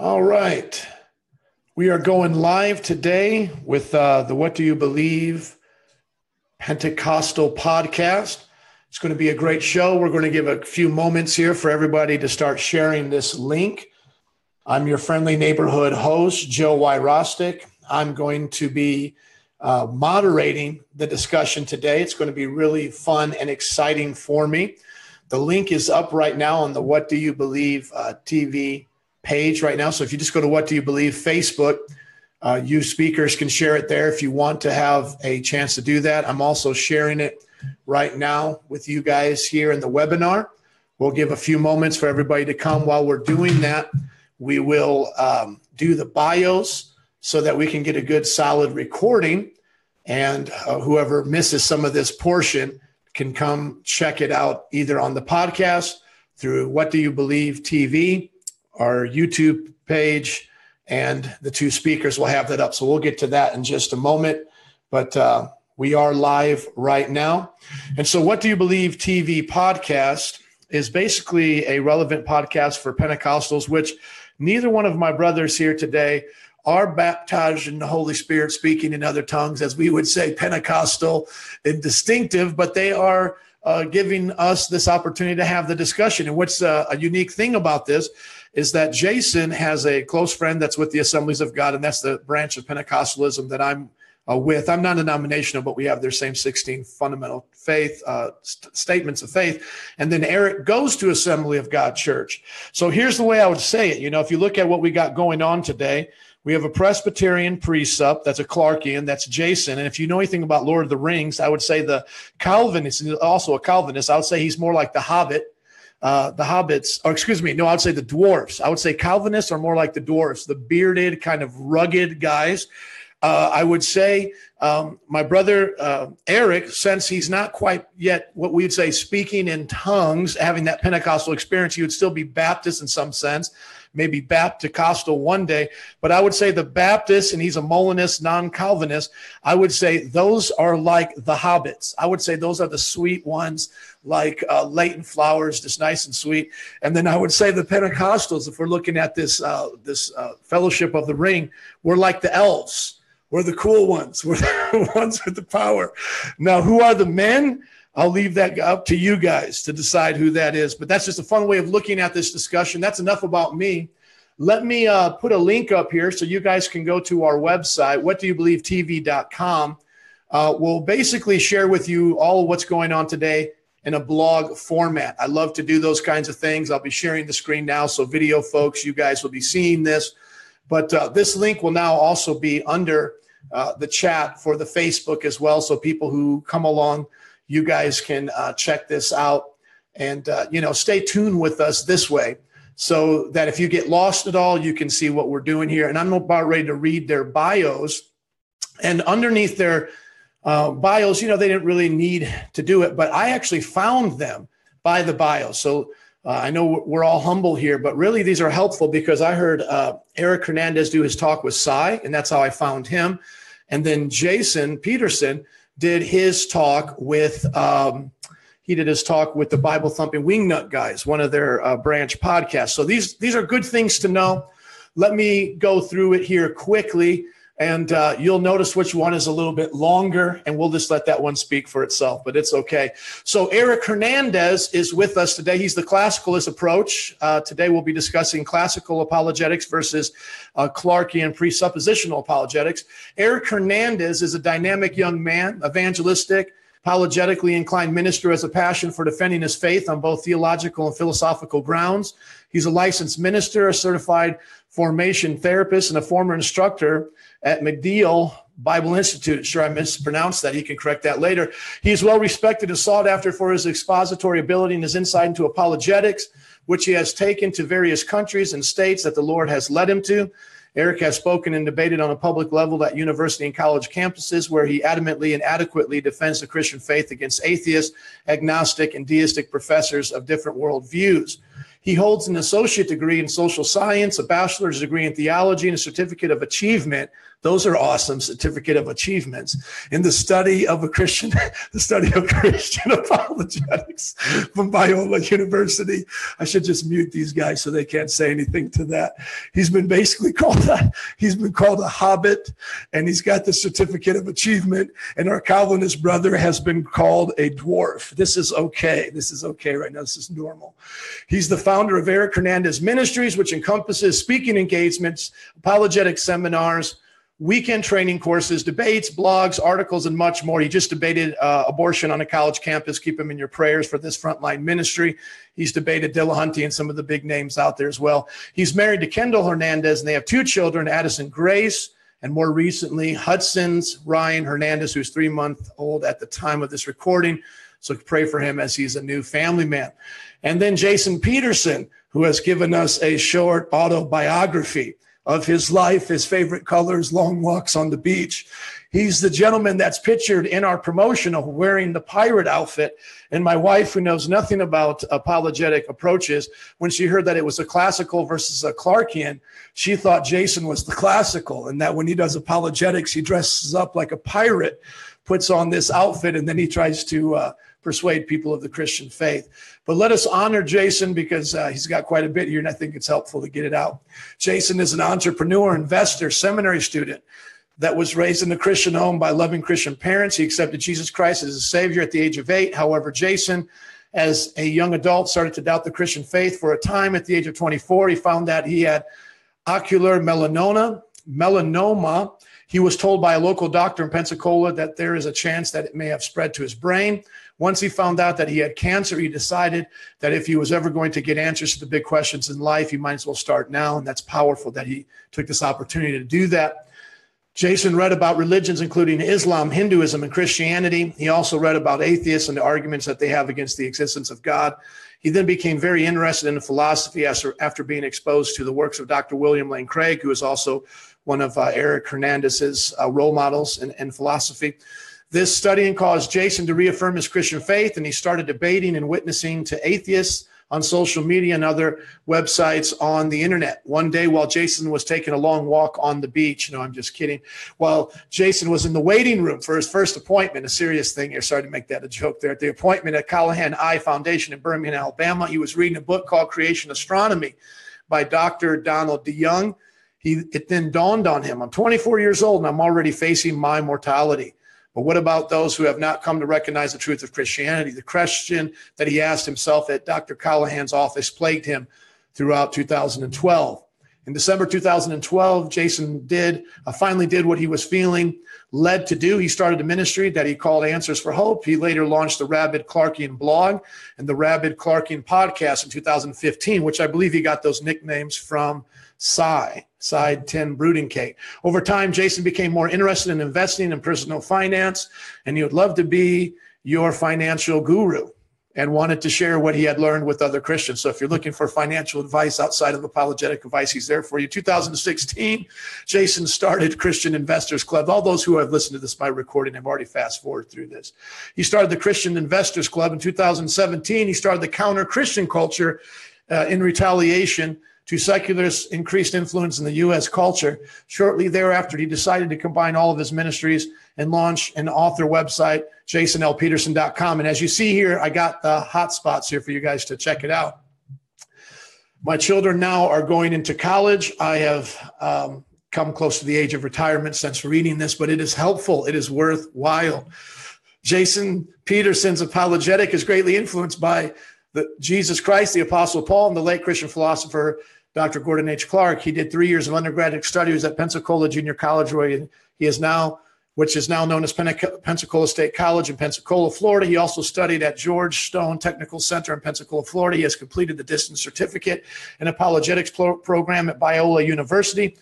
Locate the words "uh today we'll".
237.20-237.82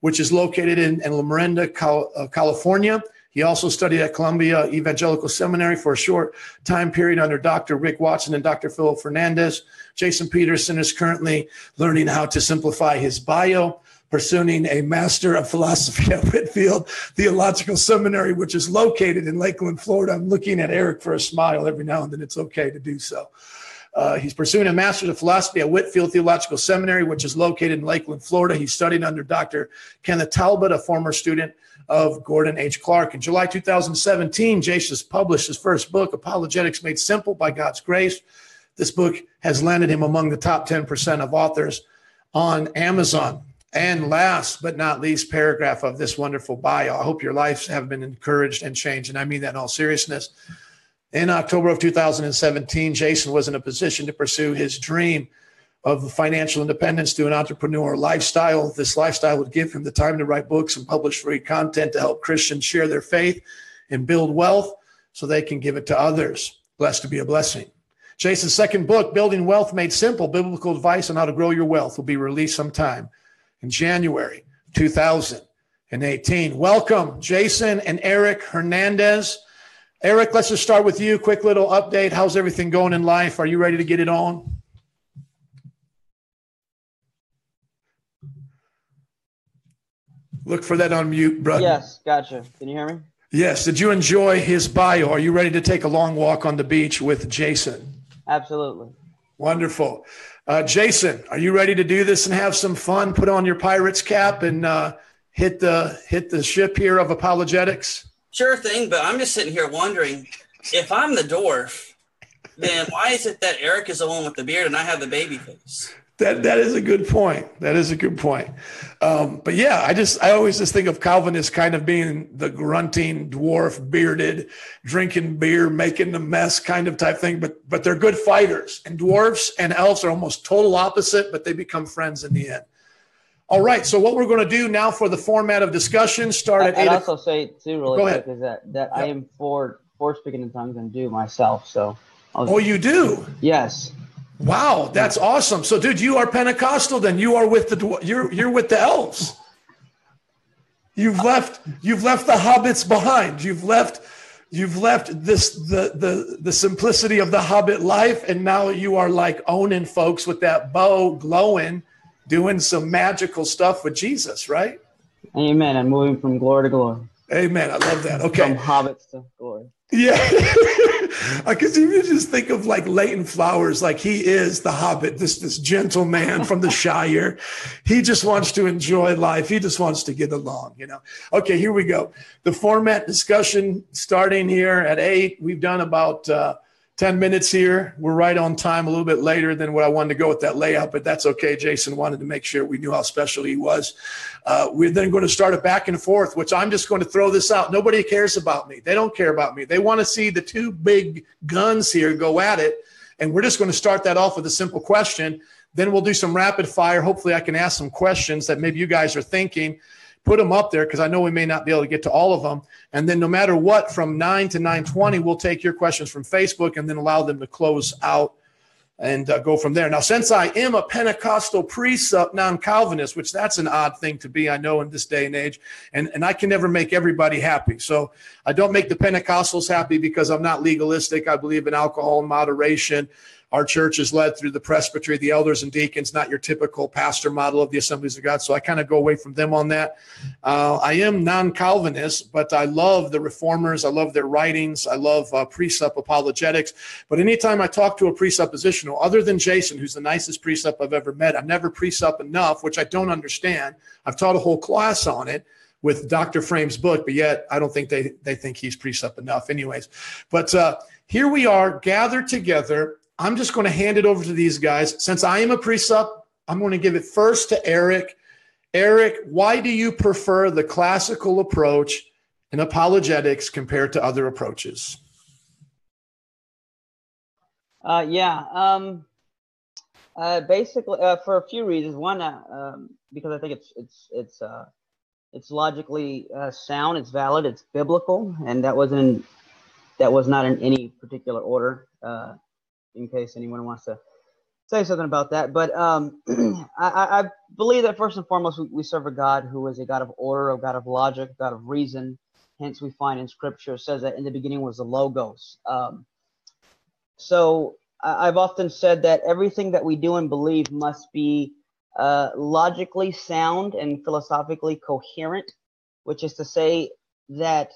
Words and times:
which 0.00 0.18
is 0.18 0.32
located 0.32 0.78
in, 0.78 1.02
in 1.02 1.12
Loma 1.12 1.44
uh, 1.44 2.26
California. 2.28 3.02
He 3.30 3.42
also 3.42 3.68
studied 3.68 4.00
at 4.00 4.12
Columbia 4.12 4.66
Evangelical 4.66 5.28
Seminary 5.28 5.76
for 5.76 5.92
a 5.92 5.96
short 5.96 6.34
time 6.64 6.90
period 6.90 7.18
under 7.18 7.38
Dr. 7.38 7.76
Rick 7.76 8.00
Watson 8.00 8.34
and 8.34 8.42
Dr. 8.42 8.68
Phil 8.68 8.96
Fernandes. 8.96 9.60
Jason 9.94 10.28
Peterson 10.28 10.78
is 10.78 10.92
currently 10.92 11.48
learning 11.78 12.08
how 12.08 12.26
to 12.26 12.40
simplify 12.40 12.98
his 12.98 13.20
bio, 13.20 13.80
pursuing 14.10 14.66
a 14.66 14.82
Master 14.82 15.36
of 15.36 15.48
Philosophy 15.48 16.12
at 16.12 16.24
Whitefield 16.24 16.88
Theological 16.88 17.76
Seminary, 17.76 18.32
which 18.32 18.56
is 18.56 18.68
located 18.68 19.28
in 19.28 19.38
Lakeland, 19.38 19.80
Florida. 19.80 20.12
I'm 20.12 20.28
looking 20.28 20.58
at 20.58 20.70
Eric 20.70 21.00
for 21.00 21.14
a 21.14 21.20
smile 21.20 21.68
every 21.68 21.84
now 21.84 22.02
and 22.02 22.12
then. 22.12 22.22
It's 22.22 22.36
okay 22.36 22.70
to 22.70 22.80
do 22.80 22.98
so. 22.98 23.28
Uh, 23.94 24.16
he's 24.18 24.34
pursuing 24.34 24.68
a 24.68 24.72
master's 24.72 25.08
of 25.08 25.18
philosophy 25.18 25.60
at 25.60 25.70
Whitefield 25.70 26.12
Theological 26.12 26.56
Seminary, 26.56 27.02
which 27.02 27.24
is 27.24 27.36
located 27.36 27.78
in 27.78 27.84
Lakeland, 27.84 28.22
Florida. 28.22 28.54
He 28.54 28.66
studied 28.66 29.02
under 29.02 29.22
Dr. 29.22 29.70
Kenneth 30.02 30.30
Talbot, 30.30 30.70
a 30.70 30.78
former 30.78 31.12
student 31.12 31.52
of 31.90 32.22
Gordon 32.22 32.56
H. 32.56 32.80
Clark. 32.80 33.14
In 33.14 33.20
July 33.20 33.46
2017, 33.46 34.62
Jason 34.62 34.96
published 35.10 35.48
his 35.48 35.58
first 35.58 35.90
book, 35.90 36.12
Apologetics 36.12 36.84
Made 36.84 36.98
Simple 36.98 37.34
by 37.34 37.50
God's 37.50 37.80
Grace. 37.80 38.20
This 38.76 38.92
book 38.92 39.16
has 39.40 39.62
landed 39.62 39.90
him 39.90 40.04
among 40.04 40.30
the 40.30 40.36
top 40.36 40.68
10% 40.68 41.20
of 41.20 41.34
authors 41.34 41.82
on 42.32 42.68
Amazon. 42.76 43.42
And 43.72 44.08
last 44.08 44.62
but 44.62 44.76
not 44.76 45.00
least, 45.00 45.32
paragraph 45.32 45.82
of 45.82 45.98
this 45.98 46.16
wonderful 46.16 46.56
bio. 46.56 46.96
I 46.96 47.02
hope 47.02 47.22
your 47.22 47.32
lives 47.32 47.66
have 47.66 47.88
been 47.88 48.04
encouraged 48.04 48.62
and 48.62 48.74
changed. 48.74 49.10
And 49.10 49.18
I 49.18 49.24
mean 49.24 49.40
that 49.40 49.50
in 49.50 49.56
all 49.56 49.68
seriousness. 49.68 50.30
In 51.12 51.28
October 51.28 51.68
of 51.68 51.80
2017, 51.80 52.94
Jason 52.94 53.32
was 53.32 53.48
in 53.48 53.56
a 53.56 53.60
position 53.60 54.06
to 54.06 54.12
pursue 54.12 54.54
his 54.54 54.78
dream 54.78 55.28
of 55.84 56.12
financial 56.12 56.60
independence 56.60 57.14
to 57.14 57.26
an 57.26 57.32
entrepreneur 57.32 57.96
lifestyle. 57.96 58.72
This 58.72 58.96
lifestyle 58.96 59.38
would 59.38 59.52
give 59.52 59.72
him 59.72 59.82
the 59.82 59.90
time 59.90 60.18
to 60.18 60.24
write 60.24 60.48
books 60.48 60.76
and 60.76 60.86
publish 60.86 61.22
free 61.22 61.40
content 61.40 61.92
to 61.92 62.00
help 62.00 62.20
Christians 62.20 62.64
share 62.64 62.86
their 62.86 63.00
faith 63.00 63.42
and 63.88 64.06
build 64.06 64.34
wealth 64.34 64.74
so 65.12 65.26
they 65.26 65.42
can 65.42 65.58
give 65.58 65.76
it 65.76 65.86
to 65.86 65.98
others. 65.98 66.58
Blessed 66.78 67.02
to 67.02 67.08
be 67.08 67.18
a 67.18 67.24
blessing. 67.24 67.70
Jason's 68.18 68.52
second 68.52 68.86
book, 68.86 69.14
Building 69.14 69.46
Wealth 69.46 69.72
Made 69.72 69.92
Simple 69.92 70.28
Biblical 70.28 70.76
Advice 70.76 71.08
on 71.08 71.16
How 71.16 71.24
to 71.24 71.32
Grow 71.32 71.50
Your 71.50 71.64
Wealth, 71.64 71.96
will 71.96 72.04
be 72.04 72.18
released 72.18 72.54
sometime 72.54 73.08
in 73.62 73.70
January 73.70 74.44
2018. 74.74 76.58
Welcome, 76.58 77.18
Jason 77.20 77.80
and 77.80 77.98
Eric 78.02 78.42
Hernandez. 78.42 79.38
Eric, 80.02 80.34
let's 80.34 80.50
just 80.50 80.62
start 80.62 80.84
with 80.84 81.00
you. 81.00 81.18
Quick 81.18 81.44
little 81.44 81.68
update. 81.68 82.12
How's 82.12 82.36
everything 82.36 82.68
going 82.68 82.92
in 82.92 83.02
life? 83.02 83.38
Are 83.40 83.46
you 83.46 83.56
ready 83.56 83.78
to 83.78 83.84
get 83.84 84.00
it 84.00 84.08
on? 84.08 84.59
Look 90.50 90.64
for 90.64 90.76
that 90.78 90.92
on 90.92 91.10
mute, 91.10 91.44
brother. 91.44 91.62
Yes, 91.62 92.00
gotcha. 92.04 92.44
Can 92.58 92.66
you 92.66 92.76
hear 92.76 92.88
me? 92.88 93.00
Yes. 93.30 93.64
Did 93.64 93.78
you 93.78 93.92
enjoy 93.92 94.40
his 94.40 94.66
bio? 94.66 95.08
Are 95.08 95.18
you 95.20 95.30
ready 95.30 95.52
to 95.52 95.60
take 95.60 95.84
a 95.84 95.88
long 95.88 96.16
walk 96.16 96.44
on 96.44 96.56
the 96.56 96.64
beach 96.64 97.00
with 97.00 97.30
Jason? 97.30 98.02
Absolutely. 98.26 98.88
Wonderful. 99.38 100.04
Uh, 100.48 100.64
Jason, 100.64 101.22
are 101.30 101.38
you 101.38 101.52
ready 101.52 101.76
to 101.76 101.84
do 101.84 102.02
this 102.02 102.26
and 102.26 102.34
have 102.34 102.56
some 102.56 102.74
fun? 102.74 103.14
Put 103.14 103.28
on 103.28 103.46
your 103.46 103.54
pirate's 103.54 104.02
cap 104.02 104.42
and 104.42 104.66
uh, 104.66 104.96
hit 105.30 105.60
the 105.60 105.96
hit 106.08 106.30
the 106.30 106.42
ship 106.42 106.76
here 106.76 106.98
of 106.98 107.12
apologetics. 107.12 108.08
Sure 108.32 108.56
thing, 108.56 108.90
but 108.90 109.04
I'm 109.04 109.20
just 109.20 109.32
sitting 109.32 109.52
here 109.52 109.68
wondering 109.68 110.26
if 110.72 110.90
I'm 110.90 111.14
the 111.14 111.22
dwarf, 111.22 111.92
then 112.58 112.86
why 112.90 113.10
is 113.10 113.24
it 113.24 113.40
that 113.40 113.58
Eric 113.60 113.88
is 113.88 114.00
the 114.00 114.08
one 114.08 114.24
with 114.24 114.34
the 114.34 114.42
beard 114.42 114.66
and 114.66 114.76
I 114.76 114.82
have 114.82 114.98
the 114.98 115.06
baby 115.06 115.38
face? 115.38 115.94
That 116.20 116.42
that 116.44 116.58
is 116.58 116.74
a 116.74 116.80
good 116.80 117.08
point. 117.08 117.46
That 117.60 117.76
is 117.76 117.90
a 117.90 117.96
good 117.96 118.16
point. 118.16 118.48
Um, 119.00 119.40
but 119.44 119.54
yeah, 119.54 119.82
I 119.86 119.94
just 119.94 120.22
I 120.22 120.30
always 120.32 120.58
just 120.58 120.72
think 120.72 120.86
of 120.86 121.00
Calvin 121.00 121.34
as 121.34 121.50
kind 121.50 121.74
of 121.74 121.84
being 121.84 122.28
the 122.36 122.48
grunting 122.50 123.30
dwarf, 123.30 123.90
bearded, 123.90 124.50
drinking 124.84 125.38
beer, 125.38 125.68
making 125.70 126.14
a 126.14 126.18
mess 126.18 126.60
kind 126.60 126.86
of 126.88 126.96
type 126.96 127.18
thing. 127.18 127.40
But 127.40 127.68
but 127.68 127.82
they're 127.82 127.96
good 127.96 128.16
fighters. 128.16 128.82
And 128.86 128.98
dwarfs 128.98 129.52
and 129.58 129.72
elves 129.72 130.04
are 130.04 130.10
almost 130.10 130.44
total 130.44 130.76
opposite, 130.76 131.32
but 131.32 131.44
they 131.44 131.52
become 131.54 131.86
friends 131.86 132.22
in 132.22 132.32
the 132.34 132.50
end. 132.50 132.64
All 133.48 133.62
right. 133.62 133.84
So 133.84 133.98
what 133.98 134.14
we're 134.14 134.26
going 134.26 134.38
to 134.38 134.48
do 134.48 134.68
now 134.68 134.90
for 134.92 135.08
the 135.08 135.16
format 135.18 135.62
of 135.62 135.72
discussion 135.72 136.30
start 136.30 136.62
at 136.62 136.76
I'd 136.78 136.88
also 136.88 137.16
say 137.16 137.46
too 137.64 137.80
really 137.80 137.96
Go 137.96 138.02
quick 138.04 138.14
ahead. 138.26 138.28
is 138.28 138.40
that 138.40 138.72
that 138.72 138.90
I 138.94 139.06
am 139.06 139.26
for 139.38 139.80
for 139.98 140.14
speaking 140.14 140.42
in 140.42 140.50
tongues 140.50 140.76
and 140.76 140.92
do 140.92 141.10
myself. 141.10 141.66
So 141.66 141.96
was, 142.34 142.48
Oh, 142.48 142.58
you 142.58 142.78
do. 142.78 143.26
yes, 143.40 143.92
Wow, 144.40 144.90
that's 144.92 145.18
awesome. 145.18 145.64
So, 145.64 145.78
dude, 145.78 146.00
you 146.00 146.16
are 146.16 146.26
Pentecostal. 146.26 146.98
Then 146.98 147.18
you 147.18 147.36
are 147.36 147.46
with 147.46 147.68
the 147.68 147.98
you're 148.02 148.32
you're 148.32 148.50
with 148.50 148.70
the 148.70 148.80
elves. 148.80 149.36
You've 150.94 151.22
left 151.22 151.60
you've 151.82 152.02
left 152.02 152.26
the 152.26 152.32
hobbits 152.32 152.86
behind. 152.88 153.44
You've 153.44 153.64
left 153.64 154.00
you've 154.50 154.78
left 154.78 155.24
this 155.24 155.54
the 155.54 155.92
the 155.94 156.38
the 156.40 156.52
simplicity 156.52 157.18
of 157.18 157.30
the 157.30 157.40
hobbit 157.40 157.82
life, 157.82 158.26
and 158.28 158.42
now 158.42 158.70
you 158.70 158.96
are 158.96 159.10
like 159.10 159.42
owning 159.46 159.84
folks 159.84 160.26
with 160.26 160.40
that 160.40 160.72
bow 160.72 161.16
glowing, 161.16 161.82
doing 162.26 162.60
some 162.60 162.90
magical 162.90 163.44
stuff 163.44 163.84
with 163.84 163.94
Jesus, 163.94 164.48
right? 164.48 164.80
amen. 165.36 165.76
I'm 165.76 165.88
moving 165.88 166.18
from 166.18 166.38
glory 166.38 166.64
to 166.64 166.70
glory, 166.70 167.00
Amen. 167.32 167.70
I 167.70 167.76
love 167.76 168.02
that. 168.04 168.22
Okay. 168.22 168.54
From 168.54 168.56
hobbits 168.56 169.08
to 169.10 169.24
glory. 169.38 169.66
Yeah. 169.92 170.16
I 171.46 171.56
could 171.58 171.76
even 171.76 172.02
just 172.02 172.28
think 172.28 172.50
of 172.50 172.66
like 172.66 172.86
Leighton 172.86 173.24
Flowers, 173.24 173.82
like 173.82 173.98
he 173.98 174.24
is 174.24 174.60
the 174.60 174.72
hobbit, 174.72 175.18
this 175.18 175.38
this 175.38 175.58
gentle 175.58 176.04
man 176.04 176.44
from 176.44 176.60
the 176.60 176.70
Shire. 176.80 177.38
He 177.84 178.02
just 178.02 178.24
wants 178.24 178.52
to 178.52 178.66
enjoy 178.66 179.16
life. 179.16 179.48
He 179.48 179.58
just 179.58 179.80
wants 179.80 180.02
to 180.04 180.14
get 180.14 180.32
along, 180.32 180.74
you 180.78 180.86
know. 180.86 181.00
Okay, 181.32 181.58
here 181.58 181.72
we 181.72 181.84
go. 181.84 182.12
The 182.44 182.52
format 182.52 183.06
discussion 183.06 183.84
starting 183.92 184.48
here 184.48 184.78
at 184.78 184.98
eight. 184.98 185.38
We've 185.40 185.60
done 185.60 185.80
about 185.80 186.28
uh, 186.28 186.56
10 187.00 187.18
minutes 187.18 187.50
here. 187.50 187.94
We're 187.96 188.12
right 188.12 188.36
on 188.36 188.54
time, 188.56 188.86
a 188.86 188.90
little 188.90 189.06
bit 189.06 189.22
later 189.22 189.54
than 189.54 189.72
what 189.72 189.84
I 189.84 189.88
wanted 189.88 190.10
to 190.10 190.16
go 190.16 190.28
with 190.28 190.40
that 190.40 190.58
layout, 190.58 190.92
but 190.92 191.02
that's 191.02 191.24
okay. 191.24 191.56
Jason 191.56 191.96
wanted 191.96 192.20
to 192.20 192.26
make 192.26 192.44
sure 192.44 192.62
we 192.62 192.76
knew 192.76 192.92
how 192.92 193.00
special 193.00 193.42
he 193.42 193.56
was. 193.56 193.94
Uh, 194.44 194.68
we're 194.70 194.90
then 194.90 195.08
going 195.08 195.22
to 195.22 195.28
start 195.28 195.54
a 195.54 195.56
back 195.56 195.88
and 195.88 196.02
forth, 196.02 196.36
which 196.36 196.52
I'm 196.52 196.70
just 196.70 196.90
going 196.90 197.00
to 197.00 197.08
throw 197.08 197.30
this 197.30 197.50
out. 197.50 197.72
Nobody 197.72 198.02
cares 198.02 198.36
about 198.36 198.68
me. 198.68 198.80
They 198.84 198.92
don't 198.92 199.16
care 199.16 199.32
about 199.32 199.56
me. 199.56 199.64
They 199.64 199.78
want 199.78 200.00
to 200.00 200.04
see 200.04 200.28
the 200.28 200.42
two 200.42 200.72
big 200.72 201.24
guns 201.46 201.90
here 201.90 202.14
go 202.14 202.38
at 202.38 202.58
it. 202.58 202.84
And 203.18 203.32
we're 203.32 203.40
just 203.40 203.58
going 203.58 203.70
to 203.70 203.76
start 203.76 204.04
that 204.04 204.18
off 204.18 204.36
with 204.36 204.44
a 204.44 204.50
simple 204.50 204.78
question. 204.78 205.40
Then 205.72 205.92
we'll 205.92 206.02
do 206.02 206.12
some 206.12 206.36
rapid 206.36 206.68
fire. 206.68 207.00
Hopefully, 207.00 207.32
I 207.32 207.40
can 207.40 207.56
ask 207.56 207.78
some 207.78 207.88
questions 207.88 208.46
that 208.46 208.60
maybe 208.60 208.78
you 208.78 208.86
guys 208.86 209.16
are 209.16 209.22
thinking. 209.22 209.80
Put 210.24 210.38
them 210.38 210.52
up 210.52 210.70
there 210.70 210.84
because 210.84 211.00
I 211.00 211.08
know 211.08 211.20
we 211.22 211.30
may 211.30 211.46
not 211.46 211.64
be 211.64 211.72
able 211.72 211.82
to 211.82 211.88
get 211.88 212.02
to 212.02 212.10
all 212.10 212.34
of 212.34 212.42
them. 212.42 212.62
And 212.92 213.08
then, 213.08 213.18
no 213.18 213.28
matter 213.28 213.56
what, 213.56 213.90
from 213.90 214.18
9 214.18 214.48
to 214.50 214.58
9:20, 214.58 215.22
we'll 215.22 215.36
take 215.36 215.62
your 215.62 215.72
questions 215.72 216.10
from 216.10 216.24
Facebook 216.24 216.76
and 216.76 216.88
then 216.88 216.98
allow 216.98 217.22
them 217.22 217.40
to 217.40 217.46
close 217.46 217.94
out 218.02 218.34
and 219.00 219.30
uh, 219.30 219.38
go 219.38 219.56
from 219.56 219.72
there. 219.72 219.88
Now, 219.88 220.00
since 220.00 220.30
I 220.30 220.48
am 220.48 220.74
a 220.74 220.82
Pentecostal 220.82 221.64
presup 221.64 222.34
non-Calvinist, 222.34 223.16
which 223.16 223.32
that's 223.32 223.56
an 223.56 223.66
odd 223.66 223.98
thing 223.98 224.18
to 224.18 224.28
be, 224.28 224.50
I 224.50 224.58
know 224.58 224.82
in 224.82 224.90
this 224.90 225.06
day 225.06 225.24
and 225.24 225.34
age, 225.34 225.58
and, 225.94 226.10
and 226.12 226.22
I 226.22 226.34
can 226.34 226.50
never 226.50 226.68
make 226.68 226.92
everybody 226.92 227.40
happy. 227.40 227.78
So 227.78 228.12
I 228.44 228.52
don't 228.52 228.72
make 228.72 228.90
the 228.90 228.96
Pentecostals 228.96 229.68
happy 229.68 229.96
because 229.96 230.28
I'm 230.28 230.42
not 230.42 230.62
legalistic. 230.62 231.28
I 231.28 231.36
believe 231.36 231.66
in 231.66 231.72
alcohol 231.72 232.20
and 232.20 232.28
moderation. 232.28 233.08
Our 233.52 233.64
church 233.64 233.98
is 233.98 234.12
led 234.12 234.36
through 234.36 234.52
the 234.52 234.60
presbytery, 234.60 235.18
the 235.18 235.32
elders 235.32 235.64
and 235.64 235.72
deacons, 235.72 236.14
not 236.14 236.28
your 236.28 236.38
typical 236.38 236.88
pastor 236.88 237.30
model 237.30 237.60
of 237.60 237.70
the 237.70 237.78
Assemblies 237.78 238.16
of 238.16 238.22
God. 238.22 238.40
So 238.40 238.54
I 238.54 238.60
kind 238.60 238.78
of 238.78 238.86
go 238.86 238.96
away 238.96 239.16
from 239.16 239.34
them 239.34 239.52
on 239.52 239.66
that. 239.68 239.96
Uh, 240.44 240.76
I 240.76 240.92
am 240.94 241.24
non-Calvinist, 241.24 242.30
but 242.30 242.52
I 242.52 242.66
love 242.66 243.10
the 243.10 243.20
reformers. 243.20 243.84
I 243.84 243.88
love 243.88 244.12
their 244.12 244.26
writings. 244.26 244.86
I 244.86 244.94
love 244.94 245.32
uh, 245.34 245.44
presup 245.46 245.96
apologetics. 245.96 246.74
But 247.08 247.18
anytime 247.18 247.60
I 247.60 247.66
talk 247.66 247.98
to 247.98 248.06
a 248.06 248.14
presuppositional, 248.14 248.98
other 249.00 249.20
than 249.20 249.38
Jason, 249.38 249.78
who's 249.78 249.94
the 249.94 250.00
nicest 250.00 250.44
presup 250.44 250.76
I've 250.80 250.92
ever 250.92 251.12
met, 251.12 251.34
I've 251.34 251.46
never 251.46 251.70
presup 251.70 252.20
enough, 252.20 252.62
which 252.62 252.78
I 252.78 252.84
don't 252.84 253.10
understand. 253.10 253.74
I've 254.06 254.16
taught 254.16 254.36
a 254.36 254.40
whole 254.40 254.58
class 254.58 255.08
on 255.08 255.26
it 255.26 255.44
with 255.82 256.08
Dr. 256.08 256.42
Frame's 256.42 256.76
book, 256.76 257.04
but 257.04 257.14
yet 257.14 257.46
I 257.50 257.58
don't 257.58 257.72
think 257.72 257.88
they, 257.88 258.12
they 258.22 258.34
think 258.34 258.56
he's 258.56 258.76
presup 258.76 259.18
enough, 259.18 259.50
anyways. 259.50 259.88
But 260.30 260.54
uh, 260.54 260.76
here 261.06 261.28
we 261.28 261.46
are 261.46 261.80
gathered 261.80 262.28
together. 262.28 262.98
I'm 263.20 263.36
just 263.36 263.52
going 263.52 263.66
to 263.66 263.70
hand 263.70 263.98
it 263.98 264.06
over 264.06 264.24
to 264.24 264.32
these 264.32 264.56
guys. 264.56 265.04
Since 265.04 265.24
I 265.24 265.40
am 265.40 265.50
a 265.50 265.58
presup, 265.58 266.22
I'm 266.48 266.58
going 266.58 266.70
to 266.72 266.78
give 266.78 266.94
it 266.94 267.04
first 267.04 267.50
to 267.50 267.66
Eric. 267.66 268.16
Eric, 268.72 269.16
why 269.26 269.60
do 269.60 269.68
you 269.68 269.92
prefer 269.92 270.50
the 270.50 270.64
classical 270.64 271.38
approach 271.38 272.02
in 272.50 272.60
apologetics 272.60 273.50
compared 273.50 273.92
to 273.92 274.02
other 274.02 274.26
approaches? 274.26 274.96
Uh, 277.84 278.06
yeah. 278.08 278.42
Um, 278.52 279.04
uh, 280.16 280.40
basically, 280.40 280.98
uh, 280.98 281.16
for 281.16 281.36
a 281.36 281.46
few 281.46 281.66
reasons. 281.66 281.96
One, 281.96 282.22
uh, 282.22 282.40
um, 282.50 282.90
because 283.12 283.32
I 283.32 283.38
think 283.38 283.52
it's 283.52 283.72
it's 283.76 284.08
it's 284.12 284.40
uh, 284.40 284.64
it's 285.34 285.50
logically 285.50 286.26
uh, 286.34 286.50
sound. 286.50 286.96
It's 286.96 287.10
valid. 287.10 287.44
It's 287.44 287.64
biblical, 287.74 288.34
and 288.46 288.64
that 288.64 288.76
wasn't 288.76 289.26
that 289.98 290.10
was 290.10 290.26
not 290.26 290.46
in 290.46 290.58
any 290.60 290.88
particular 290.88 291.40
order. 291.40 291.86
In 292.96 293.08
case 293.08 293.36
anyone 293.36 293.64
wants 293.64 293.84
to 293.86 293.98
say 294.68 294.84
something 294.84 295.06
about 295.06 295.30
that, 295.32 295.52
but 295.52 295.74
um, 295.76 296.22
I, 296.28 296.66
I 296.78 297.24
believe 297.56 297.84
that 297.84 297.98
first 297.98 298.16
and 298.18 298.26
foremost 298.26 298.58
we, 298.60 298.68
we 298.72 298.84
serve 298.84 299.06
a 299.06 299.12
God 299.12 299.46
who 299.50 299.66
is 299.68 299.78
a 299.78 299.86
God 299.86 300.02
of 300.02 300.12
order, 300.18 300.50
a 300.52 300.58
God 300.58 300.76
of 300.76 300.86
logic, 300.86 301.30
a 301.30 301.34
God 301.34 301.52
of 301.54 301.66
reason. 301.68 302.18
Hence, 302.60 302.82
we 302.82 302.90
find 302.92 303.20
in 303.20 303.28
Scripture 303.28 303.78
says 303.78 304.02
that 304.02 304.16
in 304.18 304.24
the 304.24 304.30
beginning 304.32 304.62
was 304.62 304.78
the 304.78 304.84
logos. 304.84 305.58
Um, 305.66 306.06
so 307.18 307.76
I- 308.02 308.28
I've 308.28 308.38
often 308.38 308.70
said 308.70 309.02
that 309.04 309.22
everything 309.26 309.72
that 309.72 309.84
we 309.86 309.96
do 309.96 310.16
and 310.16 310.30
believe 310.30 310.72
must 310.72 311.12
be 311.12 311.54
uh, 311.98 312.30
logically 312.36 313.12
sound 313.12 313.74
and 313.76 314.04
philosophically 314.04 314.76
coherent, 314.76 315.52
which 316.04 316.24
is 316.24 316.34
to 316.36 316.46
say 316.46 316.90
that 317.30 317.72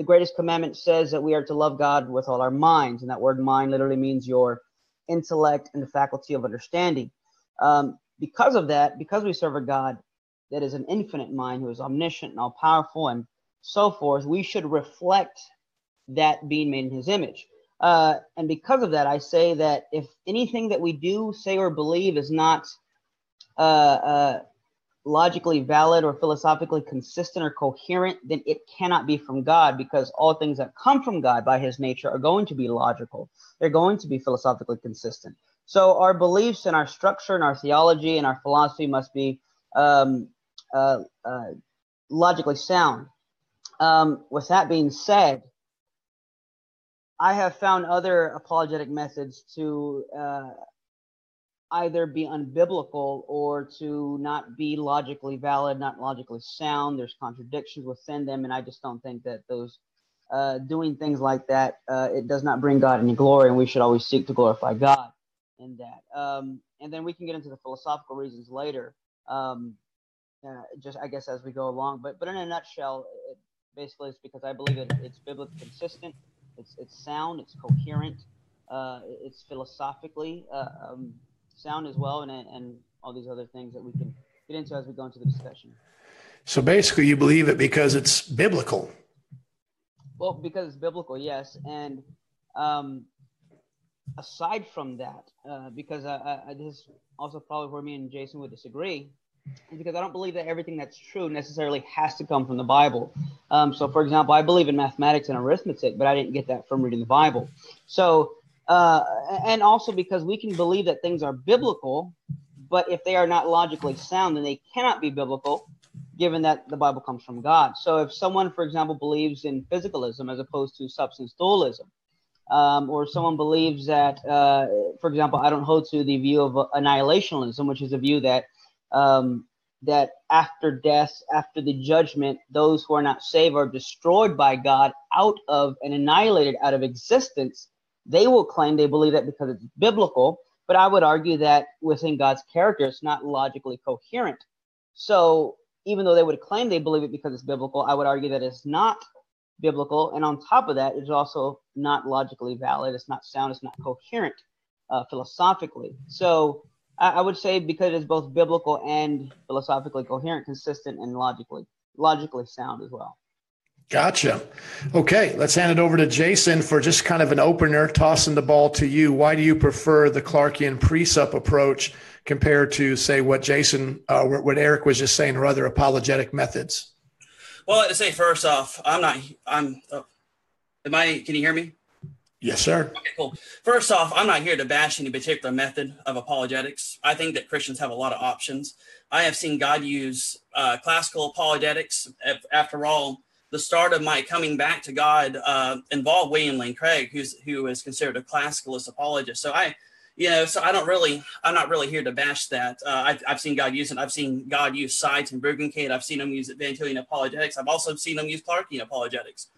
the 0.00 0.04
greatest 0.06 0.34
commandment 0.34 0.78
says 0.78 1.10
that 1.10 1.22
we 1.22 1.34
are 1.34 1.44
to 1.44 1.52
love 1.52 1.76
God 1.76 2.08
with 2.08 2.26
all 2.26 2.40
our 2.40 2.50
minds, 2.50 3.02
and 3.02 3.10
that 3.10 3.20
word 3.20 3.38
mind 3.38 3.70
literally 3.70 3.96
means 3.98 4.26
your 4.26 4.62
intellect, 5.08 5.68
and 5.74 5.82
the 5.82 5.86
faculty 5.86 6.32
of 6.32 6.42
understanding. 6.42 7.10
Um, 7.60 7.98
because 8.18 8.54
of 8.54 8.68
that, 8.68 8.98
because 8.98 9.24
we 9.24 9.34
serve 9.34 9.56
a 9.56 9.60
God 9.60 9.98
that 10.52 10.62
is 10.62 10.72
an 10.72 10.86
infinite 10.88 11.30
mind, 11.30 11.60
who 11.60 11.68
is 11.68 11.80
omniscient 11.80 12.30
and 12.30 12.40
all 12.40 12.56
powerful, 12.58 13.08
and 13.08 13.26
so 13.60 13.90
forth, 13.90 14.24
we 14.24 14.42
should 14.42 14.64
reflect 14.64 15.38
that 16.08 16.48
being 16.48 16.70
made 16.70 16.86
in 16.86 16.94
his 16.94 17.08
image. 17.08 17.46
Uh, 17.78 18.14
and 18.38 18.48
because 18.48 18.82
of 18.82 18.92
that, 18.92 19.06
I 19.06 19.18
say 19.18 19.52
that 19.52 19.84
if 19.92 20.06
anything 20.26 20.70
that 20.70 20.80
we 20.80 20.94
do, 20.94 21.34
say, 21.36 21.58
or 21.58 21.68
believe 21.68 22.16
is 22.16 22.30
not 22.30 22.66
uh, 23.58 23.60
uh, 23.60 24.38
logically 25.04 25.60
valid 25.60 26.04
or 26.04 26.14
philosophically 26.14 26.82
consistent 26.82 27.44
or 27.44 27.50
coherent, 27.50 28.18
then 28.26 28.42
it 28.46 28.58
cannot 28.78 29.06
be 29.06 29.16
from 29.16 29.42
God 29.42 29.78
because 29.78 30.10
all 30.14 30.34
things 30.34 30.58
that 30.58 30.74
come 30.74 31.02
from 31.02 31.20
God 31.20 31.44
by 31.44 31.58
his 31.58 31.78
nature 31.78 32.10
are 32.10 32.18
going 32.18 32.46
to 32.46 32.54
be 32.54 32.68
logical. 32.68 33.30
They're 33.58 33.70
going 33.70 33.98
to 33.98 34.08
be 34.08 34.18
philosophically 34.18 34.76
consistent. 34.76 35.36
So 35.66 36.00
our 36.00 36.14
beliefs 36.14 36.66
and 36.66 36.76
our 36.76 36.86
structure 36.86 37.34
and 37.34 37.44
our 37.44 37.54
theology 37.54 38.18
and 38.18 38.26
our 38.26 38.40
philosophy 38.42 38.86
must 38.86 39.14
be 39.14 39.40
um, 39.74 40.28
uh, 40.74 41.00
uh, 41.24 41.52
logically 42.10 42.56
sound. 42.56 43.06
Um, 43.78 44.24
with 44.30 44.48
that 44.48 44.68
being 44.68 44.90
said, 44.90 45.42
I 47.18 47.34
have 47.34 47.56
found 47.56 47.86
other 47.86 48.26
apologetic 48.28 48.88
methods 48.88 49.44
to 49.54 50.04
uh, 50.18 50.50
either 51.72 52.06
be 52.06 52.24
unbiblical 52.24 53.24
or 53.28 53.68
to 53.78 54.18
not 54.18 54.56
be 54.56 54.76
logically 54.76 55.36
valid, 55.36 55.78
not 55.78 56.00
logically 56.00 56.40
sound. 56.40 56.98
There's 56.98 57.14
contradictions 57.20 57.86
within 57.86 58.26
them, 58.26 58.44
and 58.44 58.52
I 58.52 58.60
just 58.60 58.82
don't 58.82 59.02
think 59.02 59.22
that 59.24 59.42
those 59.48 59.78
uh, 60.32 60.58
doing 60.58 60.96
things 60.96 61.20
like 61.20 61.46
that 61.48 61.80
uh, 61.88 62.08
it 62.12 62.28
does 62.28 62.42
not 62.42 62.60
bring 62.60 62.80
God 62.80 63.00
any 63.00 63.14
glory, 63.14 63.48
and 63.48 63.56
we 63.56 63.66
should 63.66 63.82
always 63.82 64.04
seek 64.04 64.26
to 64.28 64.32
glorify 64.32 64.74
God 64.74 65.12
in 65.58 65.78
that. 65.78 66.18
Um, 66.18 66.60
and 66.80 66.92
then 66.92 67.04
we 67.04 67.12
can 67.12 67.26
get 67.26 67.34
into 67.34 67.50
the 67.50 67.56
philosophical 67.58 68.16
reasons 68.16 68.48
later, 68.48 68.94
um, 69.28 69.74
uh, 70.46 70.62
just 70.82 70.98
I 70.98 71.08
guess 71.08 71.28
as 71.28 71.42
we 71.44 71.52
go 71.52 71.68
along. 71.68 72.00
But 72.02 72.18
but 72.18 72.28
in 72.28 72.36
a 72.36 72.46
nutshell, 72.46 73.06
it, 73.30 73.38
basically 73.76 74.10
it's 74.10 74.18
because 74.18 74.42
I 74.44 74.52
believe 74.52 74.78
it, 74.78 74.92
it's 75.02 75.18
biblically 75.18 75.58
consistent, 75.58 76.14
it's 76.58 76.74
it's 76.78 77.04
sound, 77.04 77.40
it's 77.40 77.54
coherent, 77.54 78.22
uh, 78.68 79.00
it's 79.22 79.44
philosophically. 79.48 80.46
Uh, 80.52 80.66
um, 80.90 81.14
sound 81.60 81.86
as 81.86 81.96
well, 81.96 82.22
and 82.22 82.30
and 82.30 82.76
all 83.02 83.12
these 83.12 83.28
other 83.28 83.46
things 83.46 83.72
that 83.74 83.82
we 83.82 83.92
can 83.92 84.14
get 84.48 84.56
into 84.56 84.74
as 84.74 84.86
we 84.86 84.92
go 84.92 85.06
into 85.06 85.18
the 85.18 85.24
discussion. 85.24 85.72
So 86.44 86.62
basically, 86.62 87.06
you 87.06 87.16
believe 87.16 87.48
it 87.48 87.58
because 87.58 87.94
it's 87.94 88.22
biblical. 88.22 88.90
Well, 90.18 90.34
because 90.34 90.68
it's 90.68 90.76
biblical, 90.76 91.16
yes, 91.18 91.56
and 91.66 92.02
um, 92.54 93.04
aside 94.18 94.66
from 94.74 94.98
that, 94.98 95.24
uh, 95.48 95.70
because 95.70 96.04
I, 96.04 96.40
I, 96.48 96.54
this 96.54 96.74
is 96.74 96.88
also 97.18 97.40
probably 97.40 97.72
where 97.72 97.82
me 97.82 97.94
and 97.94 98.10
Jason 98.10 98.40
would 98.40 98.50
disagree, 98.50 99.10
is 99.72 99.78
because 99.78 99.94
I 99.94 100.00
don't 100.00 100.12
believe 100.12 100.34
that 100.34 100.46
everything 100.46 100.76
that's 100.76 100.98
true 100.98 101.30
necessarily 101.30 101.84
has 101.94 102.16
to 102.16 102.24
come 102.26 102.46
from 102.46 102.58
the 102.58 102.64
Bible. 102.64 103.14
Um, 103.50 103.72
so, 103.72 103.88
for 103.88 104.02
example, 104.02 104.34
I 104.34 104.42
believe 104.42 104.68
in 104.68 104.76
mathematics 104.76 105.28
and 105.30 105.38
arithmetic, 105.38 105.96
but 105.96 106.06
I 106.06 106.14
didn't 106.14 106.32
get 106.32 106.48
that 106.48 106.68
from 106.68 106.82
reading 106.82 107.00
the 107.00 107.06
Bible. 107.06 107.48
So 107.86 108.34
uh, 108.70 109.02
and 109.44 109.64
also 109.64 109.90
because 109.90 110.22
we 110.22 110.36
can 110.36 110.54
believe 110.54 110.84
that 110.84 111.02
things 111.02 111.24
are 111.24 111.32
biblical, 111.32 112.14
but 112.68 112.88
if 112.88 113.02
they 113.02 113.16
are 113.16 113.26
not 113.26 113.48
logically 113.48 113.96
sound, 113.96 114.36
then 114.36 114.44
they 114.44 114.60
cannot 114.72 115.00
be 115.00 115.10
biblical, 115.10 115.68
given 116.16 116.42
that 116.42 116.68
the 116.68 116.76
Bible 116.76 117.00
comes 117.00 117.24
from 117.24 117.40
God. 117.40 117.72
So 117.76 117.98
if 117.98 118.12
someone, 118.12 118.52
for 118.52 118.62
example, 118.62 118.94
believes 118.94 119.44
in 119.44 119.64
physicalism 119.64 120.32
as 120.32 120.38
opposed 120.38 120.76
to 120.76 120.88
substance 120.88 121.34
dualism, 121.36 121.90
um, 122.48 122.88
or 122.88 123.08
someone 123.08 123.36
believes 123.36 123.86
that, 123.86 124.24
uh, 124.24 124.66
for 125.00 125.10
example, 125.10 125.40
I 125.40 125.50
don't 125.50 125.64
hold 125.64 125.88
to 125.90 126.04
the 126.04 126.18
view 126.18 126.40
of 126.40 126.70
annihilationism, 126.70 127.66
which 127.66 127.82
is 127.82 127.92
a 127.92 127.98
view 127.98 128.20
that 128.20 128.44
um, 128.92 129.46
that 129.82 130.10
after 130.30 130.70
death, 130.70 131.12
after 131.34 131.60
the 131.60 131.72
judgment, 131.82 132.38
those 132.50 132.84
who 132.84 132.94
are 132.94 133.02
not 133.02 133.22
saved 133.22 133.56
are 133.56 133.66
destroyed 133.66 134.36
by 134.36 134.54
God 134.54 134.92
out 135.16 135.38
of 135.48 135.74
and 135.82 135.92
annihilated 135.92 136.54
out 136.62 136.74
of 136.74 136.84
existence 136.84 137.66
they 138.06 138.26
will 138.26 138.44
claim 138.44 138.76
they 138.76 138.86
believe 138.86 139.12
that 139.12 139.26
because 139.26 139.50
it's 139.50 139.64
biblical, 139.78 140.40
but 140.66 140.76
I 140.76 140.86
would 140.86 141.02
argue 141.02 141.36
that 141.38 141.66
within 141.80 142.16
God's 142.16 142.42
character, 142.52 142.86
it's 142.86 143.02
not 143.02 143.24
logically 143.24 143.78
coherent. 143.84 144.38
So 144.94 145.56
even 145.86 146.04
though 146.04 146.14
they 146.14 146.22
would 146.22 146.40
claim 146.40 146.68
they 146.68 146.78
believe 146.78 147.02
it 147.02 147.12
because 147.12 147.34
it's 147.34 147.42
biblical, 147.42 147.82
I 147.82 147.94
would 147.94 148.06
argue 148.06 148.30
that 148.30 148.42
it's 148.42 148.66
not 148.66 148.98
biblical. 149.60 150.14
And 150.14 150.24
on 150.24 150.40
top 150.40 150.68
of 150.68 150.76
that, 150.76 150.94
it's 150.96 151.10
also 151.10 151.60
not 151.76 152.06
logically 152.06 152.56
valid. 152.56 152.94
It's 152.94 153.08
not 153.08 153.24
sound. 153.24 153.52
It's 153.52 153.62
not 153.62 153.74
coherent 153.82 154.34
uh, 154.90 155.04
philosophically. 155.10 155.96
So 156.08 156.64
I, 156.98 157.10
I 157.12 157.20
would 157.20 157.36
say 157.36 157.60
because 157.60 157.94
it's 157.94 158.04
both 158.04 158.32
biblical 158.32 158.82
and 158.86 159.32
philosophically 159.46 160.04
coherent, 160.04 160.44
consistent, 160.46 160.98
and 160.98 161.14
logically 161.14 161.66
logically 161.96 162.46
sound 162.46 162.82
as 162.82 162.90
well. 162.90 163.16
Gotcha. 163.90 164.40
Okay, 164.94 165.34
let's 165.36 165.56
hand 165.56 165.72
it 165.72 165.80
over 165.80 165.96
to 165.96 166.06
Jason 166.06 166.62
for 166.62 166.80
just 166.80 167.04
kind 167.04 167.22
of 167.22 167.32
an 167.32 167.40
opener, 167.40 167.88
tossing 167.88 168.36
the 168.36 168.42
ball 168.42 168.70
to 168.70 168.86
you. 168.86 169.12
Why 169.12 169.34
do 169.34 169.42
you 169.42 169.56
prefer 169.56 170.08
the 170.08 170.22
Clarkian 170.22 170.78
presup 170.78 171.34
approach 171.34 171.92
compared 172.24 172.70
to, 172.72 172.94
say, 172.94 173.20
what 173.20 173.42
Jason, 173.42 174.00
uh, 174.08 174.24
what 174.24 174.58
Eric 174.58 174.86
was 174.86 174.96
just 174.98 175.16
saying, 175.16 175.36
or 175.36 175.44
other 175.44 175.66
apologetic 175.66 176.32
methods? 176.32 176.92
Well, 177.66 177.86
to 177.88 177.94
say 177.94 178.12
first 178.12 178.44
off, 178.44 178.80
I'm 178.84 179.00
not. 179.00 179.18
I'm. 179.44 179.82
Uh, 179.90 180.02
am 180.86 180.94
I? 180.94 181.22
Can 181.26 181.34
you 181.34 181.40
hear 181.40 181.52
me? 181.52 181.72
Yes, 182.40 182.60
sir. 182.60 182.92
Okay, 182.96 183.10
cool. 183.16 183.34
First 183.64 183.92
off, 183.92 184.12
I'm 184.14 184.26
not 184.26 184.42
here 184.42 184.56
to 184.56 184.64
bash 184.64 184.98
any 184.98 185.10
particular 185.10 185.52
method 185.52 185.94
of 186.06 186.16
apologetics. 186.16 186.98
I 187.02 187.14
think 187.14 187.34
that 187.34 187.48
Christians 187.48 187.80
have 187.80 187.90
a 187.90 187.94
lot 187.94 188.12
of 188.12 188.22
options. 188.22 188.76
I 189.10 189.24
have 189.24 189.36
seen 189.36 189.58
God 189.58 189.82
use 189.82 190.38
uh, 190.54 190.78
classical 190.82 191.30
apologetics. 191.30 192.08
After 192.50 192.86
all 192.86 193.22
the 193.50 193.58
start 193.58 193.92
of 193.92 194.02
my 194.02 194.22
coming 194.22 194.56
back 194.56 194.82
to 194.82 194.92
God 194.92 195.36
uh, 195.44 195.78
involved 195.90 196.30
William 196.30 196.58
Lane 196.58 196.74
Craig, 196.74 197.10
who's 197.12 197.38
who 197.40 197.66
is 197.66 197.82
considered 197.82 198.16
a 198.16 198.22
classicalist 198.22 198.88
apologist. 198.88 199.42
So 199.42 199.52
I, 199.52 199.74
you 200.16 200.30
know, 200.30 200.44
so 200.44 200.62
I 200.62 200.72
don't 200.72 200.86
really, 200.86 201.22
I'm 201.42 201.54
not 201.54 201.68
really 201.68 201.88
here 201.88 202.04
to 202.04 202.12
bash 202.12 202.46
that. 202.48 202.78
Uh, 202.84 203.02
I've, 203.06 203.22
I've 203.26 203.40
seen 203.40 203.56
God 203.56 203.74
use 203.74 203.90
it. 203.90 203.98
I've 203.98 204.12
seen 204.12 204.48
God 204.48 204.76
use 204.76 204.94
Sye 204.94 205.22
Ten 205.22 205.40
Bruggencate. 205.40 205.90
I've 205.90 206.04
seen 206.04 206.20
him 206.20 206.30
use 206.30 206.48
Van 206.50 206.74
Tillian 206.74 206.98
apologetics. 206.98 207.56
I've 207.56 207.68
also 207.68 207.94
seen 207.96 208.18
him 208.18 208.26
use 208.26 208.42
Clarkian 208.42 208.82
apologetics. 208.82 209.48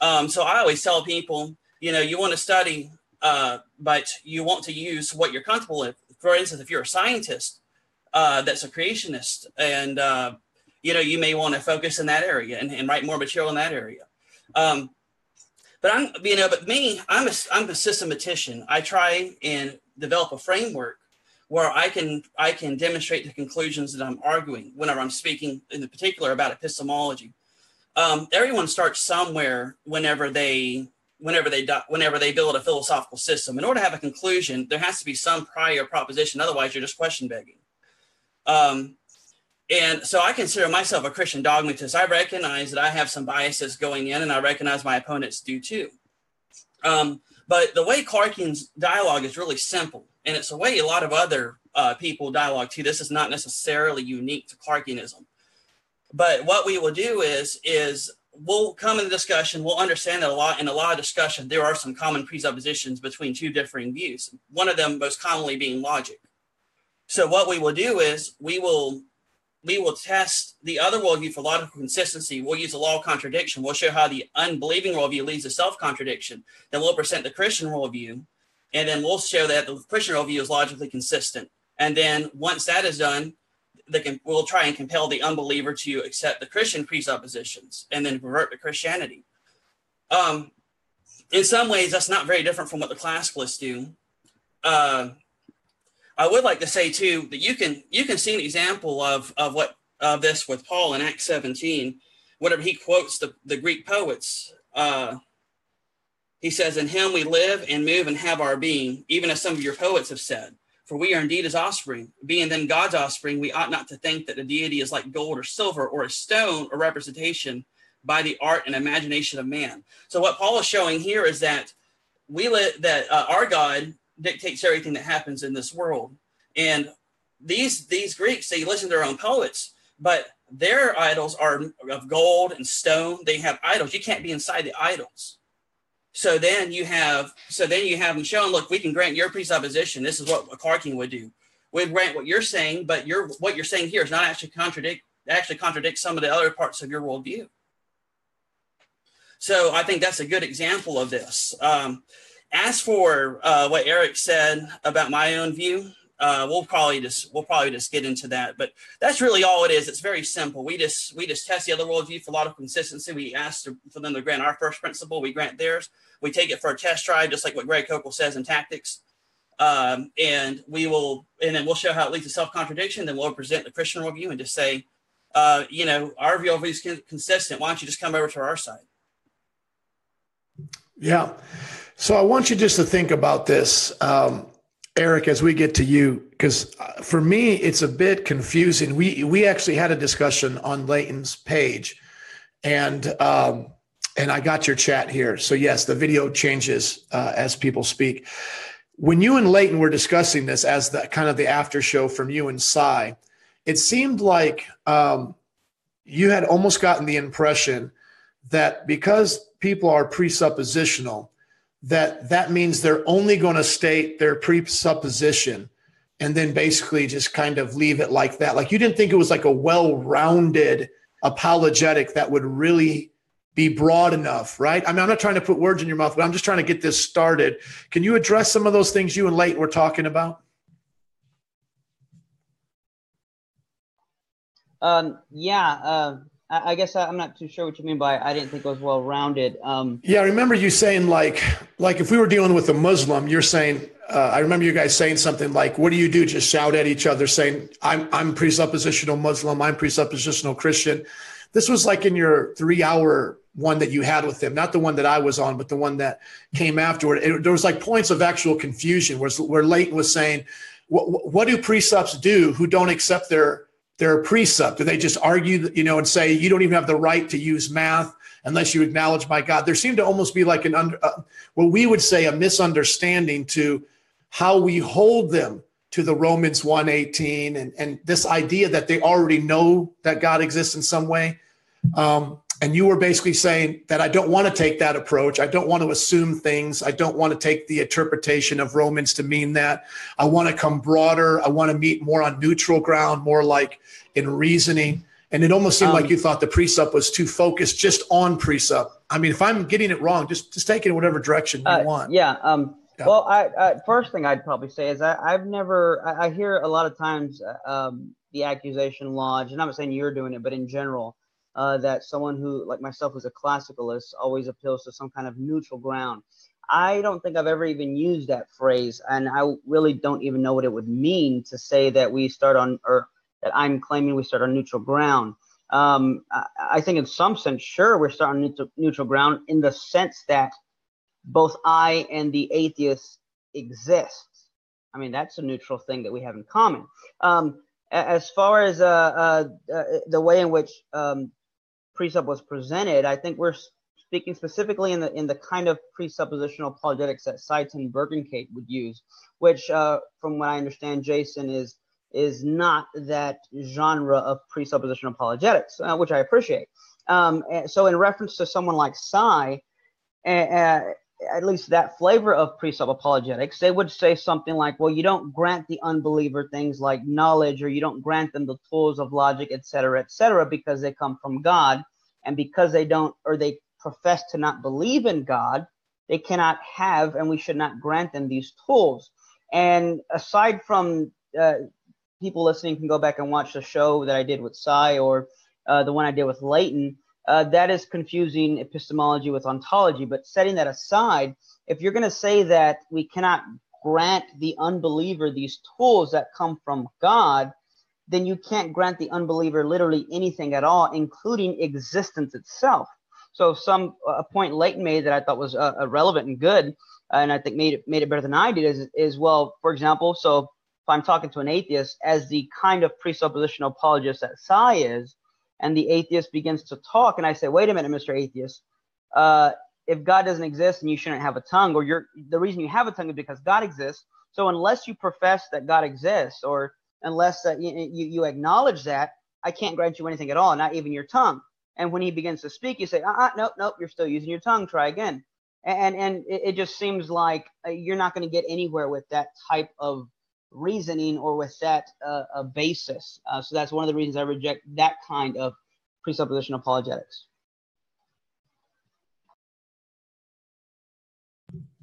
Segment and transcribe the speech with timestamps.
[0.00, 2.90] Um, so I always tell people, you know, you want to study,
[3.22, 5.96] uh, but you want to use what you're comfortable with.
[6.18, 7.60] For instance, if you're a scientist
[8.12, 10.34] uh, that's a creationist and uh,
[10.86, 13.48] you know, you may want to focus in that area and, and write more material
[13.48, 14.04] in that area.
[14.54, 14.90] Um,
[15.82, 18.64] but I'm, you know, but me, I'm a, I'm a systematician.
[18.68, 20.98] I try and develop a framework
[21.48, 25.88] where I can I can demonstrate the conclusions that I'm arguing whenever I'm speaking in
[25.88, 27.32] particular about epistemology.
[27.96, 30.86] Um, everyone starts somewhere whenever they
[31.18, 33.58] whenever they whenever they build a philosophical system.
[33.58, 36.40] In order to have a conclusion, there has to be some prior proposition.
[36.40, 37.58] Otherwise, you're just question begging.
[38.46, 38.96] Um,
[39.68, 41.96] and so I consider myself a Christian dogmatist.
[41.96, 45.60] I recognize that I have some biases going in, and I recognize my opponents do
[45.60, 45.90] too.
[46.84, 51.02] Um, but the way Clarkian's dialogue is really simple, and it's a way a lot
[51.02, 52.82] of other uh, people dialogue too.
[52.82, 55.24] This is not necessarily unique to Clarkianism.
[56.12, 59.64] But what we will do is is we'll come in the discussion.
[59.64, 63.00] We'll understand that a lot in a lot of discussion there are some common presuppositions
[63.00, 64.30] between two differing views.
[64.52, 66.20] One of them most commonly being logic.
[67.08, 69.02] So what we will do is we will
[69.66, 72.40] we will test the other worldview for logical consistency.
[72.40, 73.62] We'll use the law of contradiction.
[73.62, 76.44] We'll show how the unbelieving worldview leads to self contradiction.
[76.70, 78.24] Then we'll present the Christian worldview,
[78.72, 81.50] and then we'll show that the Christian worldview is logically consistent.
[81.78, 83.34] And then once that is done,
[83.88, 88.52] the, we'll try and compel the unbeliever to accept the Christian presuppositions and then convert
[88.52, 89.24] to Christianity.
[90.10, 90.52] Um,
[91.32, 93.88] in some ways, that's not very different from what the classicalists do.
[94.64, 95.10] uh,
[96.18, 99.32] I would like to say too that you can you can see an example of
[99.36, 101.98] of what of this with Paul in Acts 17,
[102.38, 104.52] whenever he quotes the, the Greek poets.
[104.74, 105.16] Uh,
[106.40, 109.54] he says, In him we live and move and have our being, even as some
[109.54, 110.54] of your poets have said.
[110.84, 112.12] For we are indeed his offspring.
[112.24, 115.38] Being then God's offspring, we ought not to think that the deity is like gold
[115.38, 117.64] or silver or a stone or representation
[118.04, 119.82] by the art and imagination of man.
[120.08, 121.72] So what Paul is showing here is that
[122.28, 126.16] we let that uh, our God dictates everything that happens in this world.
[126.56, 126.90] And
[127.40, 132.52] these these Greeks, they listen to their own poets, but their idols are of gold
[132.52, 133.18] and stone.
[133.26, 133.92] They have idols.
[133.92, 135.38] You can't be inside the idols.
[136.12, 139.30] So then you have so then you have them showing, look, we can grant your
[139.30, 140.02] presupposition.
[140.02, 141.30] This is what a Clarkian would do.
[141.72, 145.02] We grant what you're saying, but your what you're saying here is not actually contradict
[145.28, 147.48] actually contradicts some of the other parts of your worldview.
[149.38, 151.54] So I think that's a good example of this.
[151.60, 152.02] Um,
[152.52, 157.42] as for uh, what Eric said about my own view, uh, we'll probably just we'll
[157.42, 158.56] probably just get into that.
[158.56, 159.88] But that's really all it is.
[159.88, 160.64] It's very simple.
[160.64, 163.12] We just we just test the other worldview for a lot of consistency.
[163.12, 165.20] We ask for them to grant our first principle.
[165.20, 165.90] We grant theirs.
[166.22, 169.02] We take it for a test drive, just like what Greg Koukl says in tactics.
[169.58, 173.04] Um, and we will and then we'll show how it leads to self contradiction.
[173.04, 174.86] Then we'll present the Christian worldview and just say,
[175.34, 177.60] uh, you know, our view is consistent.
[177.60, 178.80] Why don't you just come over to our side?
[180.96, 181.32] Yeah.
[181.96, 184.46] So I want you just to think about this, um,
[184.96, 188.96] Eric, as we get to you, because uh, for me it's a bit confusing.
[188.96, 192.00] We we actually had a discussion on Leighton's page,
[192.64, 193.68] and um,
[194.16, 195.36] and I got your chat here.
[195.36, 198.26] So yes, the video changes uh, as people speak.
[198.96, 202.30] When you and Leighton were discussing this as the kind of the after show from
[202.30, 203.16] you and Sye,
[203.66, 205.34] it seemed like um,
[206.04, 207.92] you had almost gotten the impression
[208.50, 211.28] that because people are presuppositional,
[211.82, 215.68] that that means they're only going to state their presupposition
[216.18, 218.56] and then basically just kind of leave it like that.
[218.56, 220.88] Like you didn't think it was like a well-rounded
[221.22, 223.12] apologetic that would really
[223.54, 224.86] be broad enough, right?
[224.86, 226.58] I mean, I'm not trying to put words in your mouth, but I'm just trying
[226.58, 227.58] to get this started.
[227.90, 230.42] Can you address some of those things you and Leighton were talking about?
[234.82, 236.16] Um, yeah, uh,
[236.48, 238.78] I guess I'm not too sure what you mean by I didn't think it was
[238.78, 239.58] well rounded.
[239.64, 241.42] Um, yeah, I remember you saying like
[241.78, 244.96] like if we were dealing with a Muslim, you're saying uh, I remember you guys
[244.96, 246.24] saying something like, "What do you do?
[246.24, 251.04] Just shout at each other, saying I'm I'm presuppositional Muslim, I'm presuppositional Christian."
[251.52, 254.78] This was like in your three hour one that you had with them, not the
[254.78, 256.20] one that I was on, but the one that
[256.54, 257.18] came afterward.
[257.18, 260.44] It, there was like points of actual confusion where where Leighton was saying,
[260.86, 263.65] "What, what do presups do who don't accept their
[263.98, 264.78] their precept?
[264.78, 267.38] Do they just argue, you know, and say you don't even have the right to
[267.38, 269.66] use math unless you acknowledge my God?
[269.66, 271.22] There seemed to almost be like an under, uh,
[271.54, 273.84] what we would say a misunderstanding to
[274.30, 279.38] how we hold them to the Romans 118 and, and this idea that they already
[279.38, 281.38] know that God exists in some way.
[281.94, 285.40] Um, and you were basically saying that I don't want to take that approach.
[285.40, 286.82] I don't want to assume things.
[286.82, 289.84] I don't want to take the interpretation of Romans to mean that.
[290.18, 291.42] I want to come broader.
[291.42, 293.80] I want to meet more on neutral ground, more like
[294.14, 295.04] in reasoning.
[295.32, 298.38] And it almost seemed um, like you thought the presup was too focused just on
[298.38, 298.90] precept.
[299.10, 301.66] I mean, if I'm getting it wrong, just just take it in whatever direction you
[301.66, 302.12] uh, want.
[302.12, 302.36] Yeah.
[302.42, 303.06] Um, yeah.
[303.06, 306.00] Well, I, I, first thing I'd probably say is I, have never.
[306.06, 309.76] I, I, hear a lot of times uh, um, the accusation lodged, and I'm not
[309.76, 311.16] saying you're doing it, but in general,
[311.56, 315.38] uh, that someone who, like myself, who's a classicalist, always appeals to some kind of
[315.38, 316.22] neutral ground.
[316.68, 320.52] I don't think I've ever even used that phrase, and I really don't even know
[320.52, 323.08] what it would mean to say that we start on, or
[323.42, 325.34] that I'm claiming we start on neutral ground.
[325.70, 329.72] Um, I, I, think in some sense, sure, we're starting neutral, neutral ground in the
[329.72, 330.52] sense that
[331.24, 333.18] both I and the atheist
[333.54, 334.28] exist.
[334.94, 336.86] I mean, that's a neutral thing that we have in common.
[337.20, 341.30] Um, as far as uh, uh, uh, the way in which um,
[341.96, 343.54] precept was presented, I think we're
[343.96, 348.68] speaking specifically in the in the kind of presuppositional apologetics that Sye Ten Bruggencate would
[348.68, 349.02] use,
[349.38, 351.76] which, uh, from what I understand, Jason is
[352.12, 356.68] is not that genre of presuppositional apologetics, uh, which I appreciate.
[357.08, 359.60] Um, so, in reference to someone like Sye,
[360.26, 360.80] uh,
[361.34, 365.32] at least that flavor of presup apologetics, they would say something like, well, you don't
[365.32, 369.48] grant the unbeliever things like knowledge, or you don't grant them the tools of logic,
[369.50, 371.82] et cetera, et cetera, because they come from God.
[372.24, 375.66] And because they don't, or they profess to not believe in God,
[376.08, 379.10] they cannot have, and we should not grant them these tools.
[379.52, 381.54] And aside from uh,
[382.20, 385.28] people listening can go back and watch the show that I did with Sye or
[385.68, 386.98] uh, the one I did with Leighton,
[387.28, 390.04] uh, that is confusing epistemology with ontology.
[390.04, 391.34] But setting that aside,
[391.66, 393.42] if you're going to say that we cannot
[393.82, 397.52] grant the unbeliever these tools that come from God,
[398.08, 402.88] then you can't grant the unbeliever literally anything at all, including existence itself.
[403.32, 406.74] So some a point Leighton made that I thought was uh, relevant and good,
[407.12, 409.72] and I think made it made it better than I did is is well, for
[409.72, 414.38] example, so if I'm talking to an atheist as the kind of presuppositional apologist that
[414.42, 415.16] Sye is,
[415.60, 418.16] and the atheist begins to talk, and I say, wait a minute, Mr.
[418.16, 418.62] Atheist,
[419.14, 419.52] uh,
[419.86, 422.68] if God doesn't exist, and you shouldn't have a tongue, or you're the reason you
[422.68, 424.04] have a tongue is because God exists.
[424.32, 429.12] So unless you profess that God exists, or unless uh, you, you, acknowledge that,
[429.44, 431.40] I can't grant you anything at all, not even your tongue.
[431.78, 434.40] And when he begins to speak, you say, uh-uh, nope, nope, you're still using your
[434.40, 434.66] tongue.
[434.66, 435.24] Try again.
[435.64, 439.08] And and it, it just seems like uh, you're not going to get anywhere with
[439.10, 440.08] that type of
[440.50, 443.20] reasoning or with that uh, a basis.
[443.30, 445.54] Uh, so that's one of the reasons I reject that kind of
[446.02, 447.26] presupposition apologetics.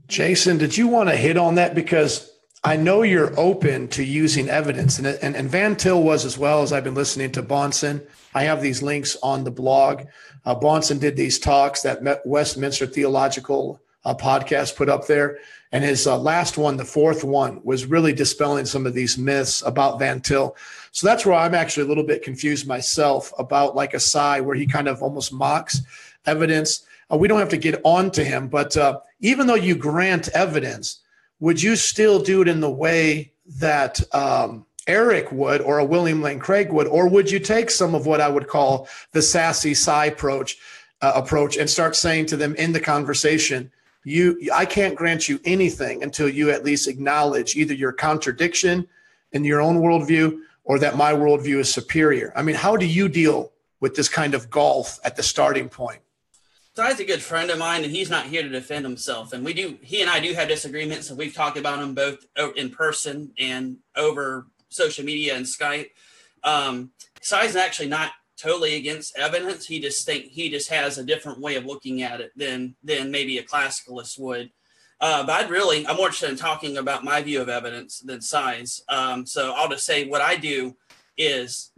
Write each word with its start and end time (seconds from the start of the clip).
Jason, 0.08 0.58
did 0.58 0.78
you 0.78 0.88
want 0.88 1.10
to 1.10 1.16
hit 1.16 1.38
on 1.38 1.56
that? 1.56 1.76
Because 1.76 2.32
I 2.64 2.78
know 2.78 3.02
you're 3.02 3.38
open 3.38 3.88
to 3.90 4.04
using 4.04 4.50
evidence, 4.50 4.98
and, 4.98 5.08
and, 5.08 5.36
and 5.36 5.50
Van 5.50 5.76
Til 5.76 6.02
was 6.02 6.24
as 6.24 6.38
well 6.38 6.62
as 6.62 6.72
I've 6.72 6.84
been 6.84 6.94
listening 6.94 7.32
to 7.34 7.44
Bahnsen. 7.44 8.06
I 8.34 8.44
have 8.44 8.62
these 8.62 8.82
links 8.82 9.18
on 9.22 9.44
the 9.44 9.52
blog. 9.52 10.04
Uh, 10.46 10.56
Bahnsen 10.56 11.00
did 11.00 11.16
these 11.16 11.40
talks 11.40 11.82
that 11.82 12.22
Westminster 12.26 12.86
Theological 12.86 13.82
uh, 14.06 14.16
podcast 14.16 14.76
put 14.76 14.90
up 14.90 15.08
there. 15.08 15.40
And 15.72 15.84
his 15.84 16.06
uh, 16.06 16.18
last 16.20 16.58
one, 16.58 16.78
the 16.78 16.86
fourth 16.86 17.24
one, 17.24 17.60
was 17.64 17.88
really 17.88 18.14
dispelling 18.14 18.66
some 18.66 18.86
of 18.86 18.94
these 18.94 19.18
myths 19.18 19.64
about 19.66 19.98
Van 19.98 20.22
Til. 20.22 20.56
So 20.92 21.08
that's 21.08 21.26
where 21.26 21.36
I'm 21.36 21.56
actually 21.56 21.86
a 21.86 21.88
little 21.88 22.04
bit 22.04 22.22
confused 22.22 22.68
myself 22.68 23.34
about 23.40 23.76
like 23.76 23.96
a 23.96 24.00
Sye 24.00 24.42
where 24.42 24.56
he 24.56 24.68
kind 24.68 24.88
of 24.88 25.02
almost 25.02 25.34
mocks 25.34 25.82
evidence. 26.28 26.86
Uh, 27.12 27.18
we 27.18 27.28
don't 27.28 27.40
have 27.40 27.50
to 27.50 27.58
get 27.58 27.82
on 27.84 28.12
to 28.12 28.24
him, 28.24 28.48
but 28.48 28.78
uh, 28.78 29.00
even 29.20 29.48
though 29.48 29.56
you 29.56 29.76
grant 29.76 30.30
evidence, 30.30 31.00
would 31.40 31.62
you 31.62 31.76
still 31.76 32.22
do 32.22 32.42
it 32.42 32.48
in 32.48 32.60
the 32.60 32.70
way 32.70 33.34
that 33.60 34.00
um, 34.14 34.66
Eric 34.86 35.32
would 35.32 35.62
or 35.62 35.80
a 35.80 35.86
William 35.86 36.22
Lane 36.22 36.40
Craig 36.40 36.72
would, 36.72 36.88
or 36.88 37.08
would 37.10 37.32
you 37.32 37.40
take 37.40 37.72
some 37.72 37.96
of 37.96 38.06
what 38.06 38.22
I 38.22 38.30
would 38.30 38.48
call 38.48 38.88
the 39.12 39.22
sassy 39.22 39.74
Sye 39.74 40.06
approach 40.06 40.58
uh, 41.02 41.12
approach 41.16 41.58
and 41.58 41.70
start 41.70 41.96
saying 41.96 42.28
to 42.28 42.38
them 42.38 42.56
in 42.56 42.72
the 42.72 42.80
conversation, 42.80 43.72
you 44.04 44.50
I 44.54 44.66
can't 44.66 44.96
grant 44.96 45.30
you 45.30 45.40
anything 45.46 46.04
until 46.04 46.30
you 46.30 46.50
at 46.52 46.64
least 46.64 46.88
acknowledge 46.88 47.56
either 47.56 47.74
your 47.74 47.92
contradiction 47.92 48.88
in 49.32 49.44
your 49.44 49.62
own 49.62 49.78
worldview 49.78 50.40
or 50.64 50.80
that 50.80 50.96
my 50.96 51.14
worldview 51.14 51.58
is 51.58 51.74
superior. 51.74 52.32
I 52.36 52.42
mean, 52.42 52.56
how 52.56 52.78
do 52.78 52.86
you 52.86 53.10
deal 53.10 53.52
with 53.80 53.96
this 53.96 54.08
kind 54.08 54.34
of 54.34 54.50
golf 54.50 55.00
at 55.04 55.16
the 55.16 55.24
starting 55.24 55.68
point? 55.68 56.00
Ty's 56.76 57.00
a 57.00 57.06
good 57.06 57.22
friend 57.22 57.52
of 57.52 57.60
mine, 57.60 57.84
and 57.84 57.92
he's 57.92 58.10
not 58.10 58.26
here 58.26 58.42
to 58.42 58.50
defend 58.50 58.84
himself. 58.84 59.32
And 59.32 59.46
we 59.46 59.54
do, 59.54 59.78
he 59.82 60.02
and 60.02 60.10
I 60.10 60.20
do 60.20 60.34
have 60.34 60.48
disagreements, 60.48 61.10
and 61.10 61.20
we've 61.20 61.34
talked 61.34 61.58
about 61.58 61.80
them 61.80 61.94
both 61.94 62.26
in 62.56 62.72
person 62.72 63.32
and 63.38 63.78
over 63.96 64.48
social 64.70 65.06
media 65.06 65.36
and 65.36 65.46
Skype. 65.46 65.90
Um, 66.44 66.92
Sye's 67.22 67.56
actually 67.56 67.90
not 67.90 68.12
totally 68.44 68.76
against 68.76 69.18
evidence. 69.18 69.66
He 69.66 69.80
just 69.80 70.06
think 70.06 70.26
he 70.26 70.50
just 70.50 70.70
has 70.70 70.98
a 70.98 71.06
different 71.12 71.40
way 71.40 71.56
of 71.56 71.66
looking 71.66 72.04
at 72.04 72.20
it 72.20 72.32
than 72.36 72.76
than 72.84 73.10
maybe 73.10 73.38
a 73.38 73.44
classicalist 73.44 74.20
would. 74.20 74.52
Uh, 75.00 75.26
but 75.26 75.34
I'd 75.34 75.50
really, 75.50 75.86
I'm 75.88 75.98
more 75.98 76.08
interested 76.08 76.30
in 76.30 76.38
talking 76.38 76.78
about 76.78 77.04
my 77.04 77.22
view 77.22 77.42
of 77.42 77.50
evidence 77.50 78.00
than 78.00 78.22
science. 78.22 78.82
Um, 78.88 79.26
so 79.26 79.54
I'll 79.56 79.70
just 79.70 79.86
say 79.86 80.08
what 80.08 80.22
I 80.22 80.38
do 80.38 80.78
is 81.18 81.72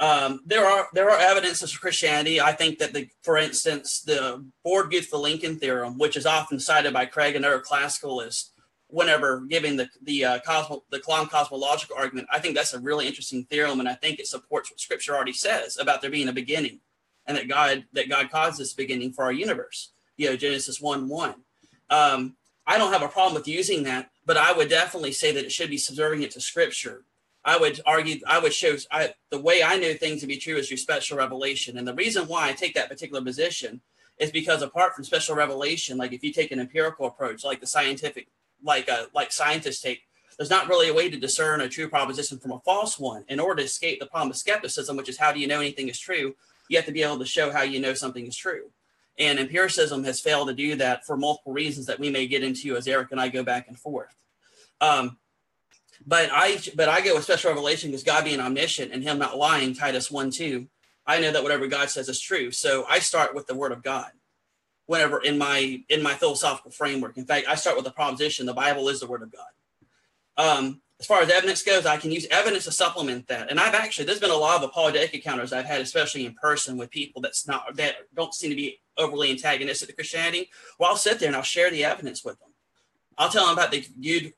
um, 0.00 0.40
there 0.44 0.66
are 0.66 0.86
there 0.92 1.10
are 1.10 1.18
evidences 1.18 1.72
for 1.72 1.80
Christianity. 1.80 2.40
I 2.40 2.52
think 2.52 2.78
that 2.78 2.92
the, 2.92 3.08
for 3.22 3.36
instance, 3.36 4.02
the 4.02 4.44
Borde-Guth-Vilenkin 4.64 5.58
theorem, 5.58 5.98
which 5.98 6.16
is 6.16 6.26
often 6.26 6.60
cited 6.60 6.92
by 6.92 7.06
Craig 7.06 7.36
and 7.36 7.44
other 7.44 7.60
classicalists, 7.60 8.50
whenever 8.88 9.40
giving 9.40 9.76
the 9.76 9.88
the 10.02 10.24
uh, 10.24 10.38
cosmo, 10.40 10.82
the 10.90 10.98
Kalam 10.98 11.28
cosmological 11.28 11.96
argument, 11.96 12.28
I 12.32 12.38
think 12.38 12.54
that's 12.54 12.74
a 12.74 12.80
really 12.80 13.06
interesting 13.06 13.44
theorem, 13.44 13.80
and 13.80 13.88
I 13.88 13.94
think 13.94 14.18
it 14.18 14.26
supports 14.26 14.70
what 14.70 14.80
Scripture 14.80 15.14
already 15.14 15.32
says 15.32 15.78
about 15.78 16.02
there 16.02 16.10
being 16.10 16.28
a 16.28 16.32
beginning, 16.32 16.80
and 17.26 17.36
that 17.36 17.48
God 17.48 17.84
that 17.92 18.08
God 18.08 18.30
caused 18.30 18.58
this 18.58 18.72
beginning 18.72 19.12
for 19.12 19.24
our 19.24 19.32
universe. 19.32 19.90
You 20.16 20.30
know, 20.30 20.36
Genesis 20.36 20.80
one 20.80 21.08
one. 21.08 21.34
Um, 21.90 22.36
I 22.66 22.76
don't 22.76 22.92
have 22.92 23.02
a 23.02 23.08
problem 23.08 23.34
with 23.34 23.48
using 23.48 23.84
that, 23.84 24.10
but 24.26 24.36
I 24.36 24.52
would 24.52 24.68
definitely 24.68 25.12
say 25.12 25.32
that 25.32 25.44
it 25.44 25.52
should 25.52 25.70
be 25.70 25.78
subservient 25.78 26.32
to 26.32 26.40
Scripture 26.40 27.04
I 27.48 27.56
would 27.56 27.80
argue, 27.86 28.20
I 28.26 28.38
would 28.38 28.52
show 28.52 28.76
I, 28.90 29.14
the 29.30 29.38
way 29.38 29.62
I 29.62 29.78
know 29.78 29.94
things 29.94 30.20
to 30.20 30.26
be 30.26 30.36
true 30.36 30.56
is 30.56 30.68
through 30.68 30.76
special 30.76 31.16
revelation. 31.16 31.78
And 31.78 31.88
the 31.88 31.94
reason 31.94 32.26
why 32.26 32.48
I 32.48 32.52
take 32.52 32.74
that 32.74 32.90
particular 32.90 33.22
position 33.22 33.80
is 34.18 34.30
because 34.30 34.60
apart 34.60 34.94
from 34.94 35.04
special 35.04 35.34
revelation, 35.34 35.96
like 35.96 36.12
if 36.12 36.22
you 36.22 36.30
take 36.30 36.52
an 36.52 36.60
empirical 36.60 37.06
approach, 37.06 37.44
like 37.44 37.60
the 37.60 37.66
scientific, 37.66 38.28
like 38.62 38.88
uh, 38.88 39.06
like 39.14 39.32
scientists 39.32 39.80
take, 39.80 40.02
there's 40.36 40.50
not 40.50 40.68
really 40.68 40.88
a 40.88 40.94
way 40.94 41.10
to 41.10 41.18
discern 41.18 41.60
a 41.60 41.68
true 41.68 41.88
proposition 41.88 42.38
from 42.38 42.52
a 42.52 42.60
false 42.60 42.98
one. 42.98 43.24
In 43.28 43.40
order 43.40 43.62
to 43.62 43.66
escape 43.66 44.00
the 44.00 44.06
problem 44.06 44.30
of 44.30 44.36
skepticism, 44.36 44.96
which 44.96 45.08
is 45.08 45.18
how 45.18 45.32
do 45.32 45.40
you 45.40 45.46
know 45.46 45.60
anything 45.60 45.88
is 45.88 45.98
true, 45.98 46.34
you 46.68 46.76
have 46.76 46.86
to 46.86 46.92
be 46.92 47.02
able 47.02 47.18
to 47.18 47.26
show 47.26 47.50
how 47.50 47.62
you 47.62 47.80
know 47.80 47.94
something 47.94 48.26
is 48.26 48.36
true. 48.36 48.70
And 49.18 49.38
empiricism 49.38 50.04
has 50.04 50.20
failed 50.20 50.48
to 50.48 50.54
do 50.54 50.76
that 50.76 51.04
for 51.04 51.16
multiple 51.16 51.52
reasons 51.52 51.86
that 51.86 51.98
we 51.98 52.10
may 52.10 52.26
get 52.26 52.44
into 52.44 52.76
as 52.76 52.86
Eric 52.86 53.08
and 53.10 53.20
I 53.20 53.28
go 53.28 53.42
back 53.42 53.66
and 53.66 53.76
forth. 53.76 54.14
Um, 54.80 55.18
but 56.06 56.30
I 56.32 56.60
but 56.76 56.88
I 56.88 57.00
go 57.00 57.16
with 57.16 57.24
special 57.24 57.50
revelation 57.50 57.90
because 57.90 58.04
God 58.04 58.24
being 58.24 58.40
omniscient 58.40 58.92
and 58.92 59.02
Him 59.02 59.18
not 59.18 59.36
lying, 59.36 59.74
Titus 59.74 60.10
one 60.10 60.30
two. 60.30 60.68
I 61.06 61.20
know 61.20 61.32
that 61.32 61.42
whatever 61.42 61.66
God 61.66 61.90
says 61.90 62.08
is 62.08 62.20
true. 62.20 62.50
So 62.50 62.84
I 62.88 62.98
start 62.98 63.34
with 63.34 63.46
the 63.46 63.54
Word 63.54 63.72
of 63.72 63.82
God. 63.82 64.10
Whenever 64.88 65.22
in 65.22 65.36
my 65.36 65.82
in 65.90 66.02
my 66.02 66.14
philosophical 66.14 66.70
framework, 66.70 67.16
in 67.18 67.26
fact, 67.26 67.46
I 67.46 67.54
start 67.54 67.76
with 67.76 67.84
the 67.84 67.92
proposition: 67.92 68.46
the 68.46 68.54
Bible 68.54 68.88
is 68.88 69.00
the 69.00 69.06
Word 69.06 69.22
of 69.22 69.30
God. 69.30 69.52
Um, 70.38 70.80
as 70.98 71.06
far 71.06 71.20
as 71.20 71.30
evidence 71.30 71.62
goes, 71.62 71.86
I 71.86 71.98
can 71.98 72.10
use 72.10 72.26
evidence 72.30 72.64
to 72.64 72.72
supplement 72.72 73.28
that. 73.28 73.50
And 73.50 73.60
I've 73.60 73.74
actually 73.74 74.06
there's 74.06 74.18
been 74.18 74.30
a 74.30 74.36
lot 74.36 74.56
of 74.56 74.62
apologetic 74.64 75.14
encounters 75.14 75.52
I've 75.52 75.66
had, 75.66 75.82
especially 75.82 76.24
in 76.24 76.34
person, 76.34 76.78
with 76.78 76.90
people 76.90 77.20
that's 77.20 77.46
not 77.46 77.76
that 77.76 77.96
don't 78.16 78.34
seem 78.34 78.50
to 78.50 78.56
be 78.56 78.80
overly 78.96 79.30
antagonistic 79.30 79.90
to 79.90 79.94
Christianity. 79.94 80.50
Well, 80.78 80.88
I'll 80.88 80.96
sit 80.96 81.18
there 81.20 81.28
and 81.28 81.36
I'll 81.36 81.42
share 81.42 81.70
the 81.70 81.84
evidence 81.84 82.24
with 82.24 82.38
them. 82.40 82.47
I'll 83.18 83.28
tell 83.28 83.46
them 83.46 83.54
about 83.54 83.72
the 83.72 83.84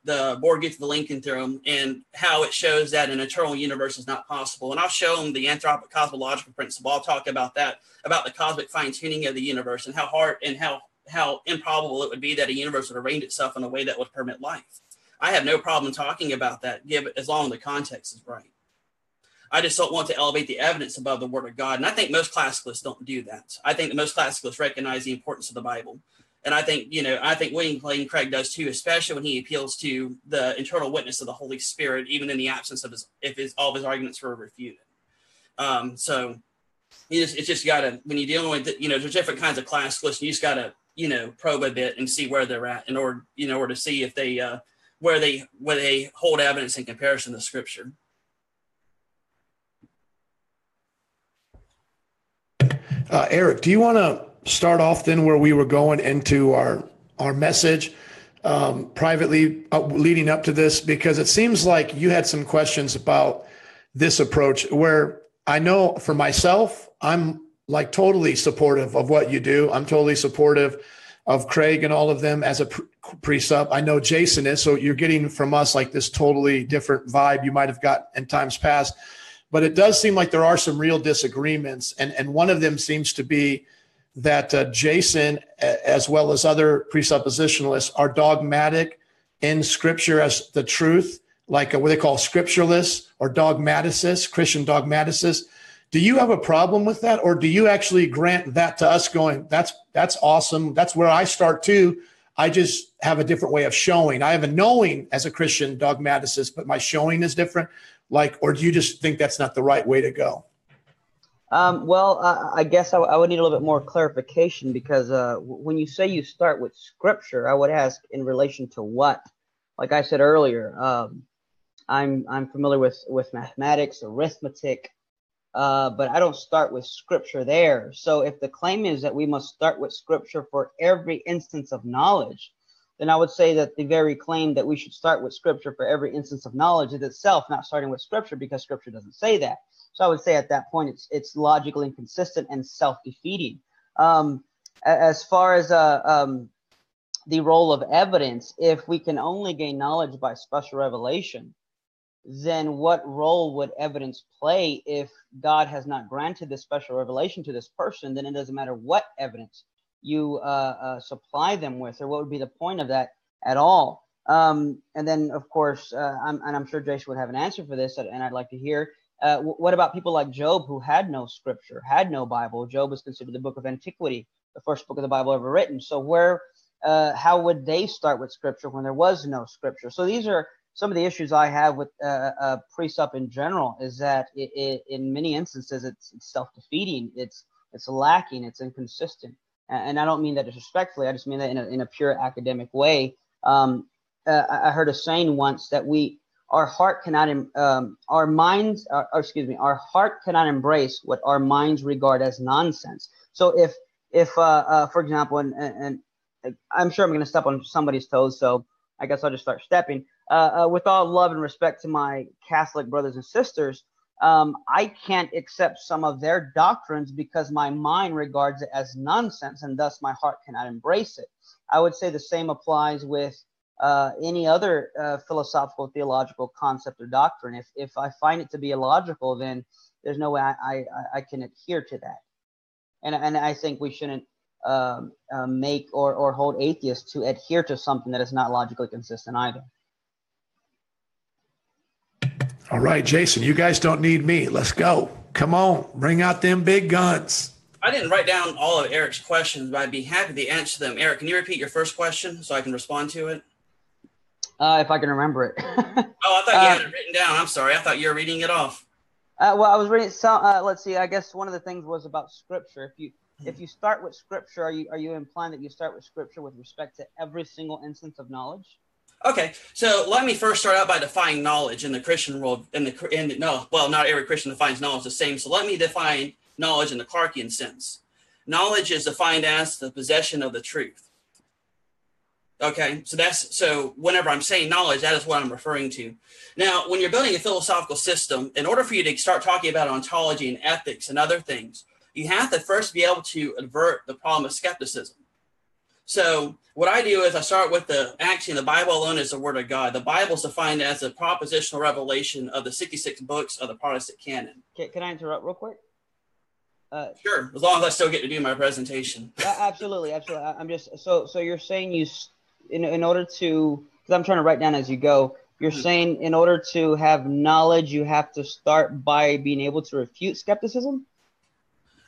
the 0.05 0.39
Borde-Guth-Vilenkin 0.41 1.23
theorem 1.23 1.61
and 1.67 2.03
how 2.15 2.45
it 2.45 2.55
shows 2.55 2.91
that 2.93 3.11
an 3.11 3.21
eternal 3.21 3.55
universe 3.55 3.99
is 3.99 4.07
not 4.07 4.27
possible. 4.27 4.73
And 4.73 4.81
I'll 4.81 4.89
show 4.89 5.23
them 5.23 5.35
the 5.35 5.47
anthropic 5.47 5.91
cosmological 5.91 6.55
principle. 6.55 6.91
I'll 6.91 7.03
talk 7.03 7.27
about 7.27 7.55
that, 7.57 7.81
about 8.05 8.25
the 8.25 8.31
cosmic 8.31 8.71
fine 8.71 8.93
tuning 8.93 9.27
of 9.27 9.35
the 9.35 9.43
universe 9.43 9.87
and 9.87 9.95
how 9.95 10.07
hard 10.07 10.39
and 10.43 10.57
how 10.57 10.81
how 11.09 11.43
improbable 11.45 12.03
it 12.03 12.09
would 12.11 12.21
be 12.21 12.35
that 12.37 12.49
a 12.49 12.55
universe 12.55 12.89
would 12.89 12.97
arrange 12.97 13.23
itself 13.23 13.57
in 13.57 13.65
a 13.65 13.69
way 13.69 13.85
that 13.85 13.99
would 13.99 14.13
permit 14.13 14.41
life. 14.41 14.81
I 15.21 15.33
have 15.33 15.45
no 15.45 15.59
problem 15.59 15.93
talking 15.93 16.33
about 16.33 16.63
that, 16.63 16.87
give 16.87 17.07
as 17.17 17.29
long 17.29 17.47
as 17.47 17.51
the 17.51 17.59
context 17.59 18.15
is 18.15 18.23
right. 18.27 18.51
I 19.53 19.61
just 19.61 19.77
don't 19.77 19.93
want 19.93 20.07
to 20.09 20.17
elevate 20.17 20.47
the 20.47 20.61
evidence 20.61 20.97
above 20.97 21.19
the 21.19 21.27
word 21.27 21.49
of 21.49 21.57
God. 21.57 21.81
And 21.81 21.87
I 21.87 21.91
think 21.91 22.11
most 22.11 22.33
classicalists 22.33 22.83
don't 22.83 23.05
do 23.05 23.23
that. 23.23 23.59
I 23.65 23.75
think 23.75 23.91
that 23.91 23.97
most 23.97 24.17
classicalists 24.17 24.61
recognize 24.61 25.05
the 25.05 25.13
importance 25.13 25.49
of 25.49 25.55
the 25.55 25.63
Bible 25.63 25.99
and 26.45 26.55
I 26.55 26.63
think, 26.63 26.87
you 26.91 27.03
know, 27.03 27.19
I 27.23 27.35
think 27.35 27.53
William 27.53 27.81
Lane 27.83 28.09
Craig 28.09 28.31
does 28.31 28.53
too, 28.53 28.69
especially 28.69 29.15
when 29.15 29.25
he 29.25 29.39
appeals 29.39 29.77
to 29.79 30.17
the 30.27 30.59
internal 30.59 30.91
witness 30.91 31.21
of 31.21 31.27
the 31.27 31.35
Holy 31.35 31.59
Spirit, 31.59 32.09
even 32.09 32.31
in 32.31 32.39
the 32.39 32.49
absence 32.49 32.83
of 32.83 32.93
his, 32.93 33.09
if 33.21 33.37
his, 33.37 33.55
all 33.59 33.71
of 33.71 33.75
his 33.75 33.85
arguments 33.85 34.23
were 34.23 34.35
refuted. 34.35 34.79
Um, 35.59 35.97
so 35.99 36.37
you 37.11 37.21
just, 37.21 37.37
it's 37.37 37.47
just 37.47 37.67
got 37.67 37.83
to, 37.83 38.01
when 38.05 38.17
you're 38.17 38.27
dealing 38.27 38.49
with, 38.49 38.81
you 38.81 38.89
know, 38.89 38.99
there's 38.99 39.13
different 39.13 39.41
kinds 39.41 39.59
of 39.59 39.67
classicalists, 39.67 40.23
you 40.23 40.31
just 40.31 40.41
got 40.41 40.55
to, 40.55 40.73
you 40.95 41.09
know, 41.09 41.33
probe 41.37 41.63
a 41.63 41.71
bit 41.71 41.99
and 41.99 42.09
see 42.09 42.27
where 42.27 42.47
they're 42.47 42.67
at 42.67 42.89
in 42.89 42.97
order, 42.97 43.27
you 43.37 43.47
know, 43.47 43.59
or 43.59 43.67
to 43.67 43.77
see 43.77 44.03
if 44.03 44.15
they, 44.15 44.41
uh, 44.41 44.61
where 44.99 45.19
they, 45.19 45.45
where 45.59 45.77
they 45.77 46.11
hold 46.15 46.41
evidence 46.41 46.79
in 46.79 46.85
comparison 46.85 47.35
to 47.35 47.41
scripture. 47.41 47.93
Uh, 53.11 53.27
Eric, 53.29 53.61
do 53.61 53.71
you 53.71 53.81
want 53.81 53.99
to 53.99 54.30
start 54.45 54.81
off 54.81 55.05
then 55.05 55.25
where 55.25 55.37
we 55.37 55.53
were 55.53 55.65
going 55.65 56.01
into 56.01 56.53
our 56.53 56.85
our 57.19 57.35
message 57.35 57.93
um, 58.45 58.91
privately 58.91 59.65
uh, 59.73 59.81
leading 59.81 60.29
up 60.29 60.43
to 60.45 60.53
this 60.53 60.81
because 60.81 61.19
it 61.19 61.27
seems 61.27 61.67
like 61.67 61.95
you 61.95 62.11
had 62.11 62.27
some 62.27 62.45
questions 62.45 62.97
about 62.97 63.45
this 63.95 64.21
approach 64.21 64.71
where 64.71 65.21
I 65.47 65.59
know 65.59 65.97
for 65.97 66.15
myself 66.15 66.89
I'm 67.03 67.41
like 67.69 67.93
totally 67.93 68.35
supportive 68.35 68.97
of 68.97 69.11
what 69.11 69.31
you 69.31 69.41
do. 69.41 69.71
I'm 69.71 69.87
totally 69.87 70.17
supportive 70.17 70.85
of 71.27 71.47
Craig 71.47 71.85
and 71.85 71.93
all 71.93 72.11
of 72.11 72.21
them 72.21 72.43
as 72.43 72.61
a 72.61 72.67
presup. 72.67 73.69
I 73.71 73.81
know 73.81 74.01
Jason 74.01 74.47
is, 74.47 74.61
so 74.61 74.75
you're 74.75 74.95
getting 74.95 75.29
from 75.29 75.55
us 75.55 75.75
like 75.75 75.93
this 75.93 76.11
totally 76.11 76.65
different 76.65 77.07
vibe 77.07 77.45
you 77.45 77.53
might 77.53 77.69
have 77.69 77.81
got 77.81 78.09
in 78.17 78.27
times 78.27 78.57
past. 78.57 78.95
But 79.53 79.63
it 79.63 79.75
does 79.75 80.01
seem 80.01 80.15
like 80.15 80.31
there 80.31 80.45
are 80.45 80.57
some 80.57 80.79
real 80.79 80.99
disagreements, 80.99 81.93
and 81.99 82.13
and 82.13 82.35
one 82.35 82.51
of 82.51 82.61
them 82.61 82.79
seems 82.79 83.13
to 83.15 83.25
be 83.25 83.67
that 84.23 84.53
uh, 84.53 84.65
Jason, 84.71 85.39
as 85.59 86.09
well 86.09 86.33
as 86.33 86.45
other 86.45 86.87
presuppositionalists, 86.93 87.91
are 87.97 88.13
dogmatic 88.13 89.01
in 89.41 89.63
Scripture 89.63 90.21
as 90.21 90.51
the 90.51 90.63
truth, 90.63 91.21
like 91.49 91.73
what 91.73 91.89
they 91.89 91.97
call 91.97 92.17
scripturalists 92.17 93.09
or 93.19 93.33
dogmaticists, 93.33 94.31
Christian 94.31 94.65
dogmaticists. 94.65 95.45
Do 95.91 95.99
you 95.99 96.19
have 96.19 96.31
a 96.31 96.37
problem 96.37 96.85
with 96.85 97.01
that, 97.01 97.19
or 97.25 97.35
do 97.35 97.49
you 97.49 97.67
actually 97.67 98.07
grant 98.07 98.55
that 98.55 98.79
to 98.79 98.89
us? 98.89 99.09
Going, 99.09 99.47
that's 99.49 99.73
that's 99.93 100.17
awesome. 100.23 100.75
That's 100.75 100.95
where 100.95 101.09
I 101.09 101.25
start 101.25 101.63
too. 101.63 102.03
I 102.37 102.49
just 102.49 102.93
have 103.03 103.19
a 103.19 103.25
different 103.25 103.53
way 103.53 103.65
of 103.65 103.75
showing. 103.75 104.23
I 104.23 104.33
have 104.33 104.45
a 104.45 104.49
knowing 104.49 105.09
as 105.13 105.27
a 105.27 105.31
Christian 105.31 105.77
dogmaticist, 105.79 106.55
but 106.55 106.67
my 106.67 106.79
showing 106.79 107.23
is 107.23 107.35
different. 107.35 107.69
Like, 108.09 108.39
or 108.41 108.53
do 108.53 108.65
you 108.65 108.73
just 108.73 109.01
think 109.01 109.19
that's 109.19 109.39
not 109.39 109.55
the 109.55 109.63
right 109.63 109.87
way 109.87 110.01
to 110.01 110.11
go? 110.11 110.45
Um, 111.53 111.87
well, 111.87 112.21
uh, 112.23 112.53
I 112.55 112.63
guess 112.63 112.95
I, 112.95 112.99
I, 112.99 113.17
would 113.17 113.29
need 113.29 113.41
a 113.41 113.43
little 113.43 113.59
bit 113.59 113.65
more 113.65 113.81
clarification 113.81 114.73
because 114.73 115.11
uh, 115.11 115.37
when 115.41 115.79
you 115.79 115.87
say 115.87 116.07
you 116.07 116.23
start 116.23 116.61
with 116.61 116.77
scripture, 116.77 117.49
I 117.49 117.55
would 117.55 117.71
ask 117.71 118.01
in 118.11 118.25
relation 118.25 118.69
to 118.71 118.83
what. 118.83 119.21
Like 119.77 119.91
I 119.93 120.03
said 120.03 120.21
earlier, 120.21 120.79
um, 120.81 121.25
I'm 121.89 122.25
I'm 122.29 122.47
familiar 122.49 122.79
with 122.79 123.03
with 123.09 123.33
mathematics, 123.35 124.03
arithmetic, 124.05 124.91
uh, 125.55 125.91
but 125.91 126.11
I 126.11 126.21
don't 126.21 126.37
start 126.37 126.73
with 126.73 126.87
scripture 126.87 127.45
there. 127.45 127.91
So 127.95 128.21
if 128.21 128.39
the 128.39 128.49
claim 128.49 128.87
is 128.87 129.03
that 129.03 129.15
we 129.15 129.27
must 129.27 129.55
start 129.55 129.81
with 129.81 129.93
scripture 129.93 130.47
for 130.51 130.71
every 130.79 131.17
instance 131.27 131.73
of 131.73 131.85
knowledge, 131.85 132.53
then 133.01 133.11
I 133.11 133.17
would 133.17 133.31
say 133.31 133.55
that 133.55 133.75
the 133.75 133.85
very 133.85 134.15
claim 134.15 134.55
that 134.55 134.67
we 134.67 134.77
should 134.77 134.93
start 134.93 135.23
with 135.23 135.35
scripture 135.35 135.73
for 135.73 135.89
every 135.89 136.15
instance 136.15 136.47
of 136.47 136.55
knowledge 136.55 136.93
is 136.93 137.03
itself 137.03 137.47
not 137.51 137.65
starting 137.65 137.91
with 137.91 138.03
scripture 138.03 138.37
because 138.37 138.63
scripture 138.63 138.91
doesn't 138.91 139.15
say 139.15 139.39
that. 139.39 139.59
So 139.93 140.05
I 140.05 140.09
would 140.09 140.21
say 140.21 140.37
at 140.37 140.49
that 140.49 140.71
point 140.71 140.91
it's 140.91 141.09
it's 141.11 141.37
logically 141.37 141.89
inconsistent 141.89 142.49
and 142.51 142.67
self-defeating. 142.67 143.61
Um, 143.97 144.45
as 144.85 145.23
far 145.25 145.55
as 145.55 145.71
uh, 145.71 146.01
um, 146.05 146.49
the 147.27 147.41
role 147.41 147.73
of 147.73 147.83
evidence, 147.91 148.55
if 148.59 148.89
we 148.89 148.99
can 148.99 149.19
only 149.19 149.53
gain 149.53 149.77
knowledge 149.77 150.19
by 150.19 150.35
special 150.35 150.79
revelation, 150.79 151.55
then 152.25 152.79
what 152.79 153.07
role 153.07 153.55
would 153.57 153.73
evidence 153.79 154.25
play 154.39 154.83
if 154.87 155.11
God 155.41 155.69
has 155.69 155.87
not 155.87 156.09
granted 156.09 156.49
this 156.49 156.63
special 156.63 156.97
revelation 156.97 157.45
to 157.45 157.53
this 157.53 157.69
person? 157.69 158.15
Then 158.15 158.27
it 158.27 158.33
doesn't 158.33 158.55
matter 158.55 158.75
what 158.75 159.05
evidence 159.19 159.65
you 160.03 160.39
uh, 160.43 160.77
uh, 160.81 161.01
supply 161.01 161.57
them 161.57 161.79
with, 161.79 162.01
or 162.01 162.09
what 162.09 162.21
would 162.21 162.31
be 162.31 162.39
the 162.39 162.47
point 162.47 162.81
of 162.81 162.89
that 162.89 163.11
at 163.45 163.57
all. 163.57 164.07
Um, 164.27 164.83
and 164.95 165.07
then, 165.07 165.31
of 165.31 165.49
course, 165.49 165.93
uh, 165.93 166.17
I'm, 166.25 166.41
and 166.45 166.55
I'm 166.57 166.67
sure 166.67 166.81
Jason 166.81 167.07
would 167.09 167.19
have 167.19 167.31
an 167.31 167.37
answer 167.37 167.65
for 167.65 167.77
this, 167.77 167.99
and 167.99 168.23
I'd 168.23 168.33
like 168.33 168.51
to 168.51 168.59
hear 168.59 168.91
uh, 169.23 169.39
what 169.39 169.75
about 169.75 169.93
people 169.93 170.13
like 170.13 170.31
Job 170.31 170.67
who 170.67 170.81
had 170.81 171.11
no 171.11 171.27
scripture, 171.27 171.83
had 171.89 172.11
no 172.11 172.27
Bible? 172.27 172.67
Job 172.67 172.93
is 172.93 173.03
considered 173.03 173.35
the 173.35 173.41
book 173.41 173.57
of 173.57 173.67
antiquity, 173.67 174.27
the 174.55 174.61
first 174.63 174.87
book 174.87 174.99
of 174.99 175.03
the 175.03 175.09
Bible 175.09 175.33
ever 175.33 175.51
written. 175.51 175.81
So 175.81 176.01
where, 176.01 176.41
uh, 176.85 177.15
how 177.15 177.41
would 177.41 177.67
they 177.67 177.87
start 177.87 178.21
with 178.21 178.33
scripture 178.33 178.71
when 178.71 178.85
there 178.85 178.95
was 178.95 179.27
no 179.27 179.45
scripture? 179.45 179.91
So 179.91 180.07
these 180.07 180.27
are 180.27 180.49
some 180.75 180.91
of 180.91 180.95
the 180.95 181.05
issues 181.05 181.33
I 181.33 181.49
have 181.49 181.77
with 181.77 181.89
uh, 182.03 182.31
uh, 182.41 182.57
presup 182.77 183.15
in 183.15 183.29
general. 183.29 183.77
Is 183.81 183.99
that 183.99 184.29
it, 184.35 184.51
it, 184.55 184.83
in 184.89 185.13
many 185.13 185.35
instances 185.35 185.85
it's, 185.85 186.13
it's 186.15 186.33
self-defeating, 186.33 187.13
it's 187.17 187.45
it's 187.73 187.89
lacking, 187.89 188.45
it's 188.45 188.61
inconsistent, 188.61 189.35
and, 189.69 189.91
and, 189.91 190.01
I 190.01 190.05
don't 190.05 190.23
mean 190.23 190.35
that 190.37 190.47
disrespectfully. 190.47 191.07
I 191.07 191.13
just 191.13 191.27
mean 191.27 191.39
that 191.39 191.51
in 191.51 191.59
a, 191.59 191.69
in 191.69 191.81
a 191.83 191.87
pure 191.87 192.19
academic 192.19 192.69
way. 192.73 193.17
Um, 193.45 193.87
uh, 194.27 194.43
I 194.51 194.71
heard 194.71 194.89
a 194.89 194.95
saying 194.95 195.37
once 195.37 195.69
that 195.69 195.87
we 195.87 196.20
our 196.51 196.67
heart 196.67 197.05
cannot, 197.05 197.29
um, 197.57 197.97
our 198.09 198.27
minds, 198.27 198.87
uh, 198.93 199.05
excuse 199.15 199.49
me, 199.49 199.57
our 199.57 199.77
heart 199.77 200.23
cannot 200.25 200.49
embrace 200.49 201.01
what 201.05 201.21
our 201.25 201.39
minds 201.39 201.83
regard 201.85 202.23
as 202.23 202.41
nonsense. 202.41 203.09
So 203.33 203.59
if, 203.59 203.75
if, 204.11 204.37
uh, 204.37 204.41
uh, 204.41 204.87
for 204.89 205.01
example, 205.01 205.39
and, 205.39 205.55
and, 205.55 205.99
and 206.43 206.57
I'm 206.73 206.91
sure 206.91 207.05
I'm 207.05 207.11
going 207.11 207.21
to 207.21 207.27
step 207.27 207.47
on 207.47 207.63
somebody's 207.65 208.09
toes, 208.09 208.39
so 208.39 208.65
I 208.99 209.07
guess 209.07 209.23
I'll 209.23 209.31
just 209.31 209.43
start 209.43 209.63
stepping. 209.63 210.05
Uh, 210.31 210.65
uh, 210.65 210.69
with 210.69 210.87
all 210.87 211.07
love 211.07 211.33
and 211.33 211.41
respect 211.41 211.83
to 211.83 211.89
my 211.89 212.27
Catholic 212.49 212.89
brothers 212.89 213.15
and 213.15 213.25
sisters, 213.25 213.85
um, 214.21 214.57
I 214.69 214.87
can't 214.87 215.31
accept 215.35 215.79
some 215.79 216.05
of 216.05 216.21
their 216.21 216.53
doctrines 216.55 217.11
because 217.11 217.51
my 217.51 217.71
mind 217.71 218.15
regards 218.15 218.61
it 218.61 218.69
as 218.75 218.95
nonsense, 218.97 219.63
and 219.63 219.79
thus 219.79 220.03
my 220.03 220.13
heart 220.21 220.39
cannot 220.45 220.67
embrace 220.67 221.19
it. 221.19 221.27
I 221.71 221.81
would 221.81 221.95
say 221.95 222.11
the 222.11 222.21
same 222.21 222.51
applies 222.51 223.05
with 223.05 223.43
uh, 223.81 224.11
any 224.23 224.47
other 224.47 224.91
uh, 225.01 225.19
philosophical 225.27 225.89
theological 225.89 226.53
concept 226.57 227.01
or 227.01 227.07
doctrine. 227.07 227.55
If 227.55 227.67
if 227.77 227.97
I 227.97 228.11
find 228.21 228.41
it 228.41 228.51
to 228.51 228.59
be 228.59 228.71
illogical, 228.71 229.37
then 229.37 229.65
there's 230.05 230.19
no 230.19 230.31
way 230.31 230.41
I, 230.41 230.55
I, 230.63 230.85
I 231.17 231.21
can 231.23 231.43
adhere 231.43 231.83
to 231.83 231.99
that. 231.99 232.19
And 233.03 233.15
and 233.15 233.37
I 233.37 233.55
think 233.55 233.81
we 233.81 233.93
shouldn't 233.93 234.25
um, 234.67 235.13
uh, 235.33 235.47
make 235.47 235.89
or 235.93 236.15
or 236.15 236.33
hold 236.33 236.57
atheists 236.61 237.13
to 237.13 237.23
adhere 237.23 237.63
to 237.65 237.77
something 237.77 238.13
that 238.13 238.21
is 238.21 238.33
not 238.33 238.51
logically 238.51 238.89
consistent 238.89 239.37
either. 239.37 239.65
All 242.71 242.79
right, 242.79 243.05
Jason, 243.05 243.43
you 243.43 243.55
guys 243.55 243.81
don't 243.81 244.01
need 244.01 244.25
me. 244.25 244.49
Let's 244.49 244.71
go. 244.71 245.11
Come 245.33 245.55
on, 245.55 245.87
bring 245.95 246.23
out 246.23 246.43
them 246.43 246.63
big 246.63 246.89
guns. 246.89 247.55
I 247.83 247.91
didn't 247.91 248.11
write 248.11 248.27
down 248.27 248.57
all 248.59 248.85
of 248.85 248.93
Eric's 248.93 249.19
questions, 249.19 249.71
but 249.71 249.81
I'd 249.81 249.91
be 249.91 250.03
happy 250.03 250.35
to 250.35 250.49
answer 250.49 250.79
them. 250.79 250.97
Eric, 250.99 251.21
can 251.21 251.29
you 251.29 251.37
repeat 251.37 251.57
your 251.57 251.71
first 251.71 251.97
question 251.97 252.43
so 252.43 252.55
I 252.55 252.61
can 252.61 252.73
respond 252.73 253.11
to 253.11 253.29
it? 253.29 253.43
Uh, 254.61 254.79
if 254.79 254.91
I 254.91 254.99
can 254.99 255.09
remember 255.09 255.45
it. 255.47 255.55
oh, 255.59 255.65
I 255.67 256.43
thought 256.45 256.53
you 256.53 256.53
had 256.53 256.81
uh, 256.83 256.89
it 256.89 256.93
written 256.93 257.15
down. 257.15 257.35
I'm 257.37 257.47
sorry. 257.47 257.75
I 257.75 257.79
thought 257.79 257.99
you 257.99 258.09
were 258.09 258.15
reading 258.15 258.41
it 258.41 258.51
off. 258.51 258.85
Uh, 259.39 259.57
well, 259.57 259.71
I 259.71 259.77
was 259.77 259.89
reading 259.89 260.11
some. 260.11 260.45
Uh, 260.45 260.61
let's 260.63 260.85
see. 260.85 260.99
I 260.99 261.07
guess 261.07 261.35
one 261.35 261.47
of 261.47 261.55
the 261.55 261.61
things 261.61 261.87
was 261.87 262.05
about 262.05 262.31
scripture. 262.31 262.85
If 262.85 262.93
you 262.99 263.11
if 263.47 263.59
you 263.59 263.67
start 263.67 264.05
with 264.05 264.15
scripture, 264.15 264.63
are 264.63 264.71
you 264.73 264.87
are 264.91 264.99
you 264.99 265.15
implying 265.15 265.53
that 265.53 265.63
you 265.63 265.71
start 265.71 265.95
with 265.95 266.05
scripture 266.05 266.43
with 266.43 266.55
respect 266.59 266.97
to 266.97 267.07
every 267.19 267.45
single 267.45 267.81
instance 267.85 268.19
of 268.19 268.29
knowledge? 268.29 268.79
Okay, 269.25 269.53
so 269.75 270.07
let 270.09 270.25
me 270.25 270.35
first 270.35 270.61
start 270.61 270.77
out 270.77 270.89
by 270.89 270.99
defining 270.99 271.43
knowledge 271.43 271.85
in 271.85 271.93
the 271.93 272.01
Christian 272.01 272.41
world. 272.41 272.67
In 272.75 272.85
the 272.85 273.09
in 273.11 273.39
no, 273.39 273.67
well, 273.71 273.89
not 273.89 274.07
every 274.07 274.25
Christian 274.25 274.51
defines 274.51 274.81
knowledge 274.81 275.05
the 275.05 275.11
same. 275.11 275.39
So 275.39 275.49
let 275.49 275.67
me 275.67 275.79
define 275.79 276.35
knowledge 276.59 276.93
in 276.93 276.99
the 276.99 277.05
Clarkian 277.07 277.51
sense. 277.51 278.01
Knowledge 278.47 278.91
is 278.91 279.05
defined 279.05 279.45
as 279.45 279.79
the 279.79 279.91
possession 279.91 280.43
of 280.43 280.53
the 280.53 280.61
truth. 280.61 281.10
Okay, 282.63 283.03
so 283.07 283.17
that's 283.17 283.57
so 283.57 283.95
whenever 283.97 284.29
I'm 284.29 284.43
saying 284.43 284.69
knowledge, 284.69 285.01
that 285.01 285.15
is 285.15 285.27
what 285.27 285.43
I'm 285.43 285.51
referring 285.51 285.89
to. 285.91 286.15
Now, 286.59 286.85
when 286.89 287.01
you're 287.01 287.11
building 287.11 287.35
a 287.35 287.39
philosophical 287.39 287.97
system, 287.97 288.53
in 288.55 288.67
order 288.67 288.85
for 288.85 288.95
you 288.95 289.03
to 289.05 289.17
start 289.17 289.43
talking 289.43 289.71
about 289.71 289.89
ontology 289.89 290.49
and 290.51 290.59
ethics 290.63 291.09
and 291.09 291.19
other 291.19 291.41
things, 291.41 291.85
you 292.13 292.29
have 292.29 292.51
to 292.51 292.61
first 292.61 292.93
be 292.93 293.03
able 293.03 293.23
to 293.23 293.55
avert 293.59 294.03
the 294.07 294.15
problem 294.15 294.45
of 294.45 294.53
skepticism. 294.53 295.17
So, 296.05 296.59
what 296.75 296.89
I 296.89 297.03
do 297.03 297.23
is 297.23 297.35
I 297.35 297.41
start 297.41 297.71
with 297.71 297.87
the 297.87 298.15
axiom 298.21 298.57
the 298.57 298.63
Bible 298.63 298.93
alone 298.93 299.17
is 299.17 299.31
the 299.31 299.39
Word 299.39 299.57
of 299.57 299.69
God. 299.69 299.95
The 299.95 300.01
Bible 300.01 300.35
is 300.35 300.43
defined 300.43 300.83
as 300.83 301.03
a 301.03 301.11
propositional 301.11 301.81
revelation 301.81 302.51
of 302.51 302.65
the 302.65 302.73
66 302.73 303.23
books 303.23 303.57
of 303.57 303.69
the 303.69 303.75
Protestant 303.77 304.19
canon. 304.21 304.63
Can, 304.77 304.91
can 304.91 305.03
I 305.03 305.13
interrupt 305.13 305.45
real 305.45 305.55
quick? 305.55 305.79
Uh, 306.93 307.09
sure, 307.25 307.53
as 307.55 307.63
long 307.63 307.79
as 307.79 307.87
I 307.87 307.89
still 307.91 308.11
get 308.11 308.23
to 308.23 308.29
do 308.29 308.41
my 308.41 308.55
presentation. 308.55 309.33
absolutely, 309.45 310.13
absolutely. 310.13 310.47
I'm 310.47 310.69
just 310.69 310.99
so 310.99 311.27
so. 311.27 311.39
You're 311.39 311.59
saying 311.59 311.93
you 311.93 312.05
in, 312.71 312.85
in 312.85 313.05
order 313.05 313.25
to 313.25 313.85
because 314.03 314.15
i'm 314.15 314.25
trying 314.25 314.39
to 314.39 314.43
write 314.43 314.61
down 314.61 314.75
as 314.75 314.89
you 314.89 314.97
go 314.97 315.37
you're 315.61 315.71
mm-hmm. 315.71 315.81
saying 315.81 316.23
in 316.23 316.35
order 316.35 316.59
to 316.73 316.95
have 316.95 317.27
knowledge 317.27 317.93
you 317.93 318.03
have 318.05 318.33
to 318.33 318.43
start 318.43 319.05
by 319.05 319.37
being 319.37 319.61
able 319.61 319.83
to 319.83 319.97
refute 319.97 320.39
skepticism? 320.39 321.07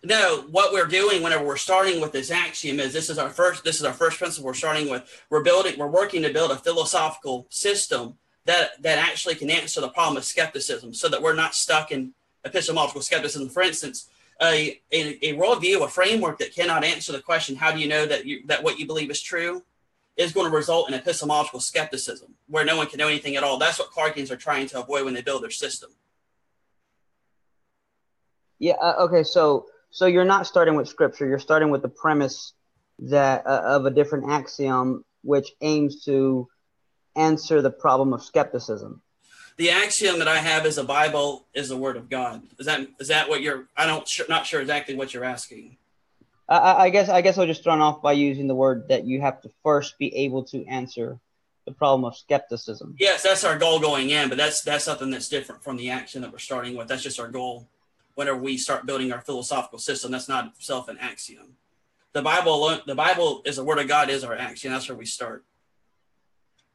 No 0.03 0.47
what 0.51 0.73
we're 0.73 0.87
doing 0.87 1.23
whenever 1.23 1.45
we're 1.45 1.57
starting 1.57 2.01
with 2.01 2.11
this 2.11 2.33
axiom 2.33 2.81
is 2.81 2.93
this 2.93 3.09
is 3.09 3.19
our 3.19 3.31
first 3.31 3.63
this 3.63 3.77
is 3.77 3.85
our 3.85 3.93
first 3.93 4.19
principle 4.19 4.47
we're 4.47 4.55
starting 4.55 4.91
with. 4.91 5.05
We're 5.31 5.45
building 5.45 5.79
we're 5.79 5.87
working 5.87 6.23
to 6.23 6.33
build 6.33 6.51
a 6.51 6.57
philosophical 6.57 7.47
system 7.51 8.15
that 8.47 8.83
that 8.83 8.99
actually 8.99 9.37
can 9.37 9.49
answer 9.49 9.81
the 9.81 9.91
problem 9.91 10.17
of 10.17 10.25
skepticism 10.25 10.93
so 10.93 11.09
that 11.09 11.23
we're 11.23 11.35
not 11.35 11.55
stuck 11.55 11.93
in 11.93 12.15
epistemological 12.45 13.03
skepticism. 13.03 13.49
For 13.49 13.63
instance 13.63 14.09
a, 14.41 14.81
a, 14.91 15.25
a 15.25 15.37
worldview 15.37 15.85
a 15.85 15.89
framework 15.89 16.39
that 16.39 16.53
cannot 16.53 16.83
answer 16.83 17.13
the 17.13 17.21
question 17.21 17.55
how 17.55 17.71
do 17.71 17.79
you 17.79 17.87
know 17.87 18.07
that 18.07 18.25
you 18.27 18.45
that 18.47 18.65
what 18.65 18.79
you 18.79 18.87
believe 18.87 19.11
is 19.11 19.21
true 19.21 19.63
is 20.17 20.33
going 20.33 20.51
to 20.51 20.57
result 20.57 20.89
in 20.89 20.95
epistemological 20.95 21.61
skepticism, 21.61 22.35
where 22.49 22.65
no 22.65 22.77
one 22.77 22.87
can 22.87 22.99
know 22.99 23.09
anything 23.09 23.37
at 23.37 23.43
all. 23.43 23.59
That's 23.59 23.79
what 23.79 23.91
Clarkians 23.91 24.31
are 24.31 24.37
trying 24.37 24.67
to 24.69 24.81
avoid 24.81 25.05
when 25.05 25.15
they 25.15 25.23
build 25.23 25.43
their 25.43 25.51
system. 25.51 25.91
Yeah. 28.59 28.75
Uh, 28.75 28.95
okay. 29.01 29.23
So, 29.23 29.67
so 29.91 30.07
you're 30.07 30.25
not 30.25 30.47
starting 30.47 30.77
with 30.77 30.89
scripture. 30.89 31.27
You're 31.27 31.39
starting 31.39 31.71
with 31.71 31.83
the 31.83 31.89
premise 31.89 32.53
that 33.01 33.47
uh, 33.47 33.63
of 33.65 33.87
a 33.87 33.91
different 33.91 34.31
axiom, 34.31 35.05
which 35.23 35.51
aims 35.61 36.05
to 36.05 36.49
answer 37.17 37.63
the 37.63 37.71
problem 37.71 38.13
of 38.13 38.23
skepticism. 38.23 39.03
The 39.57 39.71
axiom 39.71 40.19
that 40.19 40.29
I 40.29 40.39
have 40.39 40.65
is 40.65 40.77
the 40.77 40.85
Bible 40.85 41.47
is 41.55 41.69
the 41.69 41.77
Word 41.77 41.97
of 41.97 42.09
God. 42.09 42.43
Is 42.59 42.67
that 42.67 42.89
is 42.99 43.09
that 43.09 43.29
what 43.29 43.43
you're? 43.43 43.69
I 43.77 43.87
don't 43.87 44.09
not 44.29 44.47
sure 44.47 44.61
exactly 44.61 44.95
what 44.95 45.13
you're 45.13 45.25
asking. 45.25 45.77
I, 46.49 46.85
I 46.85 46.91
guess 46.91 47.09
I 47.09 47.21
guess 47.21 47.39
I'll 47.39 47.47
just 47.47 47.63
thrown 47.63 47.81
off 47.81 48.03
by 48.03 48.13
using 48.13 48.47
the 48.47 48.55
word 48.55 48.89
that 48.89 49.05
you 49.05 49.21
have 49.21 49.41
to 49.43 49.51
first 49.63 49.99
be 49.99 50.15
able 50.17 50.45
to 50.45 50.65
answer 50.67 51.19
the 51.67 51.73
problem 51.73 52.05
of 52.05 52.17
skepticism. 52.17 52.97
Yes, 52.99 53.23
that's 53.23 53.45
our 53.45 53.59
goal 53.59 53.79
going 53.79 54.11
in, 54.11 54.29
but 54.29 54.39
that's 54.39 54.63
that's 54.63 54.85
something 54.85 55.11
that's 55.11 55.29
different 55.29 55.63
from 55.63 55.77
the 55.77 55.91
axiom 55.91 56.23
that 56.23 56.33
we're 56.33 56.39
starting 56.39 56.77
with. 56.77 56.89
That's 56.89 57.03
just 57.03 57.21
our 57.21 57.29
goal. 57.29 57.69
Whenever 58.15 58.39
we 58.39 58.59
start 58.59 58.85
building 58.85 59.13
our 59.13 59.21
philosophical 59.21 59.79
system, 59.79 60.11
that's 60.11 60.29
not 60.29 60.47
itself 60.59 60.89
an 60.89 60.99
axiom. 60.99 61.57
The 62.13 62.21
Bible, 62.21 62.79
the 62.87 62.95
Bible 62.95 63.41
is 63.47 63.57
the 63.57 63.65
Word 63.65 63.79
of 63.79 63.89
God, 63.89 64.11
is 64.11 64.23
our 64.23 64.35
axiom. 64.35 64.75
That's 64.75 64.89
where 64.89 64.99
we 64.99 65.07
start. 65.07 65.45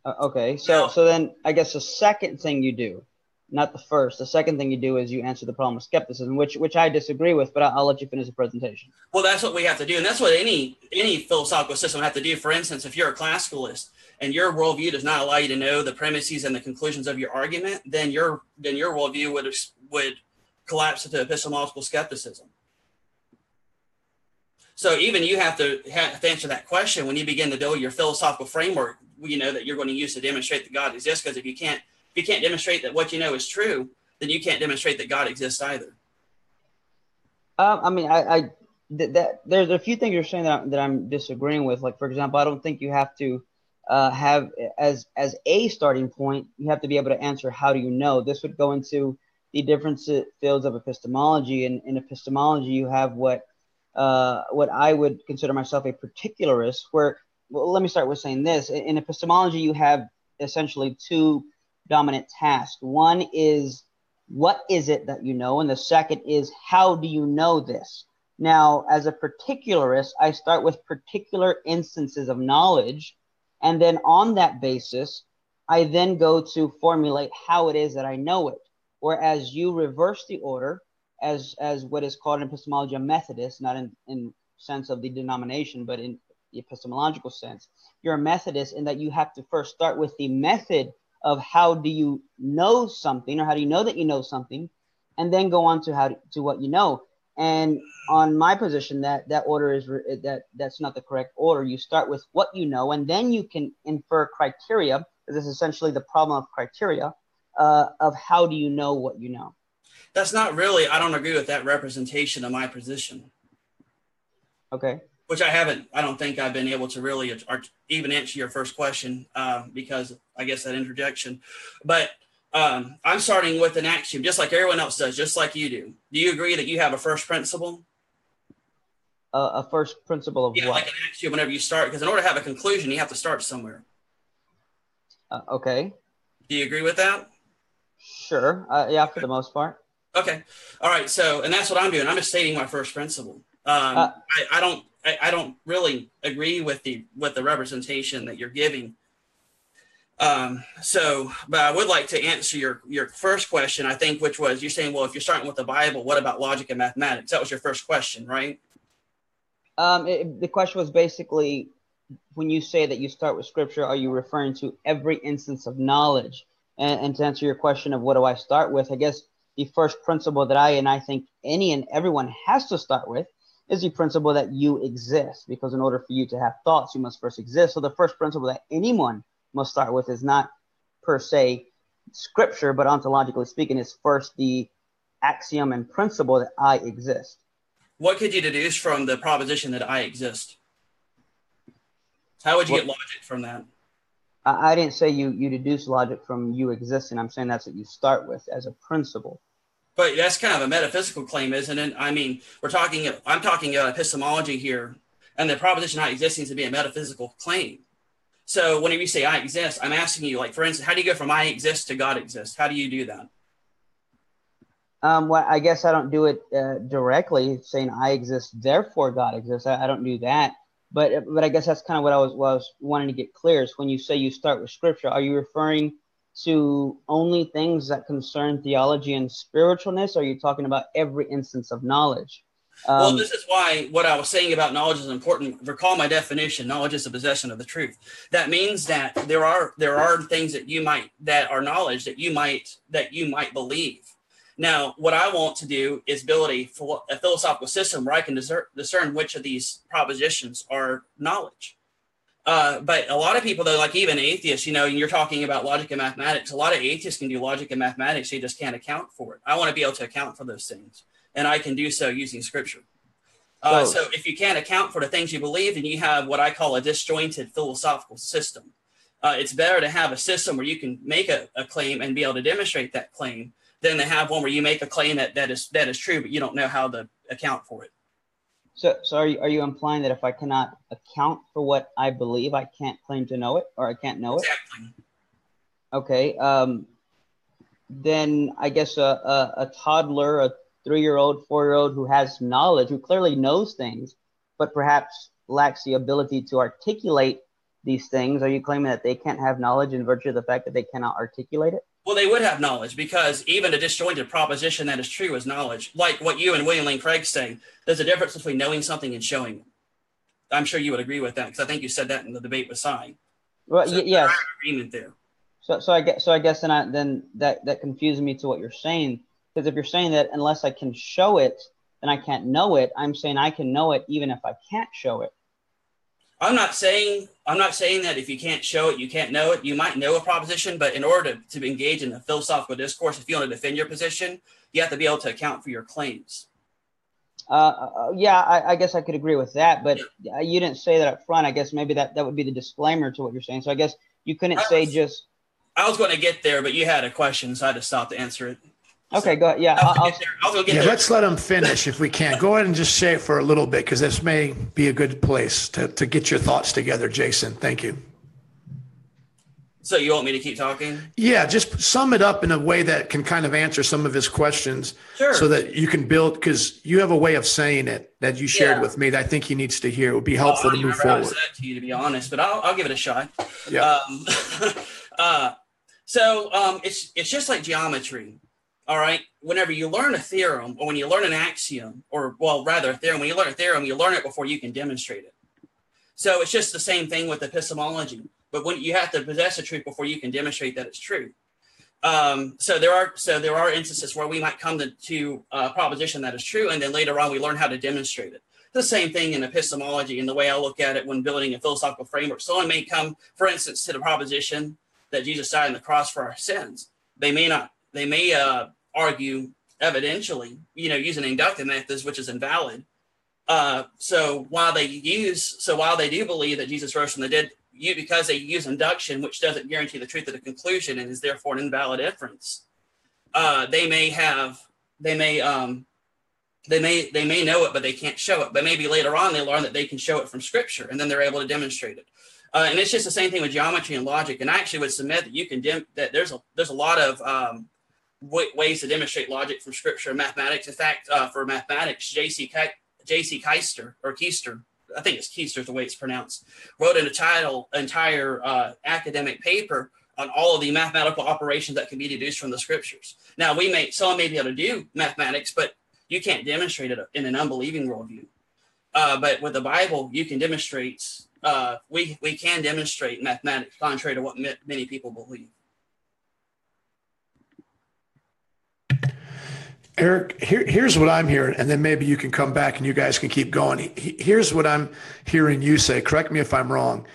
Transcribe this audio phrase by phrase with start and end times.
[0.03, 3.03] Uh, okay, so now, so then I guess the second thing you do,
[3.49, 6.35] not the first, the second thing you do is you answer the problem of skepticism,
[6.35, 8.91] which which I disagree with, but I'll, I'll let you finish the presentation.
[9.13, 12.13] Well, that's what we have to do, and that's what any any philosophical system have
[12.13, 12.35] to do.
[12.35, 13.89] For instance, if you're a classicalist
[14.19, 17.19] and your worldview does not allow you to know the premises and the conclusions of
[17.19, 19.53] your argument, then your then your worldview would
[19.89, 20.15] would
[20.65, 22.47] collapse into epistemological skepticism.
[24.75, 27.79] So even you have to have to answer that question when you begin to build
[27.79, 28.97] your philosophical framework.
[29.19, 31.23] You know that you're going to use to demonstrate that God exists.
[31.23, 31.81] Because if you can't
[32.17, 33.89] you can't demonstrate that what you know is true,
[34.19, 35.95] then you can't demonstrate that God exists either.
[37.59, 38.49] Um, I mean, I, I
[38.91, 41.81] that, that, there's a few things you're saying that, I, that I'm disagreeing with.
[41.81, 43.43] Like, for example, I don't think you have to
[43.89, 46.47] uh, have as as a starting point.
[46.57, 48.21] You have to be able to answer how do you know.
[48.21, 49.17] This would go into
[49.53, 49.99] the different
[50.41, 51.65] fields of epistemology.
[51.65, 53.43] And in epistemology, you have what
[53.95, 56.87] uh, what I would consider myself a particularist.
[56.91, 57.17] Where
[57.49, 60.07] well, let me start with saying this: in epistemology, you have
[60.39, 61.45] essentially two
[61.87, 62.77] dominant tasks.
[62.81, 63.83] One is
[64.27, 68.05] what is it that you know, and the second is how do you know this.
[68.39, 73.15] Now, as a particularist, I start with particular instances of knowledge
[73.61, 75.23] and then on that basis,
[75.67, 78.59] I then go to formulate how it is that I know it.
[78.99, 80.81] Whereas you reverse the order
[81.21, 85.09] as, as what is called in epistemology a Methodist, not in, in sense of the
[85.09, 86.19] denomination, but in
[86.51, 87.67] the epistemological sense.
[88.01, 91.73] You're a Methodist in that you have to first start with the method of how
[91.75, 94.69] do you know something or how do you know that you know something,
[95.17, 97.03] and then go on to how to, to what you know.
[97.37, 101.63] And on my position, that that order is re- that that's not the correct order.
[101.63, 105.05] You start with what you know, and then you can infer criteria.
[105.27, 107.13] This is essentially the problem of criteria
[107.57, 109.55] uh, of how do you know what you know.
[110.13, 110.87] That's not really.
[110.87, 113.31] I don't agree with that representation of my position.
[114.71, 115.01] Okay.
[115.27, 115.89] Which I haven't.
[115.93, 117.37] I don't think I've been able to really
[117.89, 121.41] even answer your first question uh, because I guess that interjection,
[121.83, 122.11] but
[122.53, 125.93] um, I'm starting with an axiom, just like everyone else does, just like you do.
[126.11, 127.83] Do you agree that you have a first principle?
[129.33, 130.75] Uh, a first principle of yeah, what?
[130.75, 133.09] like an axiom whenever you start, because in order to have a conclusion, you have
[133.09, 133.83] to start somewhere.
[135.29, 135.93] Uh, okay.
[136.47, 137.29] Do you agree with that?
[137.99, 138.65] Sure.
[138.69, 139.83] Uh, yeah, for the most part.
[140.15, 140.43] Okay.
[140.81, 141.09] All right.
[141.09, 142.07] So, and that's what I'm doing.
[142.07, 143.41] I'm just stating my first principle.
[143.65, 144.85] Um, uh, I, I, don't.
[145.07, 148.95] I, I, don't really agree with the with the representation that you're giving
[150.19, 153.85] um, so, but I would like to answer your your first question.
[153.85, 156.39] I think, which was you're saying, well, if you're starting with the Bible, what about
[156.39, 157.31] logic and mathematics?
[157.31, 158.59] That was your first question, right?
[159.77, 161.69] Um, it, the question was basically,
[162.33, 165.77] when you say that you start with Scripture, are you referring to every instance of
[165.77, 166.45] knowledge?
[166.79, 169.21] And, and to answer your question of what do I start with, I guess
[169.55, 173.27] the first principle that I and I think any and everyone has to start with
[173.69, 175.47] is the principle that you exist.
[175.47, 177.73] Because in order for you to have thoughts, you must first exist.
[177.73, 180.49] So the first principle that anyone must start with is not
[181.03, 181.67] per se
[182.11, 184.69] scripture, but ontologically speaking, is first the
[185.21, 187.37] axiom and principle that I exist.
[187.97, 190.57] What could you deduce from the proposition that I exist?
[192.43, 193.65] How would you what, get logic from that?
[194.45, 197.17] I, I didn't say you you deduce logic from you existing.
[197.17, 199.41] I'm saying that's what you start with as a principle.
[199.97, 201.95] But that's kind of a metaphysical claim, isn't it?
[201.97, 203.11] I mean, we're talking.
[203.25, 204.95] I'm talking about epistemology here,
[205.35, 207.79] and the proposition I exist seems to be a metaphysical claim.
[208.45, 211.05] So whenever you say I exist, I'm asking you, like, for instance, how do you
[211.05, 212.55] go from I exist to God exists?
[212.55, 213.27] How do you do that?
[215.01, 219.35] Um, well, I guess I don't do it uh, directly, saying I exist, therefore God
[219.35, 219.67] exists.
[219.67, 220.53] I, I, don't do that.
[220.91, 223.13] But but I guess that's kind of what I was, what I was wanting to
[223.13, 225.95] get clear is when you say you start with Scripture, are you referring
[226.43, 230.15] to only things that concern theology and spiritualness?
[230.15, 232.43] Or are you talking about every instance of knowledge?
[232.87, 235.67] Um, well, this is why what I was saying about knowledge is important.
[235.67, 237.97] Recall my definition: knowledge is the possession of the truth.
[238.31, 242.19] That means that there are there are things that you might that are knowledge that
[242.19, 244.01] you might that you might believe.
[244.59, 246.69] Now, what I want to do is build a,
[247.09, 251.76] a philosophical system where I can discern, discern which of these propositions are knowledge.
[252.47, 255.65] Uh, but a lot of people, though, like even atheists, you know, you're talking about
[255.65, 256.51] logic and mathematics.
[256.51, 259.41] A lot of atheists can do logic and mathematics, they just can't account for it.
[259.45, 261.03] I want to be able to account for those things
[261.37, 262.79] and I can do so using scripture.
[263.61, 266.39] Uh, so if you can't account for the things you believe, then you have what
[266.39, 268.71] I call a disjointed philosophical system.
[269.21, 272.13] Uh, it's better to have a system where you can make a, a, claim and
[272.13, 275.17] be able to demonstrate that claim than to have one where you make a claim
[275.17, 277.91] that, that is that is true, but you don't know how to account for it.
[278.77, 282.11] So, so are you, are you implying that if I cannot account for what I
[282.11, 284.93] believe, I can't claim to know it, or I can't know exactly.
[284.95, 285.03] it?
[285.93, 286.37] Okay.
[286.37, 286.85] Um,
[287.89, 290.51] then I guess a, a, a toddler, a
[290.83, 294.15] three-year-old, four-year-old who has knowledge, who clearly knows things,
[294.59, 297.39] but perhaps lacks the ability to articulate
[297.83, 298.43] these things.
[298.43, 300.83] Are you claiming that they can't have knowledge in virtue of the fact that they
[300.83, 301.81] cannot articulate it?
[302.07, 305.91] Well, they would have knowledge because even a disjointed proposition that is true is knowledge.
[305.93, 309.21] Like what you and William Lane Craig say, there's a difference between knowing something and
[309.21, 309.57] showing.
[309.57, 309.65] It.
[310.49, 312.39] I'm sure you would agree with that because I think you said that in the
[312.39, 313.15] debate with Sye.
[313.67, 313.97] Well, so.
[314.61, 315.15] Agreement there.
[315.59, 318.47] So, so I guess, so I guess then, I, then that that confuses me to
[318.47, 319.19] what you're saying
[319.53, 321.61] because if you're saying that unless I can show it,
[322.01, 322.93] then I can't know it.
[322.95, 325.33] I'm saying I can know it even if I can't show it.
[326.39, 329.53] I'm not saying I'm not saying that if you can't show it, you can't know
[329.53, 329.63] it.
[329.63, 333.17] You might know a proposition, but in order to, to engage in a philosophical discourse,
[333.17, 334.41] if you want to defend your position,
[334.73, 336.47] you have to be able to account for your claims.
[337.49, 340.41] Uh, uh, yeah, I, I, guess I could agree with that, but yeah.
[340.41, 341.47] you didn't say that up front.
[341.47, 343.61] I guess maybe that, that would be the disclaimer to what you're saying.
[343.61, 345.23] So I guess you couldn't was, say just.
[345.77, 347.81] I was going to get there, but you had a question, so I had to
[347.81, 348.57] stop to answer it.
[349.13, 349.61] Okay, go ahead.
[349.61, 350.11] Yeah, I'll,
[350.43, 352.37] I'll, I'll yeah let's let him finish if we can.
[352.39, 354.93] Go ahead and just say it for a little bit because this may be a
[354.93, 357.53] good place to, to get your thoughts together, Jason.
[357.53, 357.97] Thank you.
[359.81, 360.99] So you want me to keep talking?
[361.15, 364.13] Yeah, just sum it up in a way that can kind of answer some of
[364.13, 365.33] his questions, sure.
[365.33, 366.33] so that you can build.
[366.33, 368.81] Because you have a way of saying it that you shared yeah.
[368.81, 370.11] with me that I think he needs to hear.
[370.11, 371.33] It would be helpful to move forward.
[371.55, 373.29] to you, to be honest, but I'll, I'll give it a shot.
[373.71, 373.99] Yeah.
[374.09, 374.25] Um,
[375.17, 375.51] uh,
[376.03, 378.41] so um, it's it's just like geometry
[378.87, 379.21] all right?
[379.41, 382.97] Whenever you learn a theorem or when you learn an axiom or well rather a
[382.97, 385.33] theorem when you learn a theorem you learn it before you can demonstrate it.
[386.15, 388.21] So it's just the same thing with epistemology
[388.51, 391.31] but when you have to possess a truth before you can demonstrate that it's true.
[392.03, 395.69] Um, so there are so there are instances where we might come to, to a
[395.71, 398.41] proposition that is true and then later on we learn how to demonstrate it.
[398.73, 401.59] The same thing in epistemology and the way i look at it when building a
[401.59, 402.41] philosophical framework.
[402.41, 404.77] Someone may come for instance to the proposition
[405.09, 406.89] that jesus died on the cross for our sins.
[407.17, 408.67] They may not they may uh,
[408.97, 412.83] argue evidentially, you know, using inductive methods, which is invalid.
[413.47, 417.29] Uh, so while they use, so while they do believe that Jesus rose from the
[417.29, 421.09] dead, you because they use induction, which doesn't guarantee the truth of the conclusion and
[421.09, 422.65] is therefore an invalid inference,
[423.33, 424.59] uh, they may have,
[424.99, 425.85] they may, um,
[426.67, 428.51] they may, they may know it, but they can't show it.
[428.51, 431.07] But maybe later on they learn that they can show it from Scripture, and then
[431.07, 432.07] they're able to demonstrate it.
[432.53, 434.41] Uh, and it's just the same thing with geometry and logic.
[434.41, 436.97] And I actually would submit that you can dim that there's a there's a lot
[436.97, 437.67] of um,
[438.21, 440.67] ways to demonstrate logic from scripture and mathematics.
[440.67, 442.51] In fact, uh, for mathematics, J.C.
[443.05, 443.41] J.C.
[443.41, 444.63] Keister or Keister,
[444.95, 446.45] I think it's Keister the way it's pronounced,
[446.79, 447.07] wrote an
[447.73, 452.49] entire uh, academic paper on all of the mathematical operations that can be deduced from
[452.49, 453.15] the scriptures.
[453.37, 455.75] Now, we may someone may be able to do mathematics, but
[456.09, 458.25] you can't demonstrate it in an unbelieving worldview.
[458.93, 461.03] Uh, but with the Bible, you can demonstrate.
[461.43, 465.49] Uh, we we can demonstrate mathematics, contrary to what many people believe.
[469.97, 472.93] Eric, here, here's what I'm hearing, and then maybe you can come back and you
[472.93, 473.91] guys can keep going.
[473.95, 474.91] Here's what I'm
[475.25, 476.01] hearing you say.
[476.01, 477.07] Correct me if I'm wrong.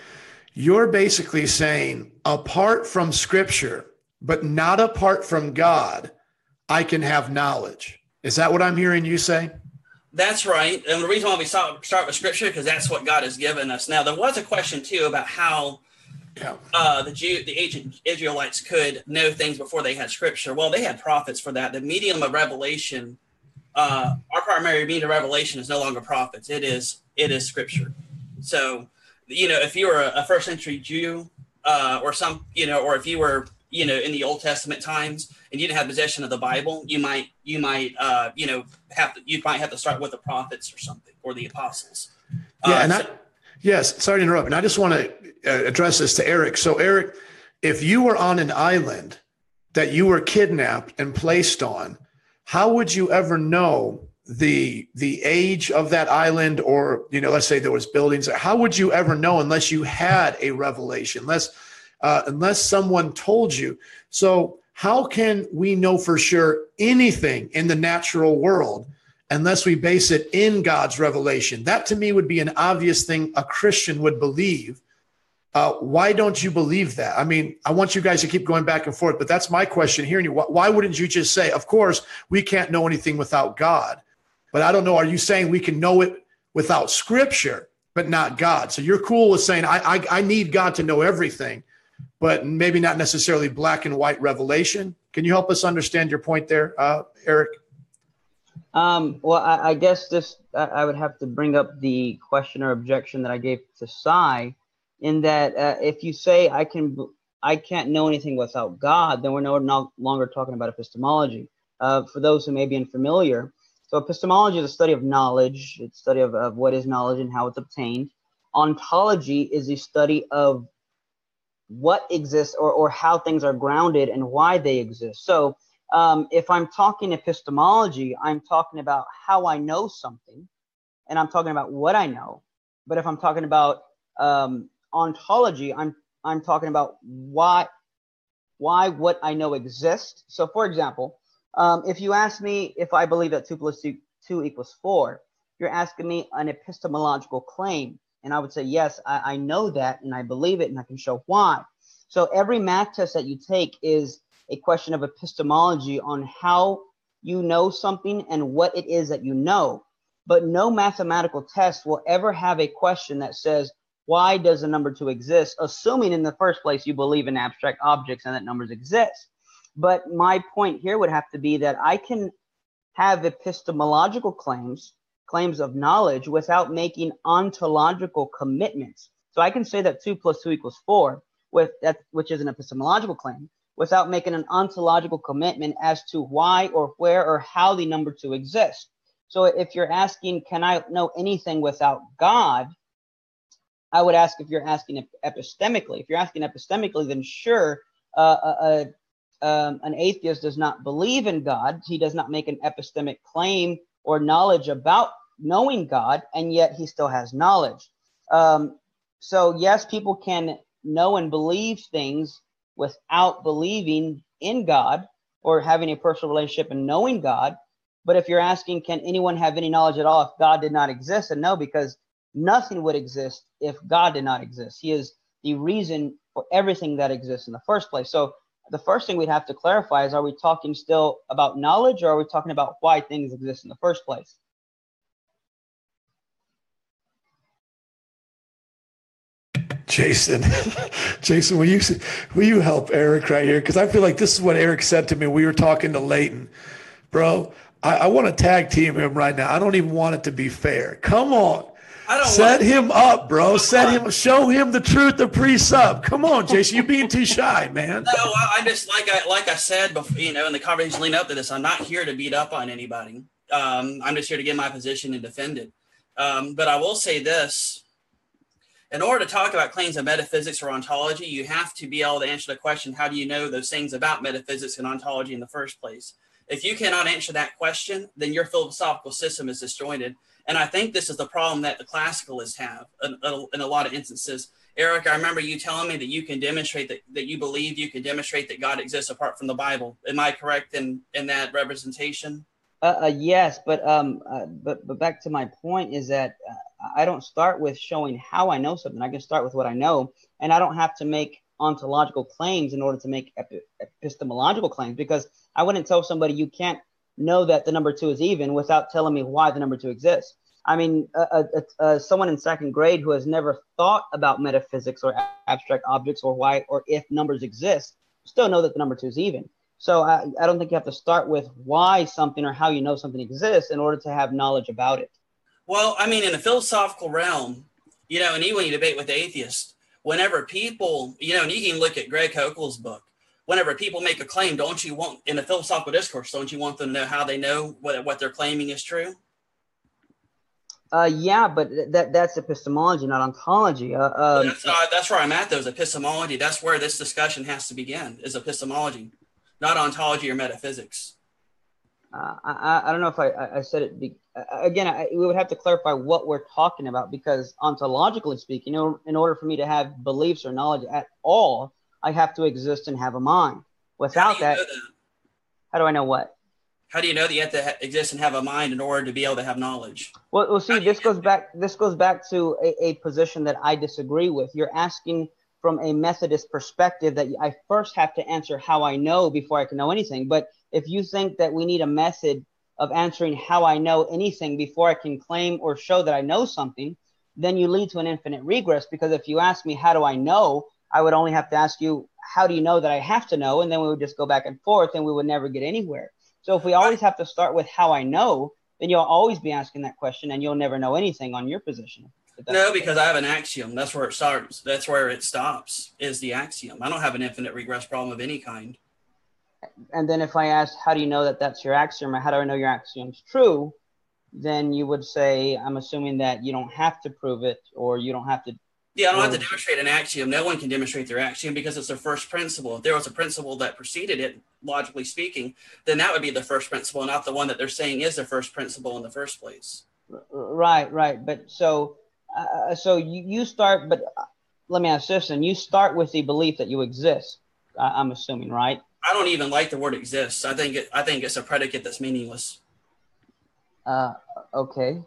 [0.53, 3.85] You're basically saying, apart from scripture,
[4.21, 6.11] but not apart from God,
[6.67, 7.99] I can have knowledge.
[8.21, 9.51] Is that what I'm hearing you say?
[10.11, 10.83] That's right.
[10.87, 13.71] And the reason why we start, start with scripture, because that's what God has given
[13.71, 13.87] us.
[13.87, 15.79] Now, there was a question too about how
[16.37, 16.55] yeah.
[16.73, 20.53] Uh, the Jew, the ancient Israelites could know things before they had scripture.
[20.53, 21.73] Well, they had prophets for that.
[21.73, 23.17] The medium of revelation,
[23.75, 26.49] uh, our primary medium of revelation is no longer prophets.
[26.49, 27.93] It is it is scripture.
[28.41, 28.87] So,
[29.27, 31.29] you know, if you were a, first century Jew,
[31.63, 34.81] uh, or some, you know, or if you were, you know, in the Old Testament
[34.81, 38.47] times and you didn't have possession of the Bible, you might, you might, uh, you
[38.47, 41.45] know, have to, you might have to start with the prophets or something or the
[41.45, 42.09] apostles.
[42.67, 43.07] Yeah, uh, and so, I,
[43.61, 45.13] yes, sorry to interrupt, and I just want to
[45.43, 46.57] address this to Eric.
[46.57, 47.15] So, Eric,
[47.61, 49.19] if you were on an island
[49.73, 51.97] that you were kidnapped and placed on,
[52.45, 56.59] how would you ever know the the age of that island?
[56.59, 59.83] Or you know let's say there was buildings how would you ever know unless you
[59.83, 61.49] had a revelation unless
[62.01, 63.77] uh, unless someone told you?
[64.09, 68.87] So how can we know for sure anything in the natural world
[69.29, 71.63] unless we base it in god's revelation?
[71.63, 74.81] That to me would be an obvious thing a christian would believe
[75.55, 77.17] uh, why don't you believe that?
[77.17, 79.65] I mean, I want you guys to keep going back and forth, but that's my
[79.65, 80.31] question hearing you.
[80.31, 84.01] Why wouldn't you just say, of course, we can't know anything without God?
[84.51, 84.97] But I don't know.
[84.97, 86.25] Are you saying we can know it
[86.55, 88.71] without scripture, but not God?
[88.71, 91.63] So you're cool with saying, I, I, I need God to know everything,
[92.19, 94.95] but maybe not necessarily black and white revelation.
[95.11, 97.49] Can you help us understand your point there, uh, Eric?
[98.73, 102.71] Um, well, I, I, guess this I would have to bring up the question or
[102.71, 104.55] objection that I gave to Sye,
[105.03, 106.97] in that uh, if you say I can
[107.43, 111.49] I can't know anything without God, then we're no, no longer talking about epistemology.
[111.79, 113.53] Uh, for those who may be unfamiliar,
[113.87, 117.31] so epistemology is a study of knowledge, it's study of, of what is knowledge and
[117.31, 118.11] how it's obtained.
[118.55, 120.65] Ontology is the study of
[121.67, 125.25] what exists or, or how things are grounded and why they exist.
[125.25, 125.57] So
[125.93, 130.47] um, if I'm talking epistemology, I'm talking about how I know something,
[131.09, 132.41] and I'm talking about what I know.
[132.87, 133.83] But if I'm talking about
[134.19, 137.67] um, ontology, I'm I'm talking about why
[138.57, 140.23] why what I know exists.
[140.27, 141.19] So, for example,
[141.55, 145.21] um, if you ask me if I believe that two plus two, two equals four,
[145.59, 150.01] you're asking me an epistemological claim, and I would say yes, I, I know that,
[150.01, 151.61] and I believe it, and I can show why.
[152.07, 156.81] So every math test that you take is a question of epistemology on how
[157.21, 159.83] you know something and what it is that you know.
[160.25, 163.71] But no mathematical test will ever have a question that says,
[164.05, 165.55] why does a number two exist?
[165.59, 169.27] Assuming in the first place you believe in abstract objects and that numbers exist.
[169.75, 172.31] But my point here would have to be that I can
[172.93, 174.93] have epistemological claims,
[175.25, 179.09] claims of knowledge, without making ontological commitments.
[179.31, 182.47] So I can say that two plus two equals four, with that, which is an
[182.47, 187.85] epistemological claim without making an ontological commitment as to why or where or how the
[187.85, 188.87] number two exists.
[189.27, 192.67] So if you're asking, can I know anything without God?
[193.93, 196.01] I would ask if you're asking epistemically.
[196.01, 197.81] If you're asking epistemically, then sure,
[198.17, 198.85] uh, uh,
[199.41, 201.81] uh, um, an atheist does not believe in God.
[201.85, 206.87] He does not make an epistemic claim or knowledge about knowing God, and yet he
[206.87, 207.89] still has knowledge.
[208.31, 208.79] Um,
[209.19, 212.41] so yes, people can know and believe things
[212.75, 215.05] without believing in God
[215.43, 217.57] or having a personal relationship and knowing God.
[218.05, 220.89] But if you're asking, can anyone have any knowledge at all if God did not
[220.89, 221.31] exist?
[221.31, 221.97] And no, because
[222.33, 224.79] nothing would exist if God did not exist.
[224.81, 225.13] He is
[225.43, 228.09] the reason for everything that exists in the first place.
[228.09, 228.33] So
[228.71, 232.09] the first thing we'd have to clarify is are we talking still about knowledge or
[232.09, 234.35] are we talking about why things exist in the first place?
[239.87, 240.43] Jason,
[241.21, 241.79] Jason, will you
[242.33, 243.59] will you help Eric right here?
[243.59, 245.27] Because I feel like this is what Eric said to me.
[245.27, 246.49] We were talking to Leighton,
[247.11, 247.53] bro.
[247.83, 249.53] I, I want to tag team him right now.
[249.53, 250.95] I don't even want it to be fair.
[251.01, 251.69] Come on,
[252.25, 253.57] set him up, bro.
[253.57, 254.09] Set him.
[254.09, 256.03] Show him the truth of presup.
[256.03, 256.75] Come on, Jason.
[256.75, 258.03] You're being too shy, man.
[258.03, 260.19] No, I just like I like I said before.
[260.19, 262.53] You know, in the conversation leading up to this, I'm not here to beat up
[262.53, 263.23] on anybody.
[263.51, 265.71] Um, I'm just here to get my position and defend it.
[266.17, 267.83] Um, but I will say this
[268.93, 272.19] in order to talk about claims of metaphysics or ontology, you have to be able
[272.19, 275.39] to answer the question how do you know those things about metaphysics and ontology in
[275.39, 276.13] the first place?
[276.47, 280.15] If you cannot answer that question, then your philosophical system is disjointed.
[280.47, 283.93] And I think this is the problem that the classicalists have in, a lot of
[283.93, 284.49] instances.
[284.75, 287.89] Eric, I remember you telling me that you can demonstrate that, that you believe you
[287.89, 289.97] can demonstrate that God exists apart from the Bible.
[290.07, 292.45] Am I correct in, in that representation?
[292.81, 296.53] Uh, uh, yes, but um, uh, but but back to my point is that uh,
[296.97, 299.01] I don't start with showing how I know something.
[299.01, 302.73] I can start with what I know, and I don't have to make ontological claims
[302.73, 303.33] in order to make
[303.79, 306.79] epistemological claims because I wouldn't tell somebody you can't
[307.17, 310.35] know that the number two is even without telling me why the number two exists.
[310.65, 315.03] I mean, uh, uh, uh, someone in second grade who has never thought about metaphysics
[315.03, 315.13] or
[315.47, 317.95] abstract objects or why or if numbers exist
[318.25, 319.49] still know that the number two is even.
[319.77, 322.81] So I, I don't think you have to start with why something or how you
[322.81, 325.11] know something exists in order to have knowledge about it.
[325.67, 327.65] Well, I mean, in the philosophical realm,
[328.07, 331.69] you know, and even when you debate with atheists, whenever people, you know, and you
[331.69, 333.03] can look at Greg Koukl's book,
[333.53, 336.75] whenever people make a claim, don't you want, in the philosophical discourse, don't you want
[336.79, 339.13] them to know how they know what, what they're claiming is true?
[340.91, 343.93] Uh, yeah, but that that's epistemology, not ontology.
[343.93, 346.35] Uh, um, that's, uh, that's where I'm at, though, is epistemology.
[346.35, 349.11] That's where this discussion has to begin, is epistemology,
[349.61, 351.13] not ontology or metaphysics.
[352.11, 354.15] Uh, I, I don't know if I, I said it be,
[354.51, 354.87] again.
[354.87, 358.73] I, we would have to clarify what we're talking about because ontologically speaking,
[359.05, 361.73] in order for me to have beliefs or knowledge at all,
[362.03, 363.63] I have to exist and have a mind.
[363.97, 364.67] Without that, that,
[365.71, 366.35] how do I know what?
[366.89, 368.79] How do you know that you have to ha- exist and have a mind in
[368.79, 370.11] order to be able to have knowledge?
[370.31, 371.49] Well, well see, this goes back.
[371.55, 374.51] This goes back to a, a position that I disagree with.
[374.53, 375.29] You're asking
[375.61, 379.65] from a Methodist perspective that I first have to answer how I know before I
[379.65, 380.27] can know anything.
[380.27, 382.45] But if you think that we need a method
[382.77, 386.45] of answering how I know anything before I can claim or show that I know
[386.45, 386.97] something,
[387.37, 388.85] then you lead to an infinite regress.
[388.91, 390.67] Because if you ask me, how do I know?
[390.93, 393.37] I would only have to ask you, how do you know that I have to
[393.37, 393.61] know?
[393.61, 396.11] And then we would just go back and forth and we would never get anywhere.
[396.43, 399.51] So if we always have to start with how I know, then you'll always be
[399.51, 402.11] asking that question and you'll never know anything on your position.
[402.49, 403.75] No, because I have an axiom.
[403.75, 404.61] That's where it starts.
[404.61, 406.79] That's where it stops, is the axiom.
[406.81, 408.77] I don't have an infinite regress problem of any kind.
[409.93, 412.31] And then if I ask, how do you know that that's your axiom or how
[412.31, 413.73] do I know your axiom's true?
[414.33, 418.11] Then you would say, I'm assuming that you don't have to prove it or you
[418.11, 418.55] don't have to
[418.95, 420.29] yeah, I don't have to demonstrate an axiom.
[420.29, 422.77] No one can demonstrate their axiom because it's the first principle.
[422.77, 426.43] If there was a principle that preceded it, logically speaking, then that would be the
[426.43, 429.41] first principle, not the one that they're saying is the first principle in the first
[429.41, 429.83] place.
[430.31, 431.25] Right, right.
[431.25, 431.97] But so,
[432.37, 434.25] uh, so you, you start, but uh,
[434.67, 437.39] let me ask this, and you start with the belief that you exist.
[437.79, 438.79] I'm assuming, right?
[439.09, 440.45] I don't even like the word exists.
[440.45, 442.59] I think it, I think it's a predicate that's meaningless.
[443.85, 444.13] Uh,
[444.53, 445.01] okay.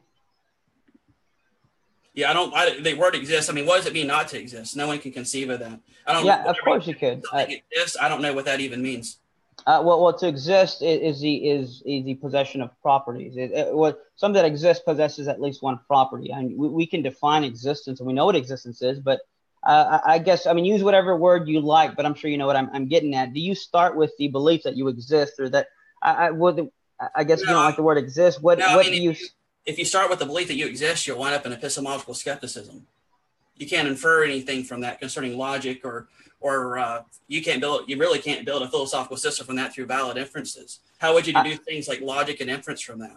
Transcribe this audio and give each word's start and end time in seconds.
Yeah, 2.16 2.30
I 2.30 2.32
don't. 2.32 2.52
I, 2.54 2.80
the 2.80 2.94
word 2.94 3.14
exists. 3.14 3.50
I 3.50 3.52
mean, 3.52 3.66
what 3.66 3.76
does 3.76 3.86
it 3.86 3.92
mean 3.92 4.06
not 4.06 4.28
to 4.28 4.40
exist? 4.40 4.74
No 4.74 4.86
one 4.86 4.98
can 4.98 5.12
conceive 5.12 5.50
of 5.50 5.60
that. 5.60 5.78
I 6.06 6.14
don't. 6.14 6.24
Yeah, 6.24 6.44
of 6.44 6.56
course 6.64 6.86
you 6.86 6.94
could. 6.94 7.22
I, 7.30 7.60
exists. 7.70 7.98
I 8.00 8.08
don't 8.08 8.22
know 8.22 8.32
what 8.32 8.46
that 8.46 8.58
even 8.60 8.82
means. 8.82 9.18
Uh, 9.66 9.82
well, 9.84 10.02
well, 10.02 10.16
to 10.16 10.26
exist 10.26 10.80
is, 10.80 11.16
is 11.16 11.20
the 11.20 11.36
is, 11.36 11.82
is 11.84 12.04
the 12.06 12.14
possession 12.14 12.62
of 12.62 12.70
properties. 12.80 13.36
It, 13.36 13.50
it, 13.52 13.74
what 13.74 13.98
something 14.16 14.40
that 14.40 14.46
exists 14.46 14.82
possesses 14.82 15.28
at 15.28 15.42
least 15.42 15.62
one 15.62 15.78
property. 15.86 16.32
I 16.32 16.40
mean, 16.40 16.56
we, 16.56 16.68
we 16.68 16.86
can 16.86 17.02
define 17.02 17.44
existence, 17.44 18.00
and 18.00 18.06
we 18.06 18.14
know 18.14 18.24
what 18.24 18.36
existence 18.36 18.80
is. 18.80 18.98
But 18.98 19.20
uh, 19.66 20.00
I, 20.06 20.14
I 20.14 20.18
guess 20.18 20.46
I 20.46 20.54
mean 20.54 20.64
use 20.64 20.82
whatever 20.82 21.14
word 21.16 21.48
you 21.48 21.60
like. 21.60 21.96
But 21.96 22.06
I'm 22.06 22.14
sure 22.14 22.30
you 22.30 22.38
know 22.38 22.46
what 22.46 22.56
I'm, 22.56 22.70
I'm 22.72 22.88
getting 22.88 23.14
at. 23.14 23.34
Do 23.34 23.40
you 23.40 23.54
start 23.54 23.94
with 23.94 24.12
the 24.18 24.28
belief 24.28 24.62
that 24.62 24.74
you 24.74 24.88
exist, 24.88 25.34
or 25.38 25.50
that 25.50 25.68
I, 26.02 26.28
I 26.28 26.30
would? 26.30 26.70
I 27.14 27.24
guess 27.24 27.40
no, 27.40 27.48
you 27.48 27.54
don't 27.56 27.64
like 27.64 27.76
the 27.76 27.82
word 27.82 27.98
exist. 27.98 28.42
What 28.42 28.58
no, 28.58 28.74
what 28.76 28.86
I 28.86 28.90
mean, 28.90 29.00
do 29.00 29.04
you? 29.04 29.10
if 29.10 29.20
you 29.78 29.84
start 29.84 30.08
with 30.08 30.20
the 30.20 30.26
belief 30.26 30.46
that 30.48 30.54
you 30.54 30.66
exist, 30.66 31.06
you'll 31.06 31.18
wind 31.18 31.34
up 31.34 31.44
in 31.44 31.52
epistemological 31.52 32.14
skepticism. 32.14 32.86
You 33.56 33.66
can't 33.66 33.88
infer 33.88 34.24
anything 34.24 34.64
from 34.64 34.80
that 34.82 35.00
concerning 35.00 35.36
logic, 35.36 35.84
or 35.84 36.08
or 36.40 36.78
uh, 36.78 37.02
you 37.26 37.42
can't 37.42 37.60
build. 37.60 37.88
You 37.88 37.98
really 37.98 38.20
can't 38.20 38.46
build 38.46 38.62
a 38.62 38.68
philosophical 38.68 39.16
system 39.16 39.46
from 39.46 39.56
that 39.56 39.74
through 39.74 39.86
valid 39.86 40.16
inferences. 40.16 40.80
How 40.98 41.14
would 41.14 41.26
you 41.26 41.32
deduce 41.32 41.58
I, 41.58 41.62
things 41.62 41.88
like 41.88 42.00
logic 42.00 42.40
and 42.40 42.48
inference 42.48 42.80
from 42.80 43.00
that? 43.00 43.16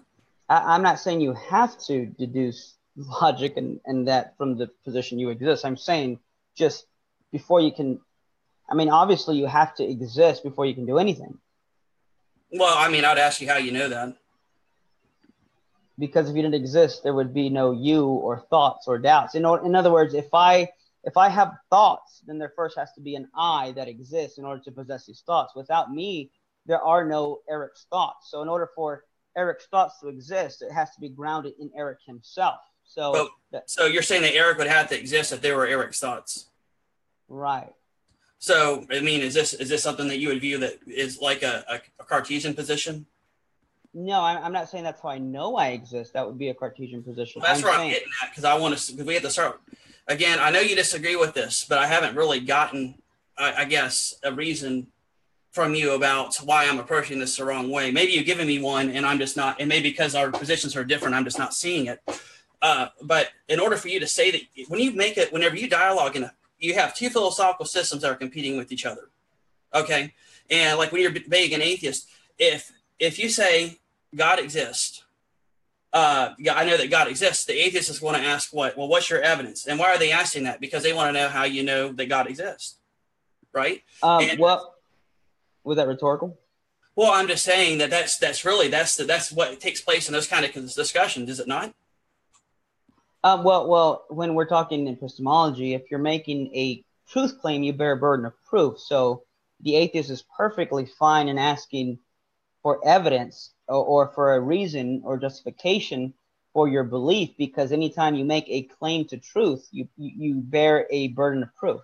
I, 0.50 0.76
am 0.76 0.82
not 0.82 1.00
saying 1.00 1.22
you 1.22 1.34
have 1.34 1.78
to 1.86 2.08
deduce 2.08 2.74
logic 2.96 3.58
and, 3.58 3.80
and 3.86 4.08
that 4.08 4.36
from 4.38 4.58
the 4.58 4.68
position 4.84 5.20
you 5.20 5.30
exist. 5.30 5.66
I'm 5.66 5.78
saying 5.78 6.20
just 6.56 6.86
before 7.32 7.62
you 7.62 7.72
can. 7.72 8.00
I 8.72 8.76
mean, 8.76 8.90
obviously, 8.90 9.38
you 9.38 9.46
have 9.46 9.76
to 9.76 9.84
exist 9.84 10.44
before 10.44 10.66
you 10.66 10.74
can 10.74 10.86
do 10.86 11.00
anything. 11.00 11.38
Well, 12.52 12.76
I 12.76 12.90
mean, 12.90 13.06
I'd 13.06 13.18
ask 13.18 13.42
you 13.42 13.48
how 13.48 13.58
you 13.58 13.72
know 13.72 13.90
that 13.90 14.16
because 16.00 16.30
if 16.30 16.36
you 16.36 16.42
didn't 16.42 16.56
exist, 16.56 17.04
there 17.04 17.14
would 17.14 17.34
be 17.34 17.50
no 17.50 17.72
you 17.72 18.06
or 18.08 18.46
thoughts 18.50 18.88
or 18.88 18.98
doubts. 18.98 19.36
In, 19.36 19.46
in 19.46 19.76
other 19.76 19.92
words, 19.92 20.14
if 20.14 20.34
I 20.34 20.70
if 21.04 21.16
I 21.18 21.30
have 21.30 21.54
thoughts, 21.70 22.22
then 22.26 22.38
there 22.38 22.52
first 22.56 22.78
has 22.78 22.92
to 22.94 23.02
be 23.02 23.16
an 23.16 23.30
I 23.36 23.72
that 23.74 23.88
exists 23.88 24.38
in 24.38 24.46
order 24.46 24.62
to 24.64 24.72
possess 24.72 25.06
these 25.06 25.24
thoughts. 25.26 25.56
Without 25.56 25.92
me, 25.92 26.32
there 26.66 26.82
are 26.82 27.06
no 27.06 27.40
Eric's 27.50 27.86
thoughts. 27.90 28.30
So 28.30 28.42
in 28.42 28.50
order 28.50 28.70
for 28.76 29.06
Eric's 29.38 29.66
thoughts 29.68 30.00
to 30.02 30.08
exist, 30.10 30.62
it 30.62 30.72
has 30.72 30.94
to 30.96 31.02
be 31.02 31.10
grounded 31.10 31.54
in 31.60 31.72
Eric 31.76 32.00
himself. 32.06 32.60
So, 32.84 33.30
that, 33.52 33.70
so 33.70 33.86
you're 33.86 34.02
saying 34.02 34.24
that 34.24 34.34
Eric 34.34 34.58
would 34.58 34.68
have 34.68 34.90
to 34.90 35.00
exist 35.00 35.32
if 35.32 35.42
there 35.42 35.56
were 35.56 35.68
Eric's 35.68 36.00
thoughts, 36.00 36.48
right? 37.28 37.72
So 38.40 38.86
I 38.92 39.02
mean, 39.02 39.22
is 39.22 39.34
this 39.34 39.54
is 39.54 39.70
this 39.70 39.84
something 39.84 40.08
that 40.08 40.18
you 40.18 40.30
would 40.30 40.42
view 40.42 40.58
that 40.60 40.80
is 40.88 41.22
like 41.22 41.44
a, 41.44 41.64
a, 41.70 41.82
a 42.02 42.06
Cartesian 42.06 42.56
position? 42.56 43.06
No, 43.94 44.22
I'm 44.22 44.54
not 44.54 44.70
saying 44.70 44.84
that's 44.84 45.02
how 45.02 45.10
I 45.10 45.18
know 45.18 45.56
I 45.56 45.70
exist. 45.70 46.14
That 46.14 46.26
would 46.26 46.38
be 46.38 46.50
a 46.50 46.54
Cartesian 46.54 47.02
position. 47.02 47.42
Well, 47.42 47.52
that's 47.52 47.64
I'm 47.64 47.66
where 47.66 47.74
saying, 47.74 47.88
I'm 47.88 47.94
getting 47.94 48.10
at 48.24 48.30
because 48.30 48.44
I 48.44 48.58
want 48.58 48.78
to. 48.78 48.92
Because 48.92 49.08
we 49.08 49.14
have 49.16 49.24
to 49.24 49.32
start 49.32 49.62
again. 50.08 50.38
I 50.40 50.52
know 50.52 50.60
you 50.60 50.76
disagree 50.76 51.16
with 51.16 51.34
this, 51.34 51.66
but 51.68 51.80
I 51.80 51.88
haven't 51.88 52.16
really 52.16 52.40
gotten, 52.40 52.96
I, 53.36 53.62
I, 53.62 53.66
guess, 53.66 54.14
a 54.24 54.32
reason 54.32 54.88
from 55.52 55.74
you 55.74 55.94
about 55.94 56.36
why 56.38 56.68
I'm 56.68 56.78
approaching 56.78 57.18
this 57.18 57.38
the 57.38 57.46
wrong 57.46 57.72
way. 57.72 57.90
Maybe 57.90 58.12
you've 58.12 58.28
given 58.28 58.48
me 58.48 58.62
one, 58.62 58.92
and 58.92 59.08
I'm 59.08 59.18
just 59.18 59.36
not. 59.36 59.60
And 59.60 59.68
maybe 59.68 59.90
because 59.90 60.14
our 60.14 60.30
positions 60.30 60.76
are 60.76 60.84
different, 60.84 61.16
I'm 61.16 61.26
just 61.26 61.40
not 61.40 61.56
seeing 61.56 61.88
it. 61.88 62.00
Uh, 62.62 62.90
but 63.02 63.30
in 63.48 63.60
order 63.60 63.76
for 63.76 63.88
you 63.88 64.00
to 64.02 64.08
say 64.08 64.30
that, 64.32 64.42
when 64.68 64.80
you 64.80 64.92
make 64.92 65.18
it, 65.18 65.34
whenever 65.34 65.56
you 65.56 65.68
dialogue 65.68 66.16
in 66.16 66.24
a, 66.24 66.34
you 66.60 66.76
have 66.76 66.94
two 66.94 67.10
philosophical 67.10 67.66
systems 67.66 68.04
that 68.04 68.12
are 68.12 68.16
competing 68.16 68.56
with 68.56 68.72
each 68.72 68.86
other. 68.86 69.10
Okay, 69.74 70.14
and 70.52 70.78
like 70.78 70.92
when 70.92 71.02
you're 71.02 71.12
being 71.12 71.54
an 71.56 71.62
atheist, 71.62 72.08
if 72.38 72.72
if 73.00 73.18
you 73.18 73.30
say 73.30 73.80
God 74.16 74.40
exists, 74.40 75.04
uh, 75.92 76.34
I 76.52 76.66
know 76.66 76.78
that 76.78 76.92
God 76.92 77.08
exists. 77.08 77.46
The 77.46 77.54
atheist 77.54 77.90
is 77.90 78.00
going 78.00 78.20
to 78.20 78.28
ask, 78.28 78.54
"What? 78.54 78.78
Well, 78.78 78.88
what's 78.88 79.10
your 79.10 79.22
evidence?" 79.22 79.66
And 79.66 79.80
why 79.80 79.88
are 79.88 79.98
they 79.98 80.12
asking 80.12 80.44
that? 80.44 80.62
Because 80.62 80.84
they 80.84 80.94
want 80.94 81.16
to 81.16 81.20
know 81.20 81.30
how 81.30 81.46
you 81.46 81.64
know 81.64 81.92
that 81.94 82.08
God 82.08 82.28
exists, 82.28 82.78
right? 83.54 83.82
Um, 84.04 84.24
and, 84.24 84.40
well, 84.40 84.76
was 85.64 85.78
that 85.78 85.88
rhetorical? 85.88 86.38
Well, 86.96 87.12
I'm 87.12 87.28
just 87.28 87.44
saying 87.44 87.80
that 87.80 87.90
that's 87.90 88.18
that's 88.18 88.46
really 88.46 88.68
that's 88.68 88.98
the, 88.98 89.06
that's 89.06 89.32
what 89.32 89.60
takes 89.60 89.82
place 89.82 90.08
in 90.08 90.14
those 90.14 90.28
kind 90.28 90.46
of 90.46 90.54
discussions, 90.76 91.30
is 91.30 91.40
it 91.40 91.48
not? 91.48 91.74
Um, 93.24 93.44
well, 93.44 93.68
well, 93.68 94.06
when 94.10 94.36
we're 94.36 94.46
talking 94.46 94.88
epistemology, 94.88 95.74
if 95.74 95.90
you're 95.90 96.00
making 96.00 96.54
a 96.56 96.84
truth 97.10 97.40
claim, 97.42 97.64
you 97.64 97.74
bear 97.74 97.94
a 97.94 97.98
burden 97.98 98.26
of 98.26 98.34
proof. 98.46 98.80
So 98.80 99.24
the 99.62 99.76
atheist 99.76 100.10
is 100.10 100.24
perfectly 100.38 100.86
fine 100.86 101.28
in 101.28 101.38
asking 101.38 102.00
for 102.62 102.86
evidence 102.86 103.52
or, 103.68 103.84
or 103.84 104.08
for 104.10 104.36
a 104.36 104.40
reason 104.40 105.02
or 105.04 105.18
justification 105.18 106.14
for 106.54 106.68
your 106.68 106.84
belief 106.84 107.30
because 107.38 107.72
anytime 107.72 108.16
you 108.16 108.26
make 108.26 108.46
a 108.48 108.64
claim 108.64 109.06
to 109.06 109.18
truth 109.18 109.68
you 109.72 109.88
you 109.98 110.36
bear 110.36 110.88
a 110.90 111.10
burden 111.10 111.44
of 111.44 111.56
proof. 111.56 111.82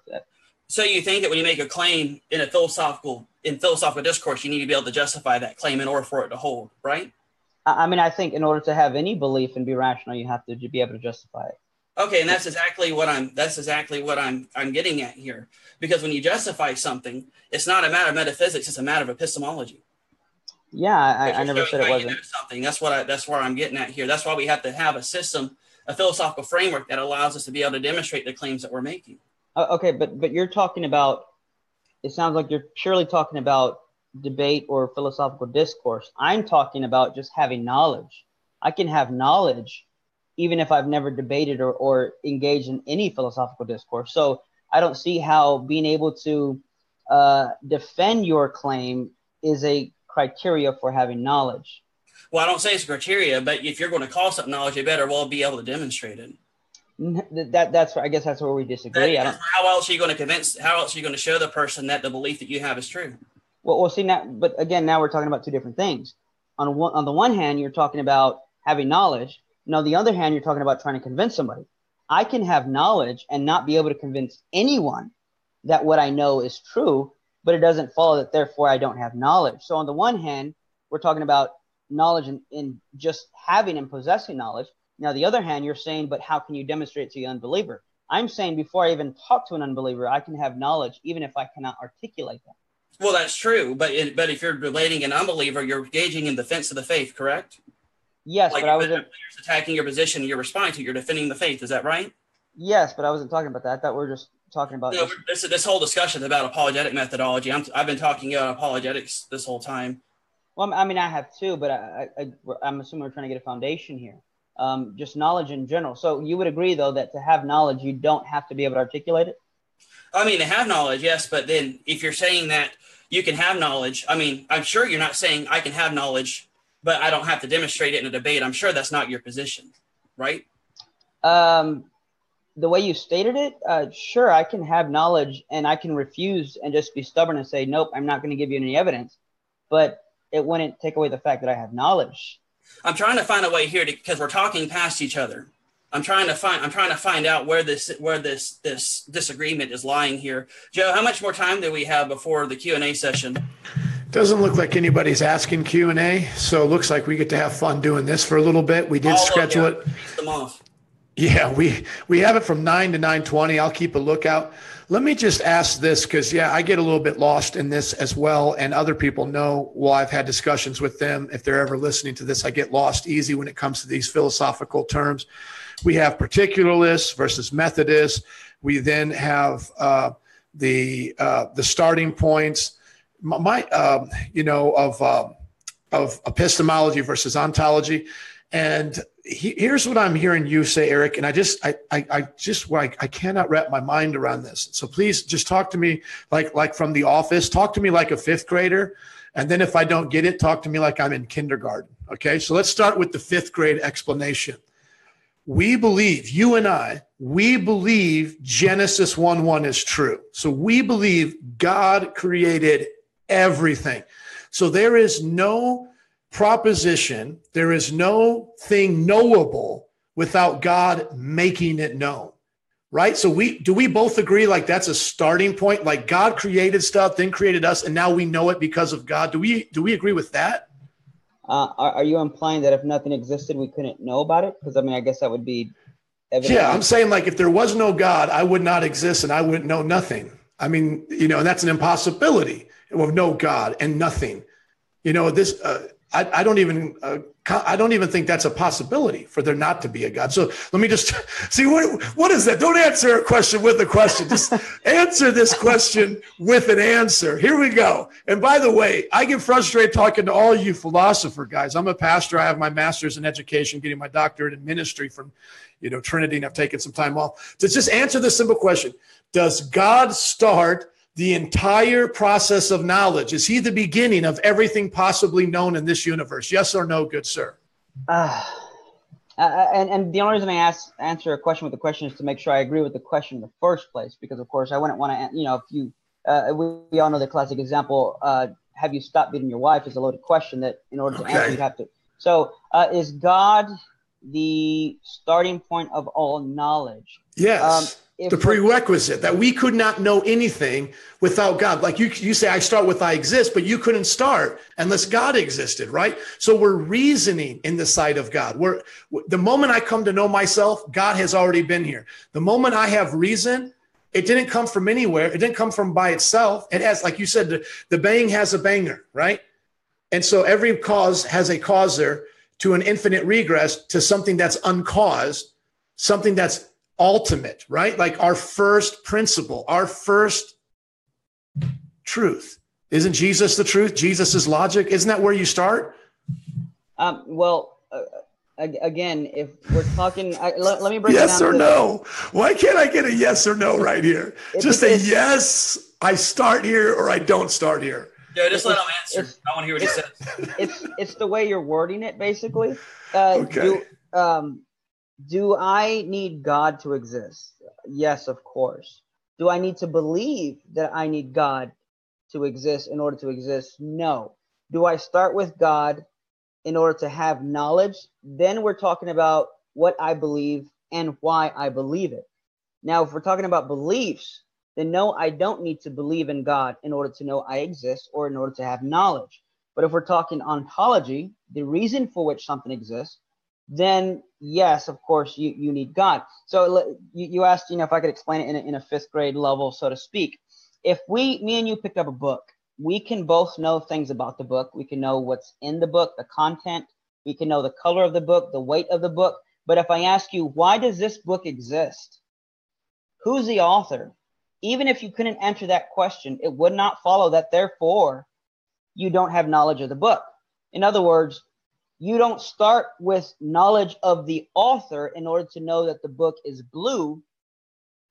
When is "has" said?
311.17-311.35, 316.79-317.03, 318.29-318.53, 321.25-321.49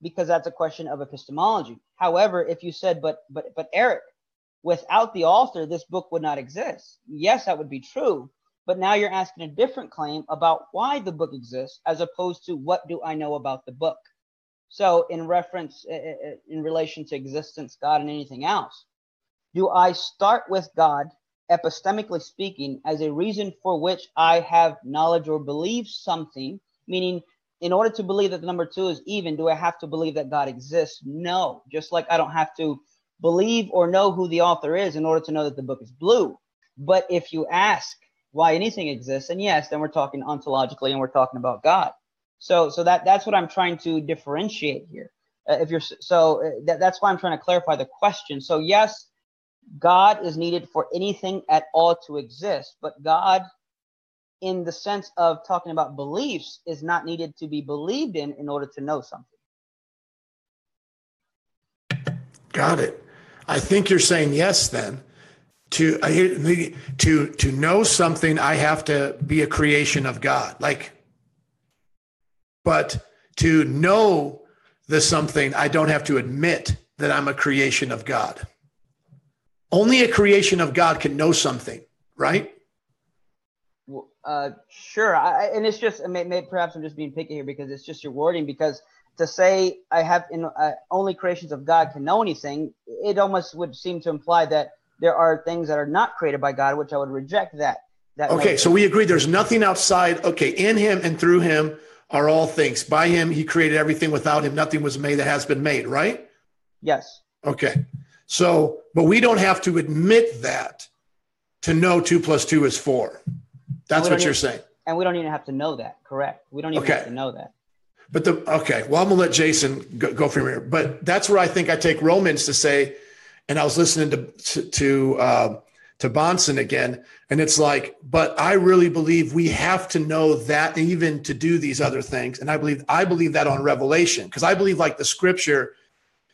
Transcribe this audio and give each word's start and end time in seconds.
because 0.02 0.28
that's 0.28 0.46
a 0.46 0.52
question 0.52 0.88
of 0.88 1.00
epistemology. 1.00 1.78
However, 1.96 2.44
if 2.44 2.62
you 2.62 2.72
said, 2.72 3.00
but 3.02 3.18
but 3.30 3.46
but 3.54 3.68
Eric, 3.72 4.02
without 4.62 5.12
the 5.14 5.24
author, 5.24 5.66
this 5.66 5.84
book 5.84 6.10
would 6.12 6.22
not 6.22 6.38
exist. 6.38 6.98
Yes, 7.06 7.44
that 7.44 7.58
would 7.58 7.70
be 7.70 7.80
true. 7.80 8.30
But 8.66 8.78
now 8.78 8.94
you're 8.94 9.12
asking 9.12 9.44
a 9.44 9.54
different 9.54 9.90
claim 9.90 10.24
about 10.28 10.66
why 10.72 10.98
the 10.98 11.12
book 11.12 11.34
exists 11.34 11.80
as 11.86 12.00
opposed 12.00 12.46
to 12.46 12.56
what 12.56 12.88
do 12.88 13.02
I 13.02 13.14
know 13.14 13.34
about 13.34 13.66
the 13.66 13.72
book. 13.72 13.98
So, 14.70 15.06
in 15.10 15.26
reference, 15.26 15.84
eh, 15.88 15.94
eh, 15.94 16.14
eh, 16.24 16.34
in 16.48 16.62
relation 16.62 17.04
to 17.06 17.16
existence, 17.16 17.76
God, 17.80 18.00
and 18.00 18.10
anything 18.10 18.44
else, 18.44 18.86
do 19.54 19.68
I 19.68 19.92
start 19.92 20.44
with 20.48 20.68
God, 20.76 21.06
epistemically 21.50 22.22
speaking, 22.22 22.80
as 22.84 23.00
a 23.00 23.12
reason 23.12 23.52
for 23.62 23.80
which 23.80 24.08
I 24.16 24.40
have 24.40 24.76
knowledge 24.84 25.28
or 25.28 25.38
believe 25.38 25.86
something? 25.86 26.60
Meaning, 26.86 27.22
in 27.60 27.72
order 27.72 27.90
to 27.96 28.02
believe 28.02 28.32
that 28.32 28.40
the 28.40 28.46
number 28.46 28.66
two 28.66 28.88
is 28.88 29.00
even, 29.06 29.36
do 29.36 29.48
I 29.48 29.54
have 29.54 29.78
to 29.78 29.86
believe 29.86 30.14
that 30.16 30.30
God 30.30 30.48
exists? 30.48 31.00
No. 31.04 31.62
Just 31.70 31.92
like 31.92 32.06
I 32.10 32.16
don't 32.16 32.32
have 32.32 32.54
to 32.56 32.80
believe 33.20 33.68
or 33.70 33.90
know 33.90 34.12
who 34.12 34.28
the 34.28 34.42
author 34.42 34.76
is 34.76 34.96
in 34.96 35.06
order 35.06 35.24
to 35.24 35.32
know 35.32 35.44
that 35.44 35.56
the 35.56 35.62
book 35.62 35.80
is 35.80 35.90
blue. 35.90 36.36
But 36.76 37.06
if 37.08 37.32
you 37.32 37.46
ask 37.46 37.96
why 38.32 38.54
anything 38.54 38.88
exists, 38.88 39.30
and 39.30 39.40
yes, 39.40 39.68
then 39.68 39.80
we're 39.80 39.88
talking 39.88 40.22
ontologically 40.22 40.90
and 40.90 40.98
we're 40.98 41.08
talking 41.08 41.38
about 41.38 41.62
God. 41.62 41.92
So, 42.38 42.68
so 42.68 42.84
that 42.84 43.04
that's 43.04 43.24
what 43.24 43.34
I'm 43.34 43.48
trying 43.48 43.78
to 43.78 44.00
differentiate 44.00 44.86
here. 44.90 45.10
Uh, 45.48 45.58
if 45.60 45.70
you're 45.70 45.80
so, 45.80 46.44
uh, 46.44 46.50
that, 46.66 46.80
that's 46.80 47.00
why 47.00 47.10
I'm 47.10 47.18
trying 47.18 47.38
to 47.38 47.42
clarify 47.42 47.76
the 47.76 47.86
question. 47.86 48.40
So, 48.40 48.58
yes, 48.58 49.06
God 49.78 50.24
is 50.24 50.36
needed 50.36 50.68
for 50.68 50.86
anything 50.94 51.42
at 51.48 51.64
all 51.72 51.96
to 52.06 52.16
exist, 52.16 52.76
but 52.80 53.02
God, 53.02 53.42
in 54.40 54.64
the 54.64 54.72
sense 54.72 55.10
of 55.16 55.38
talking 55.46 55.72
about 55.72 55.96
beliefs, 55.96 56.60
is 56.66 56.82
not 56.82 57.04
needed 57.04 57.36
to 57.38 57.46
be 57.46 57.60
believed 57.60 58.16
in 58.16 58.32
in 58.34 58.48
order 58.48 58.66
to 58.74 58.80
know 58.80 59.00
something. 59.00 59.26
Got 62.52 62.78
it. 62.78 63.02
I 63.48 63.58
think 63.58 63.90
you're 63.90 63.98
saying 63.98 64.32
yes 64.32 64.68
then. 64.68 65.02
To 65.70 65.98
to 66.98 67.28
to 67.32 67.52
know 67.52 67.82
something, 67.82 68.38
I 68.38 68.54
have 68.54 68.84
to 68.84 69.16
be 69.26 69.42
a 69.42 69.46
creation 69.46 70.06
of 70.06 70.20
God. 70.20 70.54
Like, 70.60 70.92
but 72.64 73.04
to 73.36 73.64
know 73.64 74.42
the 74.86 75.00
something, 75.00 75.52
I 75.54 75.66
don't 75.68 75.88
have 75.88 76.04
to 76.04 76.18
admit 76.18 76.76
that 76.98 77.10
I'm 77.10 77.26
a 77.26 77.34
creation 77.34 77.90
of 77.90 78.04
God. 78.04 78.46
Only 79.74 80.02
a 80.02 80.08
creation 80.08 80.60
of 80.60 80.72
God 80.72 81.00
can 81.00 81.16
know 81.16 81.32
something, 81.32 81.84
right? 82.16 82.54
Uh, 84.24 84.50
sure. 84.70 85.16
I, 85.16 85.46
and 85.46 85.66
it's 85.66 85.78
just 85.78 86.06
may, 86.06 86.22
may, 86.22 86.42
perhaps 86.42 86.76
I'm 86.76 86.82
just 86.82 86.94
being 86.94 87.10
picky 87.10 87.34
here 87.34 87.42
because 87.42 87.72
it's 87.72 87.84
just 87.84 88.04
your 88.04 88.12
wording. 88.12 88.46
Because 88.46 88.80
to 89.18 89.26
say 89.26 89.78
I 89.90 90.02
have 90.02 90.26
in, 90.30 90.44
uh, 90.44 90.72
only 90.92 91.12
creations 91.12 91.50
of 91.50 91.64
God 91.64 91.90
can 91.92 92.04
know 92.04 92.22
anything, 92.22 92.72
it 92.86 93.18
almost 93.18 93.56
would 93.56 93.74
seem 93.74 94.00
to 94.02 94.10
imply 94.10 94.46
that 94.46 94.74
there 95.00 95.16
are 95.16 95.42
things 95.44 95.66
that 95.66 95.76
are 95.76 95.88
not 95.88 96.14
created 96.14 96.40
by 96.40 96.52
God, 96.52 96.78
which 96.78 96.92
I 96.92 96.98
would 96.98 97.10
reject 97.10 97.58
that. 97.58 97.78
that 98.14 98.30
okay, 98.30 98.56
so 98.56 98.70
we 98.70 98.84
agree 98.84 99.06
there's 99.06 99.26
nothing 99.26 99.64
outside. 99.64 100.24
Okay, 100.24 100.50
in 100.50 100.76
Him 100.76 101.00
and 101.02 101.18
through 101.18 101.40
Him 101.40 101.76
are 102.10 102.28
all 102.28 102.46
things. 102.46 102.84
By 102.84 103.08
Him, 103.08 103.28
He 103.32 103.42
created 103.42 103.76
everything. 103.76 104.12
Without 104.12 104.44
Him, 104.44 104.54
nothing 104.54 104.82
was 104.82 105.00
made 105.00 105.16
that 105.16 105.26
has 105.26 105.44
been 105.46 105.64
made. 105.64 105.88
Right? 105.88 106.28
Yes. 106.80 107.22
Okay. 107.44 107.86
So, 108.26 108.80
but 108.94 109.04
we 109.04 109.20
don't 109.20 109.38
have 109.38 109.60
to 109.62 109.78
admit 109.78 110.42
that 110.42 110.88
to 111.62 111.74
know 111.74 112.00
two 112.00 112.20
plus 112.20 112.44
two 112.44 112.64
is 112.64 112.76
four. 112.78 113.22
That's 113.88 114.08
what 114.08 114.24
you're 114.24 114.34
saying. 114.34 114.60
And 114.86 114.96
we 114.96 115.04
don't 115.04 115.16
even 115.16 115.30
have 115.30 115.44
to 115.46 115.52
know 115.52 115.76
that, 115.76 115.98
correct? 116.04 116.46
We 116.50 116.62
don't 116.62 116.74
even 116.74 116.84
okay. 116.84 116.94
have 116.94 117.04
to 117.06 117.10
know 117.10 117.32
that. 117.32 117.52
But 118.10 118.24
the 118.24 118.32
okay, 118.60 118.84
well, 118.88 119.02
I'm 119.02 119.08
gonna 119.08 119.20
let 119.20 119.32
Jason 119.32 119.84
go, 119.98 120.12
go 120.12 120.28
from 120.28 120.42
here. 120.42 120.60
But 120.60 121.04
that's 121.04 121.28
where 121.28 121.38
I 121.38 121.48
think 121.48 121.70
I 121.70 121.76
take 121.76 122.00
Romans 122.02 122.44
to 122.46 122.54
say, 122.54 122.96
and 123.48 123.58
I 123.58 123.64
was 123.64 123.78
listening 123.78 124.10
to 124.10 124.16
to 124.26 124.62
to, 124.70 125.18
uh, 125.18 125.60
to 126.00 126.10
Bahnsen 126.10 126.58
again, 126.58 127.02
and 127.30 127.40
it's 127.40 127.58
like, 127.58 127.96
but 128.02 128.38
I 128.38 128.52
really 128.52 128.90
believe 128.90 129.32
we 129.32 129.48
have 129.48 129.88
to 129.88 129.98
know 129.98 130.34
that 130.34 130.76
even 130.76 131.22
to 131.22 131.34
do 131.34 131.58
these 131.58 131.80
other 131.80 132.02
things, 132.02 132.40
and 132.40 132.50
I 132.50 132.58
believe 132.58 132.84
I 132.88 133.04
believe 133.04 133.32
that 133.32 133.46
on 133.46 133.62
Revelation 133.62 134.26
because 134.26 134.42
I 134.42 134.54
believe 134.54 134.78
like 134.78 134.98
the 134.98 135.04
Scripture 135.04 135.74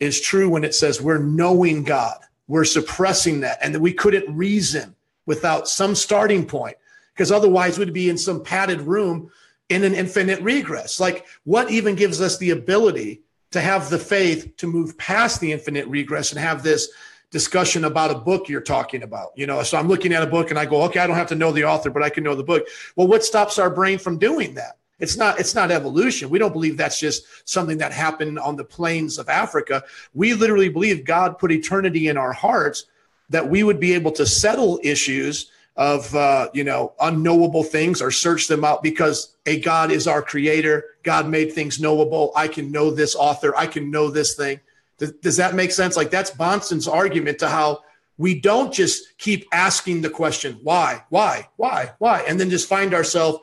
is 0.01 0.21
true 0.21 0.49
when 0.49 0.65
it 0.65 0.75
says 0.75 1.01
we're 1.01 1.19
knowing 1.19 1.85
God. 1.85 2.19
We're 2.49 2.65
suppressing 2.65 3.41
that 3.41 3.59
and 3.63 3.75
that 3.75 3.81
we 3.81 3.93
couldn't 3.93 4.35
reason 4.35 4.97
without 5.27 5.69
some 5.69 5.95
starting 5.95 6.47
point 6.47 6.77
because 7.15 7.31
otherwise 7.31 7.79
we'd 7.79 7.93
be 7.93 8.09
in 8.09 8.19
some 8.19 8.43
padded 8.43 8.81
room 8.81 9.31
in 9.69 9.85
an 9.85 9.95
infinite 9.95 10.41
regress. 10.41 10.99
Like 10.99 11.27
what 11.45 11.71
even 11.71 11.95
gives 11.95 12.21
us 12.21 12.39
the 12.39 12.51
ability 12.51 13.23
to 13.53 13.61
have 13.61 13.91
the 13.91 13.99
faith 13.99 14.57
to 14.57 14.67
move 14.67 14.99
past 14.99 15.41
the 15.41 15.53
infinite 15.53 15.87
regress 15.87 16.33
and 16.33 16.41
have 16.41 16.63
this 16.63 16.89
discussion 17.31 17.85
about 17.85 18.11
a 18.11 18.19
book 18.19 18.49
you're 18.49 18.61
talking 18.61 19.03
about. 19.03 19.31
You 19.37 19.47
know, 19.47 19.63
so 19.63 19.79
I'm 19.79 19.89
looking 19.89 20.13
at 20.13 20.23
a 20.23 20.27
book 20.27 20.51
and 20.51 20.59
I 20.59 20.67
go, 20.67 20.83
okay, 20.85 21.01
I 21.01 21.07
don't 21.07 21.17
have 21.17 21.29
to 21.29 21.37
know 21.37 21.53
the 21.53 21.65
author, 21.65 21.91
but 21.91 22.03
I 22.03 22.11
can 22.11 22.25
know 22.25 22.35
the 22.35 22.43
book. 22.43 22.67
Well, 22.97 23.07
what 23.07 23.25
stops 23.25 23.59
our 23.59 23.71
brain 23.71 23.99
from 23.99 24.19
doing 24.19 24.55
that? 24.55 24.79
It's 25.01 25.17
not 25.17 25.41
it's 25.41 25.55
not 25.55 25.71
evolution. 25.71 26.31
We 26.31 26.39
don't 26.39 26.53
believe 26.53 26.77
that's 26.77 27.01
just 27.01 27.25
something 27.49 27.79
that 27.79 27.93
happened 27.93 28.39
on 28.39 28.57
the 28.57 28.65
plains 28.65 29.19
of 29.19 29.29
Africa. 29.29 29.83
We 30.15 30.35
literally 30.35 30.69
believe 30.69 31.05
God 31.05 31.39
put 31.39 31.51
eternity 31.53 32.09
in 32.09 32.17
our 32.17 32.33
hearts 32.33 32.85
that 33.31 33.49
we 33.49 33.63
would 33.63 33.81
be 33.81 33.95
able 33.95 34.13
to 34.13 34.27
settle 34.27 34.81
issues 34.83 35.51
of 35.77 36.15
uh, 36.15 36.51
you 36.53 36.65
know 36.65 36.93
unknowable 37.01 37.63
things 37.63 38.03
or 38.03 38.11
search 38.11 38.49
them 38.49 38.65
out 38.65 38.83
because 38.83 39.35
a 39.47 39.61
God 39.61 39.91
is 39.91 40.07
our 40.07 40.23
creator. 40.23 40.85
God 41.03 41.29
made 41.29 41.53
things 41.53 41.81
knowable. 41.81 42.33
I 42.37 42.49
can 42.49 42.71
know 42.71 42.91
this 42.91 43.17
author. 43.17 43.57
I 43.57 43.67
can 43.67 43.91
know 43.91 44.11
this 44.11 44.35
thing. 44.35 44.61
Does, 44.99 45.13
does 45.13 45.37
that 45.39 45.55
make 45.55 45.71
sense? 45.71 45.97
Like 45.97 46.11
that's 46.11 46.31
Bahnsen's 46.31 46.87
argument 46.87 47.39
to 47.39 47.49
how 47.49 47.83
we 48.21 48.39
don't 48.39 48.71
just 48.71 49.17
keep 49.17 49.49
asking 49.51 50.03
the 50.03 50.11
question 50.11 50.61
why, 50.63 51.03
why, 51.09 51.49
why, 51.57 51.93
why, 51.97 52.21
and 52.29 52.39
then 52.39 52.51
just 52.51 52.69
find 52.69 52.93
ourselves 52.93 53.39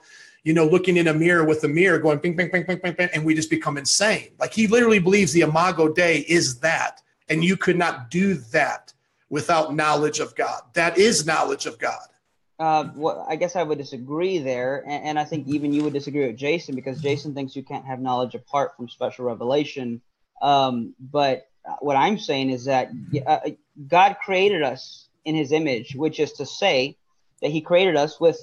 you 0.48 0.54
know, 0.54 0.66
looking 0.66 0.96
in 0.96 1.10
a 1.10 1.14
mirror 1.14 1.44
with 1.44 1.62
a 1.66 1.68
mirror 1.68 2.00
going 2.00 2.20
ping, 2.20 2.38
ping, 2.38 2.50
ping, 2.50 2.64
ping, 2.64 2.80
ping, 2.80 2.94
ping, 2.94 3.10
and 3.14 3.26
we 3.26 3.36
just 3.36 3.50
become 3.50 3.78
insane. 3.78 4.30
Like 4.40 4.54
he 4.54 4.66
literally 4.66 4.98
believes 4.98 5.34
the 5.34 5.42
Imago 5.42 5.92
Dei 5.92 6.20
is 6.20 6.60
that. 6.62 7.02
And 7.28 7.44
you 7.44 7.58
could 7.58 7.76
not 7.76 8.10
do 8.10 8.36
that 8.54 8.94
without 9.30 9.76
knowledge 9.76 10.20
of 10.20 10.34
God. 10.36 10.62
That 10.72 10.98
is 10.98 11.26
knowledge 11.26 11.66
of 11.66 11.78
God. 11.78 12.08
Uh, 12.60 12.92
well, 12.96 13.26
I 13.28 13.36
guess 13.36 13.58
I 13.58 13.64
would 13.64 13.78
disagree 13.78 14.38
there, 14.40 14.86
and, 14.88 15.04
and, 15.04 15.20
I 15.20 15.26
think 15.26 15.48
even 15.50 15.74
you 15.74 15.84
would 15.84 15.92
disagree 15.92 16.26
with 16.26 16.38
Jason 16.38 16.76
because 16.76 17.02
Jason 17.02 17.36
thinks 17.36 17.54
you 17.54 17.62
can't 17.62 17.86
have 17.86 18.00
knowledge 18.00 18.34
apart 18.34 18.76
from 18.78 18.88
special 18.88 19.26
revelation. 19.26 20.02
Um, 20.42 20.96
but 20.98 21.50
what 21.82 21.98
I'm 21.98 22.18
saying 22.18 22.52
is 22.52 22.66
that 22.66 22.90
uh, 23.28 23.50
God 23.86 24.16
created 24.24 24.64
us 24.64 25.10
in 25.26 25.36
His 25.36 25.52
image, 25.52 25.94
which 25.94 26.22
is 26.22 26.32
to 26.34 26.46
say 26.46 26.98
that 27.42 27.52
He 27.52 27.60
created 27.60 27.98
us 27.98 28.18
with 28.18 28.40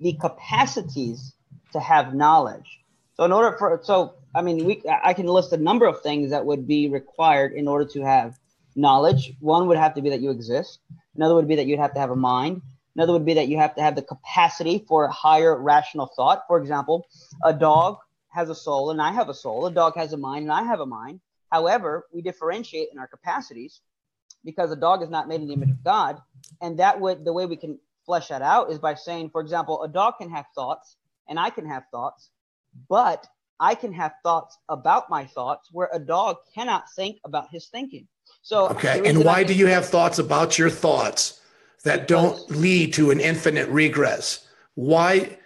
the 0.00 0.12
capacities 0.20 1.32
to 1.76 1.80
have 1.80 2.14
knowledge. 2.14 2.80
So 3.14 3.24
in 3.24 3.32
order 3.32 3.56
for 3.58 3.80
so 3.82 4.14
I 4.34 4.42
mean 4.42 4.64
we 4.64 4.82
I 5.10 5.12
can 5.14 5.26
list 5.26 5.52
a 5.52 5.56
number 5.56 5.86
of 5.86 6.02
things 6.02 6.30
that 6.30 6.44
would 6.44 6.66
be 6.66 6.88
required 6.88 7.52
in 7.52 7.68
order 7.68 7.86
to 7.92 8.00
have 8.02 8.38
knowledge. 8.74 9.32
One 9.40 9.68
would 9.68 9.78
have 9.78 9.94
to 9.94 10.02
be 10.02 10.10
that 10.10 10.20
you 10.20 10.30
exist. 10.30 10.80
Another 11.14 11.34
would 11.34 11.48
be 11.48 11.56
that 11.56 11.66
you'd 11.66 11.78
have 11.78 11.94
to 11.94 12.00
have 12.00 12.10
a 12.10 12.16
mind. 12.16 12.62
Another 12.94 13.12
would 13.12 13.26
be 13.26 13.34
that 13.34 13.48
you 13.48 13.58
have 13.58 13.74
to 13.76 13.82
have 13.82 13.94
the 13.94 14.02
capacity 14.02 14.84
for 14.88 15.08
higher 15.08 15.54
rational 15.56 16.10
thought. 16.16 16.44
For 16.48 16.58
example, 16.58 17.06
a 17.44 17.52
dog 17.52 17.98
has 18.28 18.48
a 18.48 18.54
soul 18.54 18.90
and 18.90 19.00
I 19.00 19.12
have 19.12 19.28
a 19.28 19.34
soul. 19.34 19.66
A 19.66 19.70
dog 19.70 19.94
has 19.96 20.12
a 20.12 20.16
mind 20.16 20.44
and 20.44 20.52
I 20.52 20.62
have 20.62 20.80
a 20.80 20.86
mind. 20.86 21.20
However, 21.52 22.06
we 22.12 22.22
differentiate 22.22 22.88
in 22.92 22.98
our 22.98 23.06
capacities 23.06 23.80
because 24.44 24.70
a 24.70 24.76
dog 24.76 25.02
is 25.02 25.10
not 25.10 25.28
made 25.28 25.40
in 25.42 25.48
the 25.48 25.54
image 25.54 25.70
of 25.70 25.84
God. 25.84 26.20
And 26.60 26.78
that 26.78 27.00
would 27.00 27.24
the 27.24 27.32
way 27.32 27.44
we 27.46 27.56
can 27.56 27.78
flesh 28.06 28.28
that 28.28 28.42
out 28.42 28.70
is 28.70 28.78
by 28.78 28.94
saying, 28.94 29.30
for 29.30 29.40
example, 29.40 29.82
a 29.82 29.88
dog 29.88 30.14
can 30.18 30.30
have 30.30 30.46
thoughts 30.54 30.96
and 31.28 31.38
I 31.38 31.50
can 31.50 31.66
have 31.66 31.84
thoughts, 31.90 32.30
but 32.88 33.26
I 33.58 33.74
can 33.74 33.92
have 33.92 34.12
thoughts 34.22 34.58
about 34.68 35.08
my 35.08 35.24
thoughts 35.24 35.68
where 35.72 35.88
a 35.92 35.98
dog 35.98 36.36
cannot 36.54 36.90
think 36.94 37.18
about 37.24 37.50
his 37.50 37.66
thinking. 37.66 38.06
So, 38.42 38.68
okay. 38.68 39.02
And 39.08 39.24
why 39.24 39.44
do 39.44 39.54
you 39.54 39.66
have 39.66 39.86
thoughts 39.86 40.18
about 40.18 40.58
your 40.58 40.70
thoughts 40.70 41.40
that 41.84 42.06
don't 42.06 42.50
lead 42.50 42.92
to 42.94 43.10
an 43.10 43.20
infinite 43.20 43.68
regress? 43.68 44.46
Why, 44.74 45.38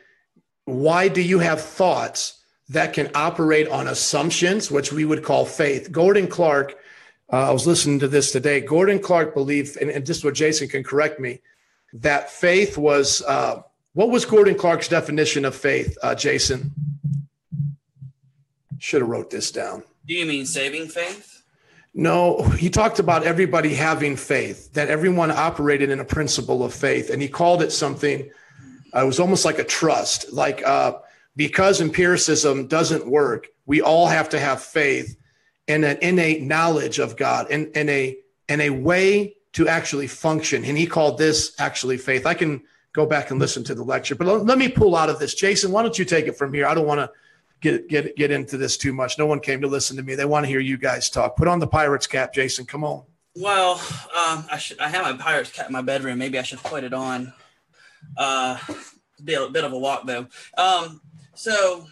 why 0.64 1.08
do 1.08 1.22
you 1.22 1.38
have 1.38 1.60
thoughts 1.60 2.42
that 2.68 2.92
can 2.92 3.10
operate 3.14 3.68
on 3.68 3.88
assumptions, 3.88 4.70
which 4.70 4.92
we 4.92 5.04
would 5.04 5.22
call 5.22 5.44
faith? 5.44 5.92
Gordon 5.92 6.26
Clark, 6.26 6.76
uh, 7.32 7.48
I 7.48 7.50
was 7.52 7.66
listening 7.66 8.00
to 8.00 8.08
this 8.08 8.32
today. 8.32 8.60
Gordon 8.60 8.98
Clark 8.98 9.34
believed, 9.34 9.76
and, 9.76 9.90
and 9.90 10.08
is 10.08 10.24
what 10.24 10.34
Jason 10.34 10.68
can 10.68 10.82
correct 10.82 11.20
me, 11.20 11.40
that 11.92 12.30
faith 12.30 12.76
was 12.76 13.22
uh, 13.22 13.62
What 13.92 14.10
was 14.10 14.24
Gordon 14.24 14.54
Clark's 14.54 14.88
definition 14.88 15.44
of 15.44 15.54
faith, 15.54 15.98
uh, 16.02 16.14
Jason? 16.14 16.72
Should 18.78 19.02
have 19.02 19.10
wrote 19.10 19.30
this 19.30 19.50
down. 19.50 19.82
Do 20.06 20.14
you 20.14 20.26
mean 20.26 20.46
saving 20.46 20.88
faith? 20.88 21.42
No, 21.92 22.42
he 22.42 22.70
talked 22.70 23.00
about 23.00 23.24
everybody 23.24 23.74
having 23.74 24.14
faith, 24.14 24.72
that 24.74 24.88
everyone 24.88 25.32
operated 25.32 25.90
in 25.90 25.98
a 25.98 26.04
principle 26.04 26.62
of 26.62 26.72
faith. 26.72 27.10
And 27.10 27.20
he 27.20 27.28
called 27.28 27.62
it 27.62 27.72
something, 27.72 28.30
uh, 28.94 29.02
it 29.02 29.06
was 29.06 29.18
almost 29.18 29.44
like 29.44 29.58
a 29.58 29.64
trust. 29.64 30.32
Like 30.32 30.64
uh, 30.64 30.98
because 31.34 31.80
empiricism 31.80 32.68
doesn't 32.68 33.08
work, 33.08 33.48
we 33.66 33.80
all 33.80 34.06
have 34.06 34.28
to 34.30 34.38
have 34.38 34.62
faith 34.62 35.16
and 35.66 35.84
an 35.84 35.98
innate 36.00 36.42
knowledge 36.42 37.00
of 37.00 37.16
God 37.16 37.48
and, 37.50 37.70
and, 37.74 37.90
a, 37.90 38.16
and 38.48 38.60
a 38.60 38.70
way 38.70 39.34
to 39.54 39.66
actually 39.66 40.06
function. 40.06 40.64
And 40.64 40.78
he 40.78 40.86
called 40.86 41.18
this 41.18 41.54
actually 41.58 41.96
faith. 41.96 42.24
I 42.24 42.34
can 42.34 42.62
go 42.92 43.06
back 43.06 43.30
and 43.30 43.38
listen 43.38 43.64
to 43.64 43.74
the 43.74 43.82
lecture. 43.82 44.14
But 44.14 44.44
let, 44.44 44.58
me 44.58 44.68
pull 44.68 44.96
out 44.96 45.10
of 45.10 45.18
this. 45.18 45.34
Jason, 45.34 45.72
why 45.72 45.82
don't 45.82 45.98
you 45.98 46.04
take 46.04 46.26
it 46.26 46.36
from 46.36 46.52
here? 46.52 46.66
I 46.66 46.74
don't 46.74 46.86
want 46.86 47.00
to 47.00 47.10
get 47.60 47.88
get 47.88 48.16
get 48.16 48.30
into 48.30 48.56
this 48.56 48.76
too 48.76 48.92
much. 48.92 49.18
No 49.18 49.26
one 49.26 49.40
came 49.40 49.60
to 49.60 49.66
listen 49.66 49.96
to 49.96 50.02
me. 50.02 50.14
They 50.14 50.24
want 50.24 50.44
to 50.44 50.48
hear 50.48 50.60
you 50.60 50.76
guys 50.76 51.10
talk. 51.10 51.36
Put 51.36 51.48
on 51.48 51.58
the 51.58 51.66
Pirates 51.66 52.06
cap, 52.06 52.32
Jason. 52.32 52.66
Come 52.66 52.84
on. 52.84 53.04
Well, 53.36 53.74
um, 54.16 54.44
I 54.50 54.58
should. 54.58 54.80
I 54.80 54.88
have 54.88 55.04
my 55.04 55.22
Pirates 55.22 55.50
cap 55.50 55.66
in 55.66 55.72
my 55.72 55.82
bedroom. 55.82 56.18
Maybe 56.18 56.38
I 56.38 56.42
should 56.42 56.58
put 56.60 56.84
it 56.84 56.92
on. 56.92 57.32
Uh, 58.16 58.58
be 59.24 59.34
a 59.34 59.48
bit 59.48 59.64
of 59.64 59.72
a 59.72 59.78
walk 59.78 60.06
though. 60.06 60.26
Um, 60.56 61.00
so, 61.34 61.86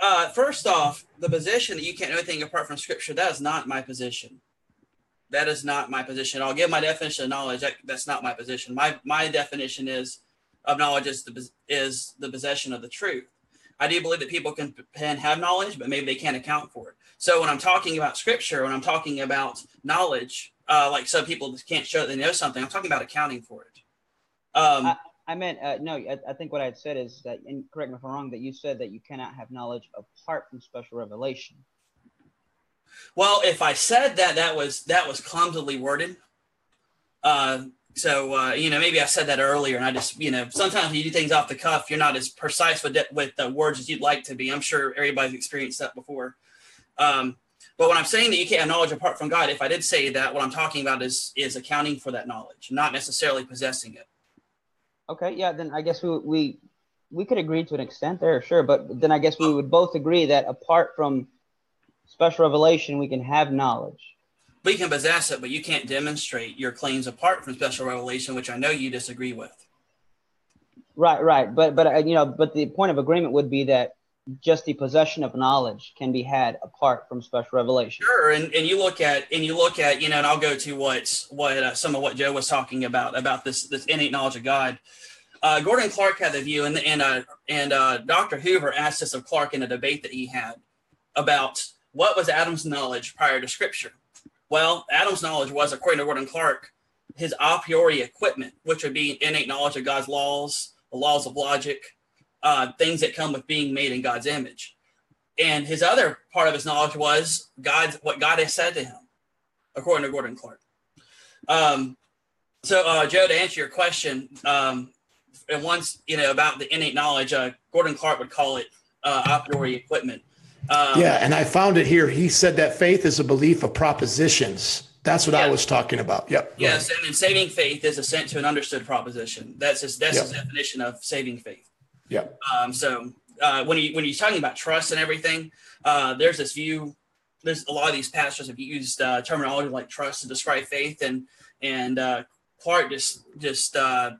uh, 0.00 0.28
first 0.30 0.66
off, 0.66 1.04
the 1.18 1.28
position 1.28 1.76
that 1.76 1.84
you 1.84 1.94
can't 1.94 2.10
know 2.10 2.18
anything 2.18 2.42
apart 2.42 2.66
from 2.66 2.76
Scripture 2.76 3.14
that 3.14 3.30
is 3.30 3.40
not 3.40 3.66
my 3.66 3.80
position. 3.80 4.40
That 5.30 5.48
is 5.48 5.64
not 5.64 5.90
my 5.90 6.02
position. 6.02 6.42
I'll 6.42 6.54
give 6.54 6.70
my 6.70 6.80
definition 6.80 7.24
of 7.24 7.30
knowledge. 7.30 7.60
That, 7.62 7.74
that's 7.84 8.06
not 8.06 8.22
my 8.22 8.34
position. 8.34 8.74
My 8.74 9.00
my 9.04 9.28
definition 9.28 9.88
is 9.88 10.18
of 10.64 10.78
knowledge 10.78 11.06
is 11.06 11.24
the 11.24 11.48
is 11.68 12.14
the 12.18 12.28
possession 12.28 12.72
of 12.72 12.82
the 12.82 12.88
truth. 12.88 13.24
I 13.80 13.88
do 13.88 14.00
believe 14.00 14.20
that 14.20 14.28
people 14.28 14.52
can, 14.52 14.74
can 14.94 15.16
have 15.16 15.40
knowledge, 15.40 15.78
but 15.78 15.88
maybe 15.88 16.06
they 16.06 16.14
can't 16.14 16.36
account 16.36 16.70
for 16.70 16.90
it. 16.90 16.96
So 17.18 17.40
when 17.40 17.50
I'm 17.50 17.58
talking 17.58 17.96
about 17.96 18.16
scripture, 18.16 18.62
when 18.62 18.72
I'm 18.72 18.80
talking 18.80 19.20
about 19.20 19.60
knowledge, 19.82 20.54
uh, 20.68 20.88
like 20.92 21.06
some 21.08 21.24
people 21.24 21.56
can't 21.68 21.86
show 21.86 22.00
that 22.00 22.08
they 22.08 22.16
know 22.16 22.32
something, 22.32 22.62
I'm 22.62 22.68
talking 22.68 22.90
about 22.90 23.02
accounting 23.02 23.42
for 23.42 23.62
it. 23.62 23.80
Um, 24.56 24.86
I, 24.86 24.96
I 25.26 25.34
meant 25.34 25.58
uh, 25.60 25.78
no. 25.80 25.96
I, 25.96 26.18
I, 26.28 26.32
think 26.34 26.52
what 26.52 26.60
I 26.60 26.66
had 26.66 26.78
said 26.78 26.96
is 26.96 27.22
that, 27.24 27.40
and 27.46 27.64
correct 27.72 27.90
me 27.90 27.96
if 27.96 28.04
I'm 28.04 28.10
wrong, 28.10 28.30
that 28.30 28.38
you 28.38 28.52
said 28.52 28.78
that 28.78 28.92
you 28.92 29.00
cannot 29.00 29.34
have 29.34 29.50
knowledge 29.50 29.90
apart 29.96 30.44
from 30.48 30.60
special 30.60 30.98
revelation. 30.98 31.56
Well, 33.16 33.40
if 33.44 33.62
I 33.62 33.72
said 33.72 34.16
that, 34.16 34.36
that 34.36 34.54
was 34.54 34.84
that 34.84 35.08
was 35.08 35.20
clumsily 35.20 35.78
worded. 35.78 36.16
Uh, 37.22 37.64
so 37.94 38.34
uh, 38.34 38.52
you 38.52 38.70
know 38.70 38.78
maybe 38.78 39.00
i 39.00 39.04
said 39.04 39.26
that 39.26 39.40
earlier 39.40 39.76
and 39.76 39.84
i 39.84 39.90
just 39.90 40.20
you 40.20 40.30
know 40.30 40.46
sometimes 40.50 40.86
when 40.86 40.96
you 40.96 41.04
do 41.04 41.10
things 41.10 41.32
off 41.32 41.48
the 41.48 41.54
cuff 41.54 41.88
you're 41.88 41.98
not 41.98 42.16
as 42.16 42.28
precise 42.28 42.82
with 42.82 42.96
it, 42.96 43.06
with 43.12 43.34
the 43.36 43.48
words 43.50 43.78
as 43.78 43.88
you'd 43.88 44.00
like 44.00 44.24
to 44.24 44.34
be. 44.34 44.50
I'm 44.50 44.60
sure 44.60 44.92
everybody's 44.94 45.34
experienced 45.34 45.78
that 45.78 45.94
before. 45.94 46.36
Um, 46.98 47.36
but 47.76 47.88
when 47.88 47.96
i'm 47.96 48.04
saying 48.04 48.30
that 48.30 48.36
you 48.36 48.46
can't 48.46 48.60
have 48.60 48.68
knowledge 48.68 48.92
apart 48.92 49.18
from 49.18 49.28
god 49.28 49.50
if 49.50 49.60
i 49.62 49.68
did 49.68 49.82
say 49.82 50.10
that 50.10 50.32
what 50.32 50.42
i'm 50.42 50.50
talking 50.50 50.82
about 50.82 51.02
is 51.02 51.32
is 51.36 51.56
accounting 51.56 51.96
for 51.96 52.10
that 52.12 52.28
knowledge 52.28 52.68
not 52.70 52.92
necessarily 52.92 53.44
possessing 53.44 53.94
it. 53.94 54.06
Okay 55.08 55.34
yeah 55.34 55.52
then 55.52 55.70
i 55.72 55.82
guess 55.82 56.02
we 56.02 56.18
we 56.18 56.58
we 57.10 57.24
could 57.24 57.38
agree 57.38 57.64
to 57.64 57.74
an 57.74 57.80
extent 57.80 58.20
there 58.20 58.40
sure 58.42 58.62
but 58.62 59.00
then 59.00 59.10
i 59.10 59.18
guess 59.18 59.38
we 59.38 59.52
would 59.52 59.70
both 59.70 59.94
agree 59.94 60.26
that 60.26 60.46
apart 60.46 60.92
from 60.96 61.26
special 62.06 62.44
revelation 62.44 62.98
we 62.98 63.08
can 63.08 63.22
have 63.22 63.52
knowledge 63.52 64.13
we 64.64 64.76
can 64.76 64.88
possess 64.88 65.30
it, 65.30 65.40
but 65.40 65.50
you 65.50 65.62
can't 65.62 65.86
demonstrate 65.86 66.58
your 66.58 66.72
claims 66.72 67.06
apart 67.06 67.44
from 67.44 67.54
special 67.54 67.86
revelation, 67.86 68.34
which 68.34 68.50
I 68.50 68.56
know 68.56 68.70
you 68.70 68.90
disagree 68.90 69.32
with. 69.32 69.52
Right, 70.96 71.22
right, 71.22 71.54
but 71.54 71.74
but 71.74 71.86
uh, 71.86 71.98
you 71.98 72.14
know, 72.14 72.24
but 72.24 72.54
the 72.54 72.66
point 72.66 72.90
of 72.90 72.98
agreement 72.98 73.32
would 73.32 73.50
be 73.50 73.64
that 73.64 73.94
just 74.40 74.64
the 74.64 74.72
possession 74.72 75.22
of 75.22 75.34
knowledge 75.34 75.92
can 75.98 76.12
be 76.12 76.22
had 76.22 76.58
apart 76.62 77.08
from 77.08 77.20
special 77.20 77.50
revelation. 77.52 78.06
Sure, 78.06 78.30
and, 78.30 78.54
and 78.54 78.66
you 78.66 78.78
look 78.78 79.00
at 79.00 79.26
and 79.32 79.44
you 79.44 79.56
look 79.56 79.78
at 79.78 80.00
you 80.00 80.08
know, 80.08 80.16
and 80.16 80.26
I'll 80.26 80.38
go 80.38 80.56
to 80.56 80.76
what 80.76 81.26
what 81.30 81.56
uh, 81.58 81.74
some 81.74 81.94
of 81.94 82.02
what 82.02 82.16
Joe 82.16 82.32
was 82.32 82.48
talking 82.48 82.84
about 82.84 83.18
about 83.18 83.44
this 83.44 83.66
this 83.66 83.84
innate 83.86 84.12
knowledge 84.12 84.36
of 84.36 84.44
God. 84.44 84.78
Uh, 85.42 85.60
Gordon 85.60 85.90
Clark 85.90 86.20
had 86.20 86.32
the 86.32 86.40
view, 86.40 86.64
and 86.64 86.78
and 86.78 87.02
uh, 87.02 87.22
and 87.48 87.72
uh, 87.72 87.98
Dr. 87.98 88.38
Hoover 88.38 88.72
asked 88.72 89.00
this 89.00 89.14
of 89.14 89.24
Clark 89.24 89.52
in 89.52 89.62
a 89.64 89.66
debate 89.66 90.02
that 90.02 90.12
he 90.12 90.26
had 90.26 90.54
about 91.16 91.66
what 91.92 92.16
was 92.16 92.28
Adam's 92.28 92.64
knowledge 92.64 93.14
prior 93.16 93.40
to 93.40 93.48
Scripture 93.48 93.92
well, 94.50 94.84
Adam's 94.90 95.22
knowledge 95.22 95.50
was, 95.50 95.72
according 95.72 95.98
to 95.98 96.04
Gordon 96.04 96.26
Clark, 96.26 96.70
his 97.16 97.34
a 97.40 97.58
priori 97.58 98.02
equipment, 98.02 98.54
which 98.64 98.82
would 98.82 98.94
be 98.94 99.22
innate 99.22 99.48
knowledge 99.48 99.76
of 99.76 99.84
God's 99.84 100.08
laws, 100.08 100.72
the 100.90 100.98
laws 100.98 101.26
of 101.26 101.36
logic, 101.36 101.82
uh, 102.42 102.72
things 102.78 103.00
that 103.00 103.14
come 103.14 103.32
with 103.32 103.46
being 103.46 103.72
made 103.72 103.92
in 103.92 104.02
God's 104.02 104.26
image. 104.26 104.76
And 105.38 105.66
his 105.66 105.82
other 105.82 106.18
part 106.32 106.48
of 106.48 106.54
his 106.54 106.64
knowledge 106.64 106.94
was 106.94 107.50
God's 107.60 107.96
what 108.02 108.20
God 108.20 108.38
has 108.38 108.54
said 108.54 108.74
to 108.74 108.84
him, 108.84 109.08
according 109.74 110.04
to 110.04 110.12
Gordon 110.12 110.36
Clark. 110.36 110.60
Um, 111.48 111.96
so, 112.62 112.86
uh, 112.86 113.06
Joe, 113.06 113.26
to 113.26 113.34
answer 113.34 113.60
your 113.60 113.68
question, 113.68 114.28
um, 114.44 114.92
and 115.48 115.62
once 115.62 116.00
you 116.06 116.16
know 116.16 116.30
about 116.30 116.58
the 116.58 116.72
innate 116.72 116.94
knowledge, 116.94 117.32
uh, 117.32 117.50
Gordon 117.72 117.94
Clark 117.94 118.18
would 118.20 118.30
call 118.30 118.56
it 118.56 118.68
uh, 119.02 119.40
a 119.42 119.48
priori 119.48 119.74
equipment. 119.74 120.22
Um, 120.70 121.00
yeah, 121.00 121.18
and 121.20 121.34
I 121.34 121.44
found 121.44 121.76
it 121.76 121.86
here. 121.86 122.08
He 122.08 122.28
said 122.28 122.56
that 122.56 122.76
faith 122.76 123.04
is 123.04 123.20
a 123.20 123.24
belief 123.24 123.62
of 123.62 123.74
propositions. 123.74 124.88
That's 125.02 125.26
what 125.26 125.34
yeah. 125.34 125.44
I 125.44 125.48
was 125.48 125.66
talking 125.66 125.98
about. 125.98 126.30
Yep. 126.30 126.54
Yes, 126.56 126.90
and, 126.90 127.06
and 127.06 127.14
saving 127.14 127.50
faith 127.50 127.84
is 127.84 127.98
assent 127.98 128.28
to 128.30 128.38
an 128.38 128.44
understood 128.44 128.86
proposition. 128.86 129.54
That's 129.58 129.82
his, 129.82 129.98
that's 129.98 130.16
yep. 130.16 130.24
his 130.24 130.32
definition 130.32 130.80
of 130.80 131.04
saving 131.04 131.38
faith. 131.38 131.68
Yeah. 132.08 132.26
Um, 132.56 132.72
so 132.72 133.12
uh, 133.42 133.64
when 133.64 133.78
you 133.78 133.94
when 133.94 134.04
you're 134.04 134.14
talking 134.14 134.38
about 134.38 134.56
trust 134.56 134.92
and 134.92 135.00
everything, 135.00 135.52
uh, 135.84 136.14
there's 136.14 136.38
this 136.38 136.52
view. 136.52 136.96
There's 137.42 137.66
a 137.66 137.72
lot 137.72 137.90
of 137.90 137.94
these 137.94 138.08
pastors 138.08 138.46
have 138.46 138.58
used 138.58 139.02
uh, 139.02 139.20
terminology 139.20 139.68
like 139.68 139.90
trust 139.90 140.22
to 140.22 140.28
describe 140.28 140.64
faith, 140.64 141.02
and 141.02 141.28
and 141.60 141.98
uh, 141.98 142.22
Clark 142.58 142.90
just 142.90 143.24
just 143.36 143.76
uh, 143.76 144.12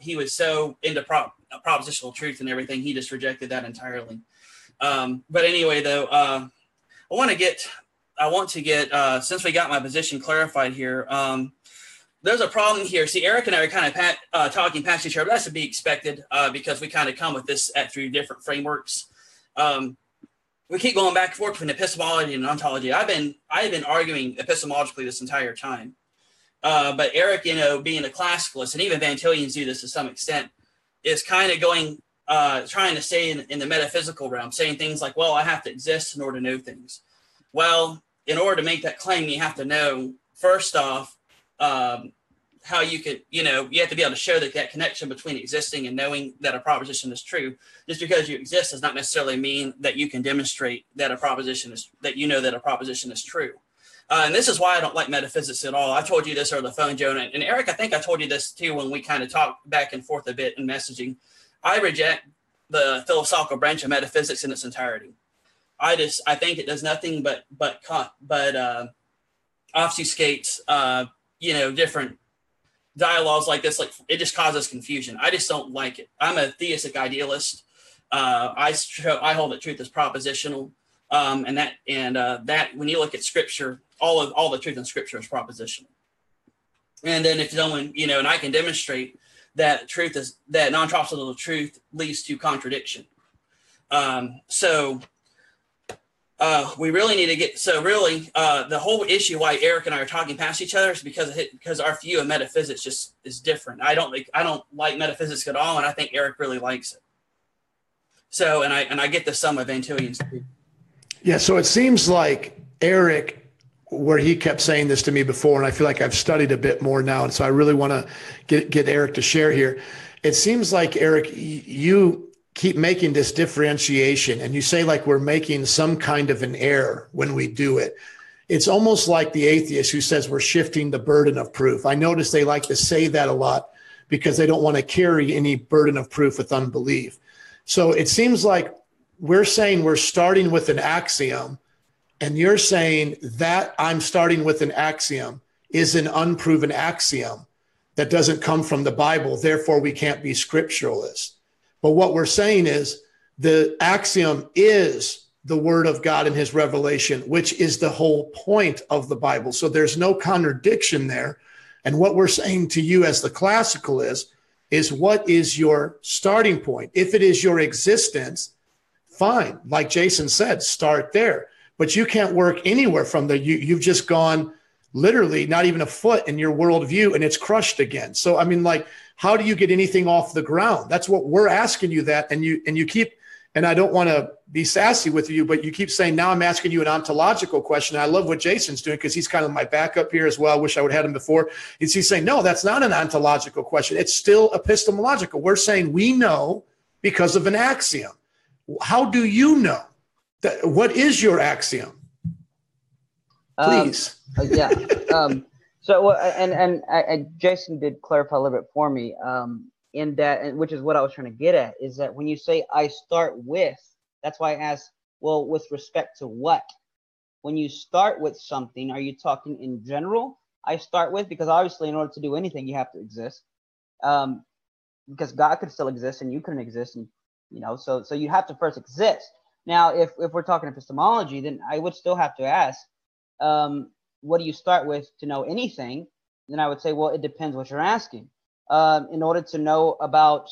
he 0.00 0.16
was 0.16 0.34
so 0.34 0.76
into 0.82 1.02
prop, 1.02 1.34
propositional 1.64 2.14
truth 2.14 2.40
and 2.40 2.48
everything, 2.48 2.80
he 2.80 2.94
just 2.94 3.12
rejected 3.12 3.50
that 3.50 3.64
entirely. 3.64 4.20
Um, 4.80 5.24
but 5.28 5.44
anyway, 5.44 5.82
though, 5.82 6.04
uh, 6.04 6.48
I 7.10 7.14
want 7.14 7.30
to 7.30 7.36
get, 7.36 7.68
I 8.18 8.28
want 8.28 8.50
to 8.50 8.62
get, 8.62 8.92
uh, 8.92 9.20
since 9.20 9.44
we 9.44 9.52
got 9.52 9.70
my 9.70 9.80
position 9.80 10.20
clarified 10.20 10.72
here, 10.72 11.06
um, 11.08 11.52
there's 12.22 12.40
a 12.40 12.48
problem 12.48 12.86
here. 12.86 13.06
See, 13.06 13.24
Eric 13.24 13.46
and 13.46 13.56
I 13.56 13.64
are 13.64 13.68
kind 13.68 13.86
of 13.86 13.94
pat, 13.94 14.18
uh, 14.32 14.48
talking 14.48 14.82
past 14.82 15.06
each 15.06 15.16
other. 15.16 15.30
That's 15.30 15.44
to 15.44 15.50
be 15.50 15.64
expected 15.64 16.24
uh, 16.30 16.50
because 16.50 16.80
we 16.80 16.88
kind 16.88 17.08
of 17.08 17.16
come 17.16 17.34
with 17.34 17.46
this 17.46 17.70
at 17.74 17.92
through 17.92 18.10
different 18.10 18.44
frameworks. 18.44 19.06
Um, 19.56 19.96
we 20.68 20.78
keep 20.78 20.94
going 20.94 21.14
back 21.14 21.30
and 21.30 21.36
forth 21.36 21.54
between 21.54 21.70
epistemology 21.70 22.34
and 22.34 22.46
ontology. 22.46 22.92
I've 22.92 23.08
been 23.08 23.34
I've 23.50 23.72
been 23.72 23.84
arguing 23.84 24.36
epistemologically 24.36 25.04
this 25.04 25.20
entire 25.20 25.54
time. 25.54 25.96
Uh, 26.62 26.94
but 26.94 27.10
Eric, 27.14 27.44
you 27.44 27.56
know, 27.56 27.80
being 27.80 28.04
a 28.04 28.08
classicalist, 28.08 28.74
and 28.74 28.82
even 28.82 29.00
Van 29.00 29.16
Tillians 29.16 29.54
do 29.54 29.64
this 29.64 29.80
to 29.80 29.88
some 29.88 30.06
extent, 30.06 30.50
is 31.02 31.22
kind 31.22 31.50
of 31.50 31.60
going 31.60 32.00
uh, 32.30 32.64
trying 32.66 32.94
to 32.94 33.02
stay 33.02 33.32
in, 33.32 33.40
in 33.50 33.58
the 33.58 33.66
metaphysical 33.66 34.30
realm, 34.30 34.52
saying 34.52 34.76
things 34.76 35.02
like, 35.02 35.16
well, 35.16 35.32
I 35.32 35.42
have 35.42 35.64
to 35.64 35.70
exist 35.70 36.14
in 36.14 36.22
order 36.22 36.38
to 36.38 36.42
know 36.42 36.58
things. 36.58 37.00
Well, 37.52 38.02
in 38.24 38.38
order 38.38 38.56
to 38.56 38.62
make 38.62 38.82
that 38.82 38.98
claim, 38.98 39.28
you 39.28 39.40
have 39.40 39.56
to 39.56 39.64
know, 39.64 40.14
first 40.34 40.76
off, 40.76 41.16
um, 41.58 42.12
how 42.62 42.82
you 42.82 43.00
could, 43.00 43.22
you 43.30 43.42
know, 43.42 43.66
you 43.70 43.80
have 43.80 43.90
to 43.90 43.96
be 43.96 44.02
able 44.02 44.12
to 44.12 44.16
show 44.16 44.38
that 44.38 44.54
that 44.54 44.70
connection 44.70 45.08
between 45.08 45.36
existing 45.36 45.88
and 45.88 45.96
knowing 45.96 46.34
that 46.40 46.54
a 46.54 46.60
proposition 46.60 47.10
is 47.10 47.20
true. 47.20 47.56
Just 47.88 48.00
because 48.00 48.28
you 48.28 48.36
exist 48.36 48.70
does 48.70 48.82
not 48.82 48.94
necessarily 48.94 49.36
mean 49.36 49.74
that 49.80 49.96
you 49.96 50.08
can 50.08 50.22
demonstrate 50.22 50.84
that 50.94 51.10
a 51.10 51.16
proposition 51.16 51.72
is 51.72 51.90
that 52.02 52.16
you 52.16 52.28
know 52.28 52.40
that 52.40 52.54
a 52.54 52.60
proposition 52.60 53.10
is 53.10 53.24
true. 53.24 53.54
Uh, 54.08 54.24
and 54.26 54.34
this 54.34 54.46
is 54.46 54.60
why 54.60 54.76
I 54.76 54.80
don't 54.80 54.94
like 54.94 55.08
metaphysics 55.08 55.64
at 55.64 55.74
all. 55.74 55.92
I 55.92 56.02
told 56.02 56.26
you 56.26 56.34
this 56.34 56.52
over 56.52 56.62
the 56.62 56.72
phone, 56.72 56.96
Jonah. 56.96 57.28
And 57.32 57.42
Eric, 57.42 57.68
I 57.68 57.72
think 57.72 57.92
I 57.92 58.00
told 58.00 58.20
you 58.20 58.28
this 58.28 58.52
too 58.52 58.74
when 58.74 58.90
we 58.90 59.00
kind 59.00 59.22
of 59.22 59.30
talked 59.30 59.68
back 59.68 59.92
and 59.92 60.04
forth 60.04 60.28
a 60.28 60.34
bit 60.34 60.58
in 60.58 60.66
messaging. 60.66 61.16
I 61.62 61.78
reject 61.78 62.26
the 62.68 63.04
philosophical 63.06 63.56
branch 63.56 63.82
of 63.82 63.90
metaphysics 63.90 64.44
in 64.44 64.52
its 64.52 64.64
entirety. 64.64 65.12
I 65.78 65.96
just 65.96 66.20
I 66.26 66.34
think 66.34 66.58
it 66.58 66.66
does 66.66 66.82
nothing 66.82 67.22
but 67.22 67.44
but 67.50 67.82
but 68.20 68.56
uh, 68.56 68.86
obfuscates 69.74 70.60
uh, 70.68 71.06
you 71.38 71.54
know 71.54 71.72
different 71.72 72.18
dialogues 72.96 73.48
like 73.48 73.62
this. 73.62 73.78
Like 73.78 73.92
it 74.08 74.18
just 74.18 74.36
causes 74.36 74.68
confusion. 74.68 75.18
I 75.20 75.30
just 75.30 75.48
don't 75.48 75.72
like 75.72 75.98
it. 75.98 76.08
I'm 76.20 76.38
a 76.38 76.48
theistic 76.48 76.96
idealist. 76.96 77.64
Uh, 78.12 78.52
I 78.56 78.74
I 79.22 79.34
hold 79.34 79.52
that 79.52 79.60
truth 79.60 79.80
is 79.80 79.88
propositional, 79.88 80.72
um, 81.10 81.44
and 81.46 81.56
that 81.58 81.74
and 81.88 82.16
uh, 82.16 82.40
that 82.44 82.76
when 82.76 82.88
you 82.88 82.98
look 82.98 83.14
at 83.14 83.24
scripture, 83.24 83.82
all 84.00 84.20
of 84.20 84.32
all 84.32 84.50
the 84.50 84.58
truth 84.58 84.76
in 84.76 84.84
scripture 84.84 85.18
is 85.18 85.28
propositional. 85.28 85.86
And 87.02 87.24
then 87.24 87.40
if 87.40 87.50
someone 87.52 87.92
you 87.94 88.06
know, 88.06 88.18
and 88.18 88.28
I 88.28 88.36
can 88.36 88.52
demonstrate 88.52 89.18
that 89.54 89.88
truth 89.88 90.16
is 90.16 90.36
that 90.48 90.72
non-propositional 90.72 91.36
truth 91.36 91.80
leads 91.92 92.22
to 92.24 92.36
contradiction. 92.36 93.06
Um, 93.90 94.40
so 94.48 95.00
uh, 96.40 96.72
we 96.78 96.90
really 96.90 97.16
need 97.16 97.26
to 97.26 97.36
get 97.36 97.58
so 97.58 97.82
really 97.82 98.30
uh, 98.34 98.66
the 98.68 98.78
whole 98.78 99.04
issue 99.04 99.38
why 99.38 99.58
Eric 99.60 99.86
and 99.86 99.94
I 99.94 100.00
are 100.00 100.06
talking 100.06 100.36
past 100.36 100.62
each 100.62 100.74
other 100.74 100.90
is 100.92 101.02
because 101.02 101.36
it, 101.36 101.52
because 101.52 101.80
our 101.80 101.98
view 102.00 102.18
of 102.20 102.26
metaphysics 102.26 102.82
just 102.82 103.14
is 103.24 103.40
different. 103.40 103.82
I 103.82 103.94
don't 103.94 104.10
like 104.10 104.30
I 104.32 104.42
don't 104.42 104.64
like 104.74 104.96
metaphysics 104.96 105.46
at 105.48 105.56
all, 105.56 105.76
and 105.76 105.84
I 105.84 105.92
think 105.92 106.12
Eric 106.14 106.38
really 106.38 106.58
likes 106.58 106.92
it. 106.92 107.02
So 108.30 108.62
and 108.62 108.72
I 108.72 108.82
and 108.82 109.00
I 109.00 109.08
get 109.08 109.26
the 109.26 109.34
sum 109.34 109.58
of 109.58 109.66
Van 109.66 109.82
Tillian's. 109.82 110.20
Yeah, 111.22 111.36
so 111.36 111.58
it 111.58 111.64
seems 111.64 112.08
like 112.08 112.58
Eric, 112.80 113.39
where 113.90 114.18
he 114.18 114.36
kept 114.36 114.60
saying 114.60 114.88
this 114.88 115.02
to 115.02 115.12
me 115.12 115.22
before, 115.22 115.58
and 115.58 115.66
I 115.66 115.70
feel 115.70 115.86
like 115.86 116.00
I've 116.00 116.14
studied 116.14 116.52
a 116.52 116.56
bit 116.56 116.80
more 116.80 117.02
now, 117.02 117.24
and 117.24 117.32
so 117.32 117.44
I 117.44 117.48
really 117.48 117.74
want 117.74 117.92
to 117.92 118.06
get 118.46 118.70
get 118.70 118.88
Eric 118.88 119.14
to 119.14 119.22
share 119.22 119.52
here. 119.52 119.80
It 120.22 120.34
seems 120.34 120.72
like 120.72 120.96
Eric, 120.96 121.30
you 121.34 122.30
keep 122.54 122.76
making 122.76 123.12
this 123.12 123.32
differentiation 123.32 124.40
and 124.40 124.54
you 124.54 124.60
say 124.60 124.84
like 124.84 125.06
we're 125.06 125.18
making 125.18 125.64
some 125.64 125.96
kind 125.96 126.30
of 126.30 126.42
an 126.42 126.54
error 126.56 127.08
when 127.12 127.34
we 127.34 127.46
do 127.46 127.78
it. 127.78 127.96
It's 128.48 128.68
almost 128.68 129.08
like 129.08 129.32
the 129.32 129.46
atheist 129.46 129.92
who 129.92 130.00
says 130.00 130.28
we're 130.28 130.40
shifting 130.40 130.90
the 130.90 130.98
burden 130.98 131.38
of 131.38 131.52
proof. 131.52 131.86
I 131.86 131.94
notice 131.94 132.30
they 132.30 132.44
like 132.44 132.64
to 132.64 132.76
say 132.76 133.06
that 133.08 133.28
a 133.28 133.32
lot 133.32 133.70
because 134.08 134.36
they 134.36 134.46
don't 134.46 134.62
want 134.62 134.76
to 134.76 134.82
carry 134.82 135.34
any 135.34 135.54
burden 135.54 135.96
of 135.96 136.10
proof 136.10 136.36
with 136.36 136.52
unbelief. 136.52 137.18
So 137.64 137.92
it 137.92 138.08
seems 138.08 138.44
like 138.44 138.74
we're 139.20 139.44
saying 139.44 139.84
we're 139.84 139.96
starting 139.96 140.50
with 140.50 140.68
an 140.68 140.80
axiom 140.80 141.58
and 142.20 142.38
you're 142.38 142.58
saying 142.58 143.16
that 143.22 143.74
i'm 143.78 144.00
starting 144.00 144.44
with 144.44 144.62
an 144.62 144.72
axiom 144.72 145.40
is 145.70 145.94
an 145.94 146.06
unproven 146.06 146.72
axiom 146.72 147.46
that 147.96 148.10
doesn't 148.10 148.42
come 148.42 148.62
from 148.62 148.84
the 148.84 148.92
bible 148.92 149.36
therefore 149.36 149.80
we 149.80 149.92
can't 149.92 150.22
be 150.22 150.32
scripturalists 150.32 151.32
but 151.82 151.92
what 151.92 152.14
we're 152.14 152.26
saying 152.26 152.66
is 152.66 153.02
the 153.38 153.76
axiom 153.80 154.50
is 154.54 155.26
the 155.44 155.56
word 155.56 155.86
of 155.86 156.02
God 156.02 156.26
and 156.26 156.36
his 156.36 156.52
revelation, 156.52 157.22
which 157.22 157.54
is 157.54 157.78
the 157.78 157.88
whole 157.88 158.30
point 158.30 158.82
of 158.90 159.08
the 159.08 159.16
Bible. 159.16 159.52
So 159.52 159.68
there's 159.68 159.96
no 159.96 160.14
contradiction 160.14 161.06
there. 161.06 161.38
And 161.84 161.98
what 161.98 162.14
we're 162.14 162.28
saying 162.28 162.68
to 162.68 162.82
you 162.82 163.04
as 163.04 163.22
the 163.22 163.30
classical 163.30 164.00
is, 164.02 164.26
is 164.70 164.92
what 164.92 165.28
is 165.28 165.58
your 165.58 165.96
starting 166.02 166.60
point? 166.60 166.90
If 166.94 167.14
it 167.14 167.22
is 167.22 167.42
your 167.42 167.58
existence, 167.58 168.52
fine. 169.08 169.58
Like 169.66 169.88
Jason 169.88 170.28
said, 170.28 170.62
start 170.62 171.12
there. 171.12 171.48
But 171.80 171.96
you 171.96 172.04
can't 172.04 172.34
work 172.34 172.60
anywhere 172.66 173.06
from 173.06 173.26
there. 173.26 173.38
You, 173.38 173.56
you've 173.56 173.80
just 173.80 174.06
gone 174.06 174.52
literally 174.92 175.46
not 175.46 175.64
even 175.64 175.80
a 175.80 175.86
foot 175.86 176.28
in 176.28 176.38
your 176.38 176.54
worldview 176.54 177.14
and 177.14 177.24
it's 177.24 177.38
crushed 177.38 177.80
again. 177.80 178.12
So, 178.12 178.36
I 178.36 178.44
mean, 178.44 178.62
like, 178.62 178.86
how 179.16 179.34
do 179.34 179.44
you 179.44 179.54
get 179.54 179.70
anything 179.70 180.06
off 180.06 180.34
the 180.34 180.42
ground? 180.42 180.90
That's 180.90 181.08
what 181.08 181.24
we're 181.24 181.48
asking 181.48 181.90
you 181.90 182.02
that. 182.02 182.30
And 182.30 182.44
you, 182.44 182.60
and 182.66 182.76
you 182.76 182.84
keep, 182.84 183.14
and 183.54 183.66
I 183.66 183.72
don't 183.72 183.94
want 183.94 184.10
to 184.10 184.30
be 184.52 184.62
sassy 184.62 185.08
with 185.08 185.30
you, 185.30 185.46
but 185.46 185.64
you 185.64 185.72
keep 185.72 185.90
saying, 185.90 186.14
now 186.14 186.30
I'm 186.30 186.42
asking 186.42 186.70
you 186.70 186.82
an 186.82 186.86
ontological 186.86 187.62
question. 187.62 187.96
I 187.96 188.04
love 188.04 188.26
what 188.26 188.40
Jason's 188.40 188.82
doing 188.82 188.98
because 188.98 189.14
he's 189.14 189.26
kind 189.26 189.46
of 189.46 189.50
my 189.50 189.64
backup 189.64 190.12
here 190.12 190.26
as 190.26 190.38
well. 190.38 190.54
I 190.54 190.60
wish 190.60 190.76
I 190.76 190.82
would 190.82 190.92
have 190.92 190.98
had 190.98 191.06
him 191.06 191.14
before. 191.14 191.48
Is 191.78 191.94
he's 191.94 192.10
saying, 192.10 192.26
no, 192.26 192.42
that's 192.42 192.62
not 192.62 192.82
an 192.82 192.92
ontological 192.92 193.64
question. 193.64 193.96
It's 193.96 194.14
still 194.14 194.52
epistemological. 194.52 195.40
We're 195.40 195.56
saying 195.56 195.94
we 195.94 196.12
know 196.12 196.62
because 197.00 197.36
of 197.36 197.46
an 197.46 197.54
axiom. 197.54 198.12
How 198.82 199.06
do 199.06 199.24
you 199.24 199.56
know? 199.56 199.86
That, 200.42 200.66
what 200.66 200.92
is 200.92 201.22
your 201.22 201.38
axiom? 201.40 202.00
Um, 203.58 203.82
Please. 203.82 204.16
Um, 204.38 204.48
yeah. 204.50 204.70
Um, 205.12 205.46
so, 205.80 206.12
and 206.12 206.52
and 206.52 206.82
I, 206.90 207.26
Jason 207.36 207.80
did 207.80 208.00
clarify 208.02 208.36
a 208.36 208.40
little 208.40 208.58
bit 208.58 208.68
for 208.72 208.90
me 208.90 209.14
um, 209.24 209.70
in 209.92 210.14
that, 210.16 210.54
which 210.54 210.72
is 210.72 210.82
what 210.82 210.96
I 210.96 211.00
was 211.02 211.12
trying 211.12 211.26
to 211.26 211.36
get 211.36 211.54
at, 211.54 211.74
is 211.80 211.96
that 211.96 212.14
when 212.14 212.28
you 212.28 212.36
say 212.36 212.64
I 212.72 212.88
start 212.88 213.34
with, 213.36 213.78
that's 214.22 214.38
why 214.38 214.52
I 214.52 214.56
asked, 214.56 214.90
well, 215.20 215.46
with 215.46 215.66
respect 215.70 216.18
to 216.18 216.26
what? 216.26 216.62
When 217.42 217.56
you 217.56 217.68
start 217.68 218.20
with 218.20 218.36
something, 218.36 218.90
are 218.90 219.00
you 219.00 219.16
talking 219.16 219.60
in 219.62 219.84
general? 219.84 220.38
I 220.64 220.76
start 220.76 221.12
with 221.12 221.28
because 221.28 221.48
obviously, 221.48 221.88
in 221.88 221.94
order 221.94 222.12
to 222.12 222.20
do 222.20 222.36
anything, 222.36 222.68
you 222.68 222.74
have 222.74 222.92
to 222.92 223.00
exist. 223.00 223.42
Um, 224.02 224.44
because 225.08 225.32
God 225.32 225.56
could 225.56 225.72
still 225.72 225.88
exist 225.88 226.22
and 226.22 226.32
you 226.32 226.40
couldn't 226.40 226.60
exist, 226.60 226.96
and 226.96 227.08
you 227.50 227.60
know, 227.60 227.76
so 227.76 228.02
so 228.02 228.14
you 228.14 228.28
have 228.28 228.46
to 228.46 228.54
first 228.54 228.78
exist. 228.78 229.28
Now, 229.66 229.94
if 229.94 230.10
if 230.18 230.32
we're 230.32 230.42
talking 230.42 230.68
epistemology, 230.68 231.40
then 231.40 231.60
I 231.70 231.78
would 231.78 231.94
still 231.94 232.16
have 232.16 232.36
to 232.36 232.44
ask, 232.44 232.80
um, 233.40 233.90
what 234.20 234.38
do 234.38 234.44
you 234.44 234.52
start 234.52 234.86
with 234.86 235.10
to 235.18 235.26
know 235.26 235.42
anything? 235.42 236.06
Then 236.48 236.60
I 236.60 236.68
would 236.68 236.80
say, 236.80 236.92
well, 236.92 237.08
it 237.08 237.22
depends 237.22 237.56
what 237.56 237.70
you're 237.70 237.80
asking. 237.80 238.28
Um, 238.70 239.08
in 239.12 239.22
order 239.22 239.42
to 239.42 239.58
know 239.58 239.96
about, 240.00 240.48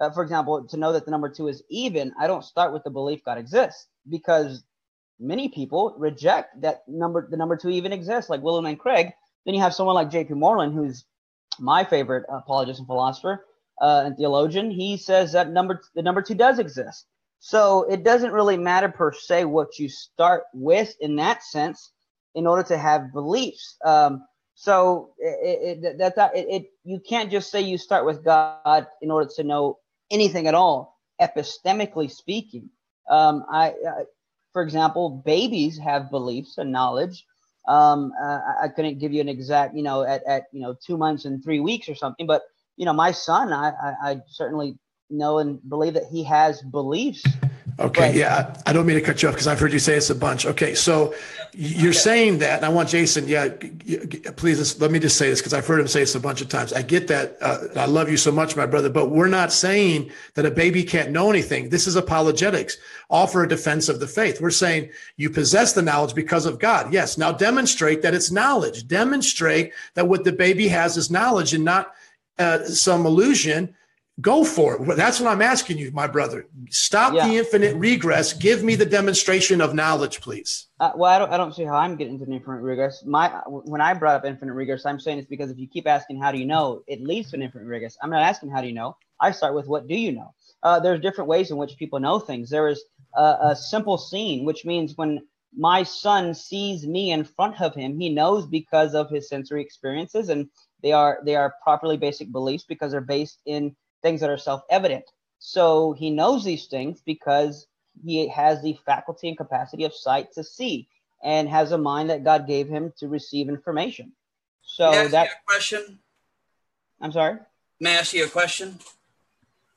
uh, 0.00 0.10
for 0.10 0.22
example, 0.22 0.64
to 0.64 0.76
know 0.76 0.92
that 0.92 1.04
the 1.04 1.10
number 1.10 1.28
two 1.28 1.48
is 1.48 1.62
even, 1.68 2.12
I 2.18 2.26
don't 2.26 2.44
start 2.44 2.72
with 2.72 2.84
the 2.84 2.90
belief 2.90 3.24
God 3.24 3.38
exists 3.38 3.88
because 4.08 4.64
many 5.18 5.48
people 5.48 5.94
reject 5.98 6.60
that 6.62 6.82
number, 6.86 7.26
the 7.28 7.36
number 7.36 7.56
two 7.56 7.70
even 7.70 7.92
exists, 7.92 8.30
like 8.30 8.42
William 8.42 8.64
Lane 8.64 8.76
Craig. 8.76 9.12
Then 9.44 9.54
you 9.54 9.60
have 9.60 9.74
someone 9.74 9.94
like 9.94 10.10
J.P. 10.10 10.34
Moreland, 10.34 10.74
who's 10.74 11.04
my 11.58 11.84
favorite 11.84 12.24
apologist 12.28 12.80
and 12.80 12.86
philosopher 12.86 13.46
uh, 13.80 14.02
and 14.04 14.16
theologian. 14.16 14.70
He 14.70 14.96
says 14.96 15.32
that 15.32 15.50
number 15.50 15.80
the 15.94 16.02
number 16.02 16.22
two 16.22 16.34
does 16.34 16.58
exist. 16.58 17.06
So 17.38 17.84
it 17.84 18.02
doesn't 18.02 18.32
really 18.32 18.56
matter 18.56 18.88
per 18.88 19.12
se 19.12 19.44
what 19.44 19.78
you 19.78 19.88
start 19.88 20.44
with 20.52 20.94
in 21.00 21.16
that 21.16 21.42
sense 21.42 21.92
in 22.34 22.46
order 22.46 22.62
to 22.64 22.78
have 22.78 23.12
beliefs. 23.12 23.76
Um, 23.84 24.24
so 24.54 25.10
it, 25.18 25.84
it, 25.84 25.98
that, 25.98 26.16
that 26.16 26.36
it, 26.36 26.46
it, 26.48 26.70
you 26.84 26.98
can't 26.98 27.30
just 27.30 27.50
say 27.50 27.60
you 27.60 27.78
start 27.78 28.06
with 28.06 28.24
God 28.24 28.86
in 29.02 29.10
order 29.10 29.30
to 29.36 29.44
know 29.44 29.78
anything 30.10 30.46
at 30.46 30.54
all, 30.54 30.98
epistemically 31.20 32.10
speaking. 32.10 32.70
Um, 33.08 33.44
I, 33.50 33.68
I, 33.68 34.04
for 34.52 34.62
example, 34.62 35.22
babies 35.24 35.78
have 35.78 36.10
beliefs 36.10 36.58
and 36.58 36.72
knowledge. 36.72 37.24
Um, 37.68 38.12
uh, 38.22 38.40
I 38.62 38.68
couldn't 38.68 38.98
give 38.98 39.12
you 39.12 39.20
an 39.20 39.28
exact, 39.28 39.76
you 39.76 39.82
know, 39.82 40.02
at, 40.02 40.24
at 40.24 40.44
you 40.52 40.60
know 40.60 40.74
two 40.74 40.96
months 40.96 41.24
and 41.26 41.42
three 41.42 41.60
weeks 41.60 41.88
or 41.88 41.94
something, 41.94 42.26
but 42.26 42.42
you 42.76 42.84
know, 42.84 42.92
my 42.92 43.10
son, 43.10 43.52
I, 43.52 43.70
I, 43.70 44.10
I 44.10 44.20
certainly 44.28 44.78
know 45.10 45.38
and 45.38 45.60
believe 45.68 45.94
that 45.94 46.06
he 46.10 46.24
has 46.24 46.62
beliefs 46.62 47.24
Okay, 47.78 48.18
yeah, 48.18 48.56
I 48.64 48.72
don't 48.72 48.86
mean 48.86 48.96
to 48.96 49.02
cut 49.02 49.22
you 49.22 49.28
off 49.28 49.34
because 49.34 49.46
I've 49.46 49.60
heard 49.60 49.72
you 49.72 49.78
say 49.78 49.96
this 49.96 50.08
a 50.08 50.14
bunch. 50.14 50.46
Okay, 50.46 50.74
so 50.74 51.14
you're 51.52 51.92
saying 51.92 52.38
that, 52.38 52.56
and 52.56 52.64
I 52.64 52.70
want 52.70 52.88
Jason, 52.88 53.28
yeah, 53.28 53.48
please 54.36 54.80
let 54.80 54.90
me 54.90 54.98
just 54.98 55.18
say 55.18 55.28
this 55.28 55.40
because 55.40 55.52
I've 55.52 55.66
heard 55.66 55.80
him 55.80 55.86
say 55.86 56.00
this 56.00 56.14
a 56.14 56.20
bunch 56.20 56.40
of 56.40 56.48
times. 56.48 56.72
I 56.72 56.80
get 56.80 57.06
that. 57.08 57.36
Uh, 57.42 57.66
I 57.76 57.84
love 57.84 58.10
you 58.10 58.16
so 58.16 58.32
much, 58.32 58.56
my 58.56 58.64
brother, 58.64 58.88
but 58.88 59.10
we're 59.10 59.28
not 59.28 59.52
saying 59.52 60.10
that 60.34 60.46
a 60.46 60.50
baby 60.50 60.84
can't 60.84 61.10
know 61.10 61.28
anything. 61.28 61.68
This 61.68 61.86
is 61.86 61.96
apologetics. 61.96 62.78
Offer 63.10 63.42
a 63.42 63.48
defense 63.48 63.90
of 63.90 64.00
the 64.00 64.06
faith. 64.08 64.40
We're 64.40 64.50
saying 64.50 64.88
you 65.18 65.28
possess 65.28 65.74
the 65.74 65.82
knowledge 65.82 66.14
because 66.14 66.46
of 66.46 66.58
God. 66.58 66.94
Yes, 66.94 67.18
now 67.18 67.30
demonstrate 67.30 68.00
that 68.00 68.14
it's 68.14 68.30
knowledge. 68.30 68.88
Demonstrate 68.88 69.72
that 69.94 70.08
what 70.08 70.24
the 70.24 70.32
baby 70.32 70.66
has 70.68 70.96
is 70.96 71.10
knowledge 71.10 71.52
and 71.52 71.64
not 71.64 71.92
uh, 72.38 72.64
some 72.64 73.04
illusion 73.04 73.74
go 74.20 74.44
for 74.44 74.76
it. 74.76 74.96
That's 74.96 75.20
what 75.20 75.30
I'm 75.30 75.42
asking 75.42 75.78
you, 75.78 75.90
my 75.92 76.06
brother. 76.06 76.46
Stop 76.70 77.14
yeah. 77.14 77.28
the 77.28 77.36
infinite 77.36 77.76
regress. 77.76 78.32
Give 78.32 78.62
me 78.62 78.74
the 78.74 78.86
demonstration 78.86 79.60
of 79.60 79.74
knowledge, 79.74 80.20
please. 80.20 80.68
Uh, 80.80 80.92
well, 80.96 81.10
I 81.10 81.18
don't, 81.18 81.32
I 81.32 81.36
don't 81.36 81.54
see 81.54 81.64
how 81.64 81.74
I'm 81.74 81.96
getting 81.96 82.14
into 82.14 82.30
infinite 82.30 82.60
regress. 82.60 83.04
My 83.04 83.28
when 83.46 83.80
I 83.80 83.94
brought 83.94 84.16
up 84.16 84.24
infinite 84.24 84.54
regress, 84.54 84.86
I'm 84.86 85.00
saying 85.00 85.18
it's 85.18 85.28
because 85.28 85.50
if 85.50 85.58
you 85.58 85.68
keep 85.68 85.86
asking 85.86 86.20
how 86.20 86.32
do 86.32 86.38
you 86.38 86.46
know, 86.46 86.82
it 86.86 87.02
leads 87.02 87.30
to 87.30 87.36
an 87.36 87.42
infinite 87.42 87.66
regress. 87.66 87.96
I'm 88.02 88.10
not 88.10 88.22
asking 88.22 88.50
how 88.50 88.60
do 88.60 88.68
you 88.68 88.74
know. 88.74 88.96
I 89.20 89.30
start 89.30 89.54
with 89.54 89.66
what 89.66 89.86
do 89.86 89.94
you 89.94 90.12
know. 90.12 90.34
Uh, 90.62 90.80
there's 90.80 91.00
different 91.00 91.28
ways 91.28 91.50
in 91.50 91.56
which 91.56 91.76
people 91.76 92.00
know 92.00 92.18
things. 92.18 92.50
There 92.50 92.68
is 92.68 92.82
a, 93.14 93.36
a 93.42 93.56
simple 93.56 93.98
scene, 93.98 94.44
which 94.44 94.64
means 94.64 94.96
when 94.96 95.20
my 95.56 95.82
son 95.82 96.34
sees 96.34 96.86
me 96.86 97.12
in 97.12 97.24
front 97.24 97.60
of 97.60 97.74
him, 97.74 97.98
he 97.98 98.10
knows 98.10 98.46
because 98.46 98.94
of 98.94 99.08
his 99.08 99.28
sensory 99.28 99.62
experiences, 99.62 100.28
and 100.28 100.48
they 100.82 100.92
are 100.92 101.20
they 101.24 101.36
are 101.36 101.54
properly 101.62 101.96
basic 101.96 102.30
beliefs 102.32 102.64
because 102.68 102.92
they're 102.92 103.00
based 103.00 103.40
in 103.46 103.74
things 104.06 104.20
that 104.20 104.30
are 104.30 104.38
self 104.38 104.62
evident. 104.70 105.04
So 105.38 105.92
he 105.92 106.10
knows 106.10 106.44
these 106.44 106.66
things 106.66 107.02
because 107.04 107.66
he 108.04 108.28
has 108.28 108.62
the 108.62 108.78
faculty 108.86 109.28
and 109.28 109.36
capacity 109.36 109.84
of 109.84 109.94
sight 109.94 110.32
to 110.34 110.44
see 110.44 110.88
and 111.24 111.48
has 111.48 111.72
a 111.72 111.78
mind 111.78 112.10
that 112.10 112.22
God 112.22 112.46
gave 112.46 112.68
him 112.68 112.92
to 112.98 113.08
receive 113.08 113.48
information. 113.48 114.12
So 114.62 114.90
May 114.90 115.08
that 115.08 115.28
question. 115.46 115.98
I'm 117.00 117.12
sorry. 117.12 117.38
May 117.80 117.94
I 117.94 117.98
ask 117.98 118.14
you 118.14 118.24
a 118.24 118.28
question? 118.28 118.78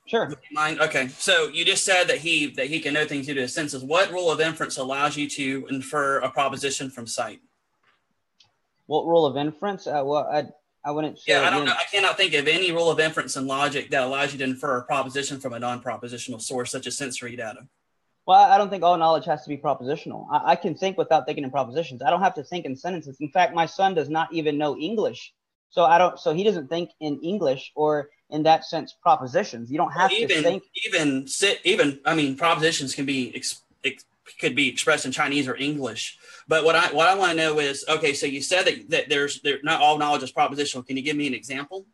Sure. 0.06 0.32
Mind? 0.52 0.80
Okay. 0.80 1.08
So 1.08 1.50
you 1.50 1.66
just 1.66 1.86
said 1.86 2.06
that 2.06 2.20
he 2.20 2.52
that 2.54 2.68
he 2.68 2.80
can 2.80 2.94
know 2.94 3.06
things 3.06 3.28
due 3.28 3.36
to 3.36 3.42
his 3.42 3.54
senses. 3.54 3.84
What 3.84 4.12
rule 4.12 4.32
of 4.32 4.40
inference 4.40 4.78
allows 4.78 5.18
you 5.18 5.30
to 5.30 5.68
infer 5.70 6.20
a 6.20 6.30
proposition 6.30 6.90
from 6.90 7.06
sight? 7.06 7.42
What 8.88 9.06
rule 9.06 9.26
of 9.26 9.38
inference? 9.38 9.86
Uh, 9.86 10.02
well, 10.04 10.54
I, 10.86 10.92
wouldn't. 10.92 11.20
yeah, 11.28 11.42
I 11.42 11.50
don't 11.50 11.66
know. 11.66 11.74
I 11.74 11.84
cannot 11.92 12.18
think 12.18 12.34
of 12.34 12.48
any 12.48 12.72
rule 12.72 12.90
of 12.90 13.00
inference 13.00 13.36
in 13.36 13.48
logic 13.48 13.90
that 13.92 14.04
allows 14.04 14.32
you 14.32 14.40
to 14.40 14.44
infer 14.44 14.78
a 14.78 14.84
proposition 14.84 15.40
from 15.40 15.54
a 15.54 15.60
non-propositional 15.60 16.42
source, 16.42 16.72
such 16.72 16.88
as 16.88 16.98
sensory 16.98 17.36
data. 17.36 17.68
Well, 18.26 18.40
I 18.40 18.58
don't 18.60 18.70
think 18.70 18.84
all 18.84 18.96
knowledge 18.98 19.26
has 19.26 19.42
to 19.44 19.50
be 19.50 19.58
propositional. 19.58 20.28
I, 20.32 20.52
I, 20.52 20.56
can 20.56 20.76
think 20.76 20.98
without 21.00 21.26
thinking 21.26 21.44
in 21.44 21.50
propositions. 21.50 22.04
I 22.04 22.12
don't 22.12 22.22
have 22.22 22.36
to 22.36 22.44
think 22.44 22.66
in 22.66 22.76
sentences. 22.76 23.18
In 23.20 23.30
fact, 23.30 23.56
my 23.56 23.66
son 23.66 23.96
does 23.96 24.08
not 24.08 24.32
even 24.32 24.58
know 24.58 24.78
English, 24.78 25.34
so 25.70 25.84
I 25.84 25.98
don't. 25.98 26.20
So 26.20 26.34
he 26.34 26.44
doesn't 26.44 26.68
think 26.68 26.92
in 27.00 27.20
English 27.22 27.72
or 27.76 28.10
in 28.30 28.44
that 28.44 28.66
sense 28.66 28.96
propositions. 29.02 29.72
You 29.72 29.78
don't 29.78 29.92
have 29.92 30.12
well, 30.12 30.20
even, 30.20 30.38
to 30.38 30.44
think. 30.44 30.64
Even 30.86 31.28
sit. 31.28 31.60
Even 31.64 32.00
I 32.06 32.14
mean, 32.14 32.36
propositions 32.36 32.94
can 32.94 33.06
be 33.06 33.36
ex, 33.36 33.64
ex, 33.84 34.06
could 34.40 34.56
be 34.56 34.68
expressed 34.68 35.06
in 35.06 35.12
Chinese 35.12 35.48
or 35.48 35.56
English. 35.56 36.18
But 36.48 36.64
what 36.64 36.76
I 36.76 36.92
what 36.94 37.08
I 37.08 37.16
want 37.16 37.32
to 37.32 37.38
know 37.38 37.60
is 37.60 37.86
okay. 37.88 38.14
So 38.14 38.26
you 38.26 38.42
said 38.42 38.66
that, 38.66 38.90
that 38.90 39.10
there's 39.10 39.42
there 39.42 39.60
not 39.64 39.82
all 39.82 39.98
knowledge 39.98 40.24
is 40.24 40.32
propositional. 40.32 40.86
Can 40.86 40.98
you 40.98 41.04
give 41.04 41.16
me 41.16 41.28
an 41.28 41.34
example? 41.34 41.86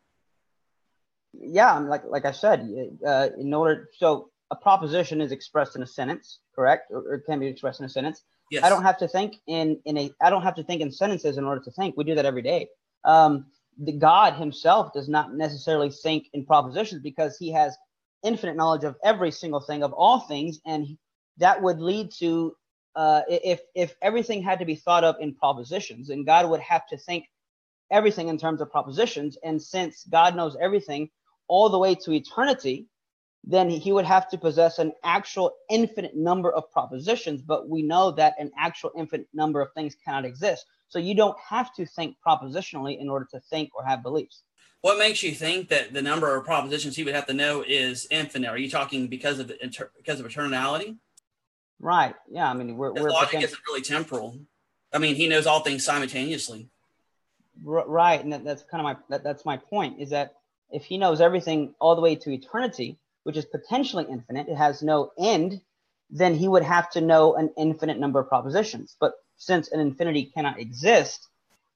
Yeah, 1.32 1.78
like 1.78 2.04
like 2.04 2.24
I 2.24 2.32
said, 2.32 2.68
uh, 3.06 3.28
in 3.38 3.52
order 3.52 3.88
so 3.96 4.30
a 4.50 4.56
proposition 4.56 5.20
is 5.20 5.32
expressed 5.32 5.76
in 5.76 5.82
a 5.82 5.86
sentence, 5.86 6.38
correct, 6.54 6.90
or, 6.90 7.14
or 7.14 7.18
can 7.18 7.40
be 7.40 7.46
expressed 7.46 7.80
in 7.80 7.86
a 7.86 7.88
sentence. 7.88 8.22
Yes. 8.50 8.62
I 8.64 8.68
don't 8.68 8.82
have 8.82 8.98
to 8.98 9.08
think 9.08 9.36
in 9.46 9.80
in 9.84 9.98
a 9.98 10.10
I 10.20 10.30
don't 10.30 10.42
have 10.42 10.54
to 10.56 10.64
think 10.64 10.80
in 10.80 10.90
sentences 10.90 11.36
in 11.36 11.44
order 11.44 11.60
to 11.62 11.70
think. 11.72 11.96
We 11.96 12.04
do 12.04 12.14
that 12.14 12.26
every 12.26 12.42
day. 12.42 12.68
Um, 13.04 13.46
the 13.78 13.92
God 13.92 14.34
Himself 14.34 14.92
does 14.92 15.08
not 15.08 15.34
necessarily 15.34 15.90
think 15.90 16.28
in 16.32 16.46
propositions 16.46 17.02
because 17.02 17.36
He 17.36 17.50
has 17.52 17.76
infinite 18.22 18.56
knowledge 18.56 18.84
of 18.84 18.96
every 19.04 19.30
single 19.30 19.60
thing 19.60 19.82
of 19.82 19.92
all 19.92 20.20
things, 20.20 20.60
and 20.64 20.96
that 21.38 21.62
would 21.62 21.80
lead 21.80 22.10
to 22.18 22.56
uh, 22.94 23.22
if 23.28 23.60
if 23.74 23.94
everything 24.00 24.42
had 24.42 24.58
to 24.58 24.64
be 24.64 24.74
thought 24.74 25.04
of 25.04 25.16
in 25.20 25.34
propositions, 25.34 26.08
then 26.08 26.24
God 26.24 26.48
would 26.48 26.60
have 26.60 26.86
to 26.88 26.96
think 26.96 27.26
everything 27.90 28.28
in 28.28 28.38
terms 28.38 28.60
of 28.60 28.70
propositions. 28.70 29.36
And 29.44 29.60
since 29.60 30.04
God 30.10 30.34
knows 30.34 30.56
everything 30.60 31.10
all 31.46 31.68
the 31.68 31.78
way 31.78 31.94
to 31.94 32.12
eternity, 32.12 32.88
then 33.44 33.70
he 33.70 33.92
would 33.92 34.06
have 34.06 34.28
to 34.30 34.38
possess 34.38 34.78
an 34.78 34.92
actual 35.04 35.52
infinite 35.70 36.16
number 36.16 36.50
of 36.52 36.70
propositions. 36.72 37.42
But 37.42 37.68
we 37.68 37.82
know 37.82 38.10
that 38.12 38.34
an 38.38 38.50
actual 38.58 38.90
infinite 38.96 39.28
number 39.32 39.60
of 39.60 39.72
things 39.74 39.94
cannot 40.04 40.24
exist. 40.24 40.64
So 40.88 40.98
you 40.98 41.14
don't 41.14 41.36
have 41.38 41.74
to 41.74 41.86
think 41.86 42.16
propositionally 42.26 42.98
in 42.98 43.08
order 43.08 43.26
to 43.32 43.40
think 43.50 43.70
or 43.76 43.84
have 43.84 44.02
beliefs. 44.02 44.42
What 44.80 44.98
makes 44.98 45.22
you 45.22 45.32
think 45.32 45.68
that 45.68 45.92
the 45.92 46.02
number 46.02 46.34
of 46.34 46.44
propositions 46.44 46.96
he 46.96 47.04
would 47.04 47.14
have 47.14 47.26
to 47.26 47.34
know 47.34 47.64
is 47.66 48.06
infinite? 48.10 48.48
Are 48.48 48.58
you 48.58 48.70
talking 48.70 49.08
because 49.08 49.38
of 49.38 49.48
the 49.48 49.90
because 49.96 50.20
of 50.20 50.26
eternality? 50.26 50.96
Right. 51.78 52.14
Yeah. 52.30 52.48
I 52.48 52.54
mean, 52.54 52.76
we're, 52.76 52.92
we're 52.92 53.10
logic 53.10 53.42
isn't 53.42 53.60
really 53.68 53.82
temporal. 53.82 54.38
I 54.92 54.98
mean, 54.98 55.14
he 55.14 55.28
knows 55.28 55.46
all 55.46 55.60
things 55.60 55.84
simultaneously. 55.84 56.68
Right, 57.62 58.22
and 58.22 58.32
that, 58.32 58.44
that's 58.44 58.62
kind 58.62 58.80
of 58.80 58.84
my 58.84 58.96
that, 59.08 59.24
that's 59.24 59.44
my 59.44 59.56
point. 59.56 60.00
Is 60.00 60.10
that 60.10 60.34
if 60.70 60.84
he 60.84 60.98
knows 60.98 61.20
everything 61.20 61.74
all 61.80 61.96
the 61.96 62.02
way 62.02 62.14
to 62.16 62.30
eternity, 62.30 62.98
which 63.22 63.36
is 63.36 63.44
potentially 63.44 64.06
infinite, 64.08 64.48
it 64.48 64.56
has 64.56 64.82
no 64.82 65.12
end, 65.18 65.60
then 66.10 66.34
he 66.34 66.48
would 66.48 66.62
have 66.62 66.90
to 66.90 67.00
know 67.00 67.34
an 67.34 67.50
infinite 67.56 67.98
number 67.98 68.20
of 68.20 68.28
propositions. 68.28 68.96
But 69.00 69.14
since 69.36 69.72
an 69.72 69.80
infinity 69.80 70.30
cannot 70.34 70.60
exist, 70.60 71.28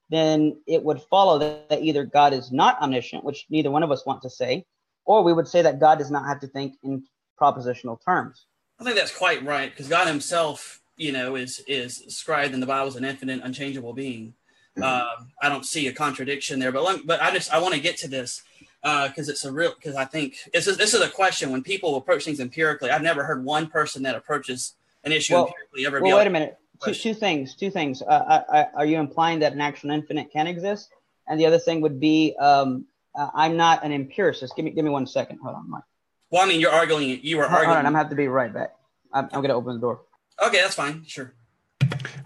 then 0.09 0.61
it 0.67 0.83
would 0.83 1.01
follow 1.03 1.39
that, 1.39 1.69
that 1.69 1.81
either 1.81 2.03
God 2.03 2.33
is 2.33 2.51
not 2.51 2.79
omniscient, 2.81 3.23
which 3.23 3.45
neither 3.49 3.71
one 3.71 3.83
of 3.83 3.91
us 3.91 4.05
want 4.05 4.21
to 4.23 4.29
say, 4.29 4.65
or 5.05 5.23
we 5.23 5.33
would 5.33 5.47
say 5.47 5.61
that 5.63 5.79
God 5.79 5.97
does 5.97 6.11
not 6.11 6.25
have 6.27 6.41
to 6.41 6.47
think 6.47 6.75
in 6.83 7.03
propositional 7.39 7.97
terms. 8.05 8.45
I 8.81 8.83
think 8.83 8.95
that's 8.95 9.15
quite 9.15 9.45
right 9.45 9.69
because 9.69 9.87
God 9.87 10.07
Himself, 10.07 10.81
you 10.97 11.11
know, 11.11 11.35
is 11.35 11.63
is 11.67 11.99
described 11.99 12.53
in 12.53 12.59
the 12.59 12.65
Bible 12.65 12.87
as 12.87 12.95
an 12.95 13.05
infinite, 13.05 13.41
unchangeable 13.43 13.93
being. 13.93 14.33
Uh, 14.81 15.05
I 15.41 15.49
don't 15.49 15.65
see 15.65 15.87
a 15.87 15.93
contradiction 15.93 16.59
there, 16.59 16.71
but 16.71 16.83
let, 16.83 17.05
but 17.05 17.21
I 17.21 17.31
just 17.31 17.53
I 17.53 17.59
want 17.59 17.75
to 17.75 17.79
get 17.79 17.97
to 17.97 18.07
this 18.07 18.41
because 18.81 19.29
uh, 19.29 19.31
it's 19.31 19.45
a 19.45 19.51
real 19.51 19.73
because 19.75 19.95
I 19.95 20.05
think 20.05 20.35
this 20.51 20.65
is 20.65 20.77
this 20.77 20.95
is 20.95 21.01
a 21.01 21.09
question 21.09 21.51
when 21.51 21.61
people 21.61 21.95
approach 21.95 22.25
things 22.25 22.39
empirically. 22.39 22.89
I've 22.89 23.03
never 23.03 23.23
heard 23.23 23.43
one 23.43 23.67
person 23.67 24.01
that 24.03 24.15
approaches 24.15 24.73
an 25.03 25.11
issue 25.11 25.35
well, 25.35 25.45
empirically 25.45 25.85
ever. 25.85 26.01
Well, 26.01 26.17
wait 26.17 26.27
a 26.27 26.31
minute. 26.31 26.57
Two, 26.83 26.93
two 26.95 27.13
things. 27.13 27.55
Two 27.55 27.69
things. 27.69 28.01
Uh, 28.01 28.43
I, 28.51 28.59
I, 28.59 28.67
are 28.77 28.85
you 28.85 28.97
implying 28.97 29.39
that 29.39 29.53
an 29.53 29.61
actual 29.61 29.91
infinite 29.91 30.31
can 30.31 30.47
exist? 30.47 30.89
And 31.27 31.39
the 31.39 31.45
other 31.45 31.59
thing 31.59 31.81
would 31.81 31.99
be, 31.99 32.35
um, 32.39 32.85
uh, 33.13 33.29
I'm 33.35 33.55
not 33.55 33.83
an 33.83 33.91
empiricist. 33.91 34.55
Give 34.55 34.65
me 34.65 34.71
give 34.71 34.83
me 34.83 34.89
one 34.89 35.05
second. 35.05 35.39
Hold 35.43 35.55
on, 35.55 35.69
Mike. 35.69 35.83
Well, 36.31 36.41
I 36.41 36.47
mean, 36.47 36.61
you're 36.61 36.71
arguing. 36.71 37.19
You 37.21 37.37
were 37.37 37.45
arguing. 37.45 37.77
On, 37.77 37.85
I'm 37.85 37.93
have 37.93 38.09
to 38.09 38.15
be 38.15 38.27
right 38.27 38.53
back. 38.53 38.73
I'm, 39.13 39.25
I'm 39.25 39.41
going 39.41 39.49
to 39.49 39.55
open 39.55 39.75
the 39.75 39.81
door. 39.81 40.01
Okay, 40.43 40.61
that's 40.61 40.75
fine. 40.75 41.03
Sure. 41.05 41.33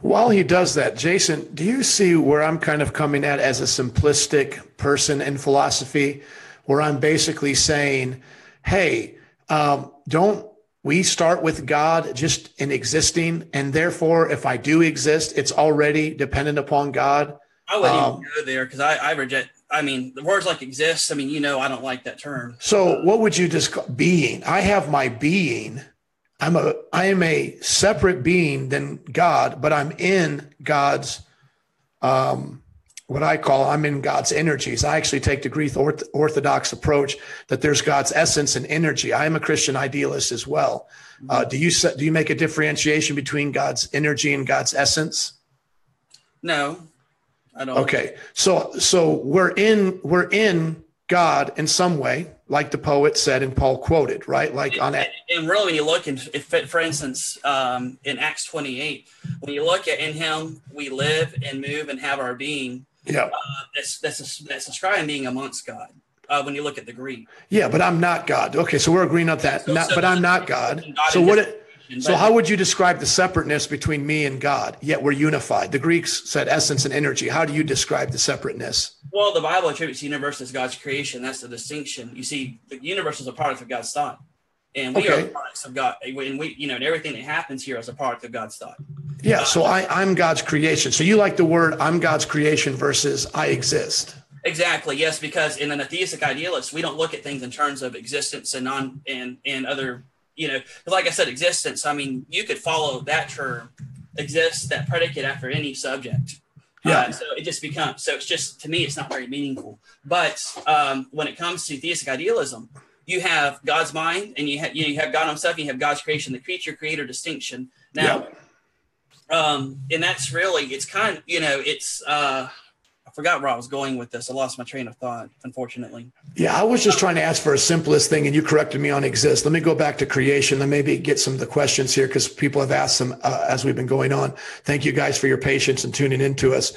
While 0.02 0.30
he 0.30 0.44
does 0.44 0.76
that, 0.76 0.95
Jason, 0.95 1.53
do 1.56 1.64
you 1.64 1.82
see 1.82 2.15
where 2.15 2.44
I'm 2.44 2.60
kind 2.60 2.84
of 2.84 2.94
coming 2.94 3.23
at 3.23 3.40
as 3.40 3.61
a 3.61 3.64
simplistic 3.64 4.77
person 4.77 5.22
in 5.22 5.40
philosophy, 5.40 6.22
where 6.65 6.82
I'm 6.82 6.99
basically 6.99 7.56
saying, 7.56 8.22
hey, 8.64 9.18
um, 9.49 9.91
don't 10.07 10.48
we 10.84 11.02
start 11.02 11.41
with 11.41 11.65
God 11.65 12.15
just 12.15 12.61
in 12.61 12.72
existing? 12.72 13.49
And 13.53 13.73
therefore, 13.73 14.30
if 14.30 14.45
I 14.45 14.57
do 14.57 14.82
exist, 14.82 15.36
it's 15.36 15.52
already 15.52 16.14
dependent 16.14 16.60
upon 16.60 16.91
God. 16.91 17.40
I 17.68 17.77
wouldn't 17.80 17.99
um, 17.99 18.14
even 18.14 18.23
go 18.36 18.45
there 18.45 18.65
because 18.65 18.80
I, 18.80 18.98
I 18.98 19.11
reject 19.14 19.49
I 19.76 19.81
mean, 19.81 20.14
the 20.15 20.23
words 20.23 20.45
like 20.45 20.61
exists. 20.61 21.11
I 21.11 21.15
mean, 21.15 21.30
you 21.30 21.41
know, 21.41 21.60
I 21.60 21.68
don't 21.68 21.84
like 21.84 22.06
that 22.06 22.18
term. 22.18 22.56
So, 22.60 23.02
what 23.03 23.19
would 23.19 23.38
you 23.38 23.49
just 23.49 23.97
being? 23.97 24.43
I 24.45 24.61
have 24.61 24.89
my 24.89 25.10
being. 25.10 25.81
I'm 26.39 26.56
a 26.56 26.76
I 26.93 27.06
am 27.06 27.22
a 27.22 27.57
separate 27.60 28.23
being 28.23 28.69
than 28.69 29.03
God, 29.11 29.61
but 29.61 29.73
I'm 29.73 29.91
in 29.91 30.49
God's 30.64 31.22
um, 32.02 32.64
what 33.07 33.22
I 33.22 33.35
call 33.35 33.65
I'm 33.65 33.84
in 33.84 33.99
God's 33.99 34.31
energies. 34.31 34.85
I 34.85 34.95
actually 34.95 35.19
take 35.19 35.43
the 35.43 35.49
Greek 35.49 35.76
Orthodox 35.76 36.72
approach 36.72 37.18
that 37.49 37.61
there's 37.61 37.81
God's 37.81 38.14
essence 38.14 38.56
and 38.56 38.65
energy. 38.68 39.11
I 39.11 39.26
am 39.26 39.35
a 39.35 39.41
Christian 39.41 39.76
idealist 39.76 40.31
as 40.31 40.47
well. 40.47 40.88
Uh, 41.30 41.43
do 41.43 41.57
you 41.57 41.69
do 41.72 42.06
you 42.06 42.11
make 42.11 42.30
a 42.30 42.35
differentiation 42.35 43.15
between 43.15 43.52
God's 43.52 43.89
energy 43.93 44.34
and 44.34 44.47
God's 44.47 44.73
essence? 44.73 45.34
No, 46.41 46.80
I 47.56 47.65
don't. 47.65 47.77
Okay, 47.80 48.15
so 48.34 48.72
so 48.77 49.14
we're 49.14 49.52
in 49.52 49.99
we're 50.03 50.30
in 50.30 50.84
God 51.07 51.53
in 51.57 51.68
some 51.68 51.98
way, 51.98 52.32
like 52.48 52.72
the 52.72 52.77
poet 52.77 53.18
said 53.18 53.44
and 53.44 53.56
Paul 53.56 53.77
quoted, 53.77 54.27
right? 54.27 54.53
Like 54.53 54.82
on 54.82 54.94
that. 54.94 55.10
And 55.30 55.48
really, 55.48 55.65
when 55.65 55.76
you 55.76 55.86
look 55.86 56.07
in, 56.07 56.19
if, 56.34 56.48
for 56.69 56.80
instance, 56.80 57.38
um, 57.44 57.98
in 58.03 58.19
Acts 58.19 58.45
28, 58.45 59.07
when 59.40 59.53
you 59.53 59.64
look 59.64 59.88
at 59.88 59.99
in 59.99 60.14
Him 60.14 60.61
we 60.73 60.90
live 60.90 61.36
and 61.44 61.61
move 61.61 61.90
and 61.90 61.99
have 61.99 62.19
our 62.19 62.36
being. 62.36 62.86
Yeah, 63.06 63.26
uh, 63.26 63.32
that's 63.76 63.99
that's 63.99 64.19
a, 64.19 64.44
that's 64.45 64.65
describing 64.65 65.07
being 65.07 65.27
amongst 65.27 65.65
God. 65.65 65.90
Uh, 66.27 66.41
when 66.41 66.56
you 66.56 66.64
look 66.64 66.80
at 66.80 66.88
the 66.88 66.94
Greek. 66.94 67.27
Yeah, 67.49 67.69
but 67.69 67.84
I'm 67.84 67.99
not 67.99 68.26
God. 68.26 68.56
Okay, 68.56 68.80
so 68.80 68.91
we're 68.91 69.03
agreeing 69.03 69.30
on 69.30 69.38
that. 69.40 69.65
So, 69.65 69.73
not, 69.73 69.90
so 69.90 69.95
but 69.95 70.03
I'm 70.03 70.23
not 70.23 70.48
God. 70.48 70.84
God 70.84 71.11
so 71.11 71.22
what? 71.22 71.38
It, 71.38 71.64
so, 71.99 72.15
how 72.15 72.33
would 72.33 72.49
you 72.49 72.57
describe 72.57 72.99
the 72.99 73.05
separateness 73.05 73.67
between 73.67 74.05
me 74.05 74.25
and 74.25 74.39
God? 74.39 74.77
Yet 74.81 75.01
we're 75.01 75.11
unified. 75.11 75.71
The 75.71 75.79
Greeks 75.79 76.29
said 76.29 76.47
essence 76.47 76.85
and 76.85 76.93
energy. 76.93 77.27
How 77.27 77.45
do 77.45 77.53
you 77.53 77.63
describe 77.63 78.11
the 78.11 78.17
separateness? 78.17 78.95
Well, 79.11 79.33
the 79.33 79.41
Bible 79.41 79.69
attributes 79.69 79.99
the 79.99 80.07
universe 80.07 80.41
as 80.41 80.51
God's 80.51 80.75
creation. 80.75 81.21
That's 81.21 81.41
the 81.41 81.47
distinction. 81.47 82.11
You 82.15 82.23
see, 82.23 82.59
the 82.69 82.83
universe 82.83 83.19
is 83.19 83.27
a 83.27 83.33
product 83.33 83.61
of 83.61 83.69
God's 83.69 83.91
thought, 83.91 84.19
and 84.75 84.95
we 84.95 85.09
okay. 85.09 85.23
are 85.23 85.27
products 85.27 85.65
of 85.65 85.73
God. 85.73 85.95
And 86.03 86.39
we, 86.39 86.55
you 86.57 86.67
know, 86.67 86.75
and 86.75 86.83
everything 86.83 87.13
that 87.13 87.23
happens 87.23 87.63
here 87.63 87.77
is 87.77 87.89
a 87.89 87.93
product 87.93 88.23
of 88.25 88.31
God's 88.31 88.57
thought. 88.57 88.77
Yeah. 89.21 89.41
Uh, 89.41 89.43
so 89.45 89.63
I, 89.63 90.01
I'm 90.01 90.15
God's 90.15 90.41
creation. 90.41 90.91
So 90.91 91.03
you 91.03 91.17
like 91.17 91.37
the 91.37 91.45
word 91.45 91.75
"I'm 91.79 91.99
God's 91.99 92.25
creation" 92.25 92.73
versus 92.73 93.27
"I 93.33 93.47
exist." 93.47 94.15
Exactly. 94.43 94.95
Yes, 94.95 95.17
because 95.17 95.57
in 95.57 95.71
a 95.71 95.85
theistic 95.85 96.21
idealist, 96.21 96.71
we 96.71 96.81
don't 96.81 96.97
look 96.97 97.15
at 97.15 97.23
things 97.23 97.41
in 97.41 97.49
terms 97.49 97.81
of 97.81 97.95
existence 97.95 98.53
and 98.53 98.65
non 98.65 99.01
and 99.07 99.37
and 99.45 99.65
other 99.65 100.05
you 100.35 100.47
know, 100.47 100.59
like 100.85 101.07
I 101.07 101.11
said, 101.11 101.27
existence. 101.27 101.85
I 101.85 101.93
mean, 101.93 102.25
you 102.29 102.43
could 102.43 102.57
follow 102.57 103.01
that 103.01 103.29
term, 103.29 103.69
exist, 104.17 104.69
that 104.69 104.87
predicate 104.87 105.25
after 105.25 105.49
any 105.49 105.73
subject. 105.73 106.41
Yeah. 106.83 106.99
Uh, 106.99 107.11
so 107.11 107.25
it 107.35 107.41
just 107.41 107.61
becomes 107.61 108.03
so 108.03 108.13
it's 108.13 108.27
just 108.27 108.61
to 108.61 108.69
me 108.69 108.83
it's 108.83 108.95
not 108.95 109.09
very 109.09 109.27
meaningful. 109.27 109.79
But 110.05 110.39
um, 110.67 111.07
when 111.11 111.27
it 111.27 111.35
comes 111.35 111.65
to 111.67 111.77
theistic 111.77 112.07
idealism, 112.07 112.69
you 113.05 113.21
have 113.21 113.59
God's 113.65 113.93
mind 113.93 114.35
and 114.37 114.47
you 114.47 114.61
know, 114.61 114.69
you 114.71 114.99
have 114.99 115.11
God 115.11 115.27
Himself, 115.27 115.57
you 115.57 115.65
have 115.65 115.79
God's 115.79 116.01
creation, 116.01 116.33
the 116.33 116.39
creature 116.39 116.75
creator 116.75 117.05
distinction. 117.05 117.69
Now, 117.93 118.27
yeah. 119.29 119.37
um, 119.37 119.81
and 119.91 120.03
that's 120.03 120.31
really 120.31 120.65
it's 120.65 120.85
kind 120.85 121.17
of 121.17 121.23
you 121.25 121.39
know 121.39 121.59
it's 121.65 122.03
uh, 122.05 122.49
forgot 123.15 123.41
where 123.41 123.49
I 123.49 123.55
was 123.55 123.67
going 123.67 123.97
with 123.97 124.11
this. 124.11 124.29
I 124.29 124.33
lost 124.33 124.57
my 124.57 124.65
train 124.65 124.89
of 124.89 124.95
thought, 124.97 125.29
unfortunately. 125.45 126.11
Yeah, 126.35 126.53
I 126.53 126.63
was 126.63 126.83
just 126.83 126.99
trying 126.99 127.15
to 127.15 127.21
ask 127.21 127.41
for 127.41 127.53
a 127.53 127.57
simplest 127.57 128.09
thing, 128.09 128.27
and 128.27 128.35
you 128.35 128.41
corrected 128.41 128.81
me 128.81 128.89
on 128.89 129.05
exist. 129.05 129.45
Let 129.45 129.53
me 129.53 129.61
go 129.61 129.73
back 129.73 129.97
to 129.99 130.05
creation 130.05 130.61
and 130.61 130.69
maybe 130.69 130.97
get 130.97 131.17
some 131.17 131.33
of 131.33 131.39
the 131.39 131.47
questions 131.47 131.95
here 131.95 132.07
because 132.07 132.27
people 132.27 132.59
have 132.59 132.71
asked 132.71 132.99
them 132.99 133.15
uh, 133.23 133.45
as 133.49 133.63
we've 133.63 133.75
been 133.75 133.87
going 133.87 134.11
on. 134.11 134.33
Thank 134.63 134.83
you 134.83 134.91
guys 134.91 135.17
for 135.17 135.27
your 135.27 135.37
patience 135.37 135.85
and 135.85 135.93
tuning 135.93 136.19
in 136.19 136.35
to 136.35 136.53
us. 136.53 136.73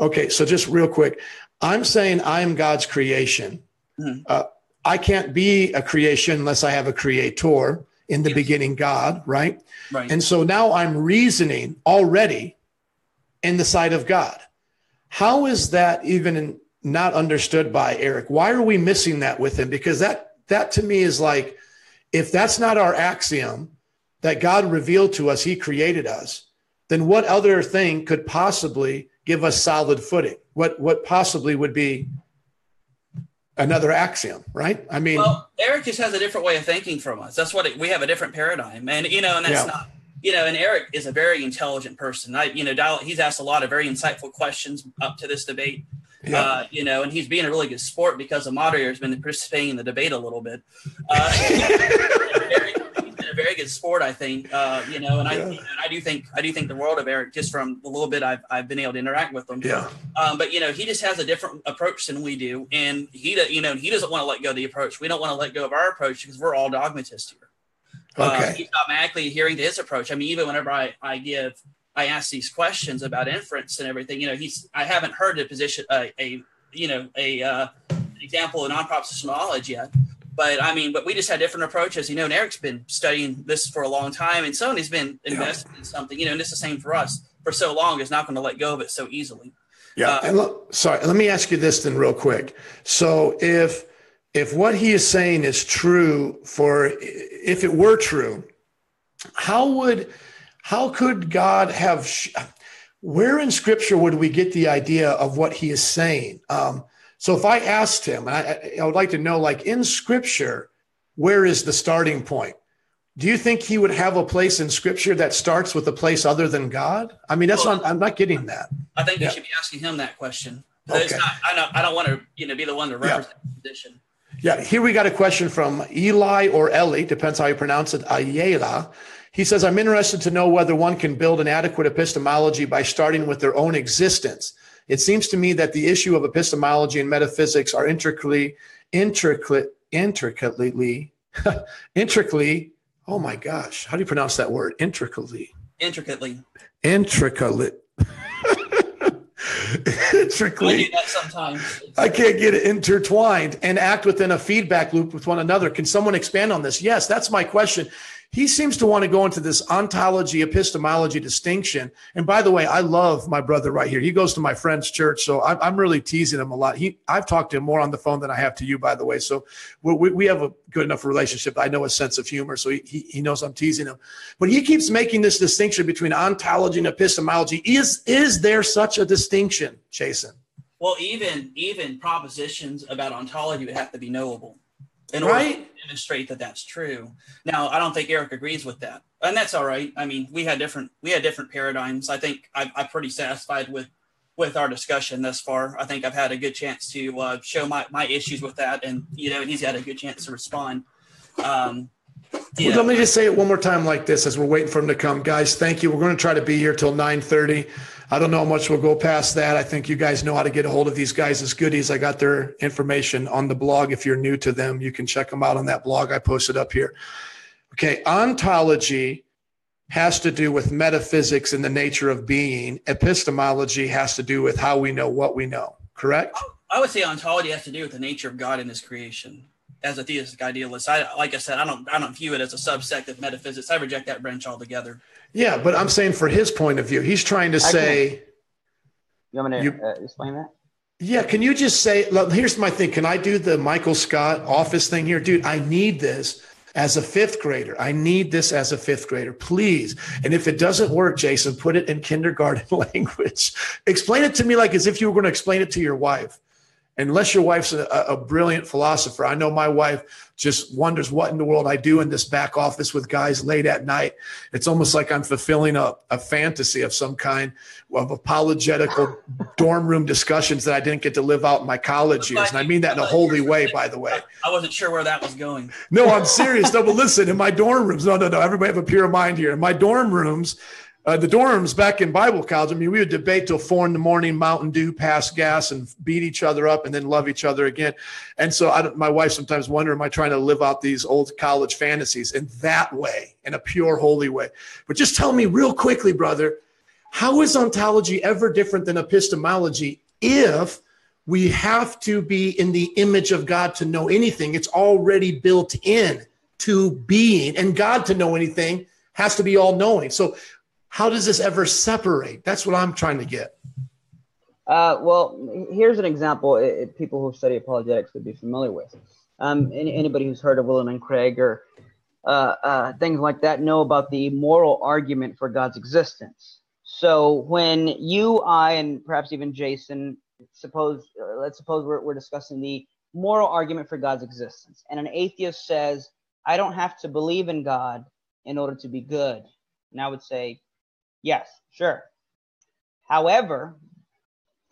Okay, 0.00 0.30
so 0.30 0.46
just 0.46 0.66
real 0.66 0.88
quick, 0.88 1.20
I'm 1.60 1.84
saying 1.84 2.22
I 2.22 2.40
am 2.40 2.54
God's 2.54 2.86
creation. 2.86 3.62
Mm-hmm. 4.00 4.22
Uh, 4.26 4.44
I 4.86 4.96
can't 4.96 5.34
be 5.34 5.74
a 5.74 5.82
creation 5.82 6.40
unless 6.40 6.64
I 6.64 6.70
have 6.70 6.86
a 6.86 6.92
creator 6.92 7.84
in 8.08 8.22
the 8.22 8.30
yes. 8.30 8.34
beginning, 8.34 8.76
God, 8.76 9.22
right? 9.26 9.60
Right. 9.92 10.10
And 10.10 10.22
so 10.22 10.42
now 10.42 10.72
I'm 10.72 10.96
reasoning 10.96 11.76
already 11.86 12.56
in 13.42 13.58
the 13.58 13.64
sight 13.64 13.92
of 13.92 14.06
God. 14.06 14.40
How 15.12 15.44
is 15.44 15.72
that 15.72 16.06
even 16.06 16.58
not 16.82 17.12
understood 17.12 17.70
by 17.70 17.96
Eric? 17.96 18.30
Why 18.30 18.50
are 18.52 18.62
we 18.62 18.78
missing 18.78 19.20
that 19.20 19.38
with 19.38 19.58
him? 19.58 19.68
Because 19.68 19.98
that 19.98 20.36
that 20.48 20.72
to 20.72 20.82
me 20.82 21.00
is 21.00 21.20
like, 21.20 21.58
if 22.12 22.32
that's 22.32 22.58
not 22.58 22.78
our 22.78 22.94
axiom 22.94 23.72
that 24.22 24.40
God 24.40 24.72
revealed 24.72 25.12
to 25.14 25.28
us, 25.28 25.44
He 25.44 25.54
created 25.54 26.06
us, 26.06 26.46
then 26.88 27.06
what 27.06 27.26
other 27.26 27.62
thing 27.62 28.06
could 28.06 28.26
possibly 28.26 29.10
give 29.26 29.44
us 29.44 29.62
solid 29.62 30.00
footing? 30.00 30.36
What 30.54 30.80
what 30.80 31.04
possibly 31.04 31.54
would 31.56 31.74
be 31.74 32.08
another 33.58 33.92
axiom, 33.92 34.46
right? 34.54 34.82
I 34.90 34.98
mean, 34.98 35.18
well, 35.18 35.50
Eric 35.58 35.84
just 35.84 35.98
has 35.98 36.14
a 36.14 36.18
different 36.18 36.46
way 36.46 36.56
of 36.56 36.64
thinking 36.64 36.98
from 36.98 37.20
us. 37.20 37.36
That's 37.36 37.52
what 37.52 37.66
it, 37.66 37.78
we 37.78 37.88
have 37.88 38.00
a 38.00 38.06
different 38.06 38.32
paradigm, 38.32 38.88
and 38.88 39.06
you 39.06 39.20
know, 39.20 39.36
and 39.36 39.44
that's 39.44 39.66
yeah. 39.66 39.72
not 39.72 39.90
you 40.22 40.32
know, 40.32 40.46
and 40.46 40.56
Eric 40.56 40.88
is 40.92 41.06
a 41.06 41.12
very 41.12 41.44
intelligent 41.44 41.98
person. 41.98 42.34
I, 42.34 42.44
you 42.44 42.64
know, 42.64 42.98
he's 42.98 43.18
asked 43.18 43.40
a 43.40 43.44
lot 43.44 43.62
of 43.62 43.70
very 43.70 43.86
insightful 43.86 44.32
questions 44.32 44.86
up 45.00 45.16
to 45.18 45.26
this 45.26 45.44
debate. 45.44 45.84
Yeah. 46.24 46.40
Uh, 46.40 46.66
you 46.70 46.84
know, 46.84 47.02
and 47.02 47.12
he's 47.12 47.26
being 47.26 47.44
a 47.44 47.50
really 47.50 47.66
good 47.66 47.80
sport 47.80 48.16
because 48.16 48.44
the 48.44 48.52
moderator 48.52 48.88
has 48.88 49.00
been 49.00 49.20
participating 49.20 49.70
in 49.70 49.76
the 49.76 49.82
debate 49.82 50.12
a 50.12 50.18
little 50.18 50.40
bit. 50.40 50.62
Uh, 51.10 51.32
very, 51.48 52.72
he's 53.04 53.14
been 53.16 53.28
a 53.28 53.34
very 53.34 53.56
good 53.56 53.68
sport, 53.68 54.02
I 54.02 54.12
think. 54.12 54.52
Uh, 54.54 54.84
you 54.88 55.00
know, 55.00 55.18
and 55.18 55.28
I, 55.28 55.50
yeah. 55.50 55.60
I 55.82 55.88
do 55.88 56.00
think 56.00 56.26
I 56.36 56.40
do 56.40 56.52
think 56.52 56.68
the 56.68 56.76
world 56.76 57.00
of 57.00 57.08
Eric 57.08 57.34
just 57.34 57.50
from 57.50 57.80
the 57.82 57.88
little 57.88 58.06
bit 58.06 58.22
I've, 58.22 58.38
I've 58.48 58.68
been 58.68 58.78
able 58.78 58.92
to 58.92 59.00
interact 59.00 59.34
with 59.34 59.50
him. 59.50 59.62
Yeah. 59.64 59.90
Um, 60.14 60.38
but 60.38 60.52
you 60.52 60.60
know, 60.60 60.70
he 60.70 60.84
just 60.84 61.02
has 61.02 61.18
a 61.18 61.24
different 61.26 61.62
approach 61.66 62.06
than 62.06 62.22
we 62.22 62.36
do, 62.36 62.68
and 62.70 63.08
he, 63.12 63.36
you 63.52 63.60
know, 63.60 63.74
he 63.74 63.90
doesn't 63.90 64.10
want 64.10 64.22
to 64.22 64.26
let 64.26 64.44
go 64.44 64.50
of 64.50 64.56
the 64.56 64.64
approach. 64.64 65.00
We 65.00 65.08
don't 65.08 65.20
want 65.20 65.32
to 65.32 65.36
let 65.36 65.54
go 65.54 65.64
of 65.64 65.72
our 65.72 65.90
approach 65.90 66.22
because 66.22 66.38
we're 66.38 66.54
all 66.54 66.70
dogmatists 66.70 67.32
here. 67.32 67.48
Uh, 68.18 68.34
okay. 68.34 68.48
Uh, 68.48 68.52
he's 68.52 68.68
automatically 68.80 69.28
adhering 69.28 69.56
to 69.56 69.62
his 69.62 69.78
approach. 69.78 70.12
I 70.12 70.14
mean, 70.14 70.28
even 70.28 70.46
whenever 70.46 70.70
I, 70.70 70.94
I 71.02 71.18
give 71.18 71.54
I 71.94 72.06
ask 72.06 72.30
these 72.30 72.48
questions 72.48 73.02
about 73.02 73.28
inference 73.28 73.78
and 73.78 73.88
everything. 73.88 74.20
You 74.20 74.28
know, 74.28 74.36
he's 74.36 74.68
I 74.74 74.84
haven't 74.84 75.12
heard 75.12 75.38
a 75.38 75.44
position 75.44 75.84
a, 75.90 76.12
a 76.18 76.42
you 76.72 76.88
know 76.88 77.08
a 77.16 77.42
uh, 77.42 77.66
example 78.20 78.64
of 78.64 78.70
non-propositional 78.70 79.26
knowledge 79.26 79.68
yet. 79.68 79.90
But 80.34 80.62
I 80.62 80.74
mean, 80.74 80.92
but 80.92 81.04
we 81.04 81.12
just 81.12 81.28
had 81.28 81.38
different 81.38 81.64
approaches. 81.64 82.08
You 82.08 82.16
know, 82.16 82.24
and 82.24 82.32
Eric's 82.32 82.56
been 82.56 82.84
studying 82.86 83.44
this 83.46 83.68
for 83.68 83.82
a 83.82 83.88
long 83.88 84.10
time, 84.10 84.44
and 84.44 84.54
Sony's 84.54 84.88
been 84.88 85.20
invested 85.24 85.70
yeah. 85.72 85.78
in 85.78 85.84
something. 85.84 86.18
You 86.18 86.26
know, 86.26 86.32
and 86.32 86.40
it's 86.40 86.50
the 86.50 86.56
same 86.56 86.78
for 86.78 86.94
us 86.94 87.28
for 87.44 87.52
so 87.52 87.74
long. 87.74 88.00
Is 88.00 88.10
not 88.10 88.26
going 88.26 88.36
to 88.36 88.40
let 88.40 88.58
go 88.58 88.72
of 88.72 88.80
it 88.80 88.90
so 88.90 89.08
easily. 89.10 89.52
Yeah. 89.94 90.12
Uh, 90.12 90.20
and 90.24 90.36
look, 90.38 90.72
sorry, 90.72 91.04
let 91.04 91.16
me 91.16 91.28
ask 91.28 91.50
you 91.50 91.58
this 91.58 91.82
then, 91.82 91.96
real 91.96 92.14
quick. 92.14 92.56
So 92.82 93.36
if 93.40 93.84
if 94.34 94.54
what 94.54 94.74
he 94.74 94.92
is 94.92 95.06
saying 95.06 95.44
is 95.44 95.64
true, 95.64 96.38
for 96.44 96.90
if 97.00 97.64
it 97.64 97.72
were 97.72 97.96
true, 97.96 98.44
how 99.34 99.68
would 99.68 100.12
how 100.62 100.88
could 100.88 101.30
God 101.30 101.70
have? 101.70 102.10
Where 103.00 103.38
in 103.38 103.50
Scripture 103.50 103.98
would 103.98 104.14
we 104.14 104.28
get 104.28 104.52
the 104.52 104.68
idea 104.68 105.10
of 105.10 105.36
what 105.36 105.52
He 105.52 105.70
is 105.70 105.82
saying? 105.82 106.40
Um, 106.48 106.84
so 107.18 107.36
if 107.36 107.44
I 107.44 107.58
asked 107.58 108.04
him, 108.04 108.26
and 108.26 108.36
I, 108.36 108.72
I 108.80 108.84
would 108.84 108.94
like 108.94 109.10
to 109.10 109.18
know, 109.18 109.38
like 109.38 109.62
in 109.62 109.84
Scripture, 109.84 110.70
where 111.16 111.44
is 111.44 111.64
the 111.64 111.72
starting 111.72 112.22
point? 112.22 112.54
Do 113.18 113.26
you 113.26 113.36
think 113.36 113.62
he 113.62 113.76
would 113.76 113.90
have 113.90 114.16
a 114.16 114.24
place 114.24 114.60
in 114.60 114.70
Scripture 114.70 115.14
that 115.16 115.34
starts 115.34 115.74
with 115.74 115.86
a 115.86 115.92
place 115.92 116.24
other 116.24 116.48
than 116.48 116.70
God? 116.70 117.16
I 117.28 117.36
mean, 117.36 117.48
that's 117.48 117.64
well, 117.64 117.76
not, 117.76 117.86
I'm 117.86 117.98
not 117.98 118.16
getting 118.16 118.46
that. 118.46 118.70
I 118.96 119.02
think 119.02 119.20
yeah. 119.20 119.26
you 119.26 119.34
should 119.34 119.42
be 119.42 119.50
asking 119.58 119.80
him 119.80 119.98
that 119.98 120.16
question. 120.16 120.64
Okay. 120.88 121.16
Not, 121.16 121.34
I 121.44 121.54
don't. 121.54 121.76
I 121.76 121.82
don't 121.82 121.94
want 121.94 122.08
to, 122.08 122.20
you 122.36 122.46
know, 122.46 122.54
be 122.54 122.64
the 122.64 122.74
one 122.74 122.88
to 122.88 122.98
represent 122.98 123.28
yeah. 123.28 123.50
the 123.54 123.60
position. 123.60 124.00
Yeah. 124.40 124.60
Here 124.60 124.82
we 124.82 124.92
got 124.92 125.06
a 125.06 125.10
question 125.10 125.48
from 125.48 125.84
Eli 125.94 126.48
or 126.48 126.70
Ellie, 126.70 127.04
depends 127.04 127.38
how 127.38 127.46
you 127.46 127.54
pronounce 127.54 127.94
it. 127.94 128.02
Ayela. 128.02 128.92
He 129.32 129.44
says, 129.44 129.64
I'm 129.64 129.78
interested 129.78 130.20
to 130.22 130.30
know 130.30 130.48
whether 130.48 130.74
one 130.74 130.96
can 130.96 131.14
build 131.14 131.40
an 131.40 131.48
adequate 131.48 131.86
epistemology 131.86 132.66
by 132.66 132.82
starting 132.82 133.26
with 133.26 133.40
their 133.40 133.56
own 133.56 133.74
existence. 133.74 134.52
It 134.88 135.00
seems 135.00 135.28
to 135.28 135.36
me 135.36 135.54
that 135.54 135.72
the 135.72 135.86
issue 135.86 136.16
of 136.16 136.24
epistemology 136.24 137.00
and 137.00 137.08
metaphysics 137.08 137.72
are 137.72 137.86
intricately, 137.86 138.56
intricately, 138.92 139.68
intricately, 139.90 141.12
intricately, 141.94 142.72
oh 143.06 143.18
my 143.18 143.36
gosh, 143.36 143.86
how 143.86 143.96
do 143.96 144.02
you 144.02 144.06
pronounce 144.06 144.36
that 144.36 144.52
word? 144.52 144.74
Intricately. 144.78 145.50
Intricately. 145.78 146.42
Intricately. 146.82 147.70
intricately. 150.14 150.92
I. 151.36 151.60
I 151.96 152.08
can't 152.08 152.38
get 152.38 152.54
it 152.54 152.64
intertwined 152.64 153.58
and 153.62 153.78
act 153.78 154.06
within 154.06 154.30
a 154.32 154.38
feedback 154.38 154.92
loop 154.92 155.12
with 155.14 155.26
one 155.26 155.38
another. 155.38 155.70
Can 155.70 155.84
someone 155.84 156.14
expand 156.14 156.52
on 156.52 156.62
this? 156.62 156.82
Yes, 156.82 157.06
that's 157.06 157.30
my 157.30 157.44
question 157.44 157.88
he 158.32 158.48
seems 158.48 158.78
to 158.78 158.86
want 158.86 159.02
to 159.02 159.08
go 159.08 159.26
into 159.26 159.40
this 159.40 159.68
ontology 159.70 160.40
epistemology 160.40 161.20
distinction. 161.20 161.92
And 162.14 162.26
by 162.26 162.40
the 162.40 162.50
way, 162.50 162.64
I 162.64 162.80
love 162.80 163.28
my 163.28 163.42
brother 163.42 163.70
right 163.70 163.90
here. 163.90 164.00
He 164.00 164.10
goes 164.10 164.32
to 164.34 164.40
my 164.40 164.54
friend's 164.54 164.90
church, 164.90 165.22
so 165.22 165.42
I'm, 165.42 165.58
I'm 165.60 165.76
really 165.76 166.00
teasing 166.00 166.40
him 166.40 166.50
a 166.50 166.56
lot. 166.56 166.78
He, 166.78 166.98
I've 167.06 167.26
talked 167.26 167.50
to 167.50 167.58
him 167.58 167.62
more 167.64 167.78
on 167.78 167.90
the 167.90 167.98
phone 167.98 168.20
than 168.20 168.30
I 168.30 168.36
have 168.36 168.54
to 168.56 168.64
you, 168.64 168.78
by 168.78 168.94
the 168.94 169.04
way. 169.04 169.18
So 169.18 169.44
we, 169.82 170.10
we 170.10 170.24
have 170.24 170.40
a 170.40 170.50
good 170.70 170.84
enough 170.84 171.04
relationship. 171.04 171.58
I 171.58 171.68
know 171.68 171.82
his 171.82 171.94
sense 171.94 172.16
of 172.16 172.26
humor, 172.26 172.56
so 172.56 172.70
he, 172.70 173.06
he 173.10 173.20
knows 173.20 173.42
I'm 173.42 173.52
teasing 173.52 173.86
him. 173.86 173.96
But 174.38 174.48
he 174.48 174.62
keeps 174.62 174.88
making 174.88 175.20
this 175.20 175.38
distinction 175.38 175.84
between 175.84 176.14
ontology 176.14 176.78
and 176.78 176.86
epistemology. 176.86 177.58
Is 177.66 178.02
is 178.06 178.40
there 178.40 178.62
such 178.62 178.96
a 178.96 179.04
distinction, 179.04 179.78
Jason? 179.90 180.32
Well, 180.80 180.96
even 180.98 181.52
even 181.54 181.98
propositions 181.98 182.86
about 182.88 183.12
ontology 183.12 183.66
would 183.66 183.74
have 183.74 183.92
to 183.92 183.98
be 183.98 184.08
knowable 184.08 184.58
in 185.12 185.24
right? 185.24 185.56
order 185.56 185.64
to 185.64 185.80
demonstrate 185.82 186.28
that 186.28 186.38
that's 186.38 186.64
true. 186.64 187.12
Now, 187.44 187.68
I 187.68 187.78
don't 187.78 187.92
think 187.92 188.10
Eric 188.10 188.32
agrees 188.32 188.64
with 188.64 188.80
that, 188.80 189.02
and 189.20 189.36
that's 189.36 189.54
all 189.54 189.64
right. 189.64 189.92
I 189.96 190.06
mean, 190.06 190.28
we 190.30 190.44
had 190.44 190.58
different 190.58 190.90
we 191.02 191.10
had 191.10 191.22
different 191.22 191.50
paradigms. 191.50 192.08
I 192.08 192.16
think 192.16 192.48
I, 192.54 192.70
I'm 192.74 192.88
pretty 192.88 193.10
satisfied 193.10 193.68
with 193.68 193.88
with 194.36 194.56
our 194.56 194.68
discussion 194.68 195.22
thus 195.22 195.40
far. 195.40 195.76
I 195.78 195.84
think 195.84 196.04
I've 196.04 196.14
had 196.14 196.32
a 196.32 196.36
good 196.36 196.54
chance 196.54 196.90
to 196.92 197.18
uh, 197.20 197.38
show 197.42 197.66
my 197.66 197.86
my 197.90 198.06
issues 198.06 198.42
with 198.42 198.56
that, 198.56 198.84
and 198.84 199.06
you 199.14 199.30
know, 199.30 199.44
he's 199.44 199.60
had 199.60 199.76
a 199.76 199.80
good 199.80 199.98
chance 199.98 200.24
to 200.26 200.32
respond. 200.32 200.84
Um, 201.42 201.90
yeah. 202.58 202.76
Let 202.76 202.86
me 202.86 202.96
just 202.96 203.14
say 203.14 203.26
it 203.26 203.36
one 203.36 203.48
more 203.48 203.58
time 203.58 203.84
like 203.84 204.06
this 204.06 204.26
as 204.26 204.38
we're 204.38 204.46
waiting 204.46 204.68
for 204.68 204.78
him 204.78 204.88
to 204.88 204.94
come. 204.94 205.22
Guys, 205.22 205.54
thank 205.54 205.82
you. 205.82 205.90
We're 205.90 206.00
going 206.00 206.16
to 206.16 206.20
try 206.20 206.34
to 206.34 206.42
be 206.42 206.56
here 206.56 206.74
till 206.74 206.92
9:30. 206.92 207.68
I 208.12 208.18
don't 208.18 208.30
know 208.30 208.40
how 208.40 208.44
much 208.44 208.68
we'll 208.68 208.78
go 208.78 208.94
past 208.94 209.34
that. 209.36 209.56
I 209.56 209.62
think 209.62 209.88
you 209.88 209.96
guys 209.96 210.22
know 210.22 210.34
how 210.34 210.42
to 210.42 210.50
get 210.50 210.66
a 210.66 210.68
hold 210.68 210.86
of 210.86 210.94
these 210.94 211.12
guys 211.12 211.40
as 211.40 211.54
goodies. 211.54 211.90
I 211.90 211.96
got 211.96 212.18
their 212.18 212.50
information 212.60 213.26
on 213.26 213.48
the 213.48 213.54
blog. 213.54 213.90
If 213.90 214.04
you're 214.04 214.16
new 214.16 214.36
to 214.36 214.52
them, 214.52 214.82
you 214.82 214.92
can 214.92 215.06
check 215.06 215.30
them 215.30 215.42
out 215.42 215.56
on 215.56 215.64
that 215.64 215.82
blog 215.82 216.12
I 216.12 216.18
posted 216.18 216.58
up 216.58 216.74
here. 216.74 216.94
Okay, 217.72 218.02
ontology 218.04 219.24
has 219.88 220.20
to 220.20 220.30
do 220.30 220.52
with 220.52 220.70
metaphysics 220.70 221.54
and 221.54 221.64
the 221.64 221.70
nature 221.70 222.10
of 222.10 222.26
being. 222.26 222.80
Epistemology 222.86 223.88
has 223.88 224.14
to 224.16 224.22
do 224.22 224.42
with 224.42 224.58
how 224.58 224.76
we 224.76 224.92
know 224.92 225.08
what 225.08 225.34
we 225.34 225.46
know. 225.46 225.76
Correct? 225.94 226.36
I 226.70 226.80
would 226.80 226.90
say 226.90 227.02
ontology 227.02 227.48
has 227.48 227.64
to 227.64 227.72
do 227.72 227.80
with 227.80 227.92
the 227.92 227.98
nature 227.98 228.28
of 228.28 228.36
God 228.36 228.60
and 228.60 228.68
His 228.68 228.82
creation. 228.82 229.46
As 229.82 229.96
a 229.96 230.04
theistic 230.04 230.42
idealist, 230.42 230.86
I 230.86 231.14
like 231.16 231.32
I 231.32 231.38
said, 231.38 231.58
I 231.58 231.64
don't 231.64 231.88
I 231.90 231.98
don't 231.98 232.14
view 232.14 232.34
it 232.34 232.42
as 232.42 232.52
a 232.52 232.58
subsect 232.58 233.08
of 233.08 233.22
metaphysics. 233.22 233.70
I 233.70 233.76
reject 233.76 234.06
that 234.06 234.20
branch 234.20 234.46
altogether. 234.46 235.00
Yeah, 235.32 235.58
but 235.58 235.74
I'm 235.74 235.88
saying 235.88 236.12
for 236.12 236.28
his 236.28 236.50
point 236.50 236.78
of 236.78 236.86
view, 236.86 237.00
he's 237.00 237.24
trying 237.24 237.52
to 237.52 237.60
say. 237.60 238.22
You 239.32 239.40
want 239.40 239.52
me 239.52 239.58
to 239.58 239.64
you, 239.64 239.80
uh, 239.82 240.02
explain 240.02 240.34
that? 240.34 240.50
Yeah, 241.00 241.22
can 241.22 241.42
you 241.42 241.54
just 241.54 241.82
say, 241.82 242.08
look, 242.10 242.32
here's 242.32 242.58
my 242.58 242.70
thing. 242.70 242.90
Can 242.90 243.06
I 243.06 243.16
do 243.16 243.38
the 243.38 243.58
Michael 243.58 243.94
Scott 243.94 244.40
office 244.42 244.88
thing 244.88 245.06
here? 245.06 245.18
Dude, 245.20 245.44
I 245.44 245.58
need 245.58 246.00
this 246.00 246.44
as 246.74 246.96
a 246.96 247.02
fifth 247.02 247.40
grader. 247.40 247.78
I 247.80 247.92
need 247.92 248.30
this 248.30 248.52
as 248.52 248.72
a 248.72 248.78
fifth 248.78 249.08
grader, 249.08 249.32
please. 249.32 249.96
And 250.22 250.32
if 250.32 250.46
it 250.46 250.58
doesn't 250.58 250.90
work, 250.90 251.16
Jason, 251.18 251.56
put 251.56 251.76
it 251.76 251.88
in 251.88 252.00
kindergarten 252.00 252.64
language. 252.94 253.52
explain 253.86 254.22
it 254.22 254.34
to 254.36 254.44
me 254.44 254.54
like 254.54 254.74
as 254.74 254.86
if 254.86 255.00
you 255.00 255.08
were 255.08 255.14
going 255.14 255.24
to 255.24 255.30
explain 255.30 255.60
it 255.60 255.70
to 255.72 255.80
your 255.80 255.96
wife 255.96 256.38
unless 256.98 257.34
your 257.34 257.42
wife's 257.42 257.72
a, 257.72 257.84
a, 258.08 258.16
brilliant 258.16 258.66
philosopher. 258.66 259.24
I 259.24 259.34
know 259.34 259.50
my 259.50 259.68
wife 259.68 260.30
just 260.36 260.76
wonders 260.76 261.10
what 261.10 261.30
in 261.30 261.38
the 261.38 261.44
world 261.44 261.66
I 261.66 261.76
do 261.76 262.00
in 262.00 262.10
this 262.10 262.24
back 262.24 262.56
office 262.56 262.92
with 262.92 263.08
guys 263.08 263.44
late 263.44 263.64
at 263.64 263.86
night. 263.86 264.14
It's 264.52 264.66
almost 264.66 264.94
like 264.94 265.10
I'm 265.10 265.22
fulfilling 265.22 265.76
a, 265.76 265.94
a 266.10 266.18
fantasy 266.18 266.82
of 266.82 266.92
some 266.92 267.16
kind 267.16 267.52
of 267.94 268.10
apologetical 268.10 269.18
dorm 269.56 269.86
room 269.86 270.04
discussions 270.04 270.64
that 270.64 270.74
I 270.74 270.80
didn't 270.80 271.02
get 271.02 271.14
to 271.14 271.22
live 271.22 271.44
out 271.44 271.62
in 271.62 271.66
my 271.66 271.78
college 271.78 272.30
years. 272.30 272.50
And 272.50 272.58
I 272.58 272.64
mean 272.64 272.82
that 272.82 272.96
in 272.96 273.02
a 273.02 273.06
holy 273.06 273.40
way, 273.40 273.70
by 273.72 273.88
the 273.88 273.98
way. 273.98 274.18
I 274.44 274.50
wasn't 274.50 274.72
sure 274.72 274.90
where 274.90 275.04
that 275.04 275.22
was 275.22 275.34
going. 275.34 275.72
No, 275.90 276.08
I'm 276.08 276.26
serious. 276.26 276.72
no, 276.72 276.82
but 276.82 276.94
listen, 276.94 277.28
in 277.28 277.36
my 277.36 277.50
dorm 277.50 277.86
rooms, 277.86 278.04
no, 278.04 278.16
no, 278.16 278.28
no, 278.28 278.40
everybody 278.40 278.68
have 278.68 278.82
a 278.82 278.86
pure 278.86 279.08
mind 279.08 279.38
here. 279.38 279.52
In 279.52 279.60
my 279.60 279.72
dorm 279.72 280.12
rooms, 280.12 280.56
uh, 281.04 281.16
the 281.16 281.26
dorms 281.26 281.76
back 281.76 282.00
in 282.00 282.12
Bible 282.12 282.44
college, 282.44 282.70
I 282.70 282.74
mean, 282.74 282.92
we 282.92 283.00
would 283.00 283.08
debate 283.08 283.48
till 283.48 283.58
four 283.58 283.84
in 283.86 283.92
the 283.92 283.98
morning, 283.98 284.36
Mountain 284.36 284.70
Dew, 284.70 284.92
pass 284.92 285.32
gas, 285.32 285.72
and 285.72 285.92
beat 286.04 286.22
each 286.22 286.44
other 286.44 286.68
up, 286.68 286.86
and 286.86 286.94
then 286.94 287.08
love 287.08 287.28
each 287.28 287.44
other 287.44 287.66
again. 287.66 287.92
And 288.38 288.54
so, 288.54 288.70
I, 288.70 288.88
my 288.94 289.08
wife 289.08 289.32
sometimes 289.32 289.68
wonder, 289.68 289.90
am 289.90 290.00
I 290.00 290.08
trying 290.08 290.30
to 290.30 290.36
live 290.36 290.62
out 290.62 290.80
these 290.80 291.04
old 291.04 291.32
college 291.38 291.74
fantasies 291.74 292.32
in 292.32 292.48
that 292.60 292.92
way, 292.92 293.34
in 293.44 293.54
a 293.54 293.58
pure, 293.58 293.96
holy 293.96 294.28
way? 294.28 294.50
But 294.86 294.96
just 294.96 295.16
tell 295.16 295.32
me 295.32 295.46
real 295.46 295.74
quickly, 295.74 296.12
brother, 296.12 296.58
how 297.10 297.40
is 297.40 297.56
ontology 297.56 298.22
ever 298.22 298.52
different 298.52 298.86
than 298.86 298.96
epistemology 298.96 300.00
if 300.20 300.80
we 301.26 301.48
have 301.48 301.98
to 302.00 302.22
be 302.22 302.50
in 302.50 302.70
the 302.70 302.92
image 302.96 303.32
of 303.32 303.44
God 303.44 303.74
to 303.76 303.84
know 303.84 304.08
anything? 304.08 304.54
It's 304.54 304.68
already 304.68 305.32
built 305.32 305.74
in 305.82 306.24
to 306.58 306.92
being, 306.92 307.56
and 307.56 307.74
God 307.74 308.06
to 308.06 308.14
know 308.14 308.36
anything 308.36 308.86
has 309.14 309.34
to 309.36 309.42
be 309.42 309.56
all 309.56 309.74
knowing. 309.76 310.10
So 310.10 310.36
how 310.92 311.08
does 311.08 311.24
this 311.24 311.40
ever 311.40 311.64
separate? 311.64 312.44
That's 312.44 312.66
what 312.66 312.74
I'm 312.74 312.92
trying 312.92 313.16
to 313.16 313.24
get. 313.24 313.56
Uh, 314.66 314.98
well, 315.00 315.66
here's 315.72 315.98
an 315.98 316.04
example 316.04 316.56
it, 316.56 316.98
people 316.98 317.18
who 317.22 317.34
study 317.34 317.56
apologetics 317.56 318.12
would 318.12 318.26
be 318.26 318.34
familiar 318.34 318.70
with. 318.70 318.94
Um, 319.38 319.72
any, 319.72 319.94
anybody 319.94 320.26
who's 320.26 320.42
heard 320.42 320.58
of 320.58 320.66
William 320.66 320.88
Lane 320.88 321.00
Craig 321.00 321.38
or 321.38 321.62
uh, 322.26 322.56
uh, 322.62 322.92
things 323.00 323.20
like 323.20 323.40
that 323.40 323.62
know 323.62 323.80
about 323.80 324.10
the 324.10 324.28
moral 324.28 324.80
argument 324.82 325.38
for 325.38 325.48
God's 325.48 325.78
existence. 325.78 326.60
So 326.82 327.32
when 327.32 327.88
you, 327.88 328.40
I, 328.40 328.72
and 328.72 329.02
perhaps 329.02 329.32
even 329.32 329.54
Jason, 329.54 330.18
suppose, 330.52 331.08
uh, 331.18 331.40
let's 331.40 331.56
suppose 331.56 331.86
we're, 331.86 332.02
we're 332.02 332.12
discussing 332.12 332.60
the 332.60 332.86
moral 333.14 333.48
argument 333.48 333.88
for 333.88 333.96
God's 333.96 334.24
existence, 334.24 334.84
and 334.90 335.00
an 335.00 335.08
atheist 335.08 335.66
says, 335.66 336.10
I 336.44 336.58
don't 336.58 336.74
have 336.74 336.98
to 336.98 337.08
believe 337.08 337.48
in 337.48 337.62
God 337.62 338.04
in 338.44 338.58
order 338.58 338.74
to 338.74 338.88
be 338.88 339.00
good. 339.00 339.42
And 339.92 340.00
I 340.00 340.08
would 340.08 340.22
say, 340.22 340.60
yes, 341.22 341.48
sure. 341.70 342.02
However, 343.08 343.76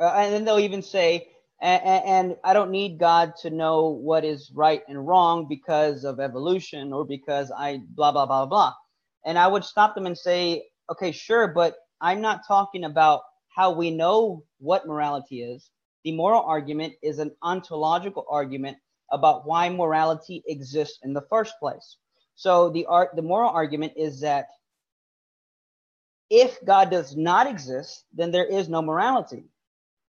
uh, 0.00 0.12
and 0.16 0.32
then 0.32 0.44
they'll 0.44 0.58
even 0.58 0.82
say, 0.82 1.28
and, 1.60 1.82
and, 1.84 2.36
I 2.42 2.54
don't 2.54 2.70
need 2.70 2.98
God 2.98 3.34
to 3.42 3.50
know 3.50 3.88
what 3.88 4.24
is 4.24 4.50
right 4.54 4.82
and 4.88 5.06
wrong 5.06 5.46
because 5.46 6.04
of 6.04 6.18
evolution 6.18 6.90
or 6.92 7.04
because 7.04 7.50
I 7.50 7.82
blah, 7.94 8.12
blah, 8.12 8.24
blah, 8.24 8.46
blah. 8.46 8.72
And 9.26 9.38
I 9.38 9.46
would 9.46 9.64
stop 9.64 9.94
them 9.94 10.06
and 10.06 10.16
say, 10.16 10.68
okay, 10.90 11.12
sure, 11.12 11.48
but 11.48 11.76
I'm 12.00 12.22
not 12.22 12.46
talking 12.48 12.84
about 12.84 13.20
how 13.54 13.72
we 13.72 13.90
know 13.90 14.42
what 14.58 14.86
morality 14.86 15.42
is. 15.42 15.70
The 16.04 16.12
moral 16.12 16.42
argument 16.42 16.94
is 17.02 17.18
an 17.18 17.32
ontological 17.42 18.24
argument 18.30 18.78
about 19.12 19.46
why 19.46 19.68
morality 19.68 20.42
exists 20.46 20.98
in 21.02 21.12
the 21.12 21.26
first 21.28 21.54
place. 21.60 21.98
So 22.36 22.70
the 22.70 22.86
art, 22.86 23.10
the 23.16 23.22
moral 23.22 23.50
argument 23.50 23.92
is 23.96 24.20
that 24.20 24.46
if 26.30 26.64
God 26.64 26.90
does 26.90 27.16
not 27.16 27.48
exist, 27.48 28.04
then 28.14 28.30
there 28.30 28.46
is 28.46 28.68
no 28.68 28.82
morality. 28.82 29.44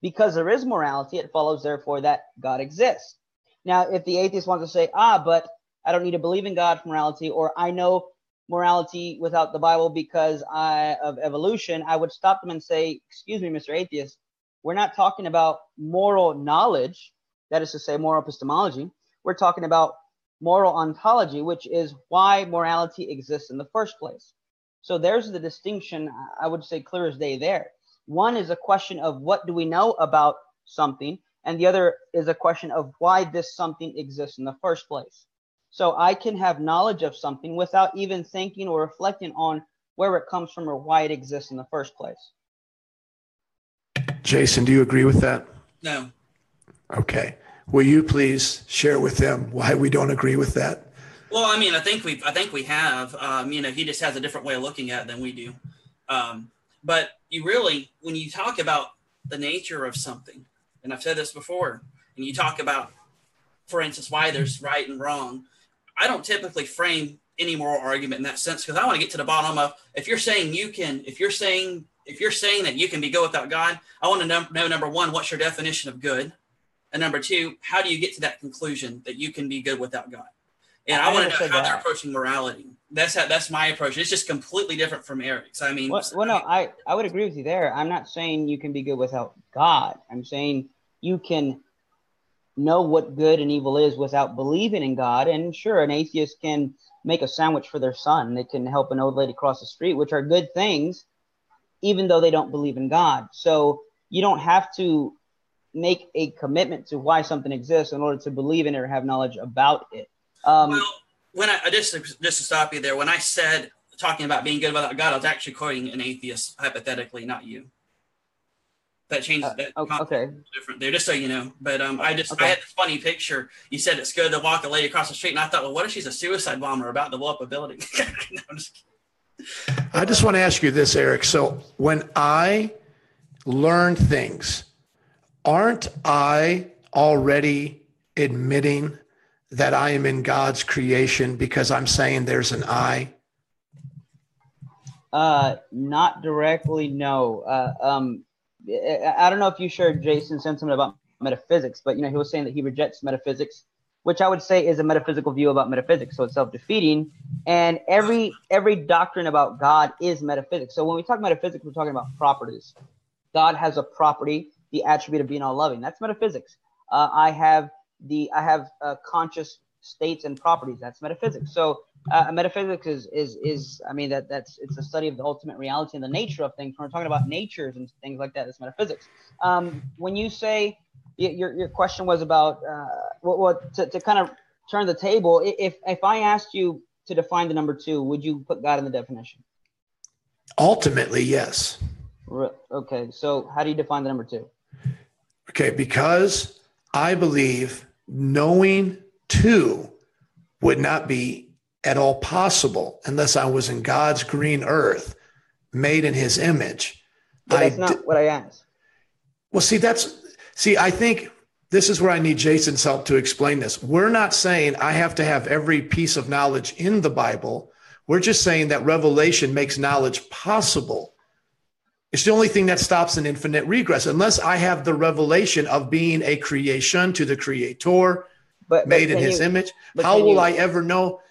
Because 0.02 0.36
there 0.36 0.50
is 0.50 0.66
morality, 0.66 1.18
it 1.18 1.32
follows 1.32 1.64
therefore 1.64 2.02
that 2.02 2.22
God 2.40 2.60
exists. 2.62 3.18
Now, 3.66 3.92
if 3.92 4.06
the 4.06 4.18
atheist 4.18 4.48
wants 4.48 4.66
to 4.66 4.72
say, 4.72 4.90
ah, 4.94 5.22
but 5.24 5.48
I 5.86 5.92
don't 5.92 6.04
need 6.04 6.12
to 6.12 6.20
believe 6.20 6.46
in 6.46 6.56
God 6.56 6.82
for 6.82 6.90
morality, 6.90 7.30
or 7.30 7.54
I 7.58 7.72
know 7.72 8.08
morality 8.50 9.18
without 9.22 9.54
the 9.54 9.60
Bible 9.60 9.90
because 9.90 10.44
I, 10.52 10.98
of 11.04 11.18
evolution, 11.22 11.84
I 11.88 11.96
would 11.96 12.12
stop 12.12 12.42
them 12.42 12.52
and 12.52 12.64
say, 12.64 13.02
excuse 13.10 13.42
me, 13.42 13.50
Mr. 13.50 13.76
Atheist, 13.76 14.18
we're 14.64 14.74
not 14.74 14.96
talking 14.96 15.28
about 15.28 15.60
moral 15.78 16.34
knowledge, 16.34 17.14
that 17.52 17.62
is 17.62 17.72
to 17.72 17.80
say, 17.80 17.98
moral 17.98 18.22
epistemology. 18.22 18.90
We're 19.24 19.36
talking 19.36 19.64
about 19.64 19.94
moral 20.42 20.76
ontology, 20.76 21.42
which 21.42 21.68
is 21.68 21.96
why 22.10 22.46
morality 22.46 23.10
exists 23.12 23.52
in 23.52 23.58
the 23.58 23.70
first 23.74 23.98
place. 24.00 24.34
So 24.82 24.98
there's 24.98 25.32
the 25.32 25.40
distinction, 25.40 26.10
I 26.42 26.48
would 26.48 26.64
say 26.64 26.82
clear 26.82 27.08
as 27.08 27.18
day 27.18 27.38
there. 27.38 27.72
One 28.06 28.36
is 28.36 28.50
a 28.50 28.56
question 28.56 29.00
of 29.00 29.22
what 29.22 29.46
do 29.46 29.54
we 29.54 29.66
know 29.66 29.92
about 29.94 30.36
something, 30.66 31.20
and 31.46 31.60
the 31.60 31.68
other 31.68 31.96
is 32.14 32.28
a 32.28 32.34
question 32.34 32.72
of 32.72 32.94
why 33.00 33.24
this 33.24 33.56
something 33.56 33.98
exists 33.98 34.38
in 34.38 34.46
the 34.46 34.58
first 34.62 34.88
place. 34.88 35.26
So 35.70 35.96
I 35.98 36.14
can 36.16 36.38
have 36.38 36.60
knowledge 36.60 37.04
of 37.04 37.16
something 37.16 37.56
without 37.56 37.96
even 37.96 38.24
thinking 38.24 38.68
or 38.68 38.82
reflecting 38.82 39.32
on 39.36 39.64
where 39.96 40.18
it 40.18 40.28
comes 40.30 40.52
from 40.52 40.68
or 40.68 40.76
why 40.76 41.02
it 41.04 41.12
exists 41.12 41.52
in 41.52 41.58
the 41.58 41.68
first 41.72 41.96
place. 41.96 42.32
Jason, 44.24 44.66
do 44.66 44.72
you 44.72 44.82
agree 44.82 45.06
with 45.06 45.22
that? 45.22 45.48
No. 45.82 46.12
Okay. 46.94 47.38
Will 47.72 47.86
you 47.86 48.04
please 48.04 48.64
share 48.68 49.00
with 49.00 49.18
them 49.18 49.50
why 49.52 49.76
we 49.76 49.90
don't 49.90 50.12
agree 50.12 50.36
with 50.36 50.54
that? 50.56 50.91
Well, 51.32 51.46
I 51.46 51.58
mean, 51.58 51.74
I 51.74 51.80
think 51.80 52.04
we, 52.04 52.22
I 52.26 52.32
think 52.32 52.52
we 52.52 52.64
have. 52.64 53.16
Um, 53.16 53.52
you 53.52 53.62
know, 53.62 53.72
he 53.72 53.86
just 53.86 54.02
has 54.02 54.16
a 54.16 54.20
different 54.20 54.46
way 54.46 54.56
of 54.56 54.62
looking 54.62 54.92
at 54.92 55.04
it 55.04 55.08
than 55.08 55.22
we 55.22 55.32
do. 55.32 55.54
Um, 56.10 56.52
but 56.84 57.12
you 57.30 57.46
really, 57.46 57.90
when 58.02 58.16
you 58.16 58.30
talk 58.30 58.60
about 58.60 58.88
the 59.28 59.38
nature 59.38 59.86
of 59.86 59.96
something, 59.96 60.46
and 60.84 60.94
I've 60.94 61.02
said 61.02 61.16
this 61.16 61.32
before, 61.32 61.82
and 62.18 62.26
you 62.26 62.34
talk 62.34 62.60
about, 62.60 62.92
for 63.68 63.82
instance, 63.82 64.12
why 64.12 64.32
there's 64.32 64.62
right 64.62 64.88
and 64.88 65.00
wrong, 65.00 65.46
I 65.98 66.08
don't 66.08 66.26
typically 66.26 66.66
frame 66.66 67.20
any 67.40 67.56
moral 67.56 67.82
argument 67.82 68.20
in 68.20 68.24
that 68.24 68.40
sense 68.40 68.66
because 68.66 68.78
I 68.78 68.86
want 68.86 68.96
to 68.96 69.02
get 69.02 69.12
to 69.12 69.18
the 69.18 69.24
bottom 69.24 69.58
of 69.58 69.74
if 69.96 70.08
you're 70.08 70.18
saying 70.18 70.54
you 70.54 70.70
can, 70.70 71.02
if 71.06 71.20
you're 71.20 71.32
saying 71.32 71.86
if 72.06 72.20
you're 72.20 72.32
saying 72.32 72.64
that 72.64 72.76
you 72.76 72.90
can 72.90 73.00
be 73.00 73.10
good 73.10 73.22
without 73.22 73.50
God, 73.50 73.80
I 74.02 74.08
want 74.08 74.22
to 74.22 74.28
know, 74.28 74.46
know 74.52 74.68
number 74.68 74.90
one, 74.90 75.12
what's 75.12 75.32
your 75.32 75.40
definition 75.40 75.90
of 75.90 76.02
good, 76.02 76.34
and 76.92 77.00
number 77.00 77.20
two, 77.20 77.58
how 77.62 77.82
do 77.82 77.94
you 77.94 78.00
get 78.00 78.16
to 78.16 78.22
that 78.22 78.40
conclusion 78.40 79.02
that 79.06 79.16
you 79.16 79.32
can 79.32 79.48
be 79.48 79.62
good 79.62 79.80
without 79.80 80.12
God? 80.12 80.26
And 80.88 81.02
I, 81.02 81.10
I 81.10 81.14
want 81.14 81.26
to 81.26 81.30
know 81.30 81.48
how 81.48 81.62
that. 81.62 81.64
they're 81.64 81.76
approaching 81.76 82.12
morality. 82.12 82.68
That's 82.90 83.16
how, 83.16 83.28
that's 83.28 83.50
my 83.50 83.68
approach. 83.68 83.98
It's 83.98 84.10
just 84.10 84.28
completely 84.28 84.76
different 84.76 85.06
from 85.06 85.22
Eric's. 85.22 85.62
I 85.62 85.74
mean, 85.74 85.90
well, 85.90 86.04
well, 86.14 86.28
no, 86.28 86.36
I 86.36 86.72
I 86.86 86.96
would 86.96 87.06
agree 87.06 87.24
with 87.24 87.38
you 87.38 87.44
there. 87.44 87.74
I'm 87.74 87.88
not 87.88 88.10
saying 88.10 88.50
you 88.50 88.58
can 88.58 88.74
be 88.74 88.82
good 88.82 88.96
without 88.98 89.34
God. 89.54 89.98
I'm 90.10 90.26
saying 90.26 90.70
you 91.00 91.18
can 91.18 91.62
know 92.58 92.82
what 92.82 93.16
good 93.16 93.40
and 93.40 93.52
evil 93.52 93.78
is 93.78 93.96
without 93.96 94.36
believing 94.36 94.84
in 94.84 94.96
God. 94.96 95.28
And 95.28 95.56
sure, 95.56 95.82
an 95.82 95.92
atheist 95.92 96.42
can 96.42 96.74
make 97.04 97.22
a 97.22 97.28
sandwich 97.28 97.70
for 97.70 97.80
their 97.80 97.94
son. 97.94 98.36
They 98.36 98.44
can 98.44 98.66
help 98.66 98.92
an 98.92 99.00
old 99.00 99.16
lady 99.16 99.34
cross 99.34 99.60
the 99.60 99.66
street, 99.66 99.94
which 99.94 100.12
are 100.12 100.22
good 100.22 100.54
things, 100.54 101.06
even 101.82 102.08
though 102.08 102.22
they 102.22 102.32
don't 102.32 102.52
believe 102.52 102.78
in 102.78 102.90
God. 102.90 103.28
So 103.32 103.82
you 104.10 104.22
don't 104.22 104.40
have 104.40 104.68
to 104.76 105.16
make 105.74 106.10
a 106.14 106.32
commitment 106.32 106.88
to 106.88 106.98
why 106.98 107.22
something 107.22 107.52
exists 107.52 107.94
in 107.94 108.02
order 108.02 108.22
to 108.24 108.32
believe 108.32 108.68
in 108.68 108.76
it 108.76 108.80
or 108.80 108.88
have 108.88 109.06
knowledge 109.06 109.38
about 109.38 109.86
it. 109.94 110.10
Um, 110.44 110.72
well, 110.72 110.94
when 111.34 111.50
I 111.50 111.70
just 111.70 111.94
just 111.94 112.38
to 112.38 112.44
stop 112.44 112.74
you 112.74 112.82
there, 112.82 112.96
when 112.96 113.10
I 113.10 113.18
said 113.18 113.72
talking 113.98 114.26
about 114.26 114.44
being 114.44 114.60
good 114.60 114.74
without 114.74 114.98
God, 114.98 115.14
I 115.14 115.16
was 115.16 115.26
actually 115.26 115.54
quoting 115.54 115.90
an 115.90 116.02
atheist 116.02 116.56
hypothetically, 116.60 117.26
not 117.26 117.46
you. 117.46 117.68
That 119.10 119.24
changes 119.24 119.52
uh, 119.52 119.56
that. 119.56 119.72
Okay. 119.78 120.30
Different 120.54 120.80
there, 120.80 120.92
just 120.92 121.06
so 121.06 121.12
you 121.12 121.28
know. 121.28 121.52
But 121.60 121.82
um, 121.82 122.00
I 122.00 122.14
just 122.14 122.32
okay. 122.32 122.46
I 122.46 122.48
had 122.50 122.58
this 122.60 122.74
funny 122.76 122.98
picture. 122.98 123.50
You 123.70 123.78
said 123.78 124.00
it's 124.00 124.14
good 124.14 124.32
to 124.32 124.40
walk 124.40 124.64
a 124.64 124.70
lady 124.70 124.88
across 124.88 125.10
the 125.10 125.16
street, 125.16 125.32
and 125.32 125.40
I 125.40 125.48
thought, 125.48 125.64
well, 125.64 125.74
what 125.74 125.86
if 125.86 125.92
she's 125.92 126.08
a 126.08 126.12
suicide 126.12 126.60
bomber 126.60 126.90
about 126.90 127.12
to 127.12 127.18
blow 127.18 127.32
up 127.32 127.42
a 127.42 127.46
building? 127.46 127.80
no, 128.32 128.42
just 128.56 128.84
I 129.94 130.06
just 130.06 130.24
want 130.24 130.36
to 130.36 130.40
ask 130.40 130.64
you 130.64 130.72
this, 130.72 130.96
Eric. 130.96 131.24
So 131.24 131.60
when 131.78 132.10
I 132.16 132.74
learn 133.46 133.96
things, 133.96 134.64
aren't 135.44 135.90
I 136.06 136.68
already 136.94 137.82
admitting 138.16 138.98
that 139.52 139.74
I 139.74 139.92
am 139.92 140.06
in 140.06 140.24
God's 140.24 140.64
creation 140.64 141.36
because 141.36 141.72
I'm 141.72 141.88
saying 141.88 142.26
there's 142.26 142.52
an 142.52 142.64
I? 142.64 143.14
Uh, 145.12 145.58
not 145.72 146.22
directly, 146.22 146.88
no. 146.88 147.42
Uh, 147.42 147.74
um, 147.82 148.24
I 148.68 149.30
don't 149.30 149.40
know 149.40 149.48
if 149.48 149.60
you 149.60 149.68
shared 149.68 150.02
Jason's 150.02 150.44
sentiment 150.44 150.74
about 150.74 150.96
metaphysics, 151.20 151.82
but 151.84 151.98
you 151.98 152.02
know 152.02 152.10
he 152.10 152.16
was 152.16 152.32
saying 152.32 152.46
that 152.46 152.54
he 152.54 152.62
rejects 152.62 153.04
metaphysics, 153.04 153.66
which 154.04 154.22
I 154.22 154.28
would 154.30 154.42
say 154.42 154.66
is 154.66 154.80
a 154.80 154.84
metaphysical 154.84 155.34
view 155.34 155.50
about 155.50 155.70
metaphysics, 155.70 156.16
so 156.16 156.24
it's 156.24 156.34
self-defeating. 156.34 157.12
And 157.46 157.80
every 157.90 158.34
every 158.50 158.78
doctrine 158.78 159.28
about 159.28 159.60
God 159.60 159.92
is 160.00 160.22
metaphysics. 160.22 160.76
So 160.76 160.86
when 160.86 160.96
we 160.96 161.04
talk 161.04 161.20
metaphysics, 161.20 161.66
we're 161.66 161.74
talking 161.74 161.92
about 161.92 162.16
properties. 162.18 162.74
God 163.34 163.56
has 163.56 163.78
a 163.78 163.84
property, 163.84 164.50
the 164.72 164.86
attribute 164.86 165.22
of 165.22 165.28
being 165.28 165.42
all 165.42 165.56
loving. 165.56 165.82
That's 165.82 166.00
metaphysics. 166.00 166.56
Uh, 166.90 167.10
I 167.12 167.32
have 167.32 167.70
the 168.08 168.32
I 168.34 168.42
have 168.42 168.70
uh, 168.82 168.96
conscious 169.06 169.60
states 169.82 170.26
and 170.26 170.40
properties. 170.40 170.80
That's 170.80 171.02
metaphysics. 171.02 171.54
So 171.54 171.82
uh, 172.12 172.32
metaphysics 172.32 172.88
is 172.88 173.08
is 173.08 173.38
is 173.44 173.82
I 173.90 173.94
mean 173.94 174.10
that 174.10 174.30
that's 174.30 174.60
it's 174.60 174.78
a 174.78 174.84
study 174.84 175.08
of 175.08 175.18
the 175.18 175.24
ultimate 175.24 175.58
reality 175.58 175.98
and 175.98 176.04
the 176.04 176.08
nature 176.08 176.44
of 176.44 176.56
things. 176.56 176.78
When 176.78 176.88
we're 176.88 176.92
talking 176.92 177.08
about 177.08 177.28
natures 177.28 177.76
and 177.76 177.92
things 178.02 178.20
like 178.20 178.34
that, 178.34 178.48
it's 178.48 178.60
metaphysics. 178.60 179.08
Um, 179.44 179.84
when 179.98 180.16
you 180.16 180.30
say 180.30 180.78
your 181.18 181.54
your 181.54 181.70
question 181.70 182.06
was 182.06 182.22
about 182.22 182.62
uh, 182.68 182.86
what 183.22 183.40
what 183.40 183.74
to, 183.76 183.88
to 183.88 184.02
kind 184.02 184.20
of 184.20 184.32
turn 184.70 184.88
the 184.88 184.96
table. 184.96 185.42
If 185.44 185.76
if 185.86 186.04
I 186.04 186.20
asked 186.20 186.54
you 186.54 186.82
to 187.08 187.16
define 187.16 187.48
the 187.48 187.54
number 187.54 187.76
two, 187.76 188.02
would 188.04 188.24
you 188.24 188.44
put 188.48 188.62
God 188.62 188.80
in 188.80 188.86
the 188.86 188.92
definition? 188.92 189.44
Ultimately, 190.58 191.24
yes. 191.24 191.78
Okay, 192.72 193.10
so 193.12 193.50
how 193.54 193.64
do 193.64 193.70
you 193.70 193.76
define 193.76 194.04
the 194.04 194.10
number 194.10 194.24
two? 194.24 194.50
Okay, 195.50 195.70
because 195.70 196.60
I 196.94 197.16
believe 197.16 197.86
knowing 198.12 198.98
two 199.30 199.90
would 200.62 200.78
not 200.78 201.08
be 201.08 201.50
at 201.84 201.98
all 201.98 202.20
possible 202.20 203.00
unless 203.06 203.36
I 203.36 203.46
was 203.46 203.70
in 203.70 203.82
God's 203.82 204.24
green 204.24 204.64
earth, 204.64 205.16
made 205.74 206.04
in 206.04 206.14
his 206.14 206.38
image. 206.38 207.04
But 207.48 207.62
that's 207.62 207.76
I 207.76 207.78
not 207.78 208.06
what 208.06 208.18
I 208.18 208.26
asked. 208.26 208.66
Well, 209.52 209.62
see, 209.62 209.78
that's, 209.78 210.22
see, 210.56 210.78
I 210.78 210.92
think 210.92 211.32
this 211.72 211.90
is 211.90 212.02
where 212.02 212.12
I 212.12 212.20
need 212.20 212.38
Jason's 212.38 212.84
help 212.84 213.06
to 213.06 213.16
explain 213.16 213.60
this. 213.60 213.82
We're 213.82 214.10
not 214.10 214.34
saying 214.34 214.76
I 214.76 214.92
have 214.92 215.16
to 215.16 215.24
have 215.24 215.48
every 215.48 215.82
piece 215.82 216.18
of 216.18 216.30
knowledge 216.30 216.74
in 216.78 217.02
the 217.02 217.10
Bible. 217.10 217.72
We're 218.08 218.20
just 218.20 218.44
saying 218.44 218.68
that 218.68 218.86
revelation 218.86 219.54
makes 219.54 219.78
knowledge 219.78 220.30
possible. 220.30 221.16
It's 222.12 222.26
the 222.26 222.32
only 222.32 222.50
thing 222.50 222.66
that 222.66 222.80
stops 222.80 223.16
an 223.18 223.26
infinite 223.26 223.66
regress. 223.66 224.06
Unless 224.06 224.40
I 224.40 224.58
have 224.58 224.84
the 224.84 224.94
revelation 224.94 225.66
of 225.68 225.90
being 225.90 226.22
a 226.24 226.36
creation 226.36 227.14
to 227.14 227.24
the 227.24 227.38
creator, 227.38 228.26
but, 228.68 228.88
made 228.88 229.08
but 229.08 229.18
in 229.18 229.24
his 229.24 229.40
you, 229.40 229.46
image, 229.46 229.72
how 230.02 230.20
will 230.20 230.34
you, 230.34 230.40
I 230.40 230.52
ever 230.52 230.82
know? 230.82 231.22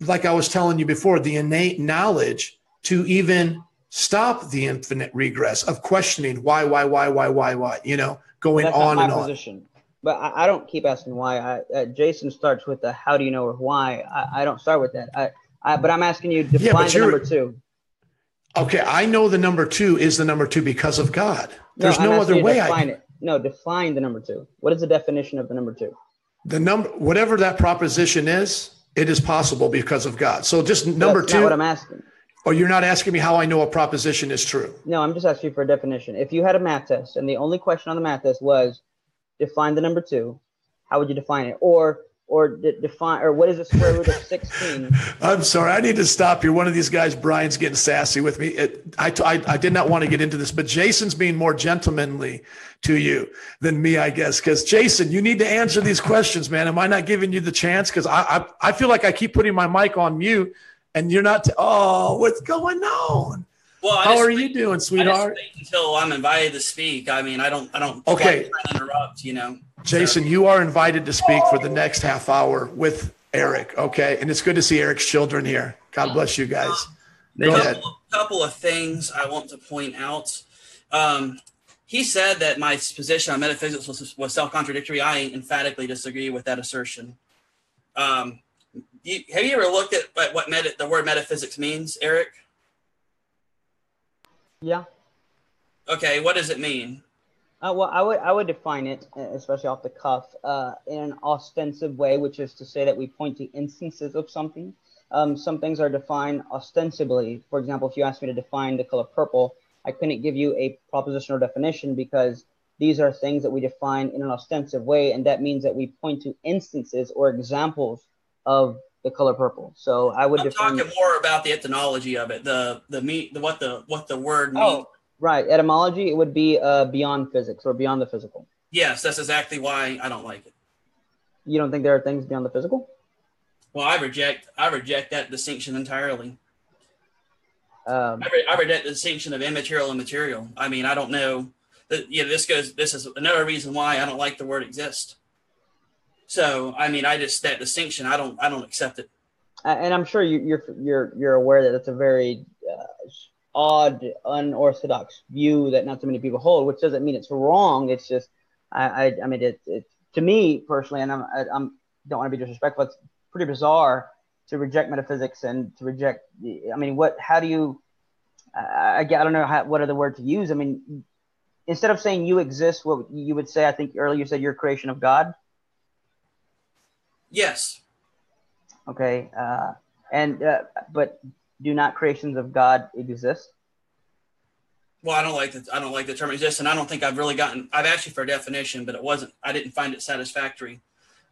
Like 0.00 0.24
I 0.24 0.32
was 0.32 0.48
telling 0.48 0.78
you 0.78 0.86
before, 0.86 1.20
the 1.20 1.36
innate 1.36 1.78
knowledge 1.78 2.58
to 2.84 3.06
even 3.06 3.62
stop 3.90 4.50
the 4.50 4.66
infinite 4.66 5.10
regress 5.14 5.62
of 5.62 5.82
questioning 5.82 6.42
why, 6.42 6.64
why, 6.64 6.84
why, 6.84 7.08
why, 7.08 7.28
why, 7.28 7.54
why, 7.54 7.78
you 7.84 7.96
know, 7.96 8.18
going 8.40 8.66
on 8.66 8.98
and 8.98 9.12
position. 9.12 9.56
on. 9.56 9.82
But 10.02 10.16
I, 10.16 10.44
I, 10.44 10.46
don't 10.46 10.66
keep 10.66 10.84
asking 10.84 11.14
why. 11.14 11.38
I, 11.38 11.60
uh, 11.74 11.84
Jason 11.86 12.30
starts 12.30 12.66
with 12.66 12.80
the 12.82 12.92
how 12.92 13.16
do 13.16 13.24
you 13.24 13.30
know 13.30 13.44
or 13.44 13.54
why. 13.54 14.04
I, 14.10 14.42
I 14.42 14.44
don't 14.44 14.60
start 14.60 14.80
with 14.80 14.92
that. 14.94 15.10
I, 15.14 15.30
I, 15.62 15.76
but 15.76 15.90
I'm 15.90 16.02
asking 16.02 16.32
you 16.32 16.44
to 16.44 16.58
define 16.58 16.90
yeah, 16.90 16.98
number 16.98 17.20
two. 17.20 17.54
Okay, 18.56 18.80
I 18.80 19.06
know 19.06 19.28
the 19.28 19.38
number 19.38 19.66
two 19.66 19.98
is 19.98 20.16
the 20.16 20.24
number 20.24 20.46
two 20.46 20.62
because 20.62 20.98
of 20.98 21.10
God. 21.10 21.50
There's 21.76 21.98
no, 21.98 22.12
no 22.12 22.20
other 22.20 22.40
way 22.40 22.60
I 22.60 22.68
can. 22.68 22.88
It. 22.90 23.02
No, 23.20 23.38
define 23.38 23.94
the 23.94 24.00
number 24.00 24.20
two. 24.20 24.46
What 24.60 24.72
is 24.72 24.80
the 24.80 24.86
definition 24.86 25.38
of 25.38 25.48
the 25.48 25.54
number 25.54 25.72
two? 25.74 25.96
The 26.44 26.60
number, 26.60 26.88
whatever 26.90 27.36
that 27.38 27.58
proposition 27.58 28.28
is, 28.28 28.70
it 28.94 29.08
is 29.08 29.18
possible 29.18 29.68
because 29.68 30.06
of 30.06 30.16
God. 30.16 30.46
So 30.46 30.62
just 30.62 30.86
number 30.86 31.20
That's 31.20 31.32
two. 31.32 31.42
what 31.42 31.52
I'm 31.52 31.60
asking. 31.60 32.02
Oh, 32.46 32.50
you're 32.50 32.68
not 32.68 32.84
asking 32.84 33.14
me 33.14 33.18
how 33.18 33.36
I 33.36 33.46
know 33.46 33.62
a 33.62 33.66
proposition 33.66 34.30
is 34.30 34.44
true. 34.44 34.74
No, 34.84 35.02
I'm 35.02 35.14
just 35.14 35.24
asking 35.24 35.50
you 35.50 35.54
for 35.54 35.62
a 35.62 35.66
definition. 35.66 36.14
If 36.14 36.32
you 36.32 36.44
had 36.44 36.54
a 36.54 36.60
math 36.60 36.88
test 36.88 37.16
and 37.16 37.28
the 37.28 37.38
only 37.38 37.58
question 37.58 37.90
on 37.90 37.96
the 37.96 38.02
math 38.02 38.22
test 38.22 38.42
was 38.42 38.82
define 39.40 39.74
the 39.74 39.80
number 39.80 40.02
two, 40.02 40.38
how 40.90 40.98
would 40.98 41.08
you 41.08 41.14
define 41.14 41.46
it? 41.46 41.56
Or 41.60 42.00
or 42.34 42.48
de- 42.48 42.80
define 42.80 43.22
or 43.22 43.32
what 43.32 43.48
is 43.48 43.58
the 43.58 43.64
square 43.64 43.94
root 43.94 44.08
of 44.08 44.14
16 44.26 44.90
i'm 45.22 45.44
sorry 45.44 45.70
i 45.70 45.80
need 45.80 45.94
to 45.94 46.04
stop 46.04 46.42
you 46.42 46.52
one 46.52 46.66
of 46.66 46.74
these 46.74 46.88
guys 46.88 47.14
brian's 47.14 47.56
getting 47.56 47.76
sassy 47.76 48.20
with 48.20 48.40
me 48.40 48.48
it, 48.48 48.82
I, 48.98 49.12
I, 49.24 49.42
I 49.46 49.56
did 49.56 49.72
not 49.72 49.88
want 49.88 50.02
to 50.02 50.10
get 50.10 50.20
into 50.20 50.36
this 50.36 50.50
but 50.50 50.66
jason's 50.66 51.14
being 51.14 51.36
more 51.36 51.54
gentlemanly 51.54 52.42
to 52.82 52.98
you 52.98 53.30
than 53.60 53.80
me 53.80 53.98
i 53.98 54.10
guess 54.10 54.40
because 54.40 54.64
jason 54.64 55.12
you 55.12 55.22
need 55.22 55.38
to 55.38 55.46
answer 55.46 55.80
these 55.80 56.00
questions 56.00 56.50
man 56.50 56.66
am 56.66 56.76
i 56.76 56.88
not 56.88 57.06
giving 57.06 57.32
you 57.32 57.38
the 57.38 57.52
chance 57.52 57.88
because 57.88 58.06
I, 58.06 58.22
I, 58.22 58.46
I 58.60 58.72
feel 58.72 58.88
like 58.88 59.04
i 59.04 59.12
keep 59.12 59.32
putting 59.32 59.54
my 59.54 59.68
mic 59.68 59.96
on 59.96 60.18
mute 60.18 60.52
and 60.96 61.12
you're 61.12 61.22
not 61.22 61.44
t- 61.44 61.52
oh 61.56 62.18
what's 62.18 62.40
going 62.40 62.80
on 62.82 63.46
well, 63.80 63.98
how 63.98 64.16
are 64.16 64.30
you 64.30 64.50
doing, 64.54 64.80
sweetheart? 64.80 65.36
until 65.58 65.94
I'm 65.96 66.10
invited 66.10 66.54
to 66.54 66.60
speak. 66.60 67.10
I 67.10 67.20
mean, 67.20 67.38
I 67.38 67.50
don't, 67.50 67.68
I 67.74 67.78
don't. 67.78 68.06
Okay. 68.08 68.48
interrupt, 68.72 69.22
you 69.22 69.34
know. 69.34 69.58
Jason, 69.84 70.26
you 70.26 70.46
are 70.46 70.62
invited 70.62 71.04
to 71.06 71.12
speak 71.12 71.42
for 71.50 71.58
the 71.58 71.68
next 71.68 72.00
half 72.00 72.28
hour 72.28 72.66
with 72.74 73.14
Eric. 73.34 73.76
Okay, 73.76 74.18
and 74.20 74.30
it's 74.30 74.40
good 74.40 74.56
to 74.56 74.62
see 74.62 74.80
Eric's 74.80 75.06
children 75.06 75.44
here. 75.44 75.76
God 75.92 76.14
bless 76.14 76.38
you 76.38 76.46
guys. 76.46 76.86
Go 77.38 77.50
couple, 77.50 77.60
ahead. 77.60 77.82
couple 78.10 78.42
of 78.42 78.54
things 78.54 79.12
I 79.12 79.28
want 79.28 79.50
to 79.50 79.58
point 79.58 79.94
out. 79.96 80.42
Um, 80.90 81.38
he 81.84 82.02
said 82.02 82.38
that 82.38 82.58
my 82.58 82.76
position 82.76 83.34
on 83.34 83.40
metaphysics 83.40 83.86
was, 83.86 84.16
was 84.16 84.32
self-contradictory. 84.32 85.00
I 85.00 85.26
emphatically 85.26 85.86
disagree 85.86 86.30
with 86.30 86.44
that 86.46 86.58
assertion. 86.58 87.16
Um, 87.94 88.40
you, 89.02 89.20
have 89.32 89.44
you 89.44 89.52
ever 89.52 89.70
looked 89.70 89.94
at 89.94 90.34
what 90.34 90.48
meta, 90.48 90.74
the 90.76 90.88
word 90.88 91.04
metaphysics 91.04 91.58
means, 91.58 91.98
Eric? 92.00 92.28
Yeah. 94.60 94.84
Okay, 95.88 96.20
what 96.20 96.34
does 96.34 96.50
it 96.50 96.58
mean? 96.58 97.03
Uh, 97.64 97.72
well, 97.72 97.88
I 97.90 98.02
would 98.02 98.18
I 98.18 98.30
would 98.30 98.46
define 98.46 98.86
it, 98.86 99.06
especially 99.16 99.68
off 99.68 99.82
the 99.82 99.88
cuff, 99.88 100.34
uh, 100.44 100.74
in 100.86 100.98
an 100.98 101.14
ostensive 101.22 101.96
way, 101.96 102.18
which 102.18 102.38
is 102.38 102.52
to 102.54 102.66
say 102.66 102.84
that 102.84 102.94
we 102.94 103.06
point 103.06 103.38
to 103.38 103.44
instances 103.52 104.14
of 104.14 104.30
something. 104.30 104.74
Um, 105.10 105.34
some 105.34 105.60
things 105.60 105.80
are 105.80 105.88
defined 105.88 106.42
ostensibly. 106.52 107.42
For 107.48 107.58
example, 107.58 107.88
if 107.88 107.96
you 107.96 108.04
asked 108.04 108.20
me 108.20 108.28
to 108.28 108.34
define 108.34 108.76
the 108.76 108.84
color 108.84 109.04
purple, 109.04 109.54
I 109.86 109.92
couldn't 109.92 110.20
give 110.20 110.36
you 110.36 110.54
a 110.56 110.78
propositional 110.92 111.40
definition 111.40 111.94
because 111.94 112.44
these 112.78 113.00
are 113.00 113.10
things 113.10 113.42
that 113.44 113.50
we 113.50 113.62
define 113.62 114.10
in 114.10 114.20
an 114.20 114.30
ostensive 114.30 114.82
way, 114.82 115.12
and 115.12 115.24
that 115.24 115.40
means 115.40 115.62
that 115.62 115.74
we 115.74 115.86
point 116.02 116.20
to 116.24 116.36
instances 116.44 117.12
or 117.16 117.30
examples 117.30 118.04
of 118.44 118.78
the 119.04 119.10
color 119.10 119.32
purple. 119.32 119.72
So 119.74 120.10
I 120.10 120.26
would. 120.26 120.40
I'm 120.40 120.50
talking 120.50 120.92
more 120.94 121.16
about 121.16 121.44
the 121.44 121.52
etymology 121.52 122.18
of 122.18 122.30
it, 122.30 122.44
the 122.44 122.82
the 122.90 123.00
meat, 123.00 123.32
the 123.32 123.40
what 123.40 123.58
the 123.58 123.84
what 123.86 124.06
the 124.06 124.18
word 124.18 124.52
oh, 124.54 124.74
means. 124.76 124.86
Right, 125.24 125.48
etymology. 125.48 126.10
It 126.10 126.18
would 126.18 126.34
be 126.34 126.58
uh, 126.60 126.84
beyond 126.84 127.32
physics 127.32 127.64
or 127.64 127.72
beyond 127.72 128.02
the 128.02 128.06
physical. 128.06 128.46
Yes, 128.70 129.00
that's 129.00 129.18
exactly 129.18 129.58
why 129.58 129.98
I 130.02 130.10
don't 130.10 130.22
like 130.22 130.46
it. 130.46 130.52
You 131.46 131.58
don't 131.58 131.70
think 131.70 131.82
there 131.82 131.94
are 131.94 132.00
things 132.02 132.26
beyond 132.26 132.44
the 132.44 132.50
physical? 132.50 132.90
Well, 133.72 133.86
I 133.86 133.96
reject 133.96 134.48
I 134.58 134.68
reject 134.68 135.12
that 135.12 135.30
distinction 135.30 135.76
entirely. 135.76 136.36
Um, 137.86 138.22
I, 138.22 138.28
re- 138.30 138.46
I 138.50 138.54
reject 138.56 138.84
the 138.84 138.90
distinction 138.90 139.32
of 139.32 139.40
immaterial 139.40 139.88
and 139.88 139.98
material. 139.98 140.50
I 140.58 140.68
mean, 140.68 140.84
I 140.84 140.94
don't 140.94 141.10
know. 141.10 141.48
That, 141.88 142.12
yeah, 142.12 142.24
this 142.24 142.44
goes. 142.44 142.74
This 142.74 142.92
is 142.92 143.08
another 143.16 143.46
reason 143.46 143.72
why 143.72 144.02
I 144.02 144.04
don't 144.04 144.18
like 144.18 144.36
the 144.36 144.44
word 144.44 144.62
exist. 144.62 145.16
So 146.26 146.74
I 146.76 146.88
mean, 146.88 147.06
I 147.06 147.16
just 147.16 147.42
that 147.44 147.58
distinction, 147.58 148.04
I 148.04 148.18
don't, 148.18 148.38
I 148.42 148.50
don't 148.50 148.62
accept 148.62 148.98
it. 148.98 149.08
And 149.64 149.94
I'm 149.94 150.04
sure 150.04 150.22
you, 150.22 150.36
are 150.36 150.42
you're, 150.42 150.64
you're 150.82 151.12
you're 151.16 151.32
aware 151.32 151.62
that 151.62 151.74
it's 151.74 151.88
a 151.88 151.94
very 151.94 152.44
uh, 152.70 153.08
odd, 153.54 154.04
unorthodox 154.24 155.22
view 155.30 155.70
that 155.70 155.86
not 155.86 156.00
so 156.00 156.06
many 156.06 156.18
people 156.18 156.38
hold. 156.38 156.66
Which 156.66 156.80
doesn't 156.80 157.04
mean 157.04 157.14
it's 157.14 157.30
wrong. 157.30 157.90
It's 157.90 158.08
just, 158.08 158.28
I, 158.72 158.84
I, 159.06 159.12
I 159.24 159.26
mean, 159.26 159.42
it, 159.42 159.60
it 159.66 159.84
to 160.14 160.20
me 160.20 160.58
personally, 160.60 161.02
and 161.02 161.12
I'm, 161.12 161.22
I, 161.22 161.44
I'm 161.52 161.76
don't 162.06 162.18
want 162.18 162.32
to 162.32 162.36
be 162.36 162.44
disrespectful. 162.44 162.84
It's 162.84 162.96
pretty 163.32 163.46
bizarre 163.46 164.10
to 164.48 164.58
reject 164.58 164.90
metaphysics 164.90 165.44
and 165.44 165.76
to 165.78 165.84
reject. 165.84 166.20
I 166.42 166.76
mean, 166.76 166.96
what? 166.96 167.16
How 167.18 167.40
do 167.40 167.46
you? 167.46 167.80
I, 168.54 169.00
I 169.00 169.04
don't 169.04 169.32
know 169.32 169.46
how, 169.46 169.64
what 169.64 169.80
other 169.80 169.94
word 169.94 170.16
to 170.16 170.22
use. 170.22 170.50
I 170.50 170.54
mean, 170.54 171.04
instead 171.66 171.90
of 171.90 172.00
saying 172.00 172.26
you 172.26 172.38
exist, 172.38 172.84
what 172.84 173.10
you 173.10 173.34
would 173.34 173.48
say, 173.48 173.66
I 173.66 173.72
think 173.72 173.94
earlier 173.96 174.18
you 174.18 174.26
said 174.26 174.40
you're 174.40 174.52
a 174.52 174.56
creation 174.56 174.90
of 174.90 175.00
God. 175.00 175.34
Yes. 177.30 177.80
Okay. 178.86 179.30
Uh, 179.36 179.72
and 180.12 180.42
uh, 180.42 180.62
but 180.92 181.20
do 181.60 181.74
not 181.74 181.94
creations 181.94 182.36
of 182.36 182.52
God 182.52 182.88
exist? 182.96 183.50
Well, 185.02 185.14
I 185.14 185.22
don't 185.22 185.34
like 185.34 185.52
the 185.52 185.66
I 185.72 185.80
don't 185.80 185.92
like 185.92 186.06
the 186.06 186.14
term 186.14 186.30
exist, 186.30 186.60
and 186.60 186.68
I 186.68 186.74
don't 186.74 186.88
think 186.88 187.02
I've 187.02 187.18
really 187.18 187.34
gotten. 187.34 187.68
I've 187.72 187.84
asked 187.84 188.06
you 188.06 188.12
for 188.12 188.22
a 188.22 188.26
definition, 188.26 188.84
but 188.84 188.94
it 188.94 189.02
wasn't. 189.02 189.34
I 189.42 189.52
didn't 189.52 189.72
find 189.72 189.92
it 189.92 190.02
satisfactory. 190.02 190.80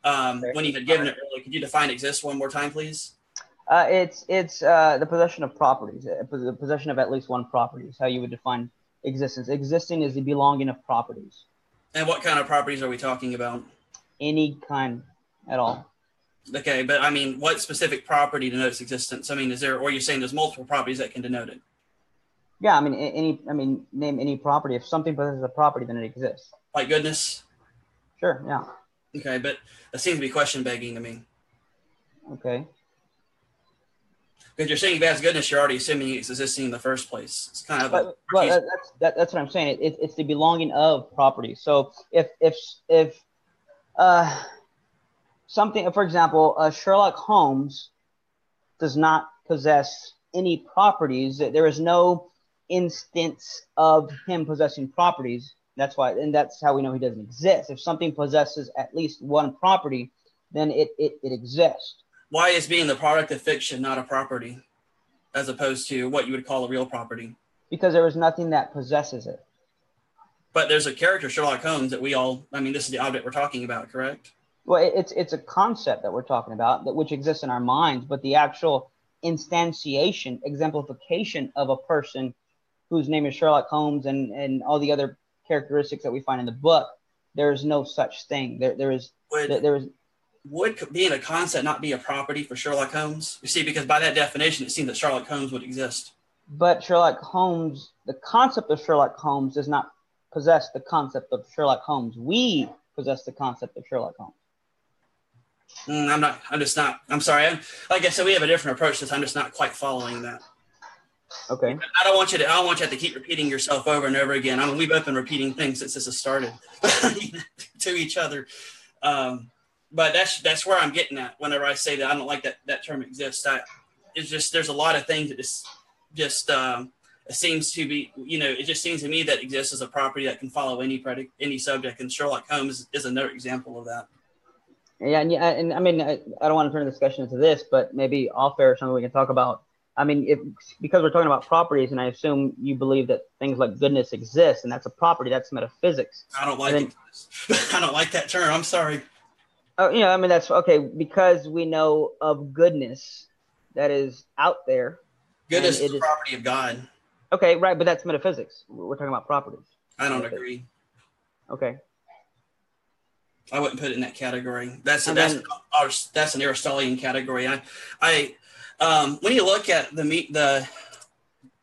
Um, 0.05 0.39
okay. 0.39 0.53
When 0.53 0.65
you 0.65 0.73
had 0.73 0.87
given 0.87 1.07
it 1.07 1.17
earlier, 1.17 1.43
could 1.43 1.55
you 1.55 1.61
define 1.61 1.89
exist 1.89 2.23
one 2.23 2.37
more 2.37 2.51
time, 2.51 2.71
please? 2.71 3.13
Uh, 3.69 3.87
it's 3.89 4.27
it's 4.29 4.63
uh, 4.63 4.99
the 4.99 5.07
possession 5.07 5.45
of 5.45 5.57
properties, 5.57 6.07
uh, 6.07 6.23
the 6.31 6.53
possession 6.53 6.91
of 6.91 6.99
at 6.99 7.11
least 7.11 7.29
one 7.29 7.47
property 7.47 7.87
is 7.87 7.97
how 7.99 8.07
you 8.07 8.21
would 8.21 8.31
define 8.31 8.71
existence. 9.05 9.49
Existing 9.49 10.03
is 10.03 10.15
the 10.15 10.21
belonging 10.21 10.69
of 10.69 10.85
properties. 10.85 11.45
And 11.95 12.07
what 12.07 12.23
kind 12.23 12.39
of 12.39 12.47
properties 12.47 12.83
are 12.83 12.89
we 12.89 12.99
talking 12.99 13.35
about? 13.35 13.63
Any 14.21 14.59
kind 14.69 15.03
at 15.49 15.59
all. 15.59 15.92
Okay, 16.55 16.83
but 16.83 17.01
I 17.01 17.11
mean, 17.11 17.39
what 17.39 17.61
specific 17.61 18.05
property 18.05 18.51
denotes 18.51 18.81
existence? 18.81 19.31
I 19.31 19.35
mean, 19.35 19.53
is 19.53 19.61
there, 19.61 19.79
or 19.79 19.91
you're 19.91 20.01
saying 20.01 20.21
there's 20.21 20.33
multiple 20.33 20.65
properties 20.65 20.99
that 20.99 21.13
can 21.13 21.23
denote 21.23 21.49
it? 21.49 21.61
Yeah, 22.61 22.77
I 22.77 22.81
mean, 22.81 22.95
any, 22.95 23.41
I 23.49 23.53
mean, 23.53 23.87
name 23.93 24.19
any 24.21 24.37
property. 24.37 24.75
If 24.75 24.85
something 24.85 25.15
possesses 25.17 25.43
a 25.43 25.49
property, 25.49 25.87
then 25.87 25.97
it 25.97 26.05
exists. 26.05 26.53
Like 26.75 26.89
goodness. 26.89 27.45
Sure. 28.19 28.43
Yeah. 28.47 28.65
Okay, 29.17 29.39
but 29.39 29.59
that 29.93 29.99
seems 29.99 30.17
to 30.17 30.21
be 30.21 30.29
question 30.29 30.63
begging 30.63 30.95
to 30.95 31.01
me. 31.01 31.23
Okay. 32.33 32.67
Because 34.57 34.69
you're 34.69 34.77
saying 34.77 34.97
if 34.97 35.03
it 35.03 35.07
has 35.07 35.21
goodness, 35.21 35.51
you're 35.51 35.61
already 35.61 35.77
assuming 35.77 36.15
it's 36.15 36.31
existing 36.31 36.67
in 36.67 36.71
the 36.71 36.79
first 36.79 37.09
place. 37.09 37.49
It's 37.51 37.63
kind 37.63 37.83
of. 37.83 37.91
But, 37.91 38.19
well, 38.33 38.47
that's 38.49 38.93
that, 39.01 39.17
that's 39.17 39.33
what 39.33 39.41
I'm 39.41 39.49
saying. 39.49 39.79
It, 39.79 39.81
it, 39.81 39.97
it's 40.01 40.15
the 40.15 40.25
belonging 40.25 40.73
of 40.73 41.13
property. 41.15 41.55
So 41.55 41.93
if 42.13 42.29
if 42.41 42.57
if 42.89 43.19
uh 43.97 44.45
something, 45.53 45.93
for 45.93 46.03
example, 46.03 46.55
uh, 46.57 46.71
Sherlock 46.71 47.15
Holmes 47.15 47.91
does 48.81 48.97
not 48.97 49.29
possess 49.47 50.15
any 50.35 50.65
properties. 50.73 51.39
There 51.39 51.67
is 51.67 51.79
no 51.79 52.31
instance 52.71 53.67
of 53.77 54.11
him 54.27 54.47
possessing 54.47 54.89
properties. 54.89 55.55
That's 55.77 55.97
why, 55.97 56.13
and 56.13 56.35
that's 56.35 56.61
how 56.61 56.75
we 56.75 56.81
know 56.81 56.95
he 56.95 56.99
doesn't 56.99 57.21
exist. 57.21 57.69
If 57.69 57.81
something 57.81 58.13
possesses 58.13 58.71
at 58.79 58.95
least 58.95 59.21
one 59.21 59.55
property, 59.55 60.11
then 60.53 60.71
it, 60.71 60.89
it, 60.99 61.19
it 61.23 61.33
exists. 61.33 61.97
Why 62.31 62.49
is 62.49 62.67
being 62.67 62.87
the 62.87 62.97
product 62.97 63.31
of 63.31 63.43
fiction 63.43 63.83
not 63.83 63.99
a 63.99 64.03
property, 64.03 64.59
as 65.35 65.51
opposed 65.51 65.87
to 65.91 66.09
what 66.09 66.27
you 66.27 66.33
would 66.33 66.47
call 66.47 66.65
a 66.65 66.69
real 66.69 66.87
property? 66.87 67.35
Because 67.71 67.93
there 67.93 68.07
is 68.07 68.17
nothing 68.17 68.51
that 68.51 68.73
possesses 68.73 69.27
it. 69.27 69.45
But 70.55 70.71
there's 70.71 70.87
a 70.87 70.95
character, 70.95 71.29
Sherlock 71.29 71.63
Holmes, 71.63 71.91
that 71.91 72.01
we 72.01 72.15
all, 72.15 72.47
I 72.53 72.61
mean, 72.61 72.73
this 72.73 72.87
is 72.87 72.91
the 72.91 72.99
object 72.99 73.25
we're 73.27 73.33
talking 73.33 73.65
about, 73.65 73.91
correct? 73.93 74.33
Well, 74.65 74.91
it's 74.95 75.13
it's 75.13 75.33
a 75.33 75.39
concept 75.39 76.03
that 76.03 76.13
we're 76.13 76.23
talking 76.23 76.55
about 76.55 76.85
that 76.85 76.95
which 76.95 77.13
exists 77.13 77.43
in 77.43 77.51
our 77.51 77.61
minds, 77.61 78.05
but 78.07 78.23
the 78.23 78.37
actual 78.37 78.91
instantiation, 79.25 80.41
exemplification 80.45 81.53
of 81.57 81.69
a 81.69 81.77
person 81.77 82.35
whose 82.91 83.09
name 83.09 83.27
is 83.27 83.35
Sherlock 83.35 83.69
Holmes 83.69 84.07
and 84.07 84.33
and 84.33 84.63
all 84.63 84.79
the 84.79 84.93
other 84.93 85.19
characteristics 85.49 86.03
that 86.05 86.13
we 86.13 86.21
find 86.21 86.41
in 86.41 86.47
the 86.47 86.53
book, 86.53 86.89
there 87.35 87.53
is 87.53 87.65
no 87.65 87.83
such 87.85 88.27
thing. 88.27 88.59
There 88.59 88.75
there 88.75 88.93
is 88.93 89.11
would, 89.31 89.51
there 89.51 89.77
is 89.77 89.89
would 90.49 90.79
being 90.93 91.13
a 91.13 91.19
concept 91.19 91.65
not 91.65 91.81
be 91.81 91.93
a 91.93 91.99
property 91.99 92.43
for 92.43 92.57
Sherlock 92.57 92.93
Holmes? 92.93 93.39
You 93.43 93.49
see, 93.49 93.63
because 93.63 93.87
by 93.87 94.01
that 94.01 94.15
definition, 94.15 94.67
it 94.67 94.71
seems 94.71 94.89
that 94.89 94.97
Sherlock 94.97 95.27
Holmes 95.27 95.53
would 95.53 95.63
exist. 95.63 96.13
But 96.49 96.83
Sherlock 96.83 97.21
Holmes, 97.21 97.91
the 98.07 98.15
concept 98.15 98.71
of 98.71 98.81
Sherlock 98.81 99.17
Holmes 99.17 99.55
does 99.55 99.69
not 99.69 99.93
possess 100.33 100.71
the 100.71 100.81
concept 100.81 101.33
of 101.33 101.47
Sherlock 101.55 101.83
Holmes. 101.83 102.17
We 102.17 102.69
possess 102.95 103.25
the 103.25 103.33
concept 103.33 103.77
of 103.77 103.85
Sherlock 103.89 104.17
Holmes. 104.17 104.35
Mm, 105.87 106.13
I'm 106.13 106.21
not. 106.21 106.41
I'm 106.51 106.61
just 106.61 106.77
not. 106.77 107.01
I'm 107.09 107.21
sorry. 107.21 107.47
I'm, 107.47 107.61
like 107.91 108.05
I 108.05 108.09
said, 108.09 108.25
we 108.25 108.35
have 108.35 108.43
a 108.43 108.47
different 108.47 108.77
approach 108.77 108.99
to 108.99 109.05
this. 109.05 109.13
I'm 109.13 109.21
just 109.21 109.35
not 109.35 109.53
quite 109.53 109.73
following 109.73 110.23
that. 110.23 110.43
Okay. 111.51 111.73
I 112.01 112.05
don't 112.05 112.17
want 112.17 112.33
you 112.33 112.39
to. 112.39 112.51
I 112.51 112.57
don't 112.57 112.67
want 112.67 112.81
you 112.81 112.87
to, 112.87 112.91
to 112.91 112.97
keep 112.97 113.15
repeating 113.15 113.49
yourself 113.49 113.87
over 113.87 114.07
and 114.07 114.17
over 114.17 114.33
again. 114.33 114.61
I 114.61 114.67
mean, 114.67 114.77
we've 114.77 114.89
both 114.89 115.07
been 115.07 115.15
repeating 115.15 115.55
things 115.55 115.81
since 115.81 115.95
this 115.95 116.05
has 116.05 116.19
started 116.19 116.53
to 117.81 117.91
each 117.91 118.17
other. 118.17 118.47
Um, 119.03 119.51
but 119.91 120.13
that's 120.13 120.41
that's 120.41 120.67
where 120.67 120.79
I'm 120.79 120.93
getting 120.93 121.19
at. 121.19 121.35
Whenever 121.39 121.65
I 121.65 121.75
say 121.75 121.97
that 121.97 122.11
I 122.11 122.15
don't 122.15 122.27
like 122.27 122.43
that 122.45 122.57
that 122.67 122.85
term 122.85 123.03
exists, 123.03 123.47
I, 123.47 123.61
it's 124.15 124.31
just 124.31 124.53
there's 124.53 124.69
a 124.69 124.73
lot 124.73 124.97
of 124.97 125.07
things 125.07 125.29
that 125.29 125.37
just 125.37 125.67
just 126.15 126.51
um, 126.51 126.93
it 127.27 127.35
seems 127.35 127.73
to 127.73 127.87
be. 127.87 128.13
You 128.17 128.39
know, 128.39 128.49
it 128.49 128.65
just 128.65 128.83
seems 128.83 129.03
to 129.03 129.09
me 129.09 129.23
that 129.25 129.43
exists 129.43 129.73
as 129.73 129.81
a 129.81 129.87
property 129.87 130.27
that 130.27 130.41
can 130.41 130.51
follow 130.51 130.81
any 130.81 131.03
predic- 131.03 131.31
any 131.41 131.59
subject, 131.59 132.01
and 132.01 132.11
Sherlock 132.11 132.49
Holmes 132.49 132.81
is, 132.81 132.89
is 132.93 133.05
another 133.05 133.31
example 133.31 133.79
of 133.79 133.85
that. 133.87 134.09
Yeah, 135.03 135.21
and, 135.21 135.33
yeah, 135.33 135.49
and 135.49 135.73
I 135.73 135.81
mean, 135.81 136.01
I, 136.01 136.21
I 136.41 136.47
don't 136.47 136.55
want 136.55 136.71
to 136.71 136.73
turn 136.73 136.85
the 136.85 136.91
discussion 136.91 137.25
into 137.25 137.37
this, 137.37 137.65
but 137.69 137.93
maybe 137.93 138.31
off 138.31 138.61
air 138.61 138.71
or 138.71 138.77
something 138.77 138.95
we 138.95 139.03
can 139.03 139.11
talk 139.11 139.31
about 139.31 139.65
I 139.97 140.05
mean, 140.05 140.25
if 140.27 140.39
because 140.81 141.03
we're 141.03 141.11
talking 141.11 141.27
about 141.27 141.47
properties, 141.47 141.91
and 141.91 142.01
I 142.01 142.07
assume 142.07 142.55
you 142.61 142.75
believe 142.75 143.09
that 143.09 143.23
things 143.39 143.59
like 143.59 143.79
goodness 143.79 144.13
exist, 144.13 144.65
and 144.65 144.73
that's 144.73 144.87
a 144.87 144.91
property. 144.91 145.29
That's 145.29 145.53
metaphysics. 145.53 146.25
I 146.39 146.47
don't 146.47 146.59
like 146.59 146.73
then, 146.73 146.85
it. 147.49 147.71
I 147.75 147.81
don't 147.81 147.93
like 147.93 148.11
that 148.13 148.29
term. 148.29 148.53
I'm 148.53 148.65
sorry. 148.65 149.03
Oh, 149.79 149.91
you 149.91 150.01
know, 150.01 150.09
I 150.09 150.17
mean, 150.17 150.31
that's 150.31 150.51
okay 150.51 150.79
because 150.79 151.47
we 151.47 151.67
know 151.67 152.13
of 152.21 152.55
goodness 152.55 153.27
that 153.75 153.91
is 153.91 154.25
out 154.39 154.67
there. 154.67 154.99
Goodness 155.51 155.81
is 155.81 155.93
the 155.93 155.99
property 155.99 156.37
of 156.37 156.43
God. 156.43 156.89
Okay, 157.31 157.57
right, 157.57 157.77
but 157.77 157.85
that's 157.85 158.05
metaphysics. 158.05 158.65
We're 158.69 158.97
talking 158.97 159.09
about 159.09 159.27
properties. 159.27 159.67
I 159.99 160.09
don't 160.09 160.25
agree. 160.25 160.65
Okay. 161.51 161.77
I 163.51 163.61
wouldn't 163.61 163.81
put 163.81 163.91
it 163.91 163.95
in 163.95 164.01
that 164.03 164.15
category. 164.15 164.81
That's 164.85 165.09
a, 165.09 165.15
that's 165.15 165.35
our, 165.73 165.91
that's 166.13 166.35
an 166.35 166.43
Aristotelian 166.43 166.97
category. 166.97 167.49
I, 167.49 167.63
I, 168.01 168.35
um, 168.81 169.19
when 169.21 169.33
you 169.33 169.45
look 169.45 169.69
at 169.69 169.95
the 169.95 170.03
the 170.31 170.69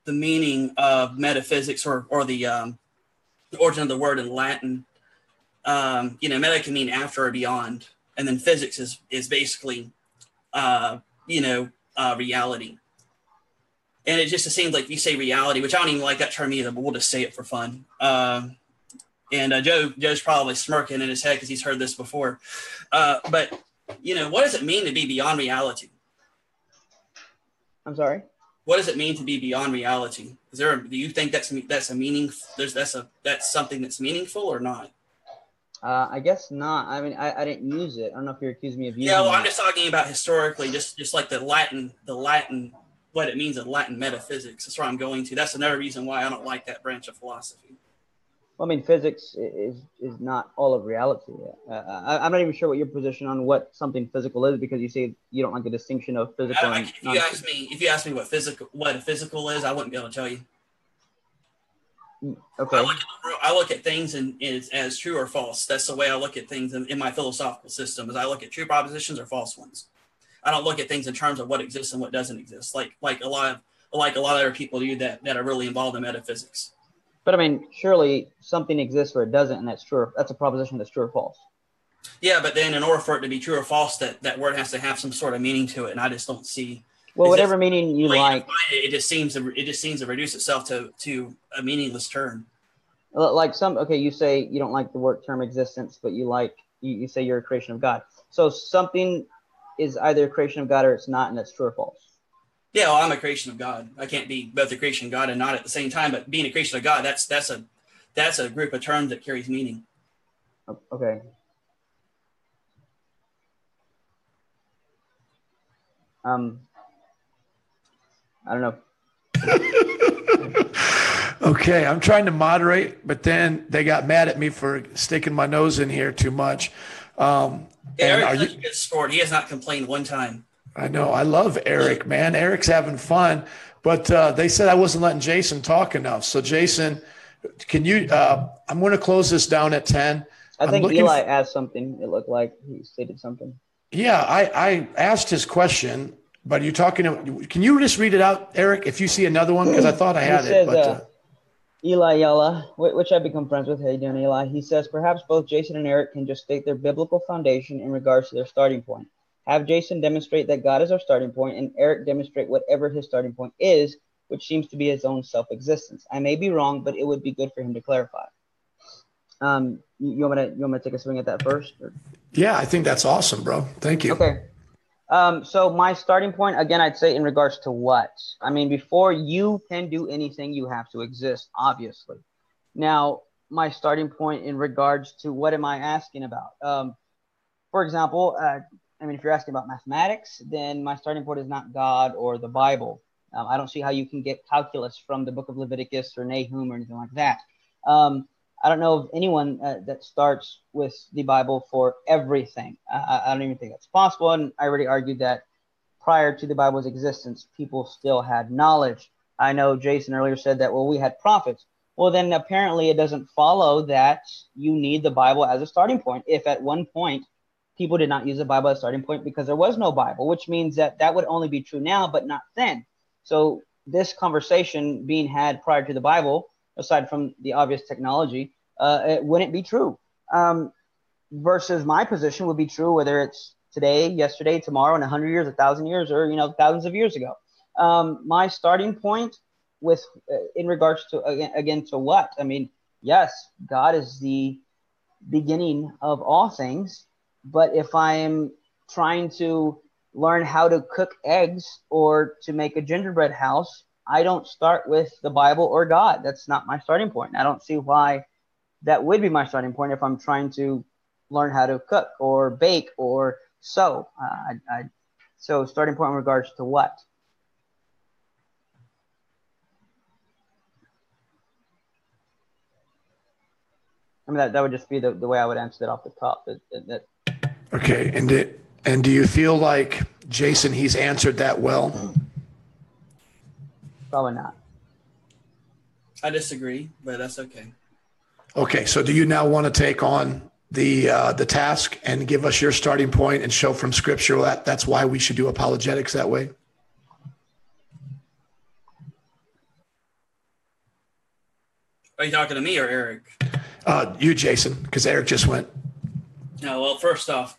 the 0.05 0.13
meaning 0.13 0.73
of 0.77 1.17
metaphysics 1.17 1.85
or 1.85 2.05
or 2.09 2.25
the 2.25 2.45
um, 2.45 2.77
the 3.51 3.57
origin 3.59 3.83
of 3.83 3.89
the 3.89 3.97
word 3.97 4.19
in 4.19 4.29
Latin, 4.29 4.85
um, 5.65 6.17
you 6.21 6.29
know, 6.29 6.39
meta 6.39 6.59
can 6.61 6.73
mean 6.73 6.89
after 6.89 7.25
or 7.25 7.31
beyond, 7.31 7.87
and 8.17 8.27
then 8.27 8.39
physics 8.39 8.79
is 8.79 8.99
is 9.09 9.27
basically, 9.27 9.91
uh, 10.53 10.99
you 11.27 11.41
know, 11.41 11.69
uh, 11.97 12.15
reality. 12.17 12.77
And 14.05 14.19
it 14.19 14.27
just 14.27 14.49
seems 14.49 14.73
like 14.73 14.89
you 14.89 14.97
say 14.97 15.15
reality, 15.15 15.61
which 15.61 15.75
I 15.75 15.79
don't 15.79 15.89
even 15.89 16.01
like 16.01 16.17
that 16.19 16.31
term 16.31 16.53
either, 16.53 16.71
but 16.71 16.81
we'll 16.81 16.93
just 16.93 17.09
say 17.09 17.21
it 17.21 17.33
for 17.33 17.43
fun. 17.43 17.85
Um, 17.99 18.55
and 19.31 19.53
uh, 19.53 19.61
Joe 19.61 19.91
Joe's 19.97 20.21
probably 20.21 20.55
smirking 20.55 21.01
in 21.01 21.09
his 21.09 21.23
head 21.23 21.35
because 21.35 21.49
he's 21.49 21.63
heard 21.63 21.79
this 21.79 21.95
before. 21.95 22.39
Uh, 22.91 23.19
but 23.29 23.61
you 24.01 24.15
know, 24.15 24.29
what 24.29 24.43
does 24.43 24.53
it 24.53 24.63
mean 24.63 24.85
to 24.85 24.91
be 24.91 25.05
beyond 25.05 25.39
reality? 25.39 25.89
I'm 27.85 27.95
sorry. 27.95 28.23
What 28.65 28.77
does 28.77 28.87
it 28.87 28.97
mean 28.97 29.15
to 29.17 29.23
be 29.23 29.39
beyond 29.39 29.73
reality? 29.73 30.35
Is 30.51 30.59
there? 30.59 30.73
A, 30.73 30.87
do 30.87 30.97
you 30.97 31.09
think 31.09 31.31
that's 31.31 31.49
that's 31.67 31.89
a 31.89 31.95
meaning? 31.95 32.31
There's 32.57 32.73
that's 32.73 32.95
a 32.95 33.09
that's 33.23 33.51
something 33.51 33.81
that's 33.81 33.99
meaningful 33.99 34.43
or 34.43 34.59
not? 34.59 34.91
Uh, 35.81 36.07
I 36.11 36.19
guess 36.19 36.51
not. 36.51 36.87
I 36.87 37.01
mean, 37.01 37.15
I, 37.17 37.41
I 37.41 37.45
didn't 37.45 37.71
use 37.71 37.97
it. 37.97 38.11
I 38.11 38.15
don't 38.15 38.25
know 38.25 38.31
if 38.31 38.41
you're 38.41 38.51
accusing 38.51 38.81
me 38.81 38.89
of 38.89 38.97
using. 38.97 39.09
Yeah, 39.11 39.21
well, 39.21 39.33
it. 39.33 39.37
I'm 39.37 39.45
just 39.45 39.57
talking 39.57 39.87
about 39.87 40.07
historically, 40.07 40.69
just 40.71 40.97
just 40.97 41.13
like 41.13 41.29
the 41.29 41.39
Latin, 41.39 41.93
the 42.05 42.13
Latin, 42.13 42.73
what 43.13 43.29
it 43.29 43.37
means 43.37 43.57
in 43.57 43.65
Latin 43.65 43.97
metaphysics. 43.97 44.65
That's 44.65 44.77
where 44.77 44.87
I'm 44.87 44.97
going 44.97 45.23
to. 45.25 45.35
That's 45.35 45.55
another 45.55 45.77
reason 45.77 46.05
why 46.05 46.25
I 46.25 46.29
don't 46.29 46.45
like 46.45 46.65
that 46.65 46.83
branch 46.83 47.07
of 47.07 47.15
philosophy. 47.15 47.78
Well, 48.59 48.67
I 48.67 48.75
mean, 48.75 48.83
physics 48.83 49.37
is 49.37 49.77
is 50.01 50.19
not 50.19 50.51
all 50.57 50.73
of 50.73 50.83
reality. 50.83 51.31
Uh, 51.71 51.73
I, 51.73 52.25
am 52.25 52.33
not 52.33 52.41
even 52.41 52.51
sure 52.51 52.67
what 52.67 52.77
your 52.77 52.87
position 52.87 53.25
on 53.25 53.45
what 53.45 53.73
something 53.73 54.09
physical 54.09 54.45
is 54.47 54.59
because 54.59 54.81
you 54.81 54.89
say 54.89 55.15
you 55.31 55.41
don't 55.41 55.53
like 55.53 55.63
the 55.63 55.69
distinction 55.69 56.17
of 56.17 56.35
physical. 56.35 56.67
I, 56.67 56.79
I, 56.79 56.81
if 56.81 57.01
you 57.01 57.17
ask 57.17 57.45
me, 57.45 57.69
if 57.71 57.81
you 57.81 57.87
ask 57.87 58.05
me 58.05 58.11
what 58.11 58.27
physical, 58.27 58.67
what 58.73 58.97
a 58.97 58.99
physical 58.99 59.49
is, 59.49 59.63
I 59.63 59.71
wouldn't 59.71 59.91
be 59.91 59.97
able 59.97 60.09
to 60.09 60.13
tell 60.13 60.27
you. 60.27 60.41
Mm, 62.21 62.35
okay. 62.59 62.77
I 62.79 62.81
look 62.81 62.97
at, 62.97 63.03
I 63.43 63.53
look 63.53 63.71
at 63.71 63.81
things 63.81 64.13
in, 64.13 64.35
as, 64.41 64.67
as 64.73 64.97
true 64.97 65.17
or 65.17 65.25
false. 65.25 65.65
That's 65.65 65.87
the 65.87 65.95
way 65.95 66.09
I 66.09 66.17
look 66.17 66.35
at 66.35 66.49
things 66.49 66.73
in, 66.73 66.85
in 66.87 66.99
my 66.99 67.11
philosophical 67.11 67.69
system. 67.69 68.09
Is 68.09 68.17
I 68.17 68.25
look 68.25 68.43
at 68.43 68.51
true 68.51 68.65
propositions 68.65 69.19
or 69.19 69.25
false 69.25 69.57
ones. 69.57 69.87
I 70.43 70.51
don't 70.51 70.65
look 70.65 70.81
at 70.81 70.89
things 70.89 71.07
in 71.07 71.13
terms 71.13 71.39
of 71.39 71.47
what 71.47 71.61
exists 71.61 71.93
and 71.93 72.01
what 72.01 72.11
doesn't 72.11 72.37
exist, 72.37 72.75
like 72.75 72.91
like 73.01 73.23
a 73.23 73.29
lot 73.29 73.55
of 73.55 73.61
like 73.97 74.17
a 74.17 74.19
lot 74.19 74.35
of 74.35 74.41
other 74.41 74.51
people 74.51 74.81
do 74.81 74.97
that 74.97 75.23
that 75.23 75.37
are 75.37 75.43
really 75.43 75.65
involved 75.65 75.95
in 75.95 76.01
metaphysics. 76.01 76.73
But 77.25 77.35
I 77.35 77.37
mean, 77.37 77.67
surely 77.71 78.29
something 78.39 78.79
exists 78.79 79.15
or 79.15 79.23
it 79.23 79.31
doesn't, 79.31 79.57
and 79.57 79.67
that's 79.67 79.83
true. 79.83 80.11
That's 80.17 80.31
a 80.31 80.35
proposition 80.35 80.77
that's 80.77 80.89
true 80.89 81.03
or 81.03 81.09
false. 81.09 81.37
Yeah, 82.21 82.41
but 82.41 82.55
then 82.55 82.73
in 82.73 82.83
order 82.83 83.01
for 83.01 83.17
it 83.17 83.21
to 83.21 83.29
be 83.29 83.39
true 83.39 83.57
or 83.57 83.63
false, 83.63 83.97
that 83.97 84.21
that 84.23 84.39
word 84.39 84.55
has 84.55 84.71
to 84.71 84.79
have 84.79 84.99
some 84.99 85.11
sort 85.11 85.33
of 85.33 85.41
meaning 85.41 85.67
to 85.67 85.85
it, 85.85 85.91
and 85.91 85.99
I 85.99 86.09
just 86.09 86.27
don't 86.27 86.45
see. 86.45 86.83
Well, 87.15 87.29
whatever 87.29 87.57
meaning 87.57 87.95
you 87.95 88.07
like, 88.07 88.47
it, 88.71 88.85
it, 88.85 88.91
just 88.91 89.09
seems 89.09 89.33
to 89.33 89.49
it 89.49 89.65
just 89.65 89.81
seems 89.81 89.99
to 89.99 90.05
reduce 90.05 90.35
itself 90.35 90.65
to 90.67 90.93
to 90.99 91.35
a 91.57 91.61
meaningless 91.61 92.07
term. 92.07 92.45
Like 93.13 93.55
some, 93.55 93.77
okay, 93.77 93.97
you 93.97 94.11
say 94.11 94.47
you 94.51 94.59
don't 94.59 94.71
like 94.71 94.91
the 94.93 94.99
word 94.99 95.25
term 95.25 95.41
existence, 95.41 95.99
but 96.01 96.11
you 96.11 96.25
like 96.25 96.55
you, 96.81 96.93
you 96.93 97.07
say 97.07 97.23
you're 97.23 97.39
a 97.39 97.43
creation 97.43 97.73
of 97.73 97.81
God. 97.81 98.03
So 98.29 98.49
something 98.49 99.25
is 99.79 99.97
either 99.97 100.25
a 100.25 100.29
creation 100.29 100.61
of 100.61 100.67
God 100.67 100.85
or 100.85 100.93
it's 100.93 101.07
not, 101.07 101.29
and 101.29 101.37
that's 101.37 101.51
true 101.51 101.67
or 101.67 101.71
false. 101.71 101.97
Yeah, 102.73 102.85
well, 102.85 102.97
I'm 102.97 103.11
a 103.11 103.17
creation 103.17 103.51
of 103.51 103.57
God. 103.57 103.89
I 103.97 104.05
can't 104.05 104.27
be 104.27 104.45
both 104.45 104.71
a 104.71 104.77
creation 104.77 105.07
of 105.07 105.11
God 105.11 105.29
and 105.29 105.39
not 105.39 105.55
at 105.55 105.63
the 105.63 105.69
same 105.69 105.89
time. 105.89 106.11
But 106.11 106.29
being 106.29 106.45
a 106.45 106.51
creation 106.51 106.77
of 106.77 106.83
God, 106.83 107.03
that's 107.03 107.25
that's 107.25 107.49
a 107.49 107.63
that's 108.13 108.37
a 108.37 108.49
group 108.49 108.73
of 108.73 108.81
terms 108.81 109.09
that 109.09 109.23
carries 109.23 109.49
meaning. 109.49 109.83
Okay. 110.91 111.21
Um, 116.23 116.59
I 118.45 118.53
don't 118.53 118.61
know. 118.61 118.75
okay, 121.41 121.85
I'm 121.85 121.99
trying 121.99 122.25
to 122.25 122.31
moderate, 122.31 123.07
but 123.07 123.23
then 123.23 123.65
they 123.69 123.83
got 123.83 124.05
mad 124.05 124.27
at 124.27 124.37
me 124.37 124.49
for 124.49 124.83
sticking 124.95 125.33
my 125.33 125.45
nose 125.47 125.79
in 125.79 125.89
here 125.89 126.11
too 126.11 126.31
much. 126.31 126.71
Um, 127.17 127.67
yeah, 127.97 128.05
Eric's 128.05 128.53
you, 128.53 128.61
good 128.61 128.75
sport. 128.75 129.11
He 129.11 129.19
has 129.19 129.31
not 129.31 129.47
complained 129.47 129.87
one 129.87 130.03
time. 130.03 130.45
I 130.75 130.87
know. 130.87 131.11
I 131.11 131.23
love 131.23 131.57
Eric, 131.65 132.05
man. 132.05 132.35
Eric's 132.35 132.67
having 132.67 132.97
fun, 132.97 133.45
but 133.83 134.09
uh, 134.11 134.31
they 134.31 134.47
said 134.47 134.69
I 134.69 134.75
wasn't 134.75 135.03
letting 135.03 135.19
Jason 135.19 135.61
talk 135.61 135.95
enough. 135.95 136.23
So, 136.23 136.41
Jason, 136.41 137.01
can 137.67 137.85
you? 137.85 138.07
Uh, 138.09 138.49
I'm 138.67 138.79
going 138.79 138.91
to 138.91 138.97
close 138.97 139.29
this 139.29 139.47
down 139.47 139.73
at 139.73 139.85
ten. 139.85 140.25
I 140.59 140.67
think 140.67 140.91
Eli 140.91 141.21
for, 141.21 141.29
asked 141.29 141.53
something. 141.53 141.99
It 142.01 142.09
looked 142.09 142.29
like 142.29 142.53
he 142.67 142.83
stated 142.83 143.19
something. 143.19 143.57
Yeah, 143.91 144.19
I, 144.21 144.51
I 144.53 144.87
asked 144.97 145.29
his 145.29 145.45
question, 145.45 146.15
but 146.45 146.61
you 146.61 146.71
talking 146.71 147.05
to? 147.05 147.47
Can 147.47 147.63
you 147.63 147.79
just 147.79 147.97
read 147.97 148.13
it 148.13 148.21
out, 148.21 148.51
Eric? 148.55 148.83
If 148.85 149.01
you 149.01 149.07
see 149.07 149.25
another 149.25 149.53
one, 149.53 149.67
because 149.69 149.85
I 149.85 149.91
thought 149.91 150.15
I 150.15 150.21
had 150.21 150.43
says, 150.43 150.51
it. 150.51 150.65
But, 150.67 150.77
uh, 150.77 150.81
uh, 150.81 150.99
Eli 151.83 152.13
Yella, 152.15 152.73
which 152.77 153.11
I've 153.11 153.23
become 153.23 153.47
friends 153.47 153.67
with. 153.67 153.81
Hey, 153.81 153.97
doing 153.97 154.17
Eli? 154.17 154.47
He 154.47 154.61
says 154.61 154.87
perhaps 154.87 155.21
both 155.27 155.47
Jason 155.47 155.77
and 155.77 155.87
Eric 155.87 156.13
can 156.13 156.27
just 156.27 156.43
state 156.43 156.65
their 156.65 156.75
biblical 156.75 157.21
foundation 157.25 157.79
in 157.79 157.89
regards 157.89 158.29
to 158.29 158.35
their 158.35 158.45
starting 158.45 158.81
point. 158.81 159.07
Have 159.47 159.65
Jason 159.65 160.01
demonstrate 160.01 160.47
that 160.47 160.63
God 160.63 160.81
is 160.81 160.91
our 160.91 160.99
starting 160.99 161.31
point, 161.31 161.57
and 161.57 161.71
Eric 161.77 162.05
demonstrate 162.05 162.49
whatever 162.49 162.89
his 162.89 163.05
starting 163.05 163.33
point 163.33 163.53
is, 163.59 163.97
which 164.27 164.47
seems 164.47 164.67
to 164.67 164.77
be 164.77 164.87
his 164.89 165.05
own 165.05 165.23
self 165.23 165.47
existence. 165.51 166.05
I 166.11 166.19
may 166.19 166.35
be 166.35 166.49
wrong, 166.49 166.83
but 166.83 166.95
it 166.95 167.05
would 167.05 167.23
be 167.23 167.31
good 167.31 167.51
for 167.55 167.61
him 167.61 167.73
to 167.73 167.81
clarify. 167.81 168.25
Um, 169.41 169.79
you, 169.99 170.27
want 170.27 170.35
me 170.39 170.45
to 170.45 170.53
you 170.53 170.61
want 170.61 170.73
me 170.73 170.79
to 170.79 170.83
take 170.83 170.93
a 170.93 170.99
swing 170.99 171.17
at 171.17 171.25
that 171.25 171.43
first? 171.43 171.73
Or? 171.81 171.93
Yeah, 172.33 172.57
I 172.57 172.65
think 172.65 172.85
that's 172.85 173.05
awesome, 173.05 173.43
bro. 173.43 173.61
Thank 173.79 174.03
you. 174.03 174.13
Okay. 174.13 174.43
Um, 175.09 175.43
so 175.43 175.71
my 175.71 175.93
starting 175.93 176.31
point 176.33 176.59
again, 176.59 176.81
I'd 176.81 176.97
say 176.97 177.15
in 177.15 177.23
regards 177.23 177.59
to 177.59 177.71
what 177.71 178.11
I 178.41 178.51
mean, 178.51 178.69
before 178.69 179.11
you 179.11 179.61
can 179.69 179.89
do 179.89 180.07
anything, 180.07 180.53
you 180.53 180.69
have 180.69 180.89
to 180.91 181.01
exist, 181.01 181.49
obviously. 181.57 182.17
Now, 182.75 183.21
my 183.49 183.71
starting 183.71 184.09
point 184.09 184.45
in 184.45 184.55
regards 184.55 185.13
to 185.21 185.33
what 185.33 185.53
am 185.53 185.65
I 185.65 185.77
asking 185.77 186.23
about? 186.23 186.51
Um, 186.61 186.95
for 187.71 187.83
example, 187.83 188.37
uh, 188.39 188.59
I 189.01 189.05
mean, 189.05 189.15
if 189.15 189.23
you're 189.23 189.33
asking 189.33 189.53
about 189.53 189.67
mathematics, 189.67 190.41
then 190.45 190.83
my 190.83 190.95
starting 190.95 191.23
point 191.23 191.39
is 191.39 191.47
not 191.47 191.73
God 191.73 192.15
or 192.15 192.37
the 192.37 192.49
Bible. 192.49 193.01
Um, 193.33 193.47
I 193.47 193.57
don't 193.57 193.69
see 193.69 193.81
how 193.81 193.91
you 193.91 194.05
can 194.05 194.21
get 194.21 194.47
calculus 194.49 195.01
from 195.05 195.23
the 195.23 195.31
book 195.31 195.49
of 195.49 195.57
Leviticus 195.57 196.17
or 196.17 196.25
Nahum 196.25 196.71
or 196.71 196.75
anything 196.75 196.97
like 196.97 197.11
that. 197.13 197.39
Um, 197.87 198.27
I 198.61 198.67
don't 198.67 198.79
know 198.79 198.93
of 198.93 199.09
anyone 199.13 199.59
uh, 199.63 199.75
that 199.85 200.03
starts 200.03 200.59
with 200.73 200.93
the 201.13 201.23
Bible 201.23 201.65
for 201.71 201.95
everything. 202.07 202.75
I, 202.91 203.21
I, 203.25 203.33
don't 203.33 203.43
even 203.43 203.57
think 203.57 203.71
that's 203.71 203.87
possible. 203.87 204.31
And 204.31 204.51
I 204.59 204.65
already 204.65 204.87
argued 204.87 205.19
that 205.19 205.43
prior 206.01 206.37
to 206.37 206.45
the 206.45 206.55
Bible's 206.55 206.85
existence, 206.85 207.47
people 207.55 207.85
still 207.85 208.21
had 208.21 208.51
knowledge. 208.51 209.11
I 209.37 209.53
know 209.53 209.77
Jason 209.77 210.13
earlier 210.13 210.35
said 210.35 210.59
that, 210.59 210.73
well, 210.73 210.87
we 210.87 210.97
had 210.97 211.19
prophets. 211.19 211.65
Well, 211.95 212.11
then 212.11 212.33
apparently 212.33 212.89
it 212.89 212.97
doesn't 212.97 213.29
follow 213.29 213.85
that 213.85 214.23
you 214.55 214.73
need 214.73 215.03
the 215.03 215.11
Bible 215.11 215.45
as 215.45 215.61
a 215.61 215.67
starting 215.67 215.99
point. 215.99 216.25
If 216.27 216.45
at 216.45 216.61
one 216.61 216.85
point 216.85 217.25
people 217.79 217.97
did 217.97 218.09
not 218.09 218.27
use 218.27 218.37
the 218.37 218.45
Bible 218.45 218.69
as 218.69 218.77
a 218.77 218.81
starting 218.81 219.01
point 219.01 219.23
because 219.23 219.47
there 219.47 219.55
was 219.55 219.77
no 219.77 219.91
Bible, 219.91 220.27
which 220.27 220.47
means 220.49 220.75
that 220.75 220.99
that 220.99 221.15
would 221.15 221.25
only 221.25 221.47
be 221.47 221.61
true 221.61 221.79
now, 221.79 222.07
but 222.07 222.27
not 222.27 222.41
then. 222.55 222.85
So 223.23 223.61
this 223.87 224.13
conversation 224.13 225.05
being 225.05 225.27
had 225.27 225.63
prior 225.63 225.83
to 225.85 225.93
the 225.93 226.01
Bible, 226.01 226.49
aside 226.77 227.09
from 227.09 227.33
the 227.41 227.53
obvious 227.53 227.81
technology, 227.87 228.53
uh, 228.79 229.03
it 229.07 229.23
wouldn't 229.23 229.53
be 229.53 229.63
true. 229.63 229.97
Um, 230.33 230.73
versus 231.31 231.85
my 231.85 232.03
position 232.03 232.47
would 232.47 232.57
be 232.57 232.67
true 232.67 232.93
whether 232.93 233.21
it's 233.21 233.55
today, 233.73 234.09
yesterday, 234.09 234.59
tomorrow, 234.59 234.95
in 234.95 235.03
a 235.03 235.07
hundred 235.07 235.29
years, 235.29 235.47
a 235.47 235.53
thousand 235.53 235.85
years, 235.85 236.11
or 236.11 236.29
you 236.29 236.35
know, 236.35 236.51
thousands 236.51 236.85
of 236.85 236.93
years 236.93 237.15
ago. 237.15 237.33
Um, 237.77 238.23
my 238.25 238.49
starting 238.49 238.93
point 238.93 239.37
with 239.79 240.03
uh, 240.31 240.35
in 240.55 240.67
regards 240.67 241.05
to 241.11 241.23
again, 241.23 241.51
again 241.55 241.85
to 241.91 241.97
what 241.97 242.29
I 242.37 242.43
mean, 242.43 242.69
yes, 243.01 243.31
God 243.65 243.95
is 243.95 244.19
the 244.19 244.59
beginning 245.29 245.91
of 246.01 246.21
all 246.21 246.49
things, 246.49 247.05
but 247.43 247.75
if 247.75 247.93
I'm 247.95 248.51
trying 248.89 249.29
to 249.37 249.79
learn 250.13 250.45
how 250.45 250.67
to 250.67 250.81
cook 250.81 251.15
eggs 251.23 251.81
or 251.89 252.35
to 252.43 252.53
make 252.53 252.75
a 252.75 252.81
gingerbread 252.81 253.31
house, 253.31 253.83
I 254.07 254.23
don't 254.23 254.47
start 254.47 254.89
with 254.89 255.11
the 255.21 255.29
Bible 255.29 255.65
or 255.65 255.85
God. 255.85 256.21
That's 256.23 256.47
not 256.47 256.65
my 256.65 256.79
starting 256.79 257.11
point. 257.11 257.35
I 257.37 257.43
don't 257.43 257.63
see 257.63 257.77
why 257.77 258.25
that 258.83 259.03
would 259.03 259.21
be 259.21 259.29
my 259.29 259.45
starting 259.45 259.73
point 259.73 259.93
if 259.93 260.01
I'm 260.01 260.17
trying 260.17 260.49
to 260.51 260.83
learn 261.29 261.51
how 261.51 261.67
to 261.67 261.79
cook 261.79 262.09
or 262.19 262.49
bake 262.49 262.89
or 262.97 263.37
sew. 263.61 264.07
Uh, 264.21 264.25
I, 264.25 264.53
I, 264.69 264.83
so, 265.37 265.65
starting 265.65 265.95
point 265.95 266.09
in 266.09 266.15
regards 266.15 266.49
to 266.57 266.63
what? 266.63 266.97
I 274.27 274.31
mean, 274.31 274.37
that, 274.37 274.53
that 274.53 274.61
would 274.61 274.71
just 274.71 274.89
be 274.89 274.99
the, 274.99 275.11
the 275.11 275.27
way 275.27 275.39
I 275.39 275.45
would 275.45 275.57
answer 275.57 275.77
that 275.79 275.89
off 275.89 276.03
the 276.03 276.11
top. 276.19 276.45
That, 276.45 276.59
that, 276.87 277.05
okay. 277.73 278.11
And, 278.13 278.31
it, 278.31 278.59
and 278.85 279.03
do 279.03 279.11
you 279.11 279.27
feel 279.27 279.57
like, 279.57 280.01
Jason, 280.27 280.73
he's 280.73 280.95
answered 280.95 281.37
that 281.37 281.59
well? 281.59 282.13
Probably 284.09 284.33
not. 284.33 284.55
I 286.23 286.29
disagree, 286.29 286.89
but 287.03 287.17
that's 287.17 287.39
okay. 287.39 287.73
Okay. 288.55 288.85
So 288.85 289.03
do 289.03 289.13
you 289.13 289.25
now 289.25 289.47
want 289.47 289.65
to 289.65 289.71
take 289.71 290.03
on 290.03 290.49
the 290.71 291.09
uh, 291.09 291.33
the 291.33 291.45
task 291.45 291.99
and 292.03 292.27
give 292.27 292.45
us 292.45 292.61
your 292.61 292.71
starting 292.71 293.09
point 293.09 293.41
and 293.43 293.51
show 293.51 293.73
from 293.73 293.91
scripture 293.91 294.39
that 294.41 294.65
that's 294.65 294.85
why 294.85 295.05
we 295.05 295.17
should 295.17 295.35
do 295.35 295.47
apologetics 295.47 296.13
that 296.13 296.29
way? 296.29 296.49
Are 302.17 302.25
you 302.25 302.31
talking 302.31 302.55
to 302.55 302.61
me 302.61 302.77
or 302.77 302.87
Eric? 302.87 303.21
Uh, 303.85 304.13
you, 304.19 304.35
Jason, 304.35 304.73
because 304.83 305.07
Eric 305.07 305.27
just 305.27 305.47
went. 305.47 305.69
No, 306.61 306.81
well, 306.81 306.97
first 306.97 307.29
off, 307.29 307.57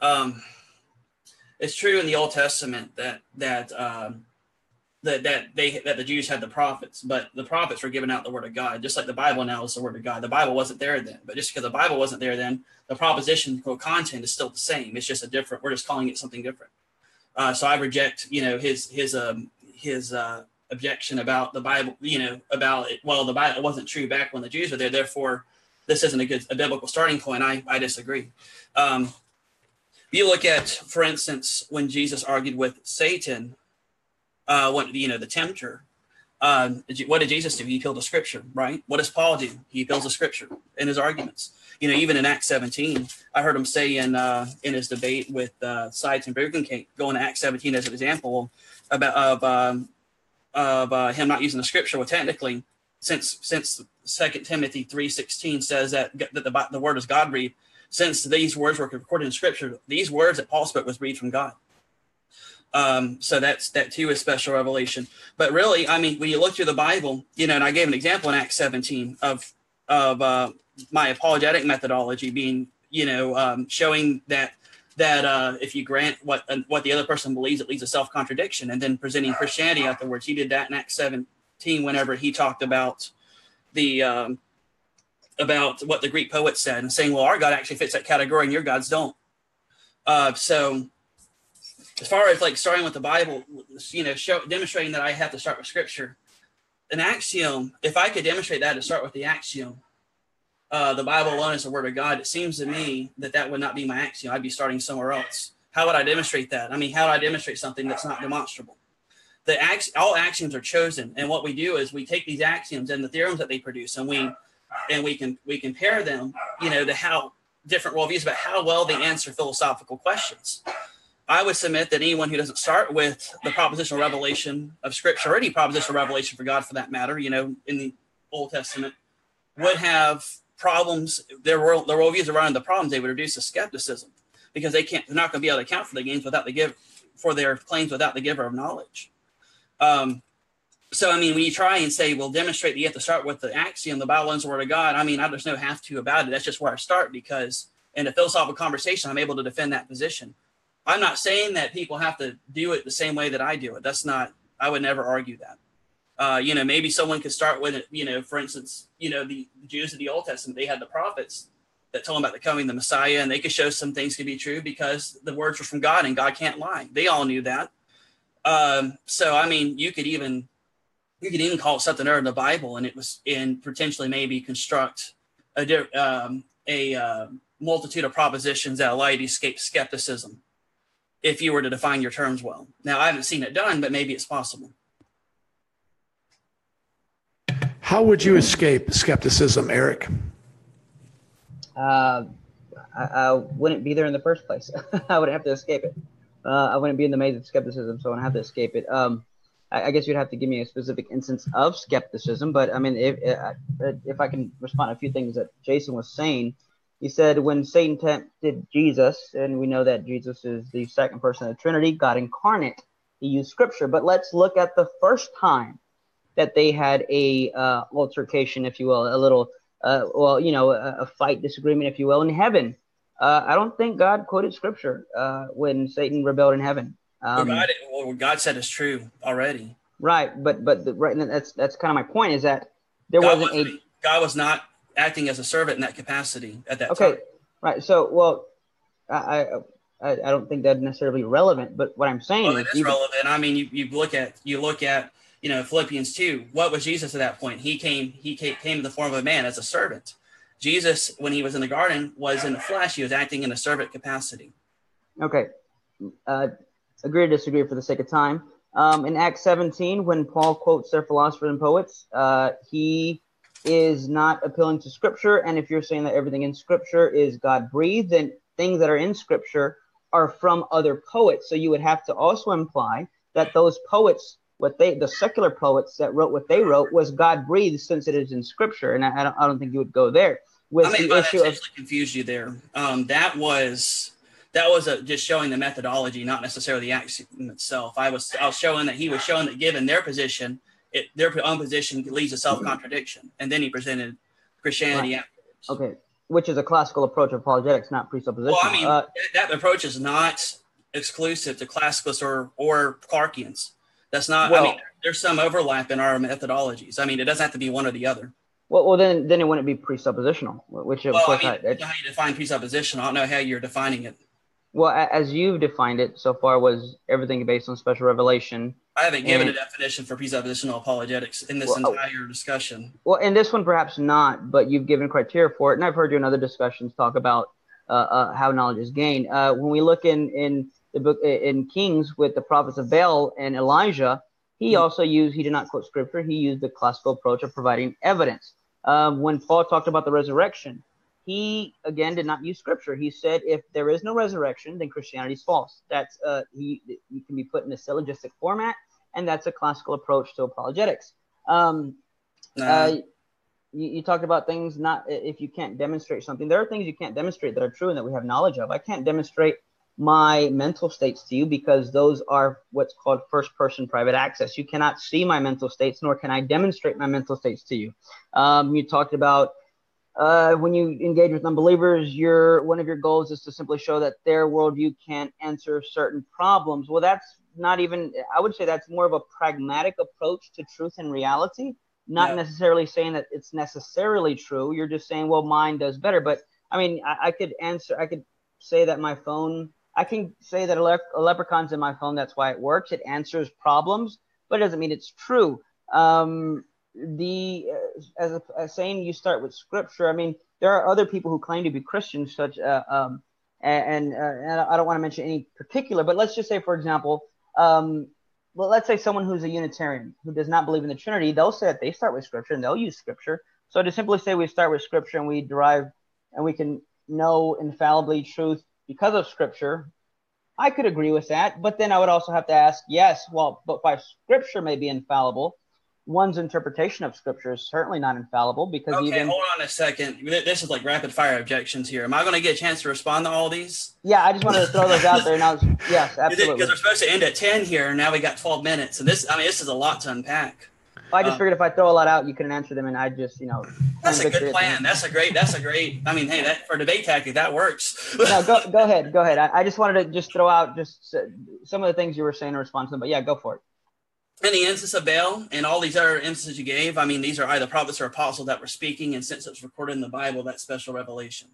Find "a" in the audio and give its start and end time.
15.24-15.28, 26.20-26.26, 26.50-26.54, 148.06-148.12, 175.56-175.98, 176.66-176.94, 200.60-200.66, 204.92-204.98, 217.10-217.50, 219.12-219.18, 220.70-220.98, 221.00-221.06, 233.68-233.78, 235.38-235.44, 249.18-249.22, 249.58-249.62, 253.50-253.56, 284.88-285.02, 296.56-296.62, 319.58-319.60, 347.72-347.76, 349.46-349.52, 379.12-379.20, 390.78-390.82, 391.14-391.20, 398.32-398.42, 409.44-409.48, 429.64-429.68, 432.54-432.58, 439.68-439.74, 441.90-441.92, 444.20-444.30, 445.04-445.10, 445.54-445.60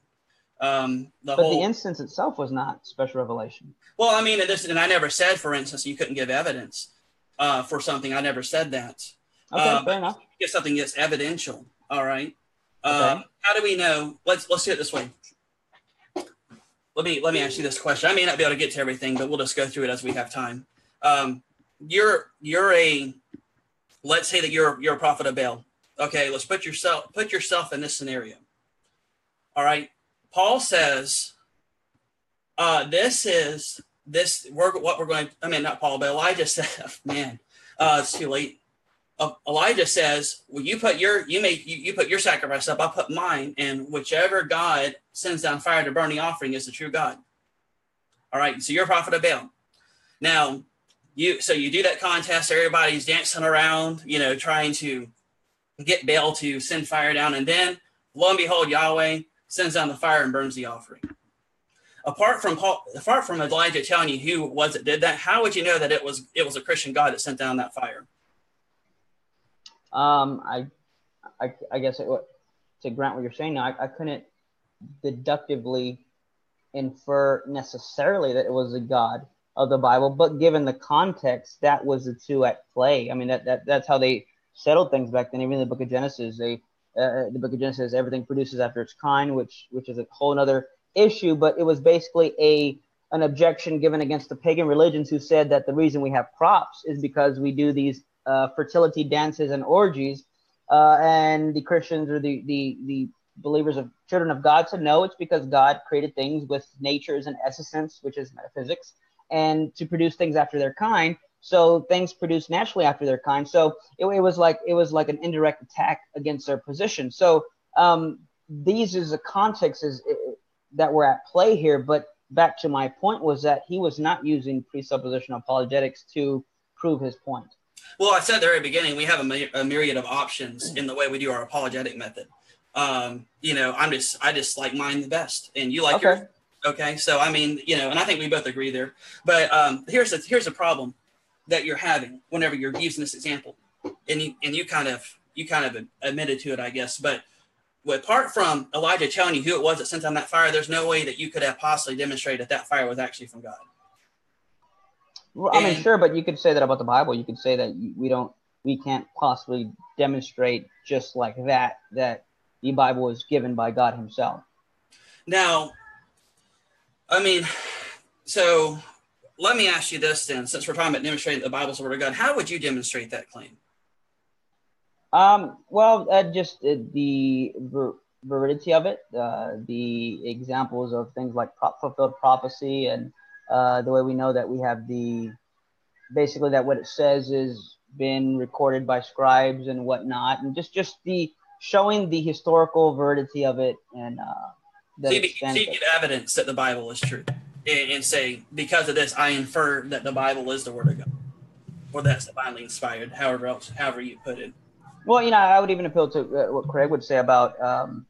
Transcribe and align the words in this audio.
Um, 0.60 1.12
the 1.22 1.36
but 1.36 1.42
whole, 1.42 1.58
the 1.58 1.64
instance 1.64 2.00
itself 2.00 2.38
was 2.38 2.50
not 2.50 2.86
special 2.86 3.20
revelation. 3.20 3.74
Well, 3.96 4.14
I 4.14 4.22
mean, 4.22 4.40
and, 4.40 4.48
this, 4.48 4.64
and 4.64 4.78
I 4.78 4.86
never 4.86 5.10
said, 5.10 5.38
for 5.38 5.54
instance, 5.54 5.86
you 5.86 5.96
couldn't 5.96 6.14
give 6.14 6.30
evidence 6.30 6.92
uh, 7.38 7.62
for 7.62 7.80
something. 7.80 8.12
I 8.12 8.20
never 8.20 8.42
said 8.42 8.70
that. 8.72 9.02
Okay, 9.52 9.68
uh, 9.68 9.84
fair 9.84 9.98
enough. 9.98 10.18
Get 10.40 10.50
something 10.50 10.76
that's 10.76 10.96
evidential. 10.96 11.66
All 11.90 12.04
right. 12.04 12.34
Uh, 12.84 13.16
okay. 13.16 13.28
how 13.40 13.54
do 13.56 13.62
we 13.62 13.76
know? 13.76 14.18
Let's 14.24 14.48
let's 14.48 14.64
do 14.64 14.72
it 14.72 14.78
this 14.78 14.92
way. 14.92 15.10
Let 16.94 17.04
me 17.04 17.20
let 17.20 17.32
me 17.32 17.40
ask 17.40 17.56
you 17.56 17.62
this 17.62 17.78
question. 17.78 18.10
I 18.10 18.14
may 18.14 18.26
not 18.26 18.38
be 18.38 18.44
able 18.44 18.54
to 18.54 18.58
get 18.58 18.72
to 18.72 18.80
everything, 18.80 19.16
but 19.16 19.28
we'll 19.28 19.38
just 19.38 19.56
go 19.56 19.66
through 19.66 19.84
it 19.84 19.90
as 19.90 20.02
we 20.02 20.12
have 20.12 20.32
time. 20.32 20.66
Um, 21.02 21.42
you're 21.78 22.30
you're 22.40 22.72
a 22.72 23.14
let's 24.02 24.28
say 24.28 24.40
that 24.40 24.50
you're 24.50 24.80
you're 24.82 24.94
a 24.94 24.98
prophet 24.98 25.26
of 25.26 25.34
Baal. 25.34 25.64
Okay, 25.98 26.30
let's 26.30 26.44
put 26.44 26.64
yourself 26.64 27.12
put 27.12 27.32
yourself 27.32 27.72
in 27.72 27.80
this 27.80 27.96
scenario. 27.96 28.36
All 29.56 29.64
right. 29.64 29.90
Paul 30.32 30.60
says, 30.60 31.32
uh, 32.58 32.84
this 32.84 33.26
is 33.26 33.80
this 34.06 34.46
we're 34.50 34.78
what 34.78 34.98
we're 34.98 35.06
going 35.06 35.28
I 35.42 35.48
mean 35.48 35.62
not 35.62 35.80
Paul, 35.80 35.98
but 35.98 36.08
Elijah 36.08 36.46
said, 36.46 36.68
man, 37.04 37.38
uh, 37.78 37.98
it's 38.02 38.12
too 38.12 38.28
late. 38.28 38.60
Uh, 39.18 39.32
Elijah 39.46 39.86
says, 39.86 40.42
"Well, 40.48 40.64
you 40.64 40.78
put 40.78 40.98
your 40.98 41.28
you 41.28 41.42
make 41.42 41.66
you, 41.66 41.76
you 41.76 41.94
put 41.94 42.08
your 42.08 42.20
sacrifice 42.20 42.68
up. 42.68 42.80
I 42.80 42.88
put 42.88 43.10
mine, 43.10 43.54
and 43.58 43.90
whichever 43.90 44.42
God 44.42 44.96
sends 45.12 45.42
down 45.42 45.60
fire 45.60 45.84
to 45.84 45.90
burn 45.90 46.10
the 46.10 46.20
offering 46.20 46.54
is 46.54 46.66
the 46.66 46.72
true 46.72 46.90
God." 46.90 47.18
All 48.32 48.38
right, 48.38 48.62
so 48.62 48.72
you're 48.72 48.84
a 48.84 48.86
prophet 48.86 49.14
of 49.14 49.22
Baal. 49.22 49.50
Now, 50.20 50.62
you 51.18 51.40
so 51.40 51.52
you 51.52 51.68
do 51.70 51.82
that 51.82 52.00
contest 52.00 52.52
everybody's 52.52 53.04
dancing 53.04 53.42
around 53.42 54.02
you 54.06 54.20
know 54.20 54.36
trying 54.36 54.72
to 54.72 55.08
get 55.84 56.06
baal 56.06 56.32
to 56.32 56.60
send 56.60 56.86
fire 56.86 57.12
down 57.12 57.34
and 57.34 57.46
then 57.46 57.76
lo 58.14 58.28
and 58.28 58.38
behold 58.38 58.70
yahweh 58.70 59.18
sends 59.48 59.74
down 59.74 59.88
the 59.88 59.96
fire 59.96 60.22
and 60.22 60.32
burns 60.32 60.54
the 60.54 60.64
offering 60.64 61.02
apart 62.04 62.40
from 62.40 62.56
paul 62.56 62.84
apart 62.94 63.24
from 63.24 63.42
elijah 63.42 63.82
telling 63.82 64.08
you 64.08 64.18
who 64.18 64.46
was 64.46 64.76
it 64.76 64.84
did 64.84 65.00
that 65.00 65.18
how 65.18 65.42
would 65.42 65.56
you 65.56 65.64
know 65.64 65.76
that 65.76 65.90
it 65.90 66.04
was 66.04 66.28
it 66.34 66.46
was 66.46 66.54
a 66.54 66.60
christian 66.60 66.92
god 66.92 67.12
that 67.12 67.20
sent 67.20 67.36
down 67.36 67.56
that 67.56 67.74
fire 67.74 68.06
um 69.92 70.42
i 70.44 70.66
i, 71.40 71.52
I 71.72 71.78
guess 71.78 72.00
it, 72.00 72.06
to 72.82 72.90
grant 72.90 73.14
what 73.14 73.22
you're 73.22 73.32
saying 73.32 73.54
now 73.54 73.64
I, 73.64 73.84
I 73.84 73.86
couldn't 73.88 74.24
deductively 75.02 75.98
infer 76.74 77.42
necessarily 77.46 78.34
that 78.34 78.46
it 78.46 78.52
was 78.52 78.74
a 78.74 78.80
god 78.80 79.26
of 79.58 79.68
the 79.70 79.78
Bible, 79.78 80.10
but 80.10 80.38
given 80.38 80.64
the 80.64 80.72
context, 80.72 81.60
that 81.62 81.84
was 81.84 82.04
the 82.04 82.14
two 82.14 82.44
at 82.44 82.62
play. 82.72 83.10
I 83.10 83.14
mean, 83.14 83.28
that, 83.28 83.44
that 83.46 83.66
that's 83.66 83.88
how 83.88 83.98
they 83.98 84.26
settled 84.54 84.92
things 84.92 85.10
back 85.10 85.32
then. 85.32 85.42
Even 85.42 85.54
in 85.54 85.58
the 85.58 85.66
Book 85.66 85.80
of 85.80 85.90
Genesis, 85.90 86.38
they 86.38 86.62
uh, 86.96 87.28
the 87.32 87.40
Book 87.40 87.52
of 87.52 87.58
Genesis, 87.58 87.92
everything 87.92 88.24
produces 88.24 88.60
after 88.60 88.80
its 88.80 88.94
kind, 88.94 89.34
which 89.34 89.66
which 89.70 89.88
is 89.88 89.98
a 89.98 90.06
whole 90.10 90.38
other 90.38 90.68
issue. 90.94 91.34
But 91.34 91.58
it 91.58 91.64
was 91.64 91.80
basically 91.80 92.34
a 92.40 92.78
an 93.10 93.22
objection 93.22 93.80
given 93.80 94.00
against 94.00 94.28
the 94.28 94.36
pagan 94.36 94.68
religions 94.68 95.10
who 95.10 95.18
said 95.18 95.50
that 95.50 95.66
the 95.66 95.74
reason 95.74 96.02
we 96.02 96.10
have 96.10 96.26
crops 96.36 96.84
is 96.84 97.00
because 97.02 97.40
we 97.40 97.50
do 97.50 97.72
these 97.72 98.04
uh, 98.26 98.48
fertility 98.56 99.04
dances 99.04 99.50
and 99.50 99.64
orgies 99.64 100.24
uh, 100.70 100.98
and 101.00 101.54
the 101.54 101.62
Christians 101.62 102.10
or 102.10 102.18
the, 102.18 102.42
the 102.46 102.78
the 102.86 103.08
believers 103.36 103.76
of 103.76 103.90
children 104.08 104.30
of 104.30 104.42
God 104.42 104.68
said 104.68 104.82
no, 104.82 105.04
it's 105.04 105.14
because 105.18 105.46
God 105.46 105.80
created 105.88 106.14
things 106.14 106.48
with 106.48 106.66
natures 106.80 107.26
and 107.26 107.36
essence, 107.46 108.00
which 108.02 108.18
is 108.18 108.32
metaphysics, 108.34 108.94
and 109.30 109.74
to 109.76 109.86
produce 109.86 110.16
things 110.16 110.36
after 110.36 110.58
their 110.58 110.74
kind. 110.74 111.16
So 111.40 111.82
things 111.82 112.12
produce 112.12 112.50
naturally 112.50 112.84
after 112.84 113.06
their 113.06 113.18
kind. 113.18 113.48
So 113.48 113.76
it, 113.98 114.06
it 114.06 114.20
was 114.20 114.38
like 114.38 114.58
it 114.66 114.74
was 114.74 114.92
like 114.92 115.08
an 115.08 115.18
indirect 115.22 115.62
attack 115.62 116.00
against 116.16 116.46
their 116.46 116.58
position. 116.58 117.10
So 117.10 117.44
um, 117.76 118.20
these 118.48 118.94
is 118.94 119.10
the 119.10 119.18
context 119.18 119.84
is 119.84 120.02
that 120.74 120.92
were 120.92 121.06
at 121.06 121.24
play 121.26 121.56
here. 121.56 121.78
But 121.78 122.06
back 122.30 122.58
to 122.58 122.68
my 122.68 122.88
point 122.88 123.22
was 123.22 123.42
that 123.42 123.62
he 123.68 123.78
was 123.78 123.98
not 123.98 124.26
using 124.26 124.64
presuppositional 124.74 125.38
apologetics 125.38 126.04
to 126.14 126.44
prove 126.76 127.00
his 127.00 127.16
point. 127.16 127.46
Well, 127.98 128.12
I 128.14 128.20
said 128.20 128.36
at 128.36 128.40
the 128.40 128.46
very 128.46 128.60
beginning, 128.60 128.96
we 128.96 129.04
have 129.04 129.20
a, 129.20 129.24
my- 129.24 129.50
a 129.54 129.64
myriad 129.64 129.96
of 129.96 130.04
options 130.04 130.74
in 130.76 130.86
the 130.86 130.94
way 130.94 131.08
we 131.08 131.18
do 131.18 131.30
our 131.30 131.42
apologetic 131.42 131.96
method. 131.96 132.26
Um, 132.74 133.26
you 133.40 133.54
know, 133.54 133.72
I'm 133.76 133.90
just, 133.90 134.16
I 134.24 134.32
just 134.32 134.56
like 134.56 134.74
mine 134.74 135.00
the 135.00 135.08
best, 135.08 135.50
and 135.56 135.72
you 135.72 135.82
like 135.82 135.96
Okay. 135.96 136.04
yours. 136.20 136.28
Okay, 136.66 136.96
so 136.96 137.18
I 137.20 137.30
mean, 137.30 137.60
you 137.66 137.76
know, 137.76 137.88
and 137.90 137.98
I 138.00 138.04
think 138.04 138.18
we 138.18 138.28
both 138.28 138.46
agree 138.46 138.70
there. 138.70 138.94
But 139.24 139.52
um, 139.52 139.84
here's 139.88 140.12
a 140.12 140.18
here's 140.18 140.48
a 140.48 140.50
problem 140.50 140.92
that 141.46 141.64
you're 141.64 141.76
having 141.76 142.20
whenever 142.30 142.56
you're 142.56 142.76
using 142.78 143.00
this 143.00 143.14
example, 143.14 143.54
and 144.08 144.20
you 144.20 144.34
and 144.42 144.56
you 144.56 144.64
kind 144.64 144.88
of 144.88 145.04
you 145.36 145.46
kind 145.46 145.64
of 145.64 145.86
admitted 146.02 146.40
to 146.40 146.52
it, 146.52 146.58
I 146.58 146.70
guess. 146.70 146.98
But 146.98 147.22
apart 147.88 148.32
from 148.32 148.66
Elijah 148.74 149.06
telling 149.08 149.36
you 149.36 149.42
who 149.42 149.54
it 149.54 149.62
was 149.62 149.78
that 149.78 149.86
sent 149.86 150.04
on 150.04 150.14
that 150.14 150.28
fire, 150.28 150.50
there's 150.50 150.68
no 150.68 150.86
way 150.88 151.04
that 151.04 151.16
you 151.18 151.30
could 151.30 151.44
have 151.44 151.58
possibly 151.60 151.96
demonstrated 151.96 152.40
that 152.40 152.48
that 152.48 152.66
fire 152.66 152.88
was 152.88 152.98
actually 152.98 153.28
from 153.28 153.40
God. 153.42 153.54
Well, 155.38 155.54
I 155.54 155.60
mean, 155.60 155.74
And- 155.74 155.82
sure, 155.84 155.96
but 155.98 156.16
you 156.16 156.24
could 156.24 156.36
say 156.36 156.52
that 156.52 156.62
about 156.64 156.78
the 156.78 156.84
Bible. 156.84 157.14
You 157.14 157.22
could 157.22 157.38
say 157.38 157.54
that 157.54 157.70
we 157.96 158.08
don't, 158.08 158.32
we 158.64 158.76
can't 158.76 159.06
possibly 159.16 159.70
demonstrate 159.96 160.66
just 160.84 161.14
like 161.14 161.36
that 161.46 161.78
that 161.92 162.24
the 162.60 162.72
Bible 162.72 163.02
was 163.02 163.22
given 163.30 163.54
by 163.54 163.70
God 163.70 163.94
Himself. 163.94 164.42
Now, 165.28 165.70
I 167.08 167.22
mean, 167.22 167.46
so 168.24 168.78
let 169.38 169.56
me 169.56 169.68
ask 169.68 169.92
you 169.92 170.00
this 170.00 170.26
then, 170.26 170.44
since 170.48 170.66
we're 170.66 170.74
talking 170.74 170.90
about 170.90 171.04
demonstrating 171.04 171.40
the 171.40 171.50
Bible's 171.50 171.78
the 171.78 171.84
Word 171.84 171.92
of 171.92 172.00
God, 172.00 172.14
how 172.14 172.34
would 172.34 172.50
you 172.50 172.58
demonstrate 172.58 173.10
that 173.12 173.30
claim? 173.30 173.56
Um, 175.12 175.58
well, 175.70 176.08
uh, 176.10 176.24
just 176.24 176.64
uh, 176.64 176.74
the 176.92 177.52
ver- 177.56 177.94
veridity 178.26 178.72
of 178.72 178.86
it, 178.86 178.98
uh, 179.16 179.52
the 179.66 180.28
examples 180.28 180.92
of 180.92 181.12
things 181.14 181.32
like 181.36 181.54
pro- 181.54 181.74
fulfilled 181.80 182.16
prophecy, 182.18 182.86
and 182.86 183.12
uh, 183.50 183.82
the 183.82 183.90
way 183.90 184.02
we 184.02 184.14
know 184.14 184.32
that 184.32 184.48
we 184.48 184.60
have 184.60 184.86
the 184.88 185.32
basically 186.14 186.50
that 186.50 186.64
what 186.64 186.76
it 186.76 186.86
says 186.86 187.30
is 187.30 187.76
been 187.96 188.36
recorded 188.36 188.86
by 188.86 189.00
scribes 189.00 189.66
and 189.66 189.84
whatnot, 189.84 190.42
and 190.42 190.54
just 190.54 190.72
just 190.72 190.96
the 191.04 191.32
showing 191.60 192.08
the 192.10 192.20
historical 192.20 192.94
veridity 192.94 193.44
of 193.44 193.58
it 193.58 193.76
and 193.94 194.20
uh, 194.20 194.24
So 194.24 195.10
that 195.10 195.14
you, 195.14 195.28
so 195.28 195.46
you 195.52 195.66
of- 195.66 195.72
get 195.72 195.82
evidence 195.94 196.34
that 196.34 196.46
the 196.46 196.54
Bible 196.54 196.90
is 196.90 197.00
true 197.00 197.24
and, 197.66 197.90
and 197.90 198.04
say, 198.04 198.42
because 198.54 198.88
of 198.88 198.94
this, 198.94 199.14
I 199.14 199.30
infer 199.30 199.82
that 199.82 200.04
the 200.04 200.12
Bible 200.12 200.50
is 200.52 200.64
the 200.64 200.72
Word 200.72 200.88
of 200.88 200.98
God, 200.98 201.10
or 201.92 202.02
that's 202.02 202.26
divinely 202.26 202.62
inspired, 202.64 203.12
however 203.12 203.46
else, 203.46 203.70
however 203.76 204.00
you 204.00 204.18
put 204.24 204.38
it. 204.38 204.52
Well, 205.04 205.22
you 205.22 205.30
know, 205.30 205.36
I 205.36 205.58
would 205.60 205.70
even 205.70 205.86
appeal 205.86 206.10
to 206.10 206.20
uh, 206.20 206.52
what 206.52 206.68
Craig 206.68 206.90
would 206.90 207.04
say 207.04 207.18
about 207.18 207.60
um, 207.62 208.06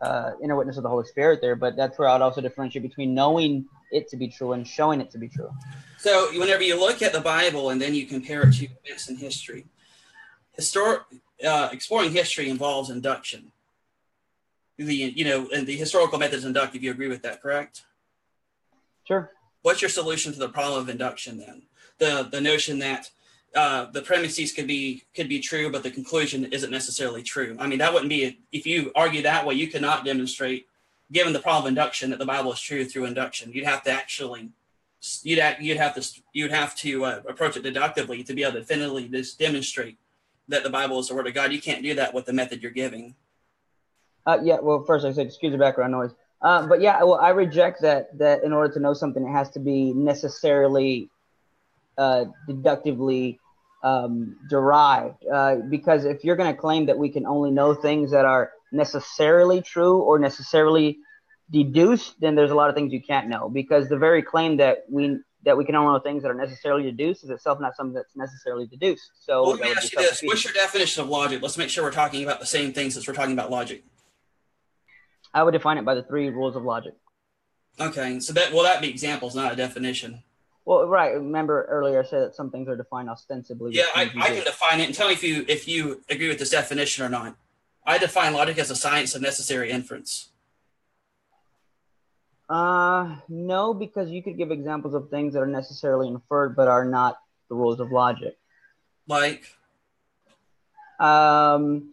uh, 0.00 0.32
inner 0.42 0.56
witness 0.56 0.76
of 0.76 0.82
the 0.82 0.88
Holy 0.88 1.04
Spirit 1.06 1.40
there, 1.40 1.56
but 1.56 1.76
that's 1.76 1.98
where 1.98 2.08
I'd 2.08 2.20
also 2.20 2.40
differentiate 2.40 2.82
between 2.82 3.14
knowing 3.14 3.66
it 3.90 4.08
to 4.08 4.16
be 4.16 4.28
true 4.28 4.52
and 4.52 4.66
showing 4.66 5.00
it 5.00 5.10
to 5.10 5.18
be 5.18 5.28
true. 5.28 5.50
So 5.98 6.30
whenever 6.38 6.62
you 6.62 6.78
look 6.78 7.02
at 7.02 7.12
the 7.12 7.20
Bible 7.20 7.70
and 7.70 7.80
then 7.80 7.94
you 7.94 8.06
compare 8.06 8.42
it 8.42 8.52
to 8.54 8.68
events 8.84 9.08
in 9.08 9.16
history, 9.16 9.66
historic 10.52 11.02
uh, 11.46 11.68
exploring 11.72 12.12
history 12.12 12.48
involves 12.48 12.90
induction. 12.90 13.52
The 14.78 14.94
you 14.94 15.24
know 15.24 15.48
and 15.54 15.66
the 15.66 15.76
historical 15.76 16.18
method 16.18 16.36
is 16.36 16.44
inductive. 16.44 16.82
You 16.82 16.90
agree 16.90 17.08
with 17.08 17.22
that, 17.22 17.42
correct? 17.42 17.84
Sure. 19.04 19.30
What's 19.62 19.80
your 19.80 19.88
solution 19.88 20.32
to 20.32 20.38
the 20.38 20.48
problem 20.48 20.80
of 20.80 20.88
induction 20.88 21.38
then? 21.38 21.62
The 21.98 22.28
the 22.30 22.40
notion 22.40 22.78
that 22.80 23.10
uh, 23.54 23.86
the 23.90 24.02
premises 24.02 24.52
could 24.52 24.66
be 24.66 25.04
could 25.14 25.28
be 25.28 25.40
true, 25.40 25.70
but 25.70 25.82
the 25.82 25.90
conclusion 25.90 26.44
isn't 26.52 26.70
necessarily 26.70 27.22
true. 27.22 27.56
I 27.58 27.66
mean, 27.66 27.78
that 27.78 27.92
wouldn't 27.92 28.10
be 28.10 28.38
if 28.52 28.66
you 28.66 28.92
argue 28.94 29.22
that 29.22 29.46
way. 29.46 29.54
You 29.54 29.68
cannot 29.68 30.04
demonstrate, 30.04 30.66
given 31.12 31.32
the 31.32 31.38
problem 31.38 31.64
of 31.64 31.68
induction, 31.68 32.10
that 32.10 32.18
the 32.18 32.26
Bible 32.26 32.52
is 32.52 32.60
true 32.60 32.84
through 32.84 33.04
induction. 33.04 33.52
You'd 33.52 33.66
have 33.66 33.82
to 33.84 33.90
actually 33.90 34.50
you'd 35.22 35.38
have, 35.38 35.60
you'd 35.60 35.76
have 35.76 35.94
to 35.94 36.22
you'd 36.32 36.50
have 36.50 36.74
to 36.76 37.04
uh, 37.04 37.20
approach 37.28 37.56
it 37.56 37.62
deductively 37.62 38.22
to 38.24 38.34
be 38.34 38.42
able 38.42 38.54
to 38.54 38.60
definitively 38.60 39.08
just 39.08 39.38
demonstrate 39.38 39.98
that 40.48 40.62
the 40.62 40.70
Bible 40.70 40.98
is 40.98 41.08
the 41.08 41.14
Word 41.14 41.26
of 41.26 41.34
God. 41.34 41.52
You 41.52 41.60
can't 41.60 41.82
do 41.82 41.94
that 41.94 42.14
with 42.14 42.26
the 42.26 42.32
method 42.32 42.62
you're 42.62 42.72
giving. 42.72 43.14
Uh, 44.26 44.38
yeah. 44.42 44.58
Well, 44.60 44.84
first 44.84 45.04
I 45.04 45.12
said 45.12 45.26
excuse 45.26 45.52
the 45.52 45.58
background 45.58 45.92
noise. 45.92 46.10
Uh, 46.42 46.66
but 46.66 46.80
yeah, 46.80 47.02
well, 47.02 47.14
I 47.14 47.30
reject 47.30 47.82
that. 47.82 48.16
That 48.18 48.44
in 48.44 48.52
order 48.52 48.72
to 48.74 48.80
know 48.80 48.94
something, 48.94 49.26
it 49.26 49.32
has 49.32 49.50
to 49.50 49.60
be 49.60 49.92
necessarily 49.92 51.08
uh, 51.96 52.26
deductively 52.46 53.38
um, 53.82 54.36
derived. 54.48 55.24
Uh, 55.26 55.56
because 55.70 56.04
if 56.04 56.24
you're 56.24 56.36
going 56.36 56.52
to 56.52 56.60
claim 56.60 56.86
that 56.86 56.98
we 56.98 57.08
can 57.08 57.26
only 57.26 57.50
know 57.50 57.74
things 57.74 58.10
that 58.10 58.24
are 58.24 58.52
necessarily 58.72 59.62
true 59.62 59.98
or 59.98 60.18
necessarily 60.18 60.98
deduced, 61.50 62.20
then 62.20 62.34
there's 62.34 62.50
a 62.50 62.54
lot 62.54 62.68
of 62.68 62.74
things 62.74 62.92
you 62.92 63.02
can't 63.02 63.28
know. 63.28 63.48
Because 63.48 63.88
the 63.88 63.98
very 63.98 64.22
claim 64.22 64.56
that 64.58 64.84
we 64.90 65.18
that 65.44 65.56
we 65.56 65.64
can 65.64 65.76
only 65.76 65.92
know 65.92 66.00
things 66.00 66.22
that 66.22 66.30
are 66.30 66.34
necessarily 66.34 66.82
deduced 66.82 67.22
is 67.22 67.30
itself 67.30 67.60
not 67.60 67.76
something 67.76 67.94
that's 67.94 68.16
necessarily 68.16 68.66
deduced. 68.66 69.10
So 69.20 69.42
Well, 69.42 69.50
let 69.52 69.60
me 69.60 69.70
ask 69.76 69.92
you 69.92 69.98
this. 69.98 70.20
What's 70.22 70.44
your 70.44 70.52
definition 70.52 71.04
of 71.04 71.08
logic? 71.08 71.40
Let's 71.40 71.56
make 71.56 71.70
sure 71.70 71.84
we're 71.84 71.92
talking 71.92 72.24
about 72.24 72.40
the 72.40 72.46
same 72.46 72.72
things 72.72 72.96
as 72.96 73.06
we're 73.06 73.14
talking 73.14 73.32
about 73.32 73.50
logic. 73.50 73.84
I 75.32 75.42
would 75.42 75.52
define 75.52 75.78
it 75.78 75.84
by 75.84 75.94
the 75.94 76.02
three 76.02 76.30
rules 76.30 76.56
of 76.56 76.64
logic. 76.64 76.94
Okay, 77.78 78.20
so 78.20 78.32
that 78.32 78.52
will 78.52 78.62
that 78.62 78.80
be 78.80 78.88
examples, 78.88 79.36
not 79.36 79.52
a 79.52 79.56
definition. 79.56 80.22
Well, 80.64 80.88
right. 80.88 81.12
Remember 81.14 81.64
earlier 81.66 82.00
I 82.00 82.04
said 82.04 82.22
that 82.22 82.34
some 82.34 82.50
things 82.50 82.68
are 82.68 82.76
defined 82.76 83.08
ostensibly. 83.08 83.72
Yeah, 83.72 83.84
I, 83.94 84.10
I 84.18 84.28
can 84.30 84.44
define 84.44 84.80
it 84.80 84.86
and 84.86 84.94
tell 84.94 85.06
me 85.06 85.14
if 85.14 85.22
you 85.22 85.44
if 85.46 85.68
you 85.68 86.02
agree 86.08 86.28
with 86.28 86.38
this 86.38 86.50
definition 86.50 87.04
or 87.04 87.08
not. 87.08 87.36
I 87.86 87.98
define 87.98 88.32
logic 88.34 88.58
as 88.58 88.70
a 88.70 88.76
science 88.76 89.14
of 89.14 89.22
necessary 89.22 89.70
inference. 89.70 90.30
Uh, 92.48 93.16
no, 93.28 93.74
because 93.74 94.10
you 94.10 94.22
could 94.22 94.36
give 94.36 94.50
examples 94.50 94.94
of 94.94 95.08
things 95.10 95.34
that 95.34 95.40
are 95.40 95.46
necessarily 95.46 96.08
inferred 96.08 96.54
but 96.54 96.68
are 96.68 96.84
not 96.84 97.18
the 97.48 97.54
rules 97.54 97.80
of 97.80 97.90
logic. 97.92 98.36
Like, 99.08 99.44
Um, 100.98 101.90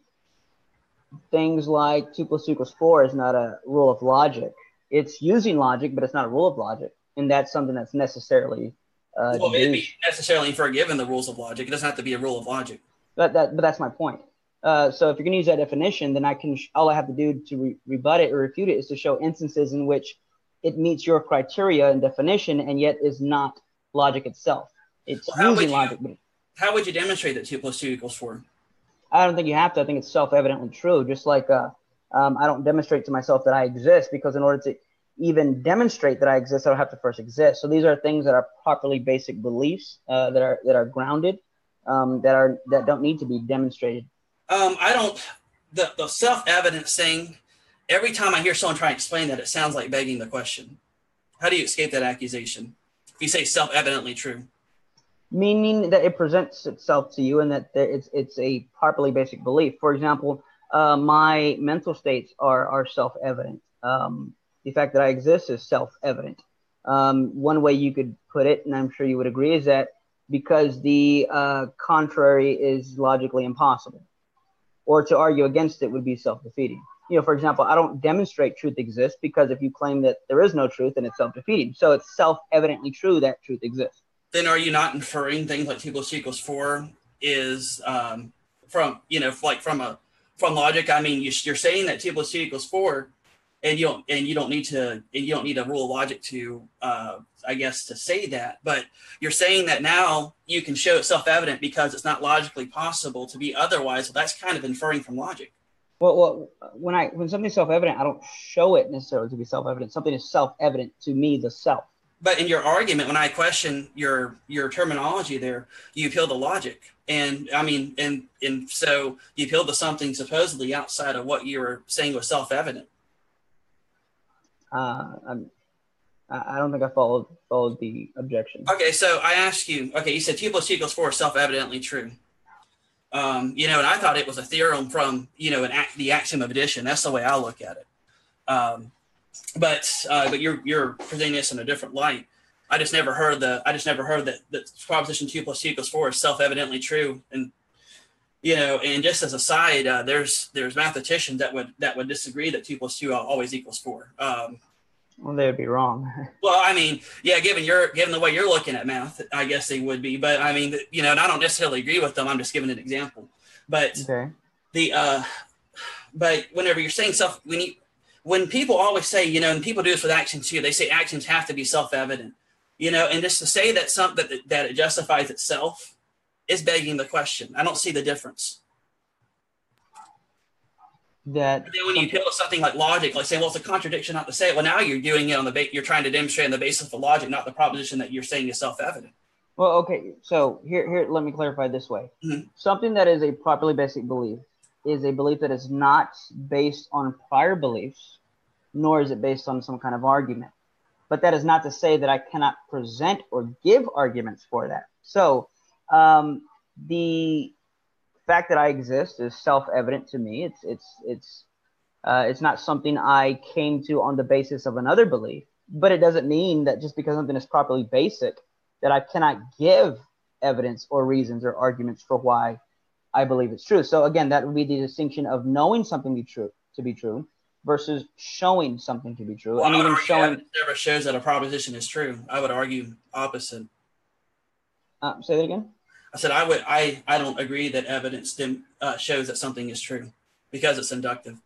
things 1.32 1.68
like 1.68 2.14
two 2.14 2.26
plus 2.26 2.46
two 2.46 2.54
equals 2.54 2.74
four 2.78 3.04
is 3.04 3.14
not 3.14 3.36
a 3.36 3.60
rule 3.66 3.90
of 3.90 4.02
logic. 4.02 4.54
It's 4.90 5.22
using 5.22 5.58
logic, 5.58 5.96
but 5.96 6.04
it's 6.04 6.14
not 6.14 6.26
a 6.26 6.30
rule 6.30 6.48
of 6.48 6.58
logic, 6.58 6.92
and 7.18 7.30
that's 7.30 7.52
something 7.52 7.76
that's 7.76 7.94
necessarily 7.94 8.74
uh, 9.16 9.38
well, 9.40 9.54
it'd 9.54 9.72
be 9.72 9.88
necessarily 10.04 10.50
inferred 10.50 10.74
given 10.74 10.98
the 10.98 11.06
rules 11.06 11.30
of 11.30 11.38
logic. 11.38 11.68
It 11.68 11.72
doesn't 11.72 11.86
have 11.86 11.98
to 11.98 12.04
be 12.04 12.14
a 12.14 12.18
rule 12.18 12.40
of 12.40 12.48
logic. 12.48 12.82
But 13.16 13.34
that, 13.34 13.56
but 13.56 13.62
that's 13.62 13.80
my 13.80 13.90
point. 13.90 14.22
Uh, 14.64 14.90
so 14.92 15.10
if 15.10 15.18
you're 15.18 15.26
going 15.26 15.34
to 15.34 15.38
use 15.38 15.48
that 15.48 15.58
definition, 15.58 16.14
then 16.14 16.24
I 16.24 16.34
can 16.36 16.58
all 16.74 16.90
I 16.90 16.96
have 16.96 17.08
to 17.08 17.14
do 17.14 17.42
to 17.48 17.58
re- 17.58 17.78
rebut 17.86 18.22
it 18.22 18.32
or 18.32 18.38
refute 18.38 18.70
it 18.70 18.78
is 18.78 18.88
to 18.88 18.96
show 18.96 19.20
instances 19.20 19.74
in 19.74 19.86
which 19.86 20.16
it 20.64 20.78
meets 20.78 21.06
your 21.06 21.20
criteria 21.20 21.90
and 21.92 22.02
definition, 22.02 22.62
and 22.62 22.80
yet 22.80 22.98
is 23.04 23.20
not 23.20 23.60
logic 23.94 24.26
itself. 24.26 24.70
It's 25.06 25.28
Well, 25.36 25.52
using 25.52 25.68
you- 25.68 25.74
logic, 25.74 26.00
How 26.56 26.74
would 26.74 26.88
you 26.88 26.94
demonstrate 26.94 27.36
that 27.36 27.46
two 27.46 27.60
plus 27.60 27.80
two 27.80 27.90
equals 27.90 28.16
four? 28.16 28.44
I 29.12 29.26
don't 29.26 29.36
think 29.36 29.48
you 29.48 29.54
have 29.56 29.74
to. 29.74 29.82
I 29.82 29.86
think 29.86 30.00
it's 30.00 30.12
self-evidently 30.12 30.70
true. 30.70 31.04
Just 31.06 31.26
like 31.26 31.50
uh, 31.50 31.70
um, 32.14 32.38
I 32.38 32.48
don't 32.48 32.64
demonstrate 32.64 33.06
to 33.06 33.12
myself 33.12 33.44
that 33.46 33.54
I 33.54 33.66
exist 33.66 34.10
because 34.12 34.36
in 34.36 34.44
order 34.44 34.62
to 34.64 34.76
even 35.18 35.62
demonstrate 35.62 36.20
that 36.22 36.30
I 36.30 36.38
exist, 36.38 36.66
I 36.66 36.70
don't 36.70 36.80
have 36.80 36.90
to 36.92 36.98
first 36.98 37.20
exist. 37.20 37.62
So 37.62 37.68
these 37.68 37.84
are 37.84 37.96
things 37.98 38.26
that 38.26 38.34
are 38.34 38.48
properly 38.64 39.00
basic 39.00 39.42
beliefs 39.42 40.00
uh, 40.08 40.30
that 40.32 40.42
are 40.42 40.60
that 40.64 40.76
are 40.76 40.86
grounded, 40.86 41.40
um, 41.86 42.22
that 42.22 42.36
are 42.36 42.60
that 42.72 42.86
don't 42.86 43.02
need 43.02 43.20
to 43.20 43.26
be 43.26 43.40
demonstrated. 43.40 44.06
Um, 44.50 44.76
I 44.80 44.94
don't 44.94 45.20
the 45.72 45.94
the 45.98 46.08
self 46.08 46.44
evidence 46.48 46.96
thing. 46.96 47.38
Every 47.90 48.12
time 48.12 48.34
I 48.34 48.42
hear 48.42 48.54
someone 48.54 48.78
try 48.78 48.90
and 48.90 48.96
explain 48.96 49.28
that, 49.28 49.40
it 49.40 49.48
sounds 49.48 49.76
like 49.76 49.92
begging 49.92 50.20
the 50.20 50.28
question. 50.28 50.78
How 51.40 51.50
do 51.50 51.58
you 51.58 51.66
escape 51.66 51.92
that 51.92 52.04
accusation? 52.04 52.76
If 53.16 53.22
you 53.22 53.28
say 53.28 53.44
self 53.44 53.72
evidently 53.74 54.14
true, 54.14 54.44
meaning 55.32 55.90
that 55.90 56.06
it 56.06 56.16
presents 56.16 56.66
itself 56.66 57.16
to 57.16 57.22
you 57.22 57.40
and 57.40 57.52
that 57.52 57.70
it's 57.76 58.10
it's 58.14 58.38
a 58.40 58.68
properly 58.78 59.12
basic 59.12 59.44
belief. 59.44 59.76
For 59.80 59.94
example, 59.94 60.44
uh, 60.72 60.96
my 60.98 61.58
mental 61.60 61.94
states 61.94 62.34
are 62.40 62.68
are 62.68 62.86
self 62.86 63.14
evident. 63.24 63.62
Um, 63.82 64.34
the 64.64 64.72
fact 64.72 64.94
that 64.94 65.02
I 65.02 65.08
exist 65.08 65.50
is 65.50 65.68
self 65.68 65.94
evident. 66.04 66.42
Um, 66.86 67.32
one 67.34 67.62
way 67.62 67.74
you 67.74 67.94
could 67.94 68.16
put 68.32 68.46
it, 68.46 68.66
and 68.66 68.76
I'm 68.76 68.92
sure 68.92 69.06
you 69.06 69.18
would 69.18 69.28
agree, 69.28 69.54
is 69.54 69.66
that 69.66 69.90
because 70.30 70.82
the 70.82 71.28
uh, 71.30 71.66
contrary 71.78 72.54
is 72.54 72.98
logically 72.98 73.46
impossible, 73.46 74.06
or 74.86 75.04
to 75.04 75.18
argue 75.18 75.46
against 75.46 75.82
it 75.82 75.92
would 75.92 76.06
be 76.06 76.16
self 76.16 76.44
defeating. 76.44 76.82
You 77.10 77.18
know, 77.18 77.24
for 77.24 77.34
example, 77.34 77.66
I 77.66 77.76
don't 77.76 78.02
demonstrate 78.02 78.58
truth 78.58 78.76
exists 78.78 79.18
because 79.22 79.52
if 79.52 79.62
you 79.62 79.72
claim 79.72 80.02
that 80.04 80.18
there 80.30 80.42
is 80.42 80.56
no 80.56 80.68
truth, 80.68 80.96
then 80.96 81.06
it's 81.06 81.18
self 81.18 81.34
defeating. 81.34 81.74
So 81.76 81.92
it's 81.92 82.16
self 82.16 82.38
evidently 82.52 82.92
true 82.92 83.20
that 83.20 83.44
truth 83.44 83.60
exists. 83.64 84.02
then 84.32 84.48
are 84.48 84.58
you 84.58 84.72
not 84.72 84.96
inferring 84.96 85.48
things 85.48 85.68
like 85.68 85.80
two 85.80 85.92
plus 85.92 86.10
two 86.10 86.18
equals 86.18 86.40
four 86.40 86.90
is 87.22 87.82
um, 87.86 88.34
from 88.68 89.02
you 89.10 89.20
know 89.20 89.34
like 89.44 89.62
from 89.62 89.82
a 89.82 90.00
from 90.38 90.56
logic, 90.56 90.90
I 90.90 91.02
mean, 91.02 91.22
you, 91.22 91.32
are 91.52 91.56
saying 91.56 91.86
that 91.86 92.00
two 92.00 92.14
plus 92.14 92.32
two 92.32 92.40
equals 92.40 92.66
four, 92.66 93.13
and 93.64 93.80
you 93.80 93.86
don't 93.88 94.06
and 94.10 94.28
you 94.28 94.36
don't 94.36 94.50
need 94.50 94.66
to 94.66 94.92
and 94.92 95.04
you 95.12 95.34
don't 95.34 95.46
need 95.46 95.58
a 95.58 95.64
rule 95.64 95.86
of 95.86 95.90
logic 95.90 96.22
to 96.22 96.68
uh, 96.82 97.20
I 97.48 97.56
guess 97.56 97.86
to 97.86 97.96
say 97.96 98.26
that. 98.28 98.60
But 98.64 98.86
you're 99.20 99.32
saying 99.32 99.66
that 99.68 99.82
now 99.82 100.36
you 100.46 100.62
can 100.62 100.76
show 100.76 100.98
it 100.98 101.06
self-evident 101.06 101.62
because 101.62 101.94
it's 101.94 102.06
not 102.06 102.22
logically 102.22 102.66
possible 102.66 103.26
to 103.28 103.38
be 103.38 103.56
otherwise. 103.56 104.08
So 104.08 104.14
that's 104.14 104.38
kind 104.38 104.58
of 104.58 104.64
inferring 104.64 105.02
from 105.02 105.16
logic. 105.16 105.54
Well, 106.00 106.18
well, 106.18 106.50
when 106.74 106.96
I 106.96 107.08
when 107.08 107.30
something's 107.30 107.54
self-evident, 107.54 107.98
I 107.98 108.04
don't 108.04 108.22
show 108.38 108.76
it 108.76 108.92
necessarily 108.92 109.30
to 109.30 109.38
be 109.38 109.46
self-evident. 109.46 109.94
Something 109.94 110.14
is 110.14 110.30
self-evident 110.30 110.92
to 111.04 111.14
me, 111.14 111.38
the 111.38 111.50
self. 111.50 111.86
But 112.22 112.40
in 112.40 112.48
your 112.48 112.64
argument, 112.64 113.08
when 113.08 113.18
I 113.18 113.28
question 113.30 113.90
your 113.96 114.36
your 114.48 114.70
terminology, 114.70 115.38
there 115.38 115.68
you 115.94 116.08
appeal 116.08 116.28
to 116.28 116.34
logic, 116.34 116.82
and 117.08 117.50
I 117.54 117.64
mean, 117.64 117.96
and 117.98 118.24
and 118.42 118.70
so 118.70 119.18
you 119.36 119.46
appeal 119.46 119.66
to 119.66 119.74
something 119.74 120.14
supposedly 120.14 120.74
outside 120.74 121.16
of 121.16 121.26
what 121.26 121.46
you 121.46 121.60
were 121.60 121.84
saying 121.88 122.14
was 122.14 122.28
self-evident. 122.28 122.88
Uh, 124.74 125.16
I'm, 125.28 125.52
I 126.30 126.58
don't 126.58 126.72
think 126.72 126.84
I 126.84 126.90
followed 126.90 127.28
followed 127.48 127.80
the 127.80 128.10
objection. 128.16 128.66
Okay, 128.72 128.92
so 128.92 129.20
I 129.24 129.34
asked 129.34 129.70
you. 129.70 129.92
Okay, 129.96 130.14
you 130.14 130.20
said 130.20 130.38
two 130.38 130.50
plus 130.50 130.68
two 130.68 130.74
equals 130.74 130.94
four 130.94 131.10
is 131.10 131.16
self-evidently 131.18 131.80
true. 131.80 132.12
Um, 133.12 133.54
you 133.56 133.68
know, 133.68 133.78
and 133.78 133.86
I 133.86 133.98
thought 133.98 134.18
it 134.18 134.26
was 134.26 134.40
a 134.40 134.44
theorem 134.44 134.90
from 134.90 135.28
you 135.38 135.52
know 135.52 135.64
an 135.64 135.72
the 135.96 136.12
axiom 136.12 136.42
of 136.42 136.50
addition. 136.50 136.86
That's 136.86 137.04
the 137.04 137.12
way 137.12 137.24
I 137.24 137.38
look 137.38 137.62
at 137.62 137.78
it. 137.78 137.88
Um, 138.48 138.92
but 139.56 139.92
uh, 140.10 140.30
but 140.32 140.40
you're 140.40 140.62
you're 140.66 140.94
presenting 140.94 141.34
this 141.34 141.52
in 141.52 141.60
a 141.60 141.64
different 141.64 141.94
light. 141.94 142.26
I 142.70 142.80
just 142.80 142.94
never 142.94 143.14
heard 143.14 143.40
the 143.40 143.62
I 143.66 143.74
just 143.74 143.86
never 143.86 144.04
heard 144.04 144.26
that 144.26 144.40
that 144.50 144.72
proposition 144.88 145.28
two 145.28 145.44
plus 145.44 145.62
two 145.62 145.70
equals 145.70 145.90
four 145.90 146.10
is 146.10 146.20
self-evidently 146.20 146.80
true. 146.80 147.22
And 147.32 147.52
you 148.44 148.58
know, 148.58 148.78
and 148.80 149.02
just 149.02 149.24
as 149.24 149.34
a 149.34 149.40
side, 149.40 149.88
uh, 149.88 150.04
there's 150.04 150.50
there's 150.54 150.76
mathematicians 150.76 151.40
that 151.40 151.54
would 151.54 151.74
that 151.80 151.96
would 151.96 152.10
disagree 152.10 152.50
that 152.50 152.66
two 152.66 152.78
plus 152.78 153.00
two 153.00 153.14
always 153.14 153.54
equals 153.54 153.80
four. 153.80 154.12
Um, 154.20 154.60
well, 155.18 155.34
they 155.34 155.46
would 155.46 155.58
be 155.58 155.66
wrong. 155.66 156.12
well, 156.44 156.62
I 156.64 156.74
mean, 156.74 157.00
yeah, 157.24 157.40
given 157.40 157.64
your 157.64 157.88
given 157.94 158.12
the 158.12 158.20
way 158.20 158.34
you're 158.34 158.48
looking 158.48 158.76
at 158.76 158.86
math, 158.86 159.22
I 159.32 159.46
guess 159.46 159.70
they 159.70 159.80
would 159.80 160.02
be. 160.02 160.18
But 160.18 160.42
I 160.42 160.54
mean, 160.54 160.76
you 160.92 161.02
know, 161.02 161.12
and 161.12 161.20
I 161.22 161.26
don't 161.26 161.40
necessarily 161.40 161.80
agree 161.80 162.00
with 162.00 162.16
them. 162.16 162.28
I'm 162.28 162.38
just 162.38 162.54
giving 162.54 162.70
an 162.70 162.78
example. 162.78 163.30
But 163.70 163.98
okay. 164.02 164.32
the 164.74 164.92
uh, 164.92 165.24
but 166.14 166.48
whenever 166.52 166.82
you're 166.82 166.90
saying 166.90 167.14
stuff, 167.14 167.40
when 167.46 167.62
you 167.62 167.74
when 168.24 168.48
people 168.48 168.76
always 168.76 169.08
say, 169.08 169.24
you 169.24 169.40
know, 169.40 169.52
and 169.52 169.64
people 169.64 169.84
do 169.84 169.92
this 169.92 170.04
with 170.04 170.12
actions 170.12 170.50
too, 170.50 170.60
they 170.60 170.72
say 170.72 170.90
actions 170.90 171.26
have 171.26 171.48
to 171.48 171.54
be 171.54 171.64
self-evident, 171.64 172.34
you 172.78 172.92
know, 172.92 173.08
and 173.08 173.22
just 173.22 173.40
to 173.40 173.46
say 173.46 173.72
that 173.72 173.90
something 173.90 174.28
that, 174.28 174.50
that 174.50 174.66
it 174.66 174.74
justifies 174.74 175.30
itself 175.30 175.93
is 176.48 176.62
begging 176.62 176.98
the 176.98 177.06
question. 177.06 177.54
I 177.56 177.64
don't 177.64 177.78
see 177.78 177.92
the 177.92 178.02
difference 178.02 178.62
that 181.26 181.64
then 181.64 181.86
when 181.86 181.96
you 181.96 182.08
appeal 182.08 182.26
to 182.26 182.34
something 182.34 182.60
like 182.60 182.76
logic, 182.76 183.16
like 183.16 183.26
saying, 183.26 183.40
well, 183.40 183.50
it's 183.50 183.58
a 183.58 183.62
contradiction 183.62 184.14
not 184.14 184.28
to 184.28 184.34
say 184.34 184.50
it. 184.50 184.56
Well, 184.56 184.66
now 184.66 184.80
you're 184.80 185.02
doing 185.02 185.30
it 185.30 185.38
on 185.38 185.46
the 185.46 185.52
base, 185.52 185.70
you're 185.72 185.84
trying 185.84 186.04
to 186.04 186.12
demonstrate 186.12 186.46
on 186.46 186.52
the 186.52 186.58
basis 186.58 186.88
of 186.88 186.92
the 186.92 186.98
logic, 186.98 187.30
not 187.30 187.46
the 187.46 187.52
proposition 187.52 188.00
that 188.00 188.12
you're 188.12 188.24
saying 188.24 188.50
is 188.50 188.60
self-evident. 188.60 189.14
Well, 189.56 189.72
okay. 189.78 190.14
So 190.22 190.62
here, 190.66 190.88
here, 190.90 191.08
let 191.10 191.24
me 191.24 191.32
clarify 191.32 191.70
this 191.70 191.90
way. 191.90 192.10
Mm-hmm. 192.26 192.48
Something 192.56 192.96
that 192.96 193.08
is 193.08 193.24
a 193.24 193.32
properly 193.32 193.74
basic 193.74 194.08
belief 194.08 194.40
is 194.86 195.06
a 195.06 195.12
belief 195.12 195.40
that 195.40 195.52
is 195.52 195.70
not 195.70 196.10
based 196.50 196.90
on 196.92 197.16
prior 197.30 197.56
beliefs, 197.56 198.18
nor 198.74 199.02
is 199.02 199.12
it 199.12 199.22
based 199.22 199.48
on 199.48 199.62
some 199.62 199.80
kind 199.80 199.96
of 199.96 200.04
argument. 200.04 200.52
But 201.08 201.22
that 201.22 201.34
is 201.34 201.46
not 201.46 201.64
to 201.64 201.72
say 201.72 201.98
that 201.98 202.10
I 202.10 202.18
cannot 202.18 202.56
present 202.70 203.22
or 203.32 203.54
give 203.64 203.88
arguments 203.96 204.46
for 204.50 204.68
that. 204.68 204.88
So 205.04 205.50
um, 205.94 206.42
the 206.88 207.54
fact 208.26 208.50
that 208.50 208.58
I 208.58 208.70
exist 208.70 209.20
is 209.20 209.36
self-evident 209.36 210.10
to 210.10 210.18
me. 210.18 210.44
It's 210.44 210.60
it's 210.64 210.86
it's 211.06 211.44
uh, 212.04 212.26
it's 212.28 212.42
not 212.42 212.60
something 212.60 212.98
I 212.98 213.40
came 213.54 213.84
to 213.84 214.02
on 214.02 214.18
the 214.18 214.24
basis 214.24 214.66
of 214.66 214.78
another 214.78 215.06
belief. 215.06 215.44
But 215.70 215.92
it 215.92 216.00
doesn't 216.00 216.28
mean 216.28 216.66
that 216.66 216.82
just 216.82 216.96
because 216.96 217.16
something 217.16 217.36
is 217.36 217.46
properly 217.46 217.88
basic, 217.90 218.36
that 218.82 218.92
I 218.92 219.00
cannot 219.00 219.38
give 219.58 219.98
evidence 220.42 220.86
or 220.90 221.06
reasons 221.06 221.46
or 221.46 221.56
arguments 221.56 222.04
for 222.06 222.18
why 222.18 222.60
I 223.14 223.26
believe 223.26 223.52
it's 223.52 223.64
true. 223.64 223.84
So 223.84 224.04
again, 224.04 224.30
that 224.30 224.46
would 224.46 224.56
be 224.56 224.66
the 224.66 224.78
distinction 224.78 225.26
of 225.26 225.46
knowing 225.46 225.84
something 225.84 226.14
be 226.16 226.24
true 226.24 226.52
to 226.76 226.82
be 226.82 226.94
true 226.94 227.28
versus 227.64 228.04
showing 228.18 228.78
something 228.78 229.16
to 229.16 229.24
be 229.24 229.36
true. 229.36 229.58
Well, 229.58 229.66
and 229.66 229.76
even 229.76 229.96
showing 230.04 230.42
never 230.60 230.76
shows 230.76 231.06
that 231.06 231.16
a 231.16 231.20
proposition 231.20 231.76
is 231.76 231.88
true. 231.88 232.20
I 232.28 232.42
would 232.42 232.52
argue 232.52 232.96
opposite. 233.14 233.68
Uh, 235.02 235.22
say 235.22 235.38
that 235.38 235.44
again. 235.44 235.70
I 236.14 236.18
said 236.18 236.32
I 236.32 236.48
would 236.48 236.64
I 236.68 237.04
I 237.08 237.18
don't 237.18 237.40
agree 237.40 237.70
that 237.70 237.86
evidence 237.86 238.34
dim, 238.34 238.66
uh, 238.82 238.98
shows 238.98 239.28
that 239.28 239.38
something 239.38 239.70
is 239.70 239.82
true 239.82 240.12
because 240.52 240.78
it's 240.78 240.92
inductive. 240.92 241.38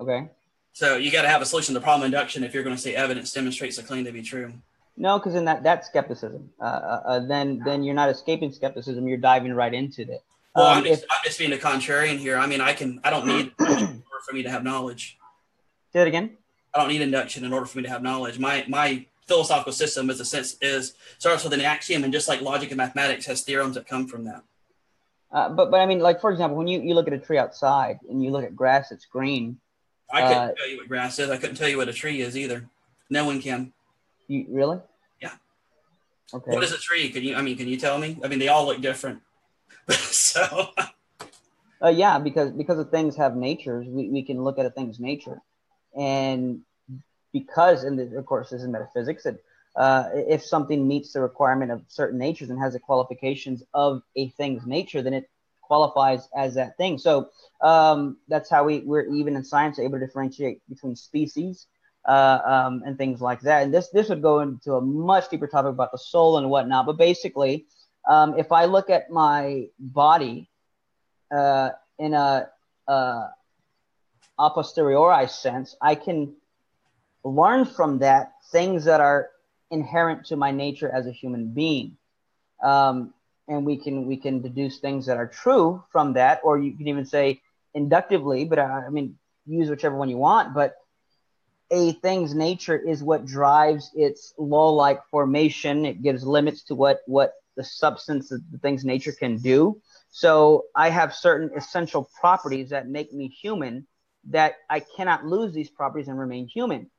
Okay. 0.00 0.28
So 0.72 0.96
you 0.96 1.10
got 1.10 1.22
to 1.22 1.28
have 1.28 1.40
a 1.40 1.46
solution 1.46 1.74
to 1.74 1.80
problem 1.80 2.04
induction 2.04 2.44
if 2.44 2.52
you're 2.52 2.62
going 2.62 2.76
to 2.76 2.82
say 2.82 2.94
evidence 2.94 3.32
demonstrates 3.32 3.78
a 3.78 3.82
claim 3.82 4.04
to 4.04 4.12
be 4.12 4.22
true. 4.22 4.52
No, 4.96 5.18
because 5.18 5.34
in 5.34 5.44
that 5.44 5.62
that's 5.62 5.86
skepticism. 5.86 6.50
Uh, 6.60 6.64
uh, 6.64 7.02
uh, 7.06 7.20
then 7.20 7.62
then 7.64 7.82
you're 7.82 7.94
not 7.94 8.10
escaping 8.10 8.52
skepticism. 8.52 9.06
You're 9.06 9.18
diving 9.18 9.54
right 9.54 9.72
into 9.72 10.02
it. 10.02 10.22
Well, 10.54 10.66
um, 10.66 10.78
I'm, 10.78 10.84
just, 10.84 11.04
if, 11.04 11.10
I'm 11.10 11.18
just 11.24 11.38
being 11.38 11.52
a 11.52 11.56
contrarian 11.56 12.18
here. 12.18 12.38
I 12.38 12.46
mean, 12.46 12.60
I 12.60 12.72
can 12.72 13.00
I 13.04 13.10
don't 13.10 13.26
need 13.26 13.52
in 13.58 13.66
order 13.68 14.22
for 14.26 14.34
me 14.34 14.42
to 14.42 14.50
have 14.50 14.64
knowledge. 14.64 15.18
Say 15.92 16.02
it 16.02 16.08
again. 16.08 16.36
I 16.74 16.80
don't 16.80 16.88
need 16.88 17.02
induction 17.02 17.44
in 17.44 17.52
order 17.52 17.66
for 17.66 17.78
me 17.78 17.84
to 17.84 17.90
have 17.90 18.02
knowledge. 18.02 18.38
My 18.38 18.64
my 18.68 19.06
philosophical 19.26 19.72
system 19.72 20.08
is 20.10 20.20
a 20.20 20.24
sense 20.24 20.56
is 20.60 20.94
starts 21.18 21.44
with 21.44 21.52
an 21.52 21.60
axiom 21.60 22.04
and 22.04 22.12
just 22.12 22.28
like 22.28 22.40
logic 22.40 22.70
and 22.70 22.76
mathematics 22.76 23.26
has 23.26 23.42
theorems 23.42 23.74
that 23.74 23.86
come 23.86 24.06
from 24.06 24.24
that. 24.24 24.42
Uh, 25.32 25.48
but 25.48 25.70
but 25.70 25.80
i 25.80 25.86
mean 25.86 25.98
like 25.98 26.20
for 26.20 26.30
example 26.30 26.56
when 26.56 26.68
you, 26.68 26.80
you 26.80 26.94
look 26.94 27.08
at 27.08 27.12
a 27.12 27.18
tree 27.18 27.38
outside 27.38 27.98
and 28.08 28.22
you 28.22 28.30
look 28.30 28.44
at 28.44 28.54
grass 28.54 28.92
it's 28.92 29.04
green 29.06 29.58
i 30.12 30.22
couldn't 30.22 30.38
uh, 30.38 30.52
tell 30.52 30.68
you 30.68 30.76
what 30.78 30.88
grass 30.88 31.18
is. 31.18 31.30
I 31.30 31.36
couldn't 31.36 31.56
tell 31.56 31.68
you 31.68 31.76
what 31.78 31.88
a 31.88 31.92
tree 31.92 32.20
is 32.20 32.36
either. 32.36 32.68
No 33.10 33.24
one 33.24 33.40
can. 33.40 33.72
You 34.28 34.46
really? 34.48 34.80
Yeah. 35.20 35.32
Okay. 36.32 36.52
What 36.52 36.62
is 36.62 36.72
a 36.72 36.78
tree? 36.78 37.08
Can 37.10 37.24
you 37.24 37.34
i 37.34 37.42
mean 37.42 37.56
can 37.56 37.68
you 37.68 37.76
tell 37.76 37.98
me? 37.98 38.18
I 38.22 38.28
mean 38.28 38.38
they 38.38 38.48
all 38.48 38.66
look 38.66 38.80
different. 38.80 39.20
So. 39.90 40.70
Uh, 41.82 41.88
yeah 41.88 42.18
because 42.18 42.50
because 42.50 42.78
of 42.78 42.90
things 42.90 43.16
have 43.16 43.36
natures 43.36 43.86
we, 43.86 44.08
we 44.08 44.22
can 44.22 44.42
look 44.42 44.58
at 44.58 44.66
a 44.66 44.70
thing's 44.70 44.98
nature. 44.98 45.40
And 45.94 46.62
because, 47.38 47.78
and 47.86 47.94
of 48.20 48.24
course, 48.32 48.46
this 48.50 48.62
is 48.62 48.68
metaphysics, 48.68 49.24
that 49.24 49.36
uh, 49.84 50.04
if 50.36 50.40
something 50.54 50.80
meets 50.92 51.12
the 51.12 51.20
requirement 51.20 51.70
of 51.70 51.78
certain 51.88 52.18
natures 52.26 52.48
and 52.50 52.58
has 52.58 52.72
the 52.72 52.80
qualifications 52.88 53.58
of 53.74 53.90
a 54.16 54.24
thing's 54.38 54.64
nature, 54.66 55.02
then 55.02 55.14
it 55.20 55.28
qualifies 55.60 56.22
as 56.34 56.54
that 56.54 56.70
thing. 56.80 56.96
So 57.06 57.12
um, 57.60 57.98
that's 58.32 58.48
how 58.54 58.62
we, 58.68 58.74
we're 58.90 59.06
even 59.20 59.36
in 59.36 59.44
science 59.44 59.78
able 59.78 59.98
to 59.98 60.06
differentiate 60.06 60.58
between 60.72 60.96
species 60.96 61.66
uh, 62.08 62.38
um, 62.54 62.74
and 62.86 62.96
things 62.96 63.20
like 63.20 63.40
that. 63.48 63.58
And 63.62 63.74
this 63.74 63.88
this 63.96 64.08
would 64.08 64.22
go 64.22 64.40
into 64.40 64.70
a 64.80 64.80
much 64.80 65.28
deeper 65.30 65.48
topic 65.48 65.72
about 65.76 65.92
the 65.92 65.98
soul 65.98 66.38
and 66.38 66.48
whatnot. 66.48 66.86
But 66.86 66.96
basically, 67.08 67.66
um, 68.14 68.38
if 68.38 68.52
I 68.60 68.64
look 68.64 68.88
at 68.88 69.10
my 69.10 69.68
body 69.78 70.48
uh, 71.38 71.70
in 71.98 72.14
a, 72.14 72.48
a 72.86 72.98
a 74.38 74.50
posteriori 74.50 75.28
sense, 75.28 75.76
I 75.90 75.94
can 75.96 76.36
learn 77.26 77.64
from 77.64 77.98
that 77.98 78.32
things 78.50 78.84
that 78.84 79.00
are 79.00 79.30
inherent 79.70 80.26
to 80.26 80.36
my 80.36 80.50
nature 80.52 80.90
as 80.90 81.06
a 81.06 81.12
human 81.12 81.48
being. 81.48 81.96
Um, 82.62 83.12
and 83.48 83.64
we 83.64 83.76
can 83.76 84.06
we 84.06 84.16
can 84.16 84.42
deduce 84.42 84.78
things 84.78 85.06
that 85.06 85.16
are 85.16 85.26
true 85.26 85.82
from 85.90 86.14
that, 86.14 86.40
or 86.42 86.58
you 86.58 86.76
can 86.76 86.88
even 86.88 87.04
say 87.04 87.40
inductively. 87.74 88.44
But 88.44 88.58
I, 88.58 88.86
I 88.86 88.88
mean, 88.90 89.16
use 89.46 89.70
whichever 89.70 89.96
one 89.96 90.08
you 90.08 90.16
want. 90.16 90.54
But 90.54 90.76
a 91.70 91.92
thing's 91.92 92.34
nature 92.34 92.76
is 92.76 93.02
what 93.02 93.26
drives 93.26 93.90
its 93.94 94.34
law-like 94.38 95.00
formation. 95.10 95.84
It 95.84 96.02
gives 96.02 96.24
limits 96.24 96.62
to 96.64 96.74
what 96.74 97.00
what 97.06 97.34
the 97.56 97.64
substance 97.64 98.30
of 98.32 98.40
the 98.50 98.58
thing's 98.58 98.84
nature 98.84 99.12
can 99.12 99.38
do. 99.38 99.80
So 100.10 100.64
I 100.74 100.90
have 100.90 101.14
certain 101.14 101.50
essential 101.56 102.08
properties 102.20 102.70
that 102.70 102.88
make 102.88 103.12
me 103.12 103.28
human 103.28 103.86
that 104.30 104.56
I 104.68 104.80
cannot 104.80 105.24
lose 105.24 105.52
these 105.52 105.70
properties 105.70 106.08
and 106.08 106.18
remain 106.18 106.48
human. 106.48 106.90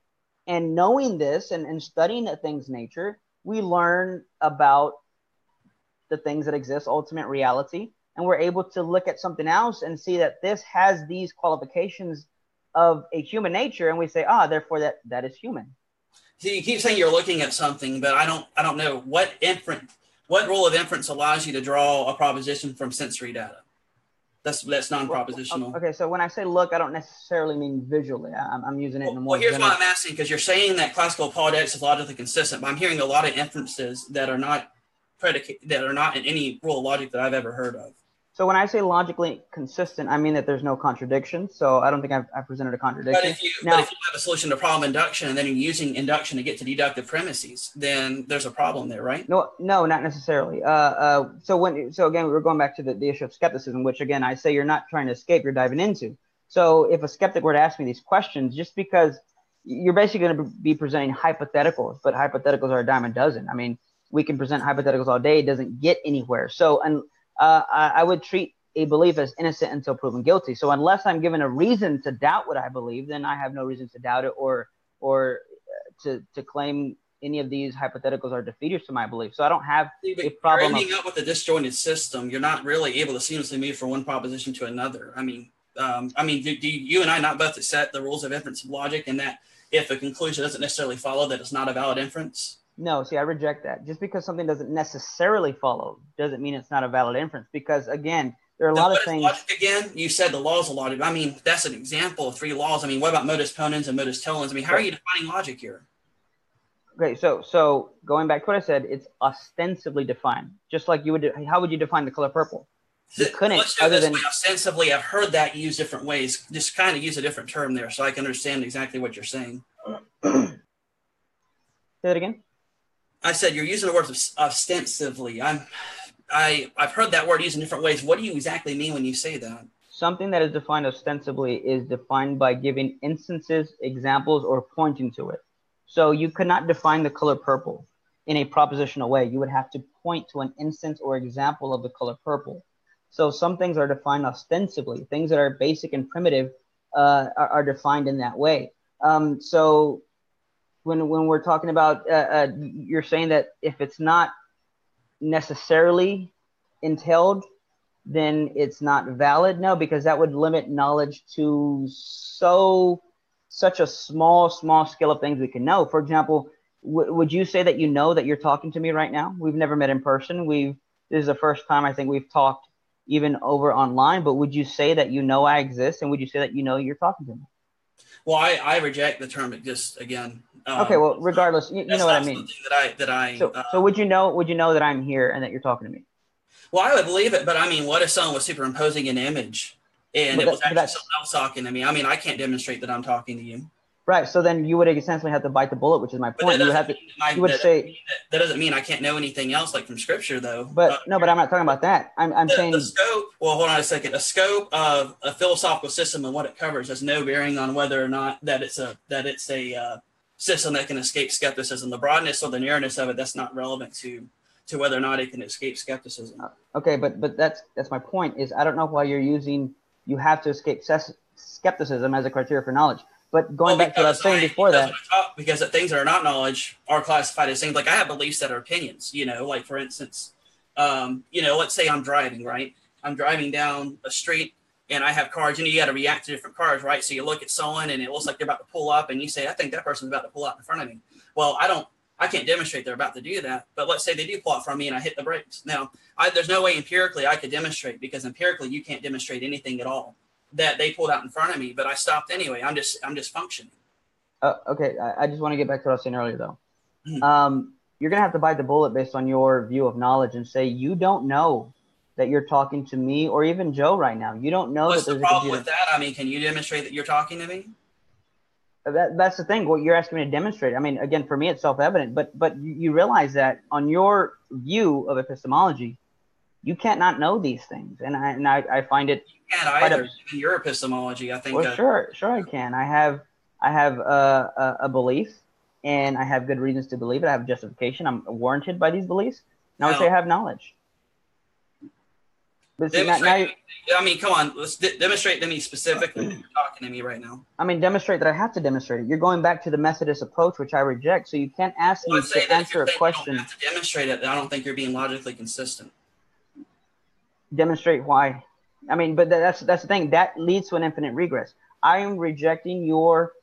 And 0.48 0.76
knowing 0.76 1.18
this 1.18 1.52
and, 1.52 1.66
and 1.66 1.82
studying 1.82 2.28
a 2.28 2.38
thing's 2.38 2.70
nature, 2.70 3.20
we 3.44 3.62
learn 3.62 4.24
about 4.42 4.94
the 6.10 6.18
things 6.18 6.46
that 6.46 6.54
exist, 6.54 6.88
ultimate 6.88 7.28
reality, 7.28 7.92
and 8.16 8.26
we're 8.26 8.40
able 8.40 8.64
to 8.64 8.82
look 8.82 9.08
at 9.08 9.20
something 9.20 9.48
else 9.48 9.82
and 9.82 10.00
see 10.00 10.18
that 10.18 10.42
this 10.42 10.62
has 10.64 11.06
these 11.08 11.34
qualifications 11.34 12.28
of 12.74 13.04
a 13.14 13.22
human 13.22 13.52
nature, 13.52 13.90
and 13.90 13.98
we 13.98 14.08
say, 14.08 14.24
ah, 14.28 14.48
therefore 14.48 14.80
that 14.80 15.00
that 15.06 15.26
is 15.26 15.36
human. 15.36 15.76
See, 16.40 16.58
you 16.58 16.64
keep 16.64 16.80
saying 16.80 16.98
you're 16.98 17.12
looking 17.12 17.42
at 17.42 17.54
something, 17.54 18.00
but 18.00 18.14
I 18.14 18.26
don't 18.26 18.46
I 18.56 18.64
don't 18.64 18.78
know 18.78 19.00
what 19.00 19.34
inference 19.42 19.94
what 20.28 20.48
rule 20.48 20.68
of 20.68 20.76
inference 20.76 21.08
allows 21.08 21.48
you 21.48 21.54
to 21.54 21.62
draw 21.62 22.10
a 22.12 22.14
proposition 22.16 22.74
from 22.74 22.92
sensory 22.92 23.34
data. 23.34 23.58
That's 24.48 24.62
that's 24.62 24.90
non-propositional. 24.90 25.76
Okay, 25.76 25.92
so 25.92 26.08
when 26.08 26.22
I 26.22 26.30
say 26.30 26.46
look, 26.46 26.72
I 26.72 26.78
don't 26.78 26.94
necessarily 26.94 27.58
mean 27.58 27.86
visually. 27.86 28.32
I'm, 28.32 28.64
I'm 28.64 28.80
using 28.80 29.02
it 29.02 29.10
in 29.10 29.18
a 29.18 29.20
more. 29.20 29.32
Well, 29.32 29.42
here's 29.42 29.52
general... 29.52 29.72
why 29.72 29.76
I'm 29.76 29.82
asking 29.82 30.14
because 30.14 30.30
you're 30.30 30.40
saying 30.40 30.78
that 30.78 30.94
classical 30.94 31.28
apologetics 31.28 31.76
is 31.76 31.82
logically 31.82 32.14
consistent, 32.14 32.62
but 32.62 32.70
I'm 32.70 32.78
hearing 32.78 33.02
a 33.02 33.06
lot 33.06 33.28
of 33.28 33.36
inferences 33.36 34.08
that 34.12 34.30
are 34.30 34.38
not 34.38 34.72
predicate 35.20 35.68
that 35.68 35.84
are 35.84 35.92
not 35.92 36.16
in 36.16 36.26
any 36.26 36.62
rule 36.64 36.78
of 36.78 36.86
logic 36.86 37.12
that 37.12 37.20
I've 37.20 37.34
ever 37.34 37.52
heard 37.52 37.76
of. 37.76 37.92
So 38.38 38.46
when 38.46 38.56
I 38.56 38.68
say 38.68 38.82
logically 38.82 39.42
consistent, 39.52 40.10
I 40.10 40.18
mean 40.20 40.36
that 40.36 40.46
there's 40.46 40.62
no 40.62 40.76
contradiction. 40.76 41.50
So 41.50 41.80
I 41.80 41.90
don't 41.90 42.02
think 42.02 42.14
I've, 42.14 42.28
I've 42.36 42.46
presented 42.46 42.72
a 42.72 42.78
contradiction. 42.78 43.20
But 43.20 43.32
if, 43.32 43.42
you, 43.42 43.50
now, 43.64 43.78
but 43.78 43.86
if 43.86 43.92
you 43.92 43.98
have 44.12 44.16
a 44.16 44.20
solution 44.20 44.52
to 44.52 44.58
problem 44.58 44.84
induction 44.84 45.28
and 45.30 45.36
then 45.36 45.48
you're 45.48 45.56
using 45.56 45.96
induction 45.96 46.38
to 46.38 46.44
get 46.44 46.60
to 46.60 46.64
deductive 46.64 47.08
premises, 47.08 47.72
then 47.76 48.26
there's 48.28 48.46
a 48.46 48.52
problem 48.52 48.90
there, 48.90 49.02
right? 49.02 49.28
No, 49.28 49.54
no, 49.58 49.88
not 49.88 50.04
necessarily. 50.04 50.62
Uh, 50.64 50.70
uh, 50.70 51.30
so 51.42 51.58
when, 51.58 51.92
so 51.92 52.06
again, 52.06 52.28
we're 52.28 52.40
going 52.42 52.60
back 52.60 52.76
to 52.76 52.84
the, 52.84 52.94
the 52.94 53.10
issue 53.10 53.26
of 53.26 53.34
skepticism, 53.34 53.84
which 53.84 54.02
again, 54.02 54.24
I 54.24 54.36
say 54.36 54.54
you're 54.54 54.66
not 54.66 54.84
trying 54.88 55.08
to 55.08 55.14
escape, 55.14 55.44
you're 55.44 55.52
diving 55.52 55.80
into. 55.80 56.16
So 56.48 56.84
if 56.84 57.02
a 57.02 57.08
skeptic 57.08 57.44
were 57.44 57.54
to 57.54 57.60
ask 57.60 57.80
me 57.80 57.86
these 57.86 58.02
questions, 58.02 58.56
just 58.56 58.76
because 58.76 59.18
you're 59.64 59.94
basically 59.94 60.28
going 60.28 60.38
to 60.38 60.44
be 60.44 60.76
presenting 60.76 61.12
hypotheticals, 61.12 61.98
but 62.04 62.14
hypotheticals 62.14 62.70
are 62.70 62.82
a 62.82 62.86
dime 62.86 63.06
a 63.06 63.10
dozen. 63.10 63.50
I 63.50 63.56
mean, 63.56 63.80
we 64.12 64.24
can 64.24 64.38
present 64.38 64.62
hypotheticals 64.62 65.08
all 65.08 65.18
day; 65.18 65.40
it 65.40 65.48
doesn't 65.48 65.82
get 65.82 65.98
anywhere. 66.06 66.50
So, 66.50 66.84
and 66.84 67.02
uh, 67.40 67.64
I, 67.72 67.92
I 67.96 68.04
would 68.04 68.24
treat 68.24 68.56
a 68.76 68.86
belief 68.86 69.18
as 69.18 69.34
innocent 69.40 69.72
until 69.72 69.96
proven 69.96 70.22
guilty. 70.22 70.56
So, 70.56 70.72
unless 70.72 71.06
I'm 71.06 71.22
given 71.22 71.42
a 71.42 71.50
reason 71.50 72.02
to 72.04 72.12
doubt 72.12 72.48
what 72.48 72.58
I 72.58 72.70
believe, 72.70 73.08
then 73.08 73.26
I 73.26 73.36
have 73.36 73.54
no 73.54 73.64
reason 73.66 73.90
to 73.90 74.00
doubt 74.00 74.26
it 74.26 74.34
or 74.38 74.70
or 75.00 75.40
uh, 75.68 76.04
to 76.04 76.24
to 76.36 76.44
claim 76.44 76.96
any 77.24 77.40
of 77.40 77.50
these 77.50 77.76
hypotheticals 77.76 78.32
are 78.32 78.44
defeaters 78.44 78.86
to 78.86 78.92
my 78.92 79.08
belief. 79.08 79.34
So 79.34 79.44
I 79.44 79.50
don't 79.50 79.64
have 79.64 79.90
See, 80.04 80.16
a 80.20 80.30
problem. 80.30 80.72
You're 80.72 80.80
ending 80.80 80.94
of, 80.94 81.00
up 81.00 81.06
with 81.06 81.18
a 81.18 81.26
disjointed 81.26 81.74
system. 81.74 82.30
You're 82.30 82.40
not 82.40 82.64
really 82.64 83.02
able 83.02 83.14
to 83.14 83.20
seamlessly 83.20 83.60
move 83.60 83.76
from 83.76 83.90
one 83.90 84.04
proposition 84.06 84.54
to 84.54 84.66
another. 84.66 85.14
I 85.16 85.24
mean, 85.24 85.50
um, 85.78 86.12
I 86.16 86.24
mean, 86.24 86.44
do, 86.44 86.56
do, 86.58 86.68
you 86.68 87.02
and 87.02 87.10
I 87.10 87.20
not 87.20 87.38
both 87.38 87.58
accept 87.58 87.94
the 87.94 88.02
rules 88.02 88.24
of 88.24 88.32
inference 88.32 88.64
of 88.64 88.70
logic 88.70 89.06
and 89.08 89.20
that 89.20 89.40
if 89.72 89.90
a 89.92 89.98
conclusion 89.98 90.44
doesn't 90.44 90.62
necessarily 90.62 90.96
follow, 90.96 91.28
that 91.28 91.40
it's 91.40 91.52
not 91.52 91.68
a 91.68 91.74
valid 91.74 91.98
inference? 91.98 92.58
No, 92.78 93.04
see, 93.04 93.18
I 93.18 93.22
reject 93.22 93.64
that. 93.64 93.86
Just 93.86 94.00
because 94.00 94.24
something 94.24 94.46
doesn't 94.46 94.70
necessarily 94.70 95.52
follow 95.52 96.00
doesn't 96.18 96.42
mean 96.42 96.54
it's 96.54 96.70
not 96.70 96.84
a 96.84 96.88
valid 96.88 97.16
inference. 97.16 97.48
Because 97.52 97.88
again, 97.88 98.36
there 98.60 98.68
are 98.68 98.72
a 98.72 98.76
lot 98.76 98.92
of 98.92 99.04
things. 99.04 99.24
Logic 99.24 99.50
again, 99.58 99.92
you 99.96 100.10
said 100.10 100.32
the 100.32 100.40
laws 100.40 100.70
of 100.70 100.76
logic. 100.76 101.02
I 101.02 101.12
mean, 101.12 101.36
that's 101.44 101.66
an 101.66 101.74
example 101.74 102.28
of 102.28 102.38
three 102.38 102.54
laws. 102.54 102.84
I 102.84 102.88
mean, 102.88 103.00
what 103.00 103.10
about 103.10 103.26
modus 103.26 103.52
ponens 103.52 103.88
and 103.88 103.98
modus 103.98 104.24
tollens? 104.24 104.52
I 104.52 104.56
mean, 104.56 104.64
how 104.64 104.74
are 104.74 104.80
you 104.80 104.92
defining 104.92 105.28
logic 105.28 105.60
here? 105.60 105.86
Okay, 107.00 107.16
so 107.16 107.44
so 107.44 107.92
going 108.06 108.28
back 108.28 108.44
to 108.44 108.46
what 108.48 108.56
I 108.56 108.60
said, 108.60 108.86
it's 108.90 109.08
ostensibly 109.22 110.04
defined, 110.04 110.52
just 110.72 110.88
like 110.88 111.06
you 111.06 111.12
would. 111.12 111.32
How 111.48 111.62
would 111.62 111.72
you 111.72 111.78
define 111.78 112.06
the 112.06 112.12
color 112.12 112.30
purple? 112.30 112.68
You 113.16 113.28
couldn't. 113.28 113.58
Let's 113.58 113.76
do 113.76 113.90
this 113.90 114.04
than, 114.04 114.14
way. 114.14 114.20
Ostensibly, 114.28 114.92
I've 114.92 115.02
heard 115.02 115.32
that 115.32 115.56
used 115.56 115.78
different 115.78 116.06
ways. 116.06 116.46
Just 116.52 116.76
kind 116.76 116.98
of 116.98 117.04
use 117.04 117.18
a 117.18 117.22
different 117.22 117.50
term 117.50 117.76
there, 117.76 117.90
so 117.90 118.04
I 118.04 118.12
can 118.12 118.26
understand 118.26 118.64
exactly 118.64 119.00
what 119.00 119.16
you're 119.16 119.26
saying. 119.26 119.64
Say 120.24 120.60
that 122.04 122.18
again. 122.18 122.44
I 123.24 123.32
said 123.34 123.56
you're 123.56 123.66
using 123.66 123.88
the 123.88 123.96
word 123.96 124.06
ostensively. 124.38 125.42
I'm, 125.42 125.62
I, 126.30 126.72
I've 126.78 126.92
heard 126.92 127.12
that 127.12 127.28
word 127.28 127.44
used 127.44 127.56
in 127.56 127.62
different 127.62 127.84
ways. 127.84 128.04
What 128.04 128.20
do 128.20 128.26
you 128.26 128.34
exactly 128.34 128.76
mean 128.76 128.94
when 128.94 129.06
you 129.06 129.14
say 129.14 129.38
that? 129.38 129.66
Something 129.90 130.30
that 130.32 130.42
is 130.42 130.52
defined 130.52 130.86
ostensibly 130.86 131.56
is 131.56 131.88
defined 131.88 132.38
by 132.38 132.54
giving 132.54 133.00
instances, 133.02 133.74
examples, 133.82 134.46
or 134.46 134.62
pointing 134.76 135.12
to 135.14 135.32
it. 135.32 135.40
So 135.88 136.12
you 136.12 136.30
could 136.30 136.48
not 136.48 136.68
define 136.68 137.02
the 137.02 137.10
color 137.10 137.36
purple 137.36 137.88
in 138.28 138.38
a 138.38 138.46
propositional 138.46 139.10
way. 139.10 139.26
You 139.26 139.40
would 139.40 139.50
have 139.50 139.72
to 139.72 139.84
point 140.04 140.28
to 140.34 140.42
an 140.42 140.54
instance 140.60 141.00
or 141.02 141.18
example 141.18 141.74
of 141.74 141.82
the 141.82 141.90
color 141.90 142.16
purple. 142.24 142.64
So 143.10 143.32
some 143.32 143.58
things 143.58 143.78
are 143.78 143.88
defined 143.88 144.26
ostensibly. 144.26 145.06
Things 145.06 145.30
that 145.30 145.40
are 145.40 145.52
basic 145.52 145.94
and 145.94 146.10
primitive 146.10 146.52
uh, 146.96 147.30
are, 147.38 147.48
are, 147.50 147.64
defined 147.64 148.08
in 148.08 148.18
that 148.20 148.38
way. 148.38 148.72
Um, 149.04 149.42
so 149.42 150.02
when 150.88 151.10
when 151.10 151.28
we're 151.28 151.44
talking 151.44 151.70
about, 151.70 152.10
uh, 152.10 152.14
uh, 152.14 152.48
you're 152.58 153.04
saying 153.04 153.30
that 153.30 153.50
if 153.62 153.82
it's 153.82 154.00
not 154.00 154.32
necessarily 155.20 156.34
entailed, 156.82 157.44
then 158.06 158.52
it's 158.56 158.82
not 158.82 159.06
valid. 159.08 159.60
No, 159.60 159.76
because 159.76 160.06
that 160.06 160.18
would 160.20 160.34
limit 160.34 160.70
knowledge 160.70 161.24
to 161.36 161.88
so 161.90 163.02
such 163.50 163.80
a 163.82 163.88
small 163.88 164.50
small 164.50 164.86
scale 164.86 165.12
of 165.12 165.20
things 165.20 165.40
we 165.40 165.48
can 165.50 165.66
know. 165.66 165.86
For 165.86 166.00
example, 166.00 166.50
w- 166.84 167.14
would 167.14 167.34
you 167.34 167.44
say 167.46 167.64
that 167.64 167.80
you 167.80 167.88
know 167.88 168.14
that 168.14 168.26
you're 168.26 168.38
talking 168.38 168.72
to 168.72 168.80
me 168.80 168.92
right 168.92 169.12
now? 169.12 169.36
We've 169.38 169.56
never 169.56 169.76
met 169.76 169.90
in 169.90 170.02
person. 170.02 170.46
We've 170.46 170.76
this 171.10 171.22
is 171.22 171.28
the 171.28 171.36
first 171.36 171.68
time 171.68 171.86
I 171.86 171.94
think 171.94 172.10
we've 172.10 172.32
talked 172.32 172.66
even 173.08 173.38
over 173.42 173.74
online. 173.74 174.24
But 174.24 174.36
would 174.36 174.56
you 174.56 174.64
say 174.64 174.94
that 174.94 175.12
you 175.12 175.22
know 175.22 175.44
I 175.44 175.60
exist, 175.60 176.02
and 176.02 176.12
would 176.12 176.22
you 176.22 176.28
say 176.28 176.40
that 176.40 176.56
you 176.56 176.64
know 176.64 176.78
you're 176.78 176.96
talking 176.96 177.28
to 177.28 177.34
me? 177.36 177.46
Well, 178.28 178.36
I, 178.36 178.60
I 178.62 178.80
reject 178.80 179.22
the 179.22 179.28
term 179.28 179.54
It 179.54 179.64
just 179.64 180.02
again. 180.02 180.44
Um, 180.66 180.82
okay, 180.82 180.98
well, 180.98 181.18
regardless, 181.18 181.72
you, 181.72 181.78
you 181.78 181.86
know 181.86 182.06
what 182.06 182.22
I 182.22 182.26
mean. 182.26 182.46
That 182.70 182.76
I 182.76 182.94
that 182.98 183.10
I. 183.10 183.38
So, 183.38 183.52
uh, 183.52 183.64
so 183.72 183.80
would 183.80 183.98
you 183.98 184.04
know? 184.04 184.36
Would 184.36 184.50
you 184.50 184.56
know 184.56 184.74
that 184.74 184.82
I'm 184.82 185.02
here 185.02 185.30
and 185.30 185.42
that 185.44 185.52
you're 185.52 185.62
talking 185.62 185.88
to 185.88 185.94
me? 185.94 186.04
Well, 186.74 186.84
I 186.84 186.94
would 186.94 187.06
believe 187.06 187.34
it, 187.34 187.46
but 187.46 187.56
I 187.56 187.70
mean, 187.70 187.86
what 187.86 188.02
if 188.02 188.10
someone 188.10 188.34
was 188.34 188.44
superimposing 188.44 189.08
an 189.08 189.18
image 189.18 189.78
and 190.14 190.36
but 190.36 190.46
it 190.46 190.52
was 190.52 190.60
actually 190.62 190.88
someone 190.88 191.08
else 191.22 191.32
talking 191.32 191.64
to 191.64 191.72
me? 191.72 191.86
I 191.86 191.94
mean, 191.94 192.06
I 192.06 192.18
can't 192.18 192.38
demonstrate 192.38 192.82
that 192.82 192.90
I'm 192.90 193.02
talking 193.02 193.38
to 193.38 193.44
you. 193.44 193.70
Right. 194.08 194.26
So 194.26 194.42
then 194.42 194.64
you 194.64 194.78
would 194.78 194.88
essentially 194.88 195.34
have 195.34 195.44
to 195.44 195.50
bite 195.50 195.70
the 195.70 195.76
bullet, 195.76 196.02
which 196.02 196.14
is 196.14 196.20
my 196.22 196.32
point. 196.32 196.60
You 196.60 196.66
would 196.68 196.76
have 196.76 196.88
to. 196.88 196.96
I, 197.22 197.32
you 197.32 197.42
would 197.42 197.52
that, 197.52 197.60
say 197.60 198.00
that 198.32 198.38
doesn't 198.38 198.58
mean 198.58 198.74
I 198.74 198.80
can't 198.80 199.02
know 199.02 199.18
anything 199.18 199.52
else, 199.52 199.74
like 199.74 199.86
from 199.86 200.00
scripture, 200.00 200.40
though. 200.40 200.64
But 200.64 200.92
uh, 200.92 200.98
no, 201.08 201.20
but 201.20 201.28
I'm 201.28 201.36
not 201.36 201.50
talking 201.50 201.64
about 201.64 201.82
that. 201.82 202.14
I'm, 202.18 202.32
I'm 202.32 202.48
the, 202.48 202.56
saying 202.56 202.72
the 202.72 202.80
scope. 202.80 203.32
Well, 203.42 203.56
hold 203.56 203.70
on 203.70 203.78
a 203.78 203.84
second. 203.84 204.14
The 204.14 204.22
scope 204.22 204.70
of 204.72 205.18
a 205.24 205.34
philosophical 205.34 205.90
system 205.90 206.24
and 206.24 206.34
what 206.34 206.46
it 206.46 206.58
covers 206.58 206.88
has 206.88 207.04
no 207.04 207.26
bearing 207.26 207.58
on 207.58 207.74
whether 207.74 208.02
or 208.02 208.08
not 208.08 208.40
that 208.44 208.64
it's 208.64 208.80
a 208.80 208.98
that 209.10 209.26
it's 209.26 209.50
a 209.50 209.76
uh, 209.76 209.98
system 210.38 210.74
that 210.76 210.88
can 210.88 210.98
escape 210.98 211.30
skepticism. 211.30 211.90
The 211.90 211.98
broadness 211.98 212.42
or 212.42 212.50
the 212.50 212.62
narrowness 212.62 212.98
of 212.98 213.10
it 213.10 213.18
that's 213.18 213.36
not 213.36 213.54
relevant 213.54 213.94
to 213.96 214.26
to 214.68 214.78
whether 214.78 214.96
or 214.96 215.02
not 215.02 215.20
it 215.20 215.32
can 215.32 215.42
escape 215.42 215.78
skepticism. 215.78 216.40
Uh, 216.40 216.48
okay, 216.76 216.96
but 216.96 217.20
but 217.20 217.36
that's 217.36 217.62
that's 217.76 217.92
my 217.92 218.00
point. 218.00 218.38
Is 218.38 218.54
I 218.54 218.64
don't 218.64 218.78
know 218.78 218.86
why 218.86 219.04
you're 219.04 219.20
using 219.20 219.76
you 220.06 220.16
have 220.16 220.42
to 220.44 220.50
escape 220.50 220.82
skepticism 221.36 222.14
as 222.14 222.24
a 222.24 222.30
criteria 222.30 222.64
for 222.64 222.72
knowledge 222.72 223.02
but 223.32 223.56
going 223.56 223.78
well, 223.78 223.88
back 223.88 223.96
to 223.96 224.02
what 224.02 224.06
I 224.06 224.10
was 224.10 224.22
saying 224.22 224.42
before 224.42 224.72
that, 224.72 224.92
because 225.36 225.64
things 225.70 225.92
that 225.92 226.00
are 226.00 226.06
not 226.06 226.24
knowledge 226.24 226.78
are 226.88 227.02
classified 227.02 227.50
as 227.50 227.60
things. 227.60 227.76
Like 227.76 227.88
I 227.88 227.96
have 227.96 228.08
beliefs 228.08 228.40
that 228.40 228.52
are 228.52 228.58
opinions. 228.58 229.14
You 229.14 229.26
know, 229.26 229.46
like 229.48 229.66
for 229.66 229.78
instance, 229.78 230.34
um, 230.78 231.24
you 231.32 231.42
know, 231.42 231.58
let's 231.58 231.76
say 231.76 231.90
I'm 231.90 232.04
driving, 232.04 232.44
right? 232.44 232.74
I'm 233.04 233.16
driving 233.16 233.52
down 233.52 233.98
a 234.06 234.12
street 234.12 234.54
and 234.90 235.04
I 235.04 235.12
have 235.12 235.32
cars. 235.32 235.60
Know, 235.60 235.66
you 235.66 235.80
got 235.80 235.88
to 235.88 235.94
react 235.94 236.26
to 236.26 236.32
different 236.32 236.56
cars, 236.56 236.84
right? 236.84 237.04
So 237.04 237.14
you 237.14 237.26
look 237.26 237.42
at 237.42 237.50
someone 237.50 237.90
and 237.90 238.02
it 238.02 238.10
looks 238.10 238.26
like 238.26 238.38
they're 238.38 238.46
about 238.46 238.60
to 238.60 238.72
pull 238.72 238.90
up, 238.90 239.10
and 239.10 239.22
you 239.22 239.28
say, 239.28 239.48
"I 239.48 239.54
think 239.54 239.72
that 239.74 239.84
person's 239.84 240.12
about 240.12 240.22
to 240.22 240.30
pull 240.30 240.46
out 240.46 240.58
in 240.58 240.64
front 240.64 240.82
of 240.82 240.88
me." 240.88 241.00
Well, 241.36 241.58
I 241.60 241.68
don't. 241.68 241.88
I 242.20 242.28
can't 242.28 242.48
demonstrate 242.48 242.84
they're 242.84 242.96
about 242.96 243.14
to 243.14 243.22
do 243.22 243.42
that, 243.42 243.68
but 243.76 243.88
let's 243.88 244.04
say 244.04 244.16
they 244.16 244.26
do 244.26 244.40
pull 244.42 244.54
out 244.54 244.66
from 244.66 244.80
me 244.80 244.88
and 244.88 244.98
I 244.98 245.00
hit 245.00 245.16
the 245.16 245.22
brakes. 245.22 245.62
Now, 245.68 245.92
I, 246.18 246.32
there's 246.32 246.50
no 246.50 246.64
way 246.64 246.76
empirically 246.76 247.28
I 247.28 247.36
could 247.36 247.52
demonstrate 247.52 248.02
because 248.02 248.26
empirically 248.26 248.70
you 248.70 248.84
can't 248.84 249.04
demonstrate 249.04 249.44
anything 249.44 249.80
at 249.82 249.86
all 249.86 250.16
that 250.54 250.78
they 250.78 250.92
pulled 250.92 251.10
out 251.10 251.24
in 251.24 251.30
front 251.30 251.54
of 251.54 251.60
me, 251.60 251.74
but 251.74 251.86
I 251.86 251.94
stopped 251.94 252.32
anyway. 252.32 252.62
I'm 252.62 252.76
just 252.76 252.98
I'm 253.04 253.16
just 253.16 253.32
functioning. 253.32 253.72
Uh, 254.42 254.54
okay, 254.68 254.96
I, 255.02 255.24
I, 255.24 255.28
just 255.28 255.42
want 255.42 255.54
to 255.54 255.58
get 255.58 255.68
back 255.68 255.82
to 255.82 255.88
what 255.88 255.94
I 255.94 255.96
was 255.96 256.04
saying 256.04 256.16
earlier, 256.16 256.38
though. 256.38 256.60
Mm-hmm. 257.08 257.24
Um, 257.24 257.74
you're 258.00 258.12
gonna 258.12 258.22
have 258.22 258.34
to 258.34 258.40
bite 258.40 258.58
the 258.58 258.64
bullet 258.64 258.94
based 258.94 259.16
on 259.16 259.28
your 259.28 259.66
view 259.66 259.88
of 259.88 259.98
knowledge 259.98 260.36
and 260.36 260.48
say 260.48 260.66
you 260.66 260.96
don't 260.96 261.28
know 261.28 261.74
that 262.18 262.30
you're 262.30 262.46
talking 262.46 262.86
to 262.88 262.98
me 262.98 263.28
or 263.28 263.44
even 263.44 263.74
Joe 263.74 263.98
right 263.98 264.18
now. 264.18 264.34
You 264.34 264.52
don't 264.52 264.74
know 264.74 264.88
What's 264.88 265.06
that 265.06 265.12
there's 265.12 265.22
the 265.22 265.28
problem 265.28 265.52
with 265.52 265.66
that? 265.66 265.88
I 265.92 266.00
mean, 266.00 266.14
can 266.14 266.28
you 266.28 266.40
demonstrate 266.40 266.84
that 266.84 266.94
you're 266.94 267.06
talking 267.06 267.40
to 267.40 267.48
me? 267.48 267.70
Uh, 268.86 268.92
that, 268.92 269.18
that's 269.18 269.38
the 269.38 269.44
thing. 269.44 269.68
What 269.68 269.82
you're 269.82 269.96
asking 269.96 270.20
me 270.20 270.26
to 270.26 270.32
demonstrate. 270.32 270.76
I 270.76 270.80
mean, 270.80 270.98
again, 270.98 271.26
for 271.26 271.38
me, 271.38 271.50
it's 271.50 271.62
self-evident. 271.62 272.14
But 272.14 272.38
but 272.38 272.58
you 272.58 272.92
realize 272.92 273.34
that 273.34 273.62
on 273.72 273.90
your 273.90 274.34
view 274.52 275.10
of 275.10 275.18
epistemology, 275.18 275.98
you 276.64 276.76
can't 276.76 277.00
not 277.00 277.20
know 277.20 277.40
these 277.40 277.64
things, 277.66 278.02
and 278.02 278.16
I 278.16 278.32
and 278.32 278.48
I, 278.48 278.64
I 278.72 278.82
find 278.82 279.10
it 279.10 279.26
can't 279.50 279.68
either. 279.84 280.10
In 280.32 280.40
your 280.40 280.56
epistemology, 280.56 281.32
I 281.32 281.40
think. 281.40 281.56
Well, 281.56 281.68
uh, 281.68 281.76
sure, 281.76 282.10
sure, 282.14 282.32
I 282.32 282.44
can. 282.44 282.74
I 282.74 282.84
have, 282.84 283.22
I 283.62 283.72
have 283.72 284.00
uh, 284.00 284.50
a, 284.58 284.78
a, 284.82 284.90
belief, 284.90 285.30
and 285.84 286.18
I 286.18 286.24
have 286.24 286.48
good 286.48 286.60
reasons 286.60 286.88
to 286.88 286.98
believe 286.98 287.24
it. 287.24 287.28
I 287.28 287.32
have 287.32 287.48
justification. 287.48 288.08
I'm 288.08 288.24
warranted 288.26 288.80
by 288.80 288.92
these 288.92 289.06
beliefs. 289.06 289.42
Now, 289.80 289.88
I 289.88 289.92
would 289.92 290.00
say 290.00 290.08
I 290.08 290.12
have 290.12 290.28
knowledge. 290.28 290.76
But 292.80 292.92
see, 292.92 293.06
now, 293.06 293.16
I 293.16 294.04
mean, 294.04 294.20
come 294.20 294.34
on, 294.34 294.54
let's 294.56 294.76
de- 294.76 295.00
demonstrate 295.00 295.42
to 295.42 295.48
me 295.48 295.60
specifically. 295.60 296.26
You're 296.26 296.44
talking 296.54 296.88
to 296.88 296.90
me 296.90 297.02
right 297.02 297.20
now. 297.20 297.44
I 297.58 297.64
mean, 297.64 297.80
demonstrate 297.80 298.20
that 298.20 298.28
I 298.28 298.34
have 298.34 298.54
to 298.54 298.60
demonstrate 298.60 299.02
it. 299.02 299.08
You're 299.08 299.18
going 299.18 299.42
back 299.42 299.64
to 299.64 299.72
the 299.72 299.78
Methodist 299.78 300.22
approach, 300.22 300.60
which 300.60 300.76
I 300.76 300.82
reject. 300.82 301.28
So 301.28 301.38
you 301.38 301.50
can't 301.50 301.74
ask 301.80 302.08
well, 302.08 302.22
me 302.22 302.28
to 302.28 302.54
answer 302.54 302.84
a 302.84 302.88
question. 302.98 303.38
to 303.38 303.46
demonstrate 303.60 304.10
it. 304.10 304.24
I 304.24 304.36
don't 304.36 304.50
think 304.50 304.64
you're 304.64 304.76
being 304.76 304.94
logically 304.94 305.34
consistent. 305.34 305.92
Demonstrate 307.54 308.04
why. 308.04 308.44
I 308.90 308.96
mean, 308.96 309.16
but 309.16 309.30
that's 309.30 309.60
that's 309.62 309.82
the 309.82 309.88
thing 309.88 310.12
that 310.12 310.34
leads 310.38 310.70
to 310.70 310.76
an 310.76 310.84
infinite 310.84 311.14
regress. 311.14 311.54
I 311.84 312.00
am 312.00 312.18
rejecting 312.18 312.86
your 312.86 313.34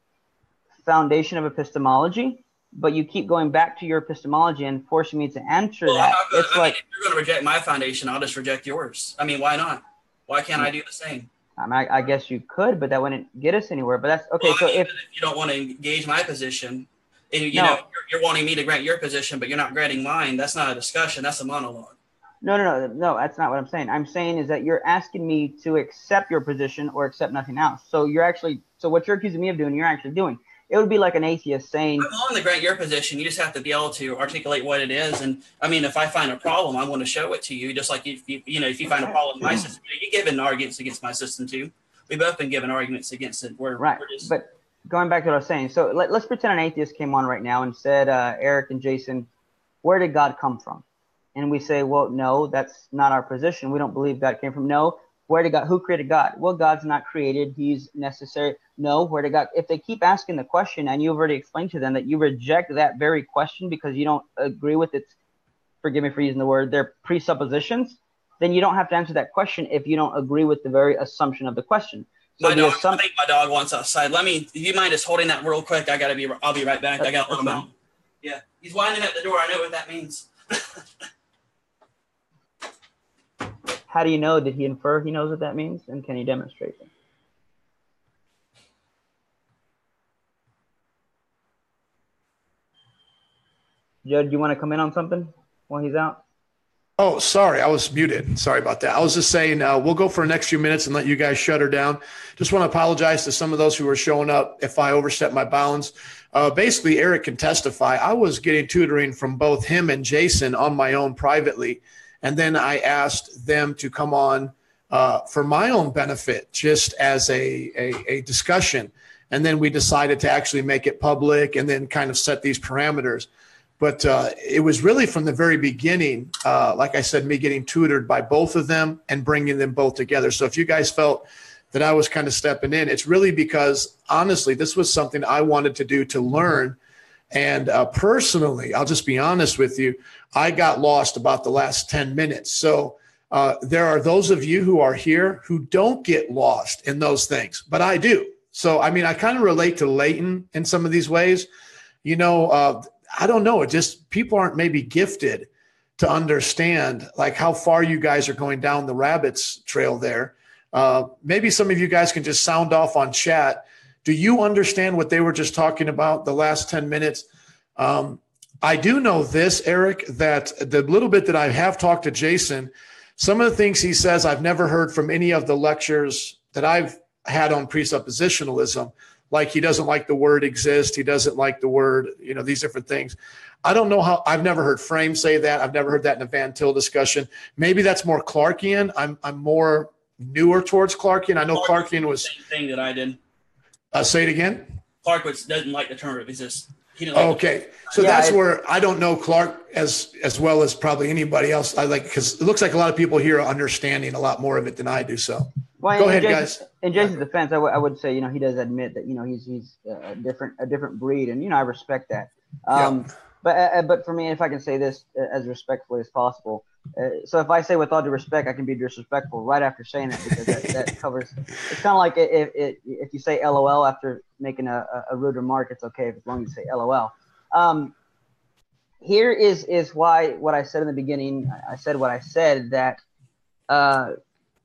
foundation 0.84 1.38
of 1.38 1.44
epistemology, 1.44 2.44
but 2.72 2.92
you 2.92 3.04
keep 3.04 3.26
going 3.26 3.50
back 3.50 3.78
to 3.80 3.86
your 3.86 3.98
epistemology 3.98 4.64
and 4.64 4.86
forcing 4.86 5.18
me 5.18 5.28
to 5.28 5.42
answer 5.50 5.86
well, 5.86 5.96
that. 5.96 6.14
It's 6.32 6.48
I 6.54 6.58
like 6.58 6.74
mean, 6.74 6.78
if 6.78 6.84
you're 6.92 7.04
going 7.04 7.24
to 7.24 7.30
reject 7.30 7.44
my 7.44 7.58
foundation, 7.58 8.08
I'll 8.08 8.20
just 8.20 8.36
reject 8.36 8.66
yours. 8.66 9.14
I 9.18 9.24
mean, 9.24 9.40
why 9.40 9.56
not? 9.56 9.82
Why 10.26 10.42
can't 10.42 10.62
I 10.62 10.70
do 10.70 10.82
the 10.84 10.92
same? 10.92 11.30
I, 11.56 11.66
mean, 11.66 11.72
I, 11.72 11.98
I 11.98 12.02
guess 12.02 12.30
you 12.30 12.42
could, 12.48 12.80
but 12.80 12.90
that 12.90 13.00
wouldn't 13.00 13.38
get 13.40 13.54
us 13.54 13.70
anywhere. 13.70 13.98
But 13.98 14.08
that's 14.08 14.32
okay. 14.32 14.48
Well, 14.48 14.56
so 14.58 14.66
mean, 14.66 14.80
if, 14.80 14.88
if, 14.88 14.94
you 15.12 15.20
don't 15.20 15.36
want 15.36 15.50
to 15.50 15.56
engage 15.56 16.06
my 16.06 16.22
position, 16.22 16.86
and 17.32 17.42
you, 17.42 17.48
you 17.48 17.62
no. 17.62 17.66
know 17.66 17.74
you're, 17.74 18.20
you're 18.20 18.22
wanting 18.22 18.44
me 18.44 18.54
to 18.54 18.64
grant 18.64 18.82
your 18.82 18.98
position, 18.98 19.38
but 19.38 19.48
you're 19.48 19.58
not 19.58 19.72
granting 19.72 20.02
mine, 20.02 20.36
that's 20.36 20.56
not 20.56 20.70
a 20.70 20.74
discussion. 20.74 21.22
That's 21.22 21.40
a 21.40 21.44
monologue. 21.44 21.93
No, 22.44 22.58
no, 22.58 22.86
no, 22.86 22.92
no. 22.92 23.16
That's 23.16 23.38
not 23.38 23.48
what 23.48 23.58
I'm 23.58 23.66
saying. 23.66 23.88
I'm 23.88 24.04
saying 24.04 24.36
is 24.36 24.48
that 24.48 24.64
you're 24.64 24.86
asking 24.86 25.26
me 25.26 25.48
to 25.62 25.78
accept 25.78 26.30
your 26.30 26.42
position 26.42 26.90
or 26.90 27.06
accept 27.06 27.32
nothing 27.32 27.56
else. 27.56 27.80
So 27.88 28.04
you're 28.04 28.22
actually, 28.22 28.60
so 28.76 28.90
what 28.90 29.06
you're 29.06 29.16
accusing 29.16 29.40
me 29.40 29.48
of 29.48 29.56
doing, 29.56 29.74
you're 29.74 29.86
actually 29.86 30.10
doing. 30.10 30.38
It 30.68 30.76
would 30.76 30.90
be 30.90 30.98
like 30.98 31.14
an 31.14 31.24
atheist 31.24 31.70
saying, 31.70 32.02
I'm 32.02 32.10
willing 32.10 32.36
to 32.36 32.42
grant 32.42 32.60
your 32.60 32.76
position. 32.76 33.18
You 33.18 33.24
just 33.24 33.38
have 33.38 33.54
to 33.54 33.62
be 33.62 33.72
able 33.72 33.88
to 33.90 34.18
articulate 34.18 34.62
what 34.62 34.82
it 34.82 34.90
is. 34.90 35.22
And 35.22 35.42
I 35.62 35.68
mean, 35.68 35.86
if 35.86 35.96
I 35.96 36.06
find 36.06 36.30
a 36.32 36.36
problem, 36.36 36.76
I 36.76 36.86
want 36.86 37.00
to 37.00 37.06
show 37.06 37.32
it 37.32 37.40
to 37.44 37.54
you. 37.54 37.72
Just 37.72 37.88
like 37.88 38.06
if 38.06 38.28
you, 38.28 38.42
you 38.44 38.60
know, 38.60 38.68
if 38.68 38.78
you 38.78 38.90
find 38.90 39.04
a 39.04 39.10
problem 39.10 39.38
in 39.38 39.42
my 39.42 39.56
system, 39.56 39.82
you 40.02 40.10
give 40.10 40.26
an 40.26 40.38
arguments 40.38 40.80
against 40.80 41.02
my 41.02 41.12
system 41.12 41.46
too. 41.46 41.70
We've 42.10 42.18
both 42.18 42.36
been 42.36 42.50
given 42.50 42.70
arguments 42.70 43.12
against 43.12 43.42
it. 43.44 43.58
We're, 43.58 43.76
right. 43.76 43.98
We're 43.98 44.08
just, 44.08 44.28
but 44.28 44.54
going 44.88 45.08
back 45.08 45.22
to 45.22 45.30
what 45.30 45.34
I 45.36 45.38
was 45.38 45.46
saying, 45.46 45.70
so 45.70 45.92
let, 45.92 46.10
us 46.10 46.26
pretend 46.26 46.52
an 46.52 46.58
atheist 46.58 46.94
came 46.96 47.14
on 47.14 47.24
right 47.24 47.42
now 47.42 47.62
and 47.62 47.74
said, 47.74 48.10
uh, 48.10 48.34
Eric 48.38 48.70
and 48.70 48.82
Jason, 48.82 49.28
where 49.80 49.98
did 49.98 50.12
God 50.12 50.36
come 50.38 50.58
from? 50.58 50.84
And 51.36 51.50
we 51.50 51.58
say, 51.58 51.82
well, 51.82 52.08
no, 52.10 52.46
that's 52.46 52.88
not 52.92 53.12
our 53.12 53.22
position. 53.22 53.70
We 53.70 53.78
don't 53.78 53.92
believe 53.92 54.20
God 54.20 54.40
came 54.40 54.52
from. 54.52 54.68
No, 54.68 54.98
where 55.26 55.42
did 55.42 55.52
God? 55.52 55.66
Who 55.66 55.80
created 55.80 56.08
God? 56.08 56.34
Well, 56.36 56.54
God's 56.54 56.84
not 56.84 57.06
created. 57.06 57.54
He's 57.56 57.88
necessary. 57.94 58.56
No, 58.76 59.04
where 59.04 59.22
did 59.22 59.32
God? 59.32 59.48
If 59.54 59.66
they 59.66 59.78
keep 59.78 60.04
asking 60.04 60.36
the 60.36 60.44
question, 60.44 60.88
and 60.88 61.02
you've 61.02 61.16
already 61.16 61.34
explained 61.34 61.70
to 61.72 61.80
them 61.80 61.94
that 61.94 62.06
you 62.06 62.18
reject 62.18 62.74
that 62.74 62.98
very 62.98 63.22
question 63.22 63.68
because 63.68 63.96
you 63.96 64.04
don't 64.04 64.24
agree 64.36 64.76
with 64.76 64.94
its, 64.94 65.14
forgive 65.82 66.04
me 66.04 66.10
for 66.10 66.20
using 66.20 66.38
the 66.38 66.46
word, 66.46 66.70
their 66.70 66.94
presuppositions, 67.04 67.96
then 68.40 68.52
you 68.52 68.60
don't 68.60 68.74
have 68.74 68.88
to 68.90 68.94
answer 68.94 69.14
that 69.14 69.32
question 69.32 69.66
if 69.70 69.86
you 69.86 69.96
don't 69.96 70.16
agree 70.16 70.44
with 70.44 70.62
the 70.62 70.68
very 70.68 70.96
assumption 70.96 71.46
of 71.46 71.54
the 71.54 71.62
question. 71.62 72.04
So 72.40 72.48
my 72.48 72.54
dog, 72.54 72.72
assump- 72.72 72.94
I 72.94 72.96
think 72.98 73.12
my 73.16 73.24
dog 73.26 73.50
wants 73.50 73.72
outside. 73.72 74.10
Let 74.10 74.24
me. 74.24 74.48
Do 74.52 74.60
you 74.60 74.74
mind 74.74 74.90
just 74.90 75.06
holding 75.06 75.28
that 75.28 75.44
real 75.44 75.62
quick? 75.62 75.88
I 75.88 75.96
gotta 75.96 76.16
be. 76.16 76.28
I'll 76.42 76.52
be 76.52 76.64
right 76.64 76.82
back. 76.82 77.00
I 77.00 77.12
got 77.12 77.28
a 77.28 77.30
little 77.30 77.68
Yeah, 78.22 78.40
he's 78.60 78.74
winding 78.74 79.04
at 79.04 79.14
the 79.14 79.22
door. 79.22 79.38
I 79.38 79.46
know 79.52 79.60
what 79.60 79.70
that 79.70 79.88
means. 79.88 80.28
How 83.94 84.02
do 84.02 84.10
you 84.10 84.18
know? 84.18 84.40
Did 84.40 84.56
he 84.56 84.64
infer 84.64 85.00
he 85.04 85.12
knows 85.12 85.30
what 85.30 85.38
that 85.38 85.54
means? 85.54 85.82
And 85.86 86.04
can 86.04 86.16
he 86.16 86.24
demonstrate 86.24 86.74
it? 86.80 86.88
Judd, 94.04 94.32
you 94.32 94.40
want 94.40 94.50
to 94.50 94.58
come 94.58 94.72
in 94.72 94.80
on 94.80 94.92
something 94.92 95.32
while 95.68 95.80
he's 95.80 95.94
out? 95.94 96.24
Oh, 96.98 97.20
sorry, 97.20 97.60
I 97.60 97.68
was 97.68 97.92
muted. 97.92 98.36
Sorry 98.36 98.58
about 98.58 98.80
that. 98.80 98.96
I 98.96 99.00
was 99.00 99.14
just 99.14 99.30
saying 99.30 99.62
uh, 99.62 99.78
we'll 99.78 99.94
go 99.94 100.08
for 100.08 100.24
the 100.24 100.28
next 100.28 100.48
few 100.48 100.58
minutes 100.58 100.86
and 100.86 100.94
let 100.94 101.06
you 101.06 101.14
guys 101.14 101.38
shut 101.38 101.60
her 101.60 101.70
down. 101.70 102.00
Just 102.34 102.52
want 102.52 102.64
to 102.64 102.76
apologize 102.76 103.24
to 103.24 103.32
some 103.32 103.52
of 103.52 103.58
those 103.58 103.76
who 103.76 103.86
were 103.86 103.94
showing 103.94 104.28
up 104.28 104.58
if 104.60 104.76
I 104.76 104.90
overstepped 104.90 105.34
my 105.34 105.44
bounds. 105.44 105.92
Uh, 106.32 106.50
basically, 106.50 106.98
Eric 106.98 107.22
can 107.22 107.36
testify. 107.36 107.94
I 107.94 108.12
was 108.12 108.40
getting 108.40 108.66
tutoring 108.66 109.12
from 109.12 109.36
both 109.36 109.64
him 109.64 109.88
and 109.88 110.04
Jason 110.04 110.56
on 110.56 110.74
my 110.74 110.94
own 110.94 111.14
privately, 111.14 111.80
and 112.24 112.38
then 112.38 112.56
I 112.56 112.78
asked 112.78 113.46
them 113.46 113.74
to 113.74 113.90
come 113.90 114.14
on 114.14 114.50
uh, 114.90 115.20
for 115.20 115.44
my 115.44 115.70
own 115.70 115.92
benefit, 115.92 116.50
just 116.52 116.94
as 116.94 117.28
a, 117.28 117.70
a, 117.76 117.94
a 118.08 118.20
discussion. 118.22 118.90
And 119.30 119.44
then 119.44 119.58
we 119.58 119.68
decided 119.68 120.20
to 120.20 120.30
actually 120.30 120.62
make 120.62 120.86
it 120.86 121.00
public 121.00 121.54
and 121.54 121.68
then 121.68 121.86
kind 121.86 122.08
of 122.08 122.16
set 122.16 122.40
these 122.40 122.58
parameters. 122.58 123.26
But 123.78 124.06
uh, 124.06 124.30
it 124.42 124.60
was 124.60 124.82
really 124.82 125.04
from 125.04 125.26
the 125.26 125.34
very 125.34 125.58
beginning, 125.58 126.30
uh, 126.46 126.74
like 126.74 126.94
I 126.94 127.02
said, 127.02 127.26
me 127.26 127.36
getting 127.36 127.62
tutored 127.62 128.08
by 128.08 128.22
both 128.22 128.56
of 128.56 128.68
them 128.68 129.02
and 129.10 129.22
bringing 129.22 129.58
them 129.58 129.72
both 129.72 129.94
together. 129.94 130.30
So 130.30 130.46
if 130.46 130.56
you 130.56 130.64
guys 130.64 130.90
felt 130.90 131.26
that 131.72 131.82
I 131.82 131.92
was 131.92 132.08
kind 132.08 132.26
of 132.26 132.32
stepping 132.32 132.72
in, 132.72 132.88
it's 132.88 133.06
really 133.06 133.32
because 133.32 133.96
honestly, 134.08 134.54
this 134.54 134.76
was 134.76 134.90
something 134.90 135.24
I 135.24 135.42
wanted 135.42 135.74
to 135.76 135.84
do 135.84 136.06
to 136.06 136.20
learn. 136.22 136.76
And 137.34 137.68
uh, 137.68 137.86
personally, 137.86 138.72
I'll 138.72 138.84
just 138.84 139.04
be 139.04 139.18
honest 139.18 139.58
with 139.58 139.78
you, 139.78 139.94
I 140.34 140.52
got 140.52 140.80
lost 140.80 141.16
about 141.16 141.42
the 141.42 141.50
last 141.50 141.90
10 141.90 142.14
minutes. 142.14 142.52
So 142.52 142.96
uh, 143.32 143.56
there 143.60 143.86
are 143.86 144.00
those 144.00 144.30
of 144.30 144.44
you 144.44 144.62
who 144.62 144.78
are 144.78 144.94
here 144.94 145.42
who 145.44 145.58
don't 145.66 146.06
get 146.06 146.30
lost 146.30 146.86
in 146.86 147.00
those 147.00 147.26
things, 147.26 147.64
but 147.68 147.82
I 147.82 147.96
do. 147.96 148.24
So, 148.52 148.80
I 148.80 148.92
mean, 148.92 149.04
I 149.04 149.14
kind 149.14 149.36
of 149.36 149.42
relate 149.42 149.78
to 149.78 149.86
Leighton 149.86 150.48
in 150.54 150.64
some 150.64 150.86
of 150.86 150.92
these 150.92 151.10
ways. 151.10 151.48
You 152.04 152.14
know, 152.14 152.46
uh, 152.50 152.82
I 153.18 153.26
don't 153.26 153.42
know. 153.42 153.62
It 153.62 153.70
just 153.70 154.08
people 154.10 154.38
aren't 154.38 154.56
maybe 154.56 154.80
gifted 154.80 155.48
to 155.98 156.08
understand 156.08 157.08
like 157.16 157.34
how 157.34 157.52
far 157.52 157.82
you 157.82 157.98
guys 157.98 158.28
are 158.28 158.34
going 158.34 158.60
down 158.60 158.86
the 158.86 158.94
rabbit's 158.94 159.58
trail 159.62 159.98
there. 159.98 160.34
Uh, 160.72 161.08
maybe 161.24 161.50
some 161.50 161.70
of 161.70 161.78
you 161.78 161.88
guys 161.88 162.12
can 162.12 162.22
just 162.22 162.42
sound 162.42 162.72
off 162.72 162.94
on 162.94 163.12
chat. 163.12 163.66
Do 164.04 164.12
you 164.12 164.42
understand 164.42 164.96
what 164.96 165.10
they 165.10 165.20
were 165.20 165.32
just 165.32 165.54
talking 165.54 165.88
about 165.88 166.24
the 166.24 166.34
last 166.34 166.70
10 166.70 166.88
minutes? 166.88 167.24
Um, 167.76 168.20
I 168.62 168.76
do 168.76 169.00
know 169.00 169.24
this, 169.24 169.62
Eric, 169.66 170.06
that 170.08 170.52
the 170.60 170.82
little 170.82 171.08
bit 171.08 171.26
that 171.26 171.36
I 171.36 171.48
have 171.48 171.76
talked 171.76 172.04
to 172.04 172.10
Jason, 172.10 172.70
some 173.16 173.40
of 173.40 173.50
the 173.50 173.56
things 173.56 173.80
he 173.80 173.92
says 173.92 174.24
I've 174.24 174.42
never 174.42 174.68
heard 174.68 174.92
from 174.92 175.10
any 175.10 175.32
of 175.32 175.46
the 175.46 175.56
lectures 175.56 176.38
that 176.52 176.64
I've 176.64 176.98
had 177.26 177.52
on 177.52 177.66
presuppositionalism 177.66 178.92
like 179.30 179.50
he 179.50 179.60
doesn't 179.60 179.86
like 179.86 180.06
the 180.06 180.14
word 180.14 180.44
exist. 180.44 180.94
He 180.94 181.02
doesn't 181.02 181.36
like 181.36 181.60
the 181.60 181.68
word, 181.68 182.10
you 182.20 182.34
know, 182.34 182.42
these 182.42 182.60
different 182.60 182.86
things. 182.86 183.16
I 183.64 183.74
don't 183.74 183.88
know 183.88 184.00
how 184.00 184.22
I've 184.26 184.42
never 184.42 184.62
heard 184.62 184.80
Frame 184.80 185.16
say 185.16 185.38
that. 185.38 185.60
I've 185.60 185.74
never 185.74 185.90
heard 185.90 186.04
that 186.04 186.16
in 186.16 186.22
a 186.22 186.26
Van 186.26 186.52
Til 186.52 186.72
discussion. 186.72 187.28
Maybe 187.56 187.82
that's 187.82 188.04
more 188.04 188.22
Clarkian. 188.22 188.92
I'm 188.96 189.18
I'm 189.24 189.38
more 189.38 189.90
newer 190.18 190.62
towards 190.62 190.94
Clarkian. 190.94 191.36
I 191.36 191.44
know 191.44 191.62
Clarkian 191.64 192.06
was 192.06 192.26
same 192.26 192.44
thing 192.44 192.68
that 192.68 192.78
I 192.78 192.92
did. 192.92 193.18
Uh, 193.94 194.02
say 194.02 194.24
it 194.24 194.28
again. 194.28 194.66
Clark 195.04 195.24
doesn't 195.24 195.72
like 195.72 195.88
the 195.88 195.96
term 195.96 196.20
exist. 196.28 196.70
Like 197.00 197.16
okay, 197.16 197.66
so 197.90 198.02
yeah, 198.02 198.08
that's 198.08 198.30
where 198.30 198.68
I 198.70 198.78
don't 198.78 199.00
know 199.00 199.16
Clark 199.16 199.68
as 199.74 200.12
as 200.22 200.38
well 200.38 200.62
as 200.62 200.74
probably 200.74 201.10
anybody 201.10 201.50
else. 201.50 201.76
I 201.76 201.86
like 201.86 202.04
because 202.04 202.40
it 202.40 202.44
looks 202.44 202.62
like 202.62 202.72
a 202.72 202.78
lot 202.78 202.88
of 202.88 202.96
people 202.96 203.18
here 203.18 203.40
are 203.40 203.48
understanding 203.48 204.14
a 204.14 204.20
lot 204.20 204.40
more 204.40 204.56
of 204.58 204.68
it 204.68 204.76
than 204.76 204.86
I 204.86 205.02
do. 205.02 205.16
So 205.16 205.52
well, 205.84 205.98
Go 205.98 206.08
ahead, 206.08 206.22
Jason's, 206.22 206.58
guys. 206.60 206.68
In 206.82 206.92
Jason's 206.94 207.18
defense, 207.18 207.52
I, 207.52 207.56
w- 207.56 207.70
I 207.70 207.76
would 207.76 207.98
say, 207.98 208.14
you 208.14 208.22
know, 208.22 208.30
he 208.30 208.38
does 208.38 208.56
admit 208.56 208.94
that, 208.94 209.06
you 209.06 209.14
know, 209.14 209.22
he's 209.22 209.44
he's 209.44 209.76
a 209.86 210.14
different 210.14 210.54
a 210.58 210.66
different 210.66 210.98
breed, 210.98 211.28
and 211.28 211.42
you 211.42 211.50
know, 211.50 211.56
I 211.56 211.60
respect 211.60 212.08
that. 212.08 212.30
Um, 212.66 213.00
yeah. 213.00 213.14
But 213.42 213.56
uh, 213.56 213.82
but 213.82 214.04
for 214.06 214.14
me, 214.14 214.30
if 214.30 214.40
I 214.40 214.48
can 214.48 214.60
say 214.60 214.78
this 214.78 215.04
uh, 215.20 215.26
as 215.30 215.46
respectfully 215.46 216.00
as 216.00 216.08
possible, 216.08 216.64
uh, 217.00 217.24
so 217.24 217.40
if 217.40 217.50
I 217.50 217.62
say 217.62 217.76
with 217.76 217.92
all 217.92 218.02
due 218.02 218.10
respect, 218.10 218.46
I 218.46 218.52
can 218.52 218.64
be 218.64 218.74
disrespectful 218.74 219.42
right 219.42 219.62
after 219.62 219.84
saying 219.84 220.12
it 220.12 220.20
because 220.22 220.46
that, 220.46 220.62
that 220.62 220.98
covers. 221.00 221.32
It's 221.36 221.80
kind 221.80 221.94
of 221.94 221.98
like 221.98 222.14
if, 222.16 222.50
if 222.54 222.76
if 222.84 223.12
you 223.12 223.18
say 223.18 223.44
LOL 223.44 223.84
after 223.84 224.22
making 224.38 224.68
a, 224.68 224.86
a 225.10 225.16
rude 225.16 225.36
remark, 225.36 225.68
it's 225.70 225.82
okay 225.82 226.08
as 226.08 226.26
long 226.26 226.42
as 226.42 226.50
you 226.50 226.54
say 226.54 226.64
LOL. 226.72 227.12
Um, 227.52 227.94
here 229.00 229.32
is 229.32 229.64
is 229.64 229.94
why 229.94 230.32
what 230.32 230.54
I 230.54 230.62
said 230.62 230.82
in 230.82 230.86
the 230.86 230.94
beginning. 230.94 231.50
I 231.70 231.76
said 231.76 231.96
what 231.96 232.10
I 232.10 232.20
said 232.20 232.70
that 232.70 232.98
uh, 233.68 234.12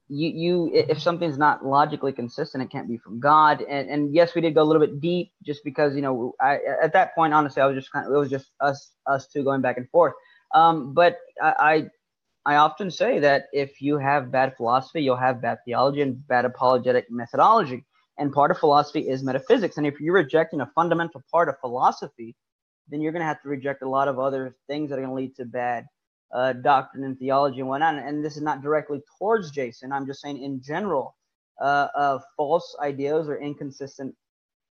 you 0.08 0.30
you 0.30 0.72
if 0.74 1.02
something's 1.02 1.38
not 1.38 1.66
logically 1.66 2.12
consistent, 2.12 2.64
it 2.64 2.70
can't 2.70 2.88
be 2.88 2.98
from 2.98 3.20
God. 3.20 3.62
And 3.62 3.90
and 3.90 4.14
yes, 4.14 4.36
we 4.36 4.42
did 4.42 4.54
go 4.54 4.62
a 4.62 4.68
little 4.70 4.86
bit 4.86 5.02
deep 5.02 5.32
just 5.44 5.64
because 5.64 5.96
you 5.96 6.02
know 6.02 6.36
I 6.40 6.60
at 6.82 6.94
that 6.94 7.16
point 7.16 7.34
honestly 7.34 7.62
I 7.62 7.66
was 7.66 7.76
just 7.76 7.92
kind 7.92 8.06
of 8.06 8.14
it 8.14 8.18
was 8.18 8.30
just 8.30 8.52
us 8.60 8.92
us 9.08 9.28
two 9.28 9.44
going 9.44 9.62
back 9.62 9.78
and 9.78 9.90
forth. 9.90 10.14
Um, 10.54 10.94
but 10.94 11.18
I, 11.42 11.54
I 11.60 11.90
I 12.50 12.56
often 12.56 12.90
say 12.90 13.20
that 13.20 13.46
if 13.54 13.80
you 13.80 14.00
have 14.00 14.32
bad 14.32 14.58
philosophy, 14.58 15.04
you'll 15.04 15.18
have 15.18 15.40
bad 15.40 15.60
theology 15.66 16.02
and 16.02 16.28
bad 16.28 16.46
apologetic 16.46 17.06
methodology. 17.12 17.86
And 18.18 18.34
part 18.34 18.50
of 18.50 18.58
philosophy 18.58 19.02
is 19.02 19.22
metaphysics. 19.22 19.78
And 19.78 19.86
if 19.86 20.02
you're 20.02 20.16
rejecting 20.16 20.60
a 20.60 20.72
fundamental 20.74 21.24
part 21.32 21.48
of 21.48 21.60
philosophy, 21.60 22.36
then 22.88 23.02
you're 23.02 23.12
going 23.12 23.22
to 23.22 23.28
have 23.28 23.40
to 23.44 23.50
reject 23.50 23.84
a 23.84 23.88
lot 23.88 24.08
of 24.08 24.18
other 24.18 24.56
things 24.66 24.90
that 24.90 24.98
are 24.98 25.02
going 25.04 25.12
to 25.12 25.16
lead 25.16 25.36
to 25.36 25.46
bad 25.46 25.86
uh, 26.34 26.54
doctrine 26.54 27.04
and 27.04 27.20
theology 27.20 27.60
and 27.60 27.70
whatnot. 27.70 28.00
And 28.00 28.26
this 28.26 28.36
is 28.36 28.42
not 28.42 28.64
directly 28.64 29.04
towards 29.20 29.52
Jason. 29.52 29.92
I'm 29.92 30.08
just 30.08 30.20
saying 30.20 30.42
in 30.42 30.60
general, 30.60 31.16
uh, 31.62 31.90
uh, 31.96 32.20
false 32.36 32.76
ideas 32.82 33.30
or 33.30 33.38
inconsistent 33.38 34.16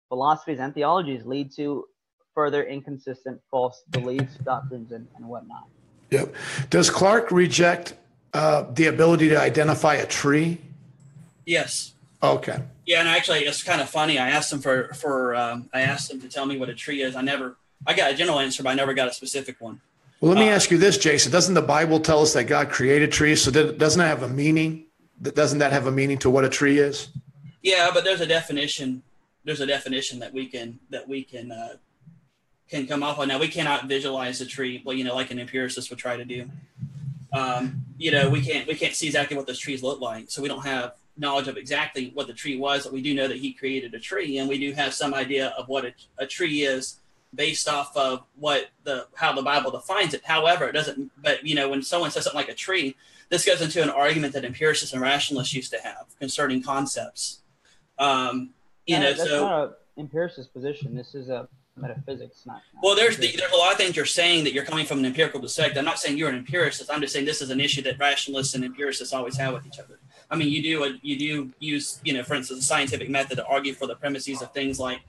philosophies 0.09 0.57
and 0.59 0.73
theologies 0.73 1.27
lead 1.27 1.51
to 1.57 1.85
further 2.33 2.63
inconsistent 2.63 3.39
false 3.51 3.83
beliefs, 3.91 4.33
doctrines, 4.43 4.91
and, 4.91 5.07
and 5.17 5.27
whatnot. 5.27 5.67
Yep. 6.09 6.33
Does 6.69 6.89
Clark 6.89 7.31
reject 7.31 7.95
uh, 8.33 8.65
the 8.73 8.85
ability 8.85 9.29
to 9.29 9.39
identify 9.39 9.95
a 9.95 10.05
tree? 10.05 10.59
Yes. 11.45 11.93
Okay. 12.21 12.61
Yeah, 12.85 12.99
and 12.99 13.09
actually, 13.09 13.39
it's 13.39 13.63
kind 13.63 13.81
of 13.81 13.89
funny. 13.89 14.17
I 14.17 14.29
asked 14.29 14.51
him 14.51 14.59
for 14.59 14.93
for 14.93 15.35
um, 15.35 15.69
I 15.73 15.81
asked 15.81 16.09
him 16.09 16.21
to 16.21 16.29
tell 16.29 16.45
me 16.45 16.57
what 16.57 16.69
a 16.69 16.73
tree 16.73 17.01
is. 17.01 17.15
I 17.15 17.21
never 17.21 17.57
I 17.85 17.93
got 17.93 18.11
a 18.11 18.15
general 18.15 18.39
answer, 18.39 18.63
but 18.63 18.69
I 18.69 18.73
never 18.75 18.93
got 18.93 19.07
a 19.07 19.13
specific 19.13 19.57
one. 19.59 19.81
Well, 20.19 20.33
let 20.33 20.39
me 20.39 20.49
uh, 20.49 20.55
ask 20.55 20.71
you 20.71 20.77
this, 20.77 20.97
Jason. 20.97 21.31
Doesn't 21.31 21.53
the 21.53 21.61
Bible 21.61 21.99
tell 21.99 22.21
us 22.21 22.33
that 22.33 22.45
God 22.45 22.69
created 22.69 23.11
trees? 23.11 23.41
So 23.41 23.51
doesn't 23.51 23.99
that 23.99 24.07
have 24.07 24.23
a 24.23 24.29
meaning? 24.29 24.85
Doesn't 25.21 25.59
that 25.59 25.71
have 25.71 25.87
a 25.87 25.91
meaning 25.91 26.17
to 26.19 26.29
what 26.29 26.43
a 26.43 26.49
tree 26.49 26.79
is? 26.79 27.09
Yeah, 27.61 27.91
but 27.93 28.03
there's 28.03 28.21
a 28.21 28.25
definition. 28.25 29.03
There's 29.43 29.61
a 29.61 29.65
definition 29.65 30.19
that 30.19 30.33
we 30.33 30.47
can 30.47 30.79
that 30.89 31.07
we 31.07 31.23
can 31.23 31.51
uh, 31.51 31.75
can 32.69 32.87
come 32.87 33.03
off 33.03 33.19
on. 33.19 33.27
Now 33.27 33.39
we 33.39 33.47
cannot 33.47 33.85
visualize 33.87 34.41
a 34.41 34.45
tree, 34.45 34.81
well, 34.85 34.95
you 34.95 35.03
know, 35.03 35.15
like 35.15 35.31
an 35.31 35.39
empiricist 35.39 35.89
would 35.89 35.99
try 35.99 36.17
to 36.17 36.25
do. 36.25 36.49
Um, 37.33 37.83
you 37.97 38.11
know, 38.11 38.29
we 38.29 38.41
can't 38.41 38.67
we 38.67 38.75
can't 38.75 38.95
see 38.95 39.07
exactly 39.07 39.35
what 39.35 39.47
those 39.47 39.59
trees 39.59 39.83
look 39.83 39.99
like, 39.99 40.29
so 40.29 40.41
we 40.41 40.47
don't 40.47 40.65
have 40.65 40.93
knowledge 41.17 41.47
of 41.47 41.57
exactly 41.57 42.11
what 42.13 42.27
the 42.27 42.33
tree 42.33 42.57
was. 42.57 42.83
But 42.83 42.93
we 42.93 43.01
do 43.01 43.13
know 43.13 43.27
that 43.27 43.37
He 43.37 43.53
created 43.53 43.93
a 43.93 43.99
tree, 43.99 44.37
and 44.37 44.47
we 44.47 44.57
do 44.57 44.73
have 44.73 44.93
some 44.93 45.13
idea 45.13 45.53
of 45.57 45.67
what 45.67 45.85
a, 45.85 45.93
a 46.17 46.25
tree 46.27 46.63
is 46.63 46.99
based 47.35 47.67
off 47.67 47.95
of 47.97 48.23
what 48.35 48.67
the 48.83 49.07
how 49.15 49.33
the 49.33 49.41
Bible 49.41 49.71
defines 49.71 50.13
it. 50.13 50.23
However, 50.25 50.67
it 50.67 50.71
doesn't. 50.71 51.11
But 51.21 51.45
you 51.45 51.55
know, 51.55 51.69
when 51.69 51.83
someone 51.83 52.11
says 52.11 52.23
something 52.23 52.39
like 52.39 52.49
a 52.49 52.55
tree, 52.55 52.95
this 53.29 53.45
goes 53.45 53.61
into 53.61 53.83
an 53.83 53.89
argument 53.89 54.33
that 54.33 54.45
empiricists 54.45 54.93
and 54.93 55.01
rationalists 55.01 55.53
used 55.53 55.71
to 55.71 55.79
have 55.81 56.05
concerning 56.19 56.63
concepts. 56.63 57.41
Um, 57.99 58.51
you 58.85 58.95
Yeah, 58.95 59.01
know, 59.01 59.13
so 59.15 59.73
empiricist 59.97 60.53
position. 60.53 60.95
This 60.95 61.13
is 61.13 61.29
a 61.29 61.49
metaphysics, 61.77 62.45
not. 62.45 62.61
well, 62.81 62.95
there's 62.95 63.17
the, 63.17 63.31
there's 63.37 63.51
a 63.51 63.55
lot 63.55 63.71
of 63.71 63.77
things 63.77 63.95
you're 63.95 64.05
saying 64.05 64.43
that 64.43 64.53
you're 64.53 64.65
coming 64.65 64.85
from 64.85 64.99
an 64.99 65.05
empirical 65.05 65.39
perspective. 65.39 65.77
I'm 65.77 65.85
not 65.85 65.99
saying 65.99 66.17
you're 66.17 66.29
an 66.29 66.35
empiricist. 66.35 66.89
I'm 66.91 67.01
just 67.01 67.13
saying 67.13 67.25
this 67.25 67.41
is 67.41 67.49
an 67.49 67.59
issue 67.59 67.81
that 67.83 67.99
rationalists 67.99 68.55
and 68.55 68.63
empiricists 68.63 69.13
always 69.13 69.37
have 69.37 69.53
with 69.53 69.65
each 69.65 69.79
other. 69.79 69.99
I 70.29 70.35
mean, 70.35 70.49
you 70.49 70.61
do 70.61 70.83
a, 70.83 70.97
you 71.01 71.17
do 71.17 71.53
use 71.59 71.99
you 72.03 72.13
know, 72.13 72.23
for 72.23 72.35
instance, 72.35 72.59
a 72.59 72.63
scientific 72.63 73.09
method 73.09 73.35
to 73.35 73.45
argue 73.45 73.73
for 73.73 73.87
the 73.87 73.95
premises 73.95 74.41
of 74.41 74.51
things 74.51 74.79
like 74.79 75.01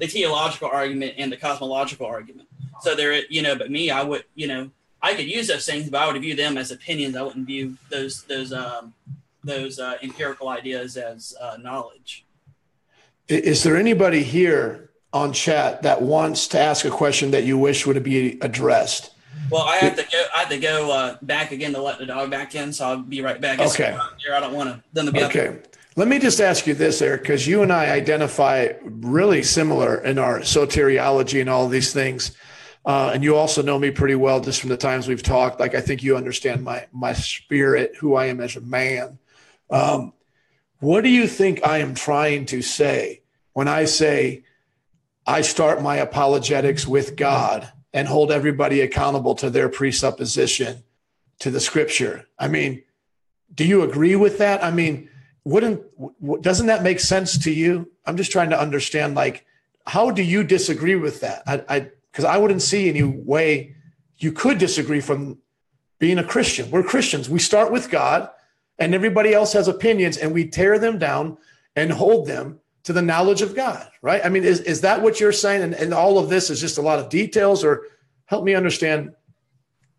the 0.00 0.06
teleological 0.06 0.68
argument 0.68 1.14
and 1.18 1.30
the 1.30 1.36
cosmological 1.36 2.06
argument. 2.06 2.48
So 2.80 2.94
there, 2.94 3.24
you 3.26 3.42
know, 3.42 3.54
but 3.54 3.70
me, 3.70 3.90
I 3.90 4.02
would, 4.02 4.24
you 4.34 4.48
know, 4.48 4.70
I 5.00 5.14
could 5.14 5.26
use 5.26 5.48
those 5.48 5.66
things, 5.66 5.90
but 5.90 6.02
I 6.02 6.10
would 6.10 6.20
view 6.20 6.34
them 6.34 6.56
as 6.56 6.70
opinions. 6.70 7.14
I 7.14 7.22
wouldn't 7.22 7.46
view 7.46 7.76
those 7.90 8.24
those 8.24 8.52
um, 8.52 8.94
those 9.44 9.78
uh, 9.78 9.98
empirical 10.02 10.48
ideas 10.48 10.96
as 10.96 11.34
uh, 11.40 11.56
knowledge. 11.60 12.24
Is 13.28 13.62
there 13.62 13.76
anybody 13.76 14.22
here 14.22 14.90
on 15.14 15.32
chat 15.32 15.82
that 15.82 16.02
wants 16.02 16.48
to 16.48 16.60
ask 16.60 16.84
a 16.84 16.90
question 16.90 17.30
that 17.30 17.44
you 17.44 17.56
wish 17.56 17.86
would 17.86 18.02
be 18.02 18.36
addressed? 18.42 19.12
Well, 19.50 19.62
I 19.62 19.76
have 19.76 19.96
to 19.96 20.02
go. 20.02 20.24
I 20.34 20.40
have 20.40 20.48
to 20.48 20.58
go 20.58 20.90
uh, 20.90 21.16
back 21.22 21.52
again 21.52 21.72
to 21.72 21.80
let 21.80 21.98
the 21.98 22.06
dog 22.06 22.30
back 22.30 22.54
in, 22.54 22.72
so 22.72 22.86
I'll 22.86 22.98
be 22.98 23.22
right 23.22 23.40
back. 23.40 23.60
It's 23.60 23.74
Okay. 23.74 23.96
Here, 24.18 24.34
I 24.34 24.40
don't 24.40 24.54
want 24.54 24.70
to 24.70 24.82
them 24.92 25.06
to 25.06 25.12
be 25.12 25.22
up 25.22 25.30
Okay. 25.30 25.58
Let 25.96 26.08
me 26.08 26.18
just 26.18 26.40
ask 26.40 26.66
you 26.66 26.74
this, 26.74 27.00
Eric, 27.00 27.22
because 27.22 27.46
you 27.46 27.62
and 27.62 27.72
I 27.72 27.92
identify 27.92 28.72
really 28.82 29.44
similar 29.44 30.02
in 30.02 30.18
our 30.18 30.40
soteriology 30.40 31.40
and 31.40 31.48
all 31.48 31.68
these 31.68 31.92
things. 31.92 32.36
Uh, 32.84 33.12
and 33.14 33.22
you 33.22 33.36
also 33.36 33.62
know 33.62 33.78
me 33.78 33.92
pretty 33.92 34.16
well 34.16 34.40
just 34.40 34.60
from 34.60 34.70
the 34.70 34.76
times 34.76 35.06
we've 35.06 35.22
talked. 35.22 35.60
Like 35.60 35.76
I 35.76 35.80
think 35.80 36.02
you 36.02 36.16
understand 36.16 36.64
my 36.64 36.86
my 36.92 37.12
spirit, 37.12 37.96
who 37.96 38.16
I 38.16 38.26
am 38.26 38.40
as 38.40 38.56
a 38.56 38.60
man. 38.60 39.18
Um, 39.70 40.12
what 40.80 41.02
do 41.02 41.08
you 41.08 41.28
think 41.28 41.64
I 41.64 41.78
am 41.78 41.94
trying 41.94 42.46
to 42.46 42.60
say 42.60 43.22
when 43.52 43.68
I 43.68 43.84
say 43.84 44.44
I 45.26 45.40
start 45.40 45.82
my 45.82 45.96
apologetics 45.96 46.86
with 46.86 47.16
God 47.16 47.72
and 47.92 48.08
hold 48.08 48.30
everybody 48.30 48.80
accountable 48.80 49.34
to 49.36 49.48
their 49.48 49.68
presupposition 49.68 50.82
to 51.38 51.50
the 51.50 51.60
scripture? 51.60 52.26
I 52.38 52.48
mean, 52.48 52.82
do 53.54 53.64
you 53.64 53.82
agree 53.82 54.16
with 54.16 54.38
that? 54.38 54.62
I 54.62 54.70
mean, 54.70 55.08
wouldn't 55.44 55.82
doesn't 56.42 56.66
that 56.66 56.82
make 56.82 57.00
sense 57.00 57.38
to 57.44 57.52
you? 57.52 57.90
I'm 58.04 58.16
just 58.16 58.32
trying 58.32 58.50
to 58.50 58.60
understand 58.60 59.14
like 59.14 59.46
how 59.86 60.10
do 60.10 60.22
you 60.22 60.42
disagree 60.42 60.96
with 60.96 61.20
that? 61.20 61.42
I 61.46 61.64
I 61.68 61.90
because 62.10 62.24
I 62.24 62.38
wouldn't 62.38 62.62
see 62.62 62.88
any 62.88 63.02
way 63.02 63.76
you 64.18 64.32
could 64.32 64.58
disagree 64.58 65.00
from 65.00 65.38
being 65.98 66.18
a 66.18 66.24
Christian. 66.24 66.70
We're 66.70 66.82
Christians. 66.82 67.28
We 67.28 67.38
start 67.38 67.72
with 67.72 67.90
God 67.90 68.30
and 68.78 68.94
everybody 68.94 69.34
else 69.34 69.52
has 69.52 69.68
opinions 69.68 70.16
and 70.16 70.32
we 70.32 70.48
tear 70.48 70.78
them 70.78 70.98
down 70.98 71.38
and 71.76 71.92
hold 71.92 72.26
them 72.26 72.60
to 72.84 72.92
the 72.92 73.02
knowledge 73.02 73.42
of 73.42 73.54
God, 73.54 73.90
right? 74.02 74.24
I 74.24 74.28
mean, 74.28 74.44
is, 74.44 74.60
is 74.60 74.82
that 74.82 75.02
what 75.02 75.18
you're 75.18 75.32
saying? 75.32 75.62
And, 75.62 75.74
and 75.74 75.92
all 75.92 76.18
of 76.18 76.28
this 76.28 76.50
is 76.50 76.60
just 76.60 76.78
a 76.78 76.82
lot 76.82 76.98
of 76.98 77.08
details 77.08 77.64
or 77.64 77.86
help 78.26 78.44
me 78.44 78.54
understand 78.54 79.14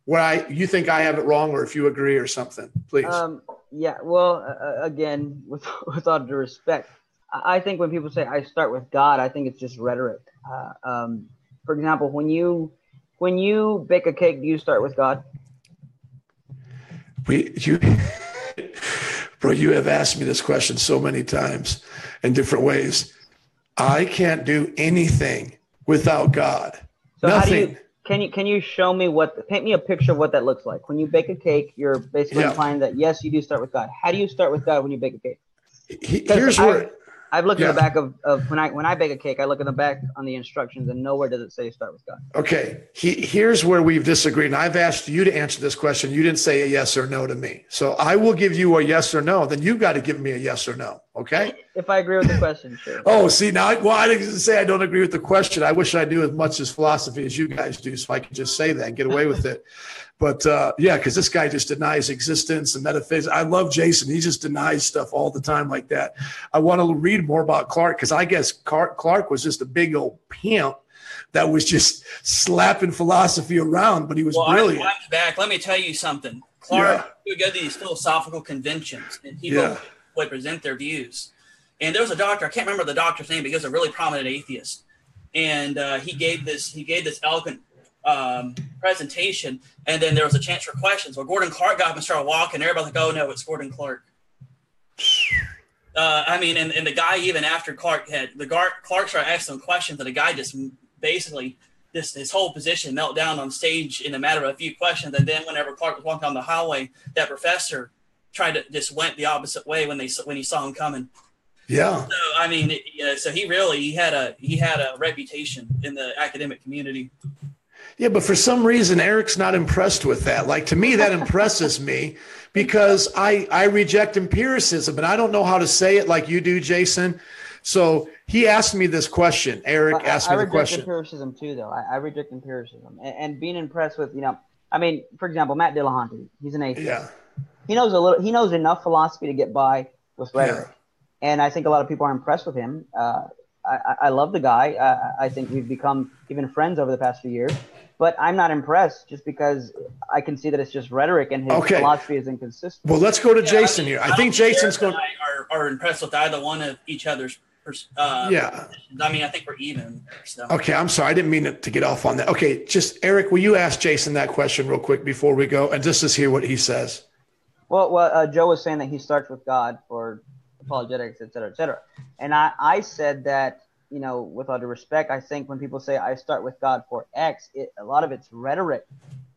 where 0.06 0.22
I, 0.22 0.48
you 0.48 0.68
think 0.68 0.88
I 0.88 1.02
have 1.02 1.18
it 1.18 1.26
wrong 1.26 1.52
or 1.52 1.64
if 1.64 1.76
you 1.76 1.88
agree 1.88 2.18
or 2.18 2.28
something, 2.28 2.70
please. 2.90 3.06
Um, 3.06 3.42
yeah. 3.72 3.98
Well, 4.04 4.46
uh, 4.48 4.84
again, 4.84 5.44
with 5.48 5.66
with 5.88 6.08
all 6.08 6.20
due 6.20 6.36
respect, 6.36 6.90
I 7.34 7.56
I 7.56 7.60
think 7.60 7.80
when 7.80 7.90
people 7.90 8.12
say 8.12 8.24
I 8.24 8.44
start 8.44 8.72
with 8.72 8.90
God, 8.92 9.20
I 9.20 9.30
think 9.30 9.48
it's 9.48 9.60
just 9.60 9.78
rhetoric. 9.78 10.22
Uh, 10.50 10.74
um, 10.84 11.26
for 11.66 11.74
example, 11.74 12.10
when 12.12 12.30
you 12.30 12.72
when 13.18 13.38
you 13.40 13.86
bake 13.90 14.06
a 14.06 14.14
cake, 14.14 14.42
do 14.42 14.48
you 14.48 14.60
start 14.60 14.84
with 14.84 14.96
God? 14.96 15.24
We 17.28 17.52
you 17.56 17.80
bro, 19.40 19.52
you 19.52 19.72
have 19.72 19.88
asked 19.88 20.20
me 20.20 20.26
this 20.26 20.42
question 20.42 20.78
so 20.78 21.00
many 21.00 21.24
times 21.24 21.84
in 22.26 22.34
different 22.34 22.66
ways. 22.66 23.14
I 23.78 24.06
can't 24.06 24.44
do 24.46 24.74
anything 24.78 25.56
without 25.86 26.32
God. 26.32 26.78
So 27.22 27.30
how 27.30 27.42
do 27.46 27.52
Nothing. 27.52 27.70
you 27.72 27.78
can 28.06 28.22
you 28.22 28.30
can 28.32 28.46
you 28.46 28.60
show 28.62 28.94
me 28.94 29.08
what 29.08 29.48
paint 29.48 29.64
me 29.64 29.74
a 29.74 29.78
picture 29.78 30.12
of 30.12 30.18
what 30.18 30.32
that 30.34 30.44
looks 30.44 30.66
like? 30.66 30.90
When 30.90 30.98
you 31.00 31.08
bake 31.08 31.30
a 31.30 31.36
cake, 31.36 31.74
you're 31.76 32.00
basically 32.00 32.44
Yeah. 32.44 32.50
implying 32.52 32.80
that 32.80 32.96
yes, 32.98 33.24
you 33.24 33.32
do 33.32 33.42
start 33.42 33.62
with 33.62 33.72
God. 33.72 33.90
How 34.02 34.12
do 34.12 34.18
you 34.18 34.28
start 34.28 34.52
with 34.52 34.66
God 34.66 34.84
when 34.84 34.92
you 34.92 34.98
bake 34.98 35.16
a 35.16 35.20
cake? 35.20 35.40
He- 36.02 36.26
Here's 36.28 36.60
I- 36.60 36.66
where 36.66 36.92
I've 37.36 37.46
looked 37.46 37.60
Yeah. 37.60 37.70
at 37.70 37.76
the 37.76 37.82
back 37.82 37.96
of, 37.98 38.14
of 38.24 38.50
when 38.50 38.60
I 38.60 38.72
when 38.72 38.86
I 38.86 38.96
bake 38.96 39.12
a 39.12 39.18
cake, 39.18 39.40
I 39.42 39.46
look 39.46 39.60
at 39.60 39.66
the 39.66 39.72
back 39.74 40.02
on 40.16 40.24
the 40.26 40.36
instructions 40.36 40.88
and 40.90 41.04
nowhere 41.04 41.28
does 41.28 41.42
it 41.42 41.52
say 41.52 41.70
start 41.70 41.92
with 41.94 42.06
God. 42.06 42.18
okay. 42.34 42.84
He, 42.94 43.12
here's 43.22 43.66
where 43.66 43.82
we've 43.84 44.06
disagreed. 44.06 44.48
And 44.48 44.56
I've 44.56 44.76
asked 44.78 45.08
you 45.10 45.24
to 45.26 45.36
answer 45.36 45.60
this 45.60 45.76
question. 45.76 46.12
You 46.12 46.24
didn't 46.24 46.40
say 46.40 46.62
a 46.62 46.66
yes 46.66 46.96
or 46.96 47.08
no 47.08 47.28
to 47.28 47.36
me. 47.36 47.66
So 47.68 47.94
I 47.94 48.16
will 48.16 48.34
give 48.34 48.54
you 48.56 48.78
a 48.78 48.82
yes 48.82 49.14
or 49.14 49.22
no. 49.22 49.46
Then 49.46 49.62
you've 49.62 49.80
got 49.80 49.94
to 49.94 50.02
give 50.02 50.20
me 50.20 50.32
a 50.32 50.38
yes 50.38 50.68
or 50.68 50.76
no. 50.78 51.02
Okay. 51.16 51.54
If 51.76 51.90
I 51.90 52.00
agree 52.00 52.18
with 52.18 52.28
the 52.28 52.38
question, 52.38 52.78
sure. 52.82 53.02
Oh, 53.06 53.28
see 53.28 53.52
now, 53.52 53.68
I- 53.68 53.76
well, 53.76 53.96
I 53.96 54.08
didn't 54.08 54.32
say 54.40 54.60
I 54.60 54.64
don't 54.66 54.82
agree 54.82 55.02
with 55.02 55.12
the 55.12 55.20
question. 55.20 55.64
I 55.64 55.72
wish 55.74 55.94
I 55.96 56.06
knew 56.06 56.24
as 56.24 56.32
much 56.32 56.60
as 56.60 56.70
philosophy 56.72 57.26
as 57.26 57.38
you 57.38 57.48
guys 57.48 57.78
do, 57.82 57.96
so 57.98 58.14
I 58.14 58.20
could 58.20 58.36
just 58.36 58.56
say 58.58 58.72
that 58.74 58.86
and 58.88 58.96
get 58.96 59.06
away 59.06 59.26
with 59.26 59.46
it. 59.46 59.64
But 60.18 60.46
uh, 60.46 60.72
yeah, 60.80 60.96
because 60.98 61.14
this 61.14 61.28
guy 61.28 61.50
just 61.50 61.68
denies 61.68 62.10
existence 62.10 62.76
and 62.76 62.84
metaphysics. 62.84 63.28
I 63.34 63.42
love 63.42 63.72
Jason. 63.72 64.10
He 64.14 64.20
just 64.22 64.42
denies 64.42 64.86
stuff 64.86 65.10
all 65.12 65.30
the 65.30 65.42
time 65.42 65.70
like 65.70 65.90
that. 65.90 66.14
I 66.54 66.60
want 66.60 66.80
to 66.80 66.94
read 66.96 67.26
more 67.28 67.42
about 67.42 67.68
Clark 67.68 67.98
because 67.98 68.14
I 68.14 68.24
guess 68.24 68.52
Clark, 68.54 68.98
Clark 68.98 69.30
was 69.30 69.44
just 69.44 69.62
a 69.62 69.66
big 69.66 69.94
old 69.94 70.18
pimp 70.30 70.78
that 71.34 71.50
was 71.50 71.66
just 71.66 72.06
slapping 72.24 72.92
philosophy 72.92 73.60
around, 73.60 74.08
but 74.08 74.16
he 74.18 74.24
was 74.24 74.36
Well, 74.38 74.46
I 74.48 74.54
brilliant. 74.54 74.80
wind 74.80 74.94
back. 75.12 75.38
Let 75.38 75.50
me 75.50 75.58
tell 75.58 75.78
you 75.78 75.94
something. 75.94 76.42
Clark 76.62 77.14
he 77.26 77.32
would 77.32 77.40
go 77.40 77.48
to 77.48 77.52
these 77.52 77.76
philosophical 77.76 78.40
conventions, 78.42 79.20
and 79.24 79.40
people 79.40 79.62
Yeah. 79.62 79.78
would 80.16 80.30
present 80.30 80.64
their 80.64 80.76
views. 80.78 81.32
And 81.82 81.94
there 81.94 82.02
was 82.02 82.12
a 82.12 82.16
doctor. 82.16 82.46
I 82.46 82.50
can't 82.50 82.66
remember 82.66 82.86
the 82.86 82.94
doctor's 82.96 83.30
name, 83.30 83.44
but 83.44 83.50
he 83.50 83.54
was 83.54 83.66
a 83.66 83.70
really 83.70 83.92
prominent 83.92 84.28
atheist. 84.28 84.84
And 85.34 85.78
uh, 85.78 86.00
he 86.00 86.14
gave 86.14 86.46
this 86.46 86.72
he 86.72 86.84
gave 86.84 87.04
this 87.04 87.20
eloquent 87.22 87.60
um, 88.06 88.56
presentation, 88.80 89.60
and 89.88 90.02
then 90.02 90.16
there 90.16 90.26
was 90.26 90.36
a 90.36 90.40
chance 90.40 90.64
for 90.64 90.78
questions. 90.78 91.18
Well, 91.18 91.26
Gordon 91.26 91.50
Clark 91.50 91.80
got 91.80 91.90
up 91.90 91.96
and 91.96 92.04
started 92.04 92.28
walking. 92.28 92.62
Everybody's 92.62 92.94
like, 92.94 93.04
"Oh 93.04 93.12
no, 93.12 93.30
it's 93.32 93.44
Gordon 93.44 93.72
Clark." 93.72 94.04
Uh, 95.96 96.24
I 96.28 96.40
mean, 96.40 96.58
and, 96.58 96.72
and 96.72 96.86
the 96.86 96.94
guy 96.94 97.18
even 97.18 97.44
after 97.44 97.74
Clark 97.74 98.10
had 98.10 98.32
the 98.36 98.46
guard, 98.46 98.72
Clark 98.84 99.10
started 99.10 99.30
asking 99.30 99.60
questions, 99.60 100.00
and 100.00 100.08
the 100.08 100.12
guy 100.12 100.34
just 100.34 100.56
basically 101.00 101.58
this 101.94 102.14
his 102.14 102.32
whole 102.32 102.54
position 102.54 102.94
melt 102.94 103.16
down 103.16 103.40
on 103.40 103.50
stage 103.50 104.02
in 104.02 104.14
a 104.14 104.20
matter 104.20 104.44
of 104.44 104.54
a 104.54 104.58
few 104.58 104.76
questions. 104.76 105.16
And 105.16 105.26
then 105.26 105.44
whenever 105.46 105.74
Clark 105.74 105.96
was 105.96 106.06
walking 106.06 106.28
down 106.28 106.34
the 106.34 106.42
hallway, 106.42 106.92
that 107.16 107.30
professor 107.30 107.92
tried 108.34 108.56
to 108.56 108.70
just 108.70 108.92
went 108.92 109.16
the 109.18 109.26
opposite 109.26 109.66
way 109.66 109.88
when 109.88 109.98
they 109.98 110.10
when 110.26 110.38
he 110.38 110.44
saw 110.44 110.68
him 110.68 110.74
coming. 110.74 111.10
Yeah. 111.68 112.06
So 112.06 112.16
I 112.38 112.48
mean, 112.48 112.70
it, 112.70 112.84
you 112.94 113.06
know, 113.06 113.16
so 113.16 113.32
he 113.32 113.48
really 113.48 113.80
he 113.80 113.96
had 113.96 114.14
a 114.14 114.36
he 114.38 114.58
had 114.58 114.80
a 114.80 114.96
reputation 114.98 115.68
in 115.82 115.96
the 115.96 116.14
academic 116.18 116.62
community. 116.62 117.10
Yeah, 117.98 118.10
but 118.10 118.24
for 118.24 118.36
some 118.36 118.66
reason, 118.66 119.00
Eric's 119.00 119.38
not 119.38 119.56
impressed 119.56 120.04
with 120.06 120.26
that. 120.26 120.48
Like 120.48 120.66
to 120.68 120.76
me, 120.76 120.96
that 120.98 121.14
impresses 121.14 121.80
me 121.80 122.18
because 122.52 123.08
I 123.16 123.48
I 123.52 123.66
reject 123.66 124.18
empiricism, 124.18 124.98
and 124.98 125.06
I 125.06 125.16
don't 125.16 125.32
know 125.32 125.44
how 125.46 125.58
to 125.60 125.68
say 125.68 125.98
it 125.98 126.08
like 126.08 126.28
you 126.28 126.42
do, 126.42 126.60
Jason. 126.60 127.20
So 127.62 128.10
he 128.28 128.48
asked 128.48 128.76
me 128.76 128.88
this 128.88 129.08
question. 129.08 129.62
Eric 129.66 130.04
I, 130.04 130.08
asked 130.08 130.30
I 130.30 130.36
me 130.36 130.44
the 130.46 130.52
reject 130.52 130.80
empiricism 130.80 131.36
too, 131.40 131.56
though. 131.56 131.70
I, 131.70 131.94
I 131.94 131.96
reject 131.98 132.32
empiricism 132.34 133.00
and, 133.04 133.16
and 133.18 133.40
being 133.40 133.56
impressed 133.56 133.98
with, 133.98 134.14
you 134.14 134.22
know, 134.22 134.38
I 134.72 134.78
mean, 134.78 135.04
for 135.18 135.28
example, 135.28 135.56
Matt 135.56 135.74
Dillahunty, 135.74 136.28
he's 136.44 136.54
an 136.54 136.62
atheist. 136.64 136.86
Yeah, 136.86 137.08
He 137.68 137.76
knows 137.76 137.94
a 137.94 138.00
little. 138.00 138.22
He 138.22 138.32
knows 138.32 138.52
enough 138.52 138.84
philosophy 138.84 139.28
to 139.28 139.34
get 139.34 139.54
by 139.54 139.88
with 140.18 140.32
Yeah. 140.36 140.42
rhetoric, 140.42 140.68
and 141.22 141.42
I 141.42 141.50
think 141.50 141.66
a 141.66 141.70
lot 141.70 141.82
of 141.82 141.88
people 141.88 142.06
are 142.06 142.12
impressed 142.12 142.46
with 142.46 142.56
him. 142.56 142.86
Uh, 142.98 143.24
I, 143.66 143.76
I- 143.76 143.96
I 144.02 144.10
love 144.10 144.34
the 144.34 144.40
guy. 144.42 144.74
I, 145.20 145.26
I 145.26 145.30
think 145.30 145.50
we've 145.50 145.68
become 145.68 146.12
even 146.30 146.50
friends 146.50 146.78
over 146.78 146.92
the 146.92 146.98
past 146.98 147.22
few 147.22 147.32
years. 147.32 147.54
But 147.98 148.16
I'm 148.20 148.36
not 148.36 148.52
impressed 148.52 149.08
just 149.08 149.24
because 149.24 149.72
I 150.14 150.20
can 150.22 150.36
see 150.38 150.50
that 150.50 150.60
it's 150.60 150.72
just 150.72 150.92
rhetoric 150.92 151.32
and 151.32 151.46
his 151.46 151.54
Okay. 151.54 151.78
philosophy 151.78 152.18
is 152.18 152.28
inconsistent. 152.28 152.90
Well, 152.92 153.00
let's 153.00 153.20
go 153.20 153.34
to 153.34 153.42
Yeah, 153.42 153.46
Jason 153.50 153.86
mean, 153.86 153.94
here. 153.94 154.02
I 154.02 154.08
don't 154.10 154.18
think 154.18 154.34
Jason's 154.34 154.78
going. 154.78 154.94
and 154.94 155.02
I 155.02 155.54
are, 155.56 155.60
are 155.62 155.68
impressed 155.70 156.02
with 156.02 156.14
either 156.14 156.42
one 156.42 156.62
of 156.62 156.78
each 156.88 157.08
other's. 157.08 157.38
pers- 157.64 157.88
Uh, 157.96 158.28
Yeah. 158.32 158.68
I 159.02 159.12
mean, 159.12 159.24
I 159.24 159.30
think 159.30 159.46
we're 159.48 159.56
even. 159.56 160.04
So. 160.26 160.46
Okay, 160.52 160.74
I'm 160.74 160.90
sorry. 160.90 161.10
I 161.12 161.14
didn't 161.14 161.32
mean 161.32 161.58
to 161.60 161.72
get 161.72 161.84
off 161.84 162.06
on 162.06 162.18
that. 162.18 162.28
Okay, 162.30 162.66
just 162.66 162.98
Eric, 163.02 163.32
will 163.32 163.40
you 163.40 163.56
ask 163.56 163.80
Jason 163.80 164.14
that 164.14 164.30
question 164.30 164.68
real 164.68 164.80
quick 164.80 165.04
before 165.06 165.34
we 165.34 165.48
go, 165.48 165.72
and 165.72 165.82
just 165.84 166.02
to 166.02 166.08
hear 166.10 166.30
what 166.30 166.44
he 166.44 166.58
says? 166.58 167.04
Well, 167.70 167.92
well 167.92 168.12
uh, 168.14 168.28
Joe 168.28 168.48
was 168.48 168.62
saying 168.64 168.78
that 168.80 168.86
he 168.90 169.00
starts 169.00 169.30
with 169.30 169.44
God 169.46 169.80
for 169.88 170.22
apologetics, 170.62 171.22
et 171.22 171.32
cetera, 171.34 171.50
et 171.50 171.56
cetera. 171.56 171.80
And 172.20 172.36
I, 172.36 172.52
I 172.60 172.82
said 172.82 173.24
that, 173.24 173.62
you 173.90 174.00
know, 174.00 174.22
with 174.22 174.50
all 174.50 174.60
due 174.60 174.66
respect, 174.66 175.12
I 175.12 175.20
think 175.20 175.48
when 175.50 175.60
people 175.60 175.80
say 175.80 175.98
I 175.98 176.16
start 176.16 176.44
with 176.44 176.60
God 176.60 176.84
for 176.90 177.06
X, 177.14 177.50
it, 177.54 177.70
a 177.80 177.84
lot 177.84 178.04
of 178.04 178.12
it's 178.12 178.28
rhetoric 178.32 178.86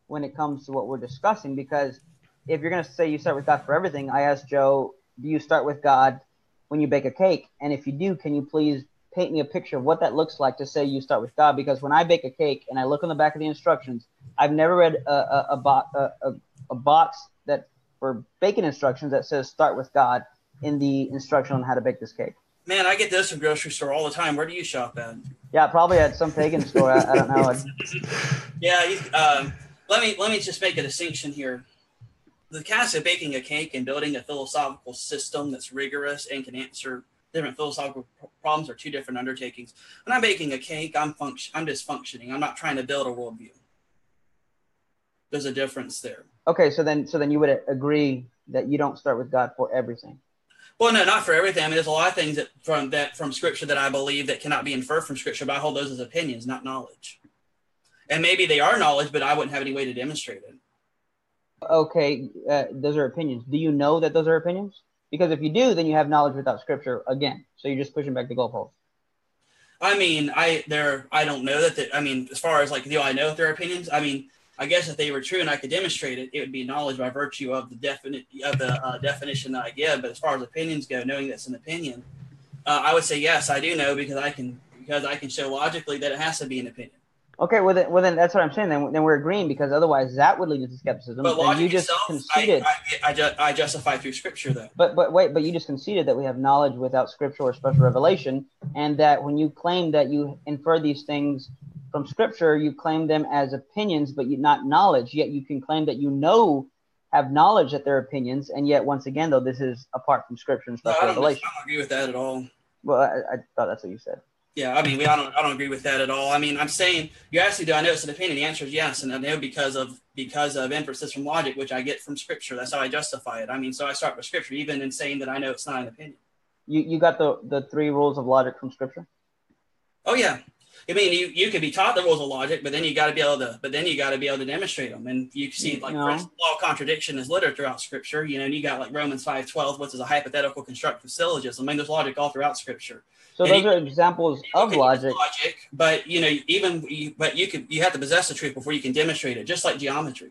when 0.07 0.25
it 0.25 0.37
comes 0.37 0.67
to 0.67 0.73
what 0.73 0.87
we're 0.87 0.99
discussing. 0.99 1.55
Because 1.55 2.01
if 2.47 2.61
you're 2.61 2.71
going 2.71 2.85
to 2.85 2.91
say 2.91 3.11
you 3.11 3.19
start 3.19 3.37
with 3.37 3.47
God 3.47 3.63
for 3.65 3.75
everything, 3.75 4.11
I 4.11 4.23
asked 4.23 4.49
Joe, 4.49 4.95
do 5.21 5.29
you 5.29 5.39
start 5.39 5.65
with 5.65 5.83
God 5.83 6.21
when 6.69 6.81
you 6.81 6.87
bake 6.89 7.05
a 7.05 7.11
cake? 7.11 7.49
And 7.61 7.73
if 7.73 7.87
you 7.87 7.93
do, 7.93 8.17
can 8.17 8.35
you 8.35 8.43
please 8.43 8.85
paint 9.15 9.33
me 9.33 9.41
a 9.41 9.45
picture 9.45 9.77
of 9.77 9.85
what 9.85 10.01
that 10.01 10.15
looks 10.15 10.39
like 10.39 10.59
to 10.59 10.67
say 10.67 10.85
you 10.85 11.01
start 11.01 11.21
with 11.21 11.35
God? 11.37 11.57
Because 11.57 11.83
when 11.83 11.93
I 11.93 12.05
bake 12.05 12.25
a 12.25 12.31
cake 12.31 12.65
and 12.71 12.79
I 12.79 12.85
look 12.85 13.03
on 13.03 13.09
the 13.09 13.15
back 13.15 13.35
of 13.35 13.41
the 13.41 13.47
instructions, 13.47 14.07
I've 14.37 14.53
never 14.53 14.77
read 14.77 14.97
a, 15.07 15.13
a, 15.13 15.47
a, 15.51 15.57
bo- 15.57 15.85
a, 15.95 16.33
a 16.71 16.75
box 16.75 17.19
that 17.47 17.69
for 17.99 18.25
baking 18.41 18.65
instructions 18.65 19.13
that 19.13 19.25
says 19.25 19.49
start 19.49 19.77
with 19.77 19.93
God 19.93 20.23
in 20.63 20.79
the 20.79 21.11
instruction 21.11 21.57
on 21.57 21.63
how 21.63 21.75
to 21.75 21.81
bake 21.81 22.01
this 22.01 22.13
cake. 22.13 22.35
Man, 22.69 22.85
I 22.85 22.97
get 22.97 23.11
this 23.11 23.31
from 23.31 23.39
grocery 23.39 23.71
store 23.71 23.95
all 23.95 24.05
the 24.05 24.15
time. 24.15 24.37
Where 24.37 24.45
do 24.45 24.53
you 24.53 24.63
shop 24.63 24.99
at? 24.99 25.17
Yeah, 25.55 25.67
probably 25.69 25.97
at 25.97 26.17
some 26.17 26.31
pagan 26.31 26.61
store. 26.61 26.93
I, 26.93 27.13
I 27.13 27.15
don't 27.15 27.31
know. 27.31 27.55
yeah, 28.61 28.95
um, 29.15 29.55
let 29.89 30.03
me 30.03 30.15
let 30.19 30.31
me 30.31 30.39
just 30.39 30.61
make 30.61 30.77
a 30.77 30.83
distinction 30.83 31.33
here. 31.33 31.65
The 32.51 32.63
task 32.63 32.95
of 32.95 33.05
baking 33.05 33.35
a 33.35 33.41
cake 33.41 33.73
and 33.73 33.87
building 33.87 34.17
a 34.17 34.23
philosophical 34.23 34.93
system 34.93 35.51
that's 35.51 35.73
rigorous 35.73 36.27
and 36.27 36.45
can 36.45 36.55
answer 36.55 37.05
different 37.33 37.57
philosophical 37.57 38.07
problems 38.43 38.69
are 38.69 38.75
two 38.75 38.91
different 38.91 39.19
undertakings. 39.19 39.73
When 40.05 40.15
I'm 40.15 40.21
baking 40.21 40.53
a 40.53 40.59
cake, 40.59 40.95
I'm 40.95 41.15
function 41.15 41.53
I'm 41.57 41.65
just 41.65 41.87
functioning. 41.87 42.31
I'm 42.35 42.41
not 42.41 42.59
trying 42.59 42.77
to 42.77 42.83
build 42.83 43.07
a 43.07 43.11
worldview. 43.11 43.53
There's 45.31 45.47
a 45.47 45.53
difference 45.53 46.03
there. 46.03 46.27
Okay, 46.47 46.69
so 46.69 46.83
then 46.83 47.07
so 47.07 47.17
then 47.17 47.31
you 47.31 47.41
would 47.41 47.63
agree 47.67 48.27
that 48.49 48.69
you 48.69 48.77
don't 48.77 48.99
start 48.99 49.17
with 49.17 49.31
God 49.31 49.53
for 49.57 49.73
everything. 49.73 50.19
Well, 50.79 50.93
no, 50.93 51.05
not 51.05 51.25
for 51.25 51.33
everything. 51.33 51.65
I 51.65 51.67
mean, 51.67 51.75
there's 51.75 51.89
a 51.89 51.91
lot 51.91 52.09
of 52.09 52.15
things 52.15 52.37
that 52.37 52.49
from 52.63 52.91
that 52.91 53.17
from 53.17 53.33
Scripture 53.33 53.67
that 53.67 53.79
I 53.79 53.91
believe 53.91 54.29
that 54.29 54.41
cannot 54.41 54.65
be 54.65 54.73
inferred 54.73 55.03
from 55.03 55.17
Scripture, 55.17 55.45
but 55.45 55.57
I 55.57 55.59
hold 55.59 55.77
those 55.77 55.91
as 55.91 55.99
opinions, 55.99 56.47
not 56.47 56.65
knowledge. 56.65 57.21
And 58.09 58.23
maybe 58.23 58.47
they 58.47 58.61
are 58.61 58.79
knowledge, 58.79 59.11
but 59.13 59.23
I 59.23 59.35
wouldn't 59.35 59.53
have 59.53 59.61
any 59.61 59.73
way 59.73 59.85
to 59.85 59.93
demonstrate 59.93 60.39
it. 60.39 60.55
Okay, 61.69 62.31
uh, 62.49 62.65
those 62.71 62.97
are 62.97 63.05
opinions. 63.05 63.45
Do 63.45 63.59
you 63.59 63.73
know 63.73 64.01
that 64.01 64.13
those 64.13 64.29
are 64.29 64.37
opinions? 64.37 64.81
Because 65.11 65.33
if 65.33 65.43
you 65.43 65.51
do, 65.51 65.75
then 65.75 65.87
you 65.87 65.95
have 65.95 66.09
knowledge 66.09 66.35
without 66.35 66.61
Scripture 66.61 67.03
again. 67.09 67.45
So 67.57 67.67
you're 67.67 67.83
just 67.83 67.95
pushing 67.95 68.15
back 68.15 68.29
the 68.29 68.37
goalpost. 68.37 68.71
I 69.81 69.99
mean, 69.99 70.31
I 70.35 70.65
there 70.69 71.09
I 71.11 71.25
don't 71.25 71.45
know 71.45 71.61
that. 71.61 71.77
The, 71.77 71.97
I 71.97 72.01
mean, 72.01 72.29
as 72.31 72.39
far 72.39 72.63
as 72.63 72.71
like 72.71 72.85
do 72.85 73.01
I 73.01 73.13
know 73.13 73.29
if 73.29 73.37
they're 73.37 73.51
opinions? 73.51 73.89
I 73.93 74.01
mean, 74.01 74.31
I 74.59 74.67
guess 74.67 74.89
if 74.89 74.97
they 74.97 75.11
were 75.11 75.21
true 75.21 75.41
and 75.41 75.49
I 75.49 75.57
could 75.57 75.71
demonstrate 75.71 76.19
it, 76.19 76.31
it 76.33 76.41
would 76.41 76.53
be 76.53 76.65
knowledge 76.65 76.99
by 76.99 77.11
virtue 77.11 77.53
of 77.53 77.71
the 77.71 77.77
definite 77.77 78.27
of 78.45 78.59
the 78.59 78.85
uh, 78.85 78.99
definition 78.99 79.53
that 79.53 79.65
I 79.65 79.71
give. 79.71 80.03
But 80.03 80.11
as 80.11 80.19
far 80.19 80.35
as 80.35 80.43
opinions 80.43 80.87
go, 80.87 81.05
knowing 81.05 81.29
that's 81.29 81.47
an 81.47 81.55
opinion, 81.55 82.03
uh, 82.67 82.83
I 82.85 82.93
would 82.93 83.05
say 83.05 83.19
yes, 83.19 83.51
I 83.51 83.61
do 83.61 83.77
know 83.77 83.95
because 83.95 84.17
I 84.17 84.31
can 84.31 84.61
because 84.81 85.05
I 85.05 85.17
can 85.17 85.29
show 85.29 85.53
logically 85.53 85.99
that 85.99 86.13
it 86.13 86.19
has 86.19 86.39
to 86.41 86.47
be 86.47 86.59
an 86.59 86.67
opinion. 86.67 86.93
Okay, 87.41 87.61
well 87.61 87.73
then, 87.73 87.89
well 87.91 88.03
then 88.03 88.17
that's 88.17 88.35
what 88.35 88.43
I'm 88.43 88.53
saying. 88.53 88.69
Then, 88.69 88.91
then 88.91 89.05
we're 89.05 89.15
agreeing 89.15 89.47
because 89.47 89.71
otherwise 89.71 90.17
that 90.17 90.41
would 90.41 90.49
lead 90.49 90.69
to 90.69 90.77
skepticism. 90.77 91.23
But 91.23 91.39
logic 91.39 91.63
you 91.63 91.69
just 91.69 91.89
itself, 91.89 92.07
conceded. 92.09 92.65
I, 92.65 92.67
I, 92.67 93.11
I, 93.11 93.13
ju- 93.13 93.31
I, 93.39 93.53
justify 93.53 93.97
through 93.97 94.15
scripture 94.15 94.53
though. 94.53 94.69
But 94.75 94.97
but 94.97 95.13
wait, 95.13 95.33
but 95.33 95.45
you 95.45 95.53
just 95.53 95.67
conceded 95.67 96.07
that 96.07 96.17
we 96.17 96.25
have 96.25 96.37
knowledge 96.37 96.75
without 96.75 97.11
scripture 97.11 97.45
or 97.45 97.55
special 97.55 97.81
revelation, 97.81 98.47
and 98.75 98.97
that 98.97 99.23
when 99.23 99.39
you 99.39 99.51
claim 99.51 99.93
that 99.93 100.11
you 100.11 100.37
infer 100.47 100.81
these 100.81 101.05
things 101.05 101.49
from 101.91 102.07
scripture, 102.07 102.57
you 102.57 102.73
claim 102.73 103.07
them 103.07 103.27
as 103.31 103.53
opinions, 103.53 104.13
but 104.13 104.27
you 104.27 104.37
not 104.37 104.67
knowledge. 104.67 105.15
Yet 105.15 105.31
you 105.31 105.45
can 105.45 105.61
claim 105.61 105.87
that 105.87 105.97
you 105.97 106.11
know 106.11 106.69
have 107.13 107.33
knowledge 107.33 107.73
that 107.73 107.85
they're 107.85 107.99
opinions, 107.99 108.51
and 108.51 108.69
yet 108.69 108.85
once 108.85 109.07
again, 109.07 109.31
though, 109.31 109.41
this 109.41 109.61
is 109.61 109.87
apart 109.95 110.27
from 110.27 110.37
scripture 110.37 110.71
and 110.71 110.79
special 110.79 111.01
no, 111.01 111.07
I 111.07 111.11
revelation. 111.11 111.43
I 111.45 111.55
don't 111.55 111.65
agree 111.65 111.79
with 111.79 111.89
that 111.89 112.09
at 112.09 112.15
all. 112.15 112.47
Well, 112.83 113.01
I, 113.01 113.35
I, 113.35 113.37
thought 113.57 113.67
that's 113.67 113.83
what 113.83 113.91
you 113.91 113.99
said. 113.99 114.21
Yeah, 114.55 114.77
I 114.77 114.83
mean, 114.83 114.99
we, 114.99 115.07
I 115.07 115.17
don't, 115.17 115.35
I 115.35 115.43
don't 115.43 115.53
agree 115.53 115.69
with 115.69 115.83
that 115.85 116.01
at 116.01 116.11
all. 116.11 116.33
I 116.33 116.39
mean, 116.39 116.59
I'm 116.59 116.69
saying 116.69 117.11
you 117.31 117.41
asked 117.41 117.61
me, 117.61 117.67
do 117.67 117.73
I 117.73 117.81
know 117.81 117.93
it's 117.93 118.05
an 118.05 118.11
opinion? 118.11 118.37
The 118.37 118.45
answer 118.45 118.65
is 118.65 118.73
yes, 118.73 119.03
and 119.03 119.15
I 119.15 119.19
know 119.19 119.39
because 119.39 119.77
of 119.77 120.01
because 120.15 120.57
of 120.57 120.73
inferences 120.73 121.13
from 121.13 121.25
logic, 121.25 121.57
which 121.57 121.71
I 121.73 121.81
get 121.81 122.01
from 122.01 122.17
scripture. 122.17 122.57
That's 122.57 122.73
how 122.73 122.81
I 122.81 122.89
justify 122.89 123.41
it. 123.41 123.51
I 123.51 123.59
mean, 123.59 123.73
so 123.73 123.87
I 123.87 123.93
start 123.93 124.17
with 124.17 124.27
scripture, 124.27 124.55
even 124.55 124.83
in 124.83 124.91
saying 124.91 125.21
that 125.21 125.29
I 125.29 125.39
know 125.39 125.53
it's 125.53 125.67
not 125.67 125.83
an 125.83 125.89
opinion. 125.89 126.17
You 126.67 126.81
you 126.81 126.99
got 126.99 127.19
the 127.19 127.39
the 127.45 127.63
three 127.63 127.91
rules 127.91 128.19
of 128.19 128.27
logic 128.27 128.59
from 128.59 128.73
scripture. 128.73 129.07
Oh 130.05 130.15
yeah, 130.15 130.39
I 130.91 130.95
mean, 130.95 131.13
you, 131.13 131.27
you 131.27 131.51
could 131.51 131.61
be 131.61 131.71
taught 131.71 131.95
the 131.95 132.03
rules 132.03 132.19
of 132.19 132.29
logic, 132.29 132.63
but 132.63 132.73
then 132.73 132.83
you 132.83 132.95
got 132.95 133.09
to 133.09 133.13
be 133.13 133.21
able 133.21 133.39
to, 133.41 133.59
but 133.61 133.73
then 133.73 133.87
you 133.87 133.95
got 133.95 134.11
to 134.11 134.19
be 134.19 134.27
able 134.27 134.39
to 134.39 134.47
demonstrate 134.47 134.91
them. 134.91 135.07
And 135.07 135.29
you 135.35 135.51
see, 135.51 135.79
like, 135.81 135.93
no. 135.93 136.07
law 136.07 136.15
of 136.17 136.61
contradiction 136.63 137.19
is 137.19 137.29
littered 137.29 137.57
throughout 137.57 137.81
Scripture. 137.83 138.25
You 138.25 138.39
know, 138.39 138.47
and 138.47 138.55
you 138.55 138.63
got 138.63 138.81
like 138.81 138.93
Romans 138.93 139.23
five 139.23 139.47
twelve, 139.47 139.79
which 139.79 139.93
is 139.93 140.01
a 140.01 140.07
hypothetical 140.07 140.63
constructive 140.63 141.11
syllogism. 141.11 141.67
I 141.69 141.73
mean, 141.73 141.77
there's 141.77 141.91
logic 141.91 142.17
all 142.17 142.31
throughout 142.31 142.57
Scripture. 142.57 143.05
So 143.35 143.45
and 143.45 143.53
those 143.53 143.67
are 143.67 143.77
examples 143.77 144.43
of 144.55 144.75
logic. 144.75 145.15
logic. 145.15 145.69
But 145.73 146.07
you 146.07 146.23
know, 146.23 146.33
even 146.47 146.83
you, 146.89 147.15
but 147.19 147.37
you 147.37 147.49
could 147.49 147.67
you 147.69 147.83
have 147.83 147.93
to 147.93 147.99
possess 147.99 148.29
the 148.29 148.35
truth 148.35 148.55
before 148.55 148.73
you 148.73 148.81
can 148.81 148.93
demonstrate 148.93 149.37
it, 149.37 149.45
just 149.45 149.65
like 149.67 149.79
geometry. 149.79 150.31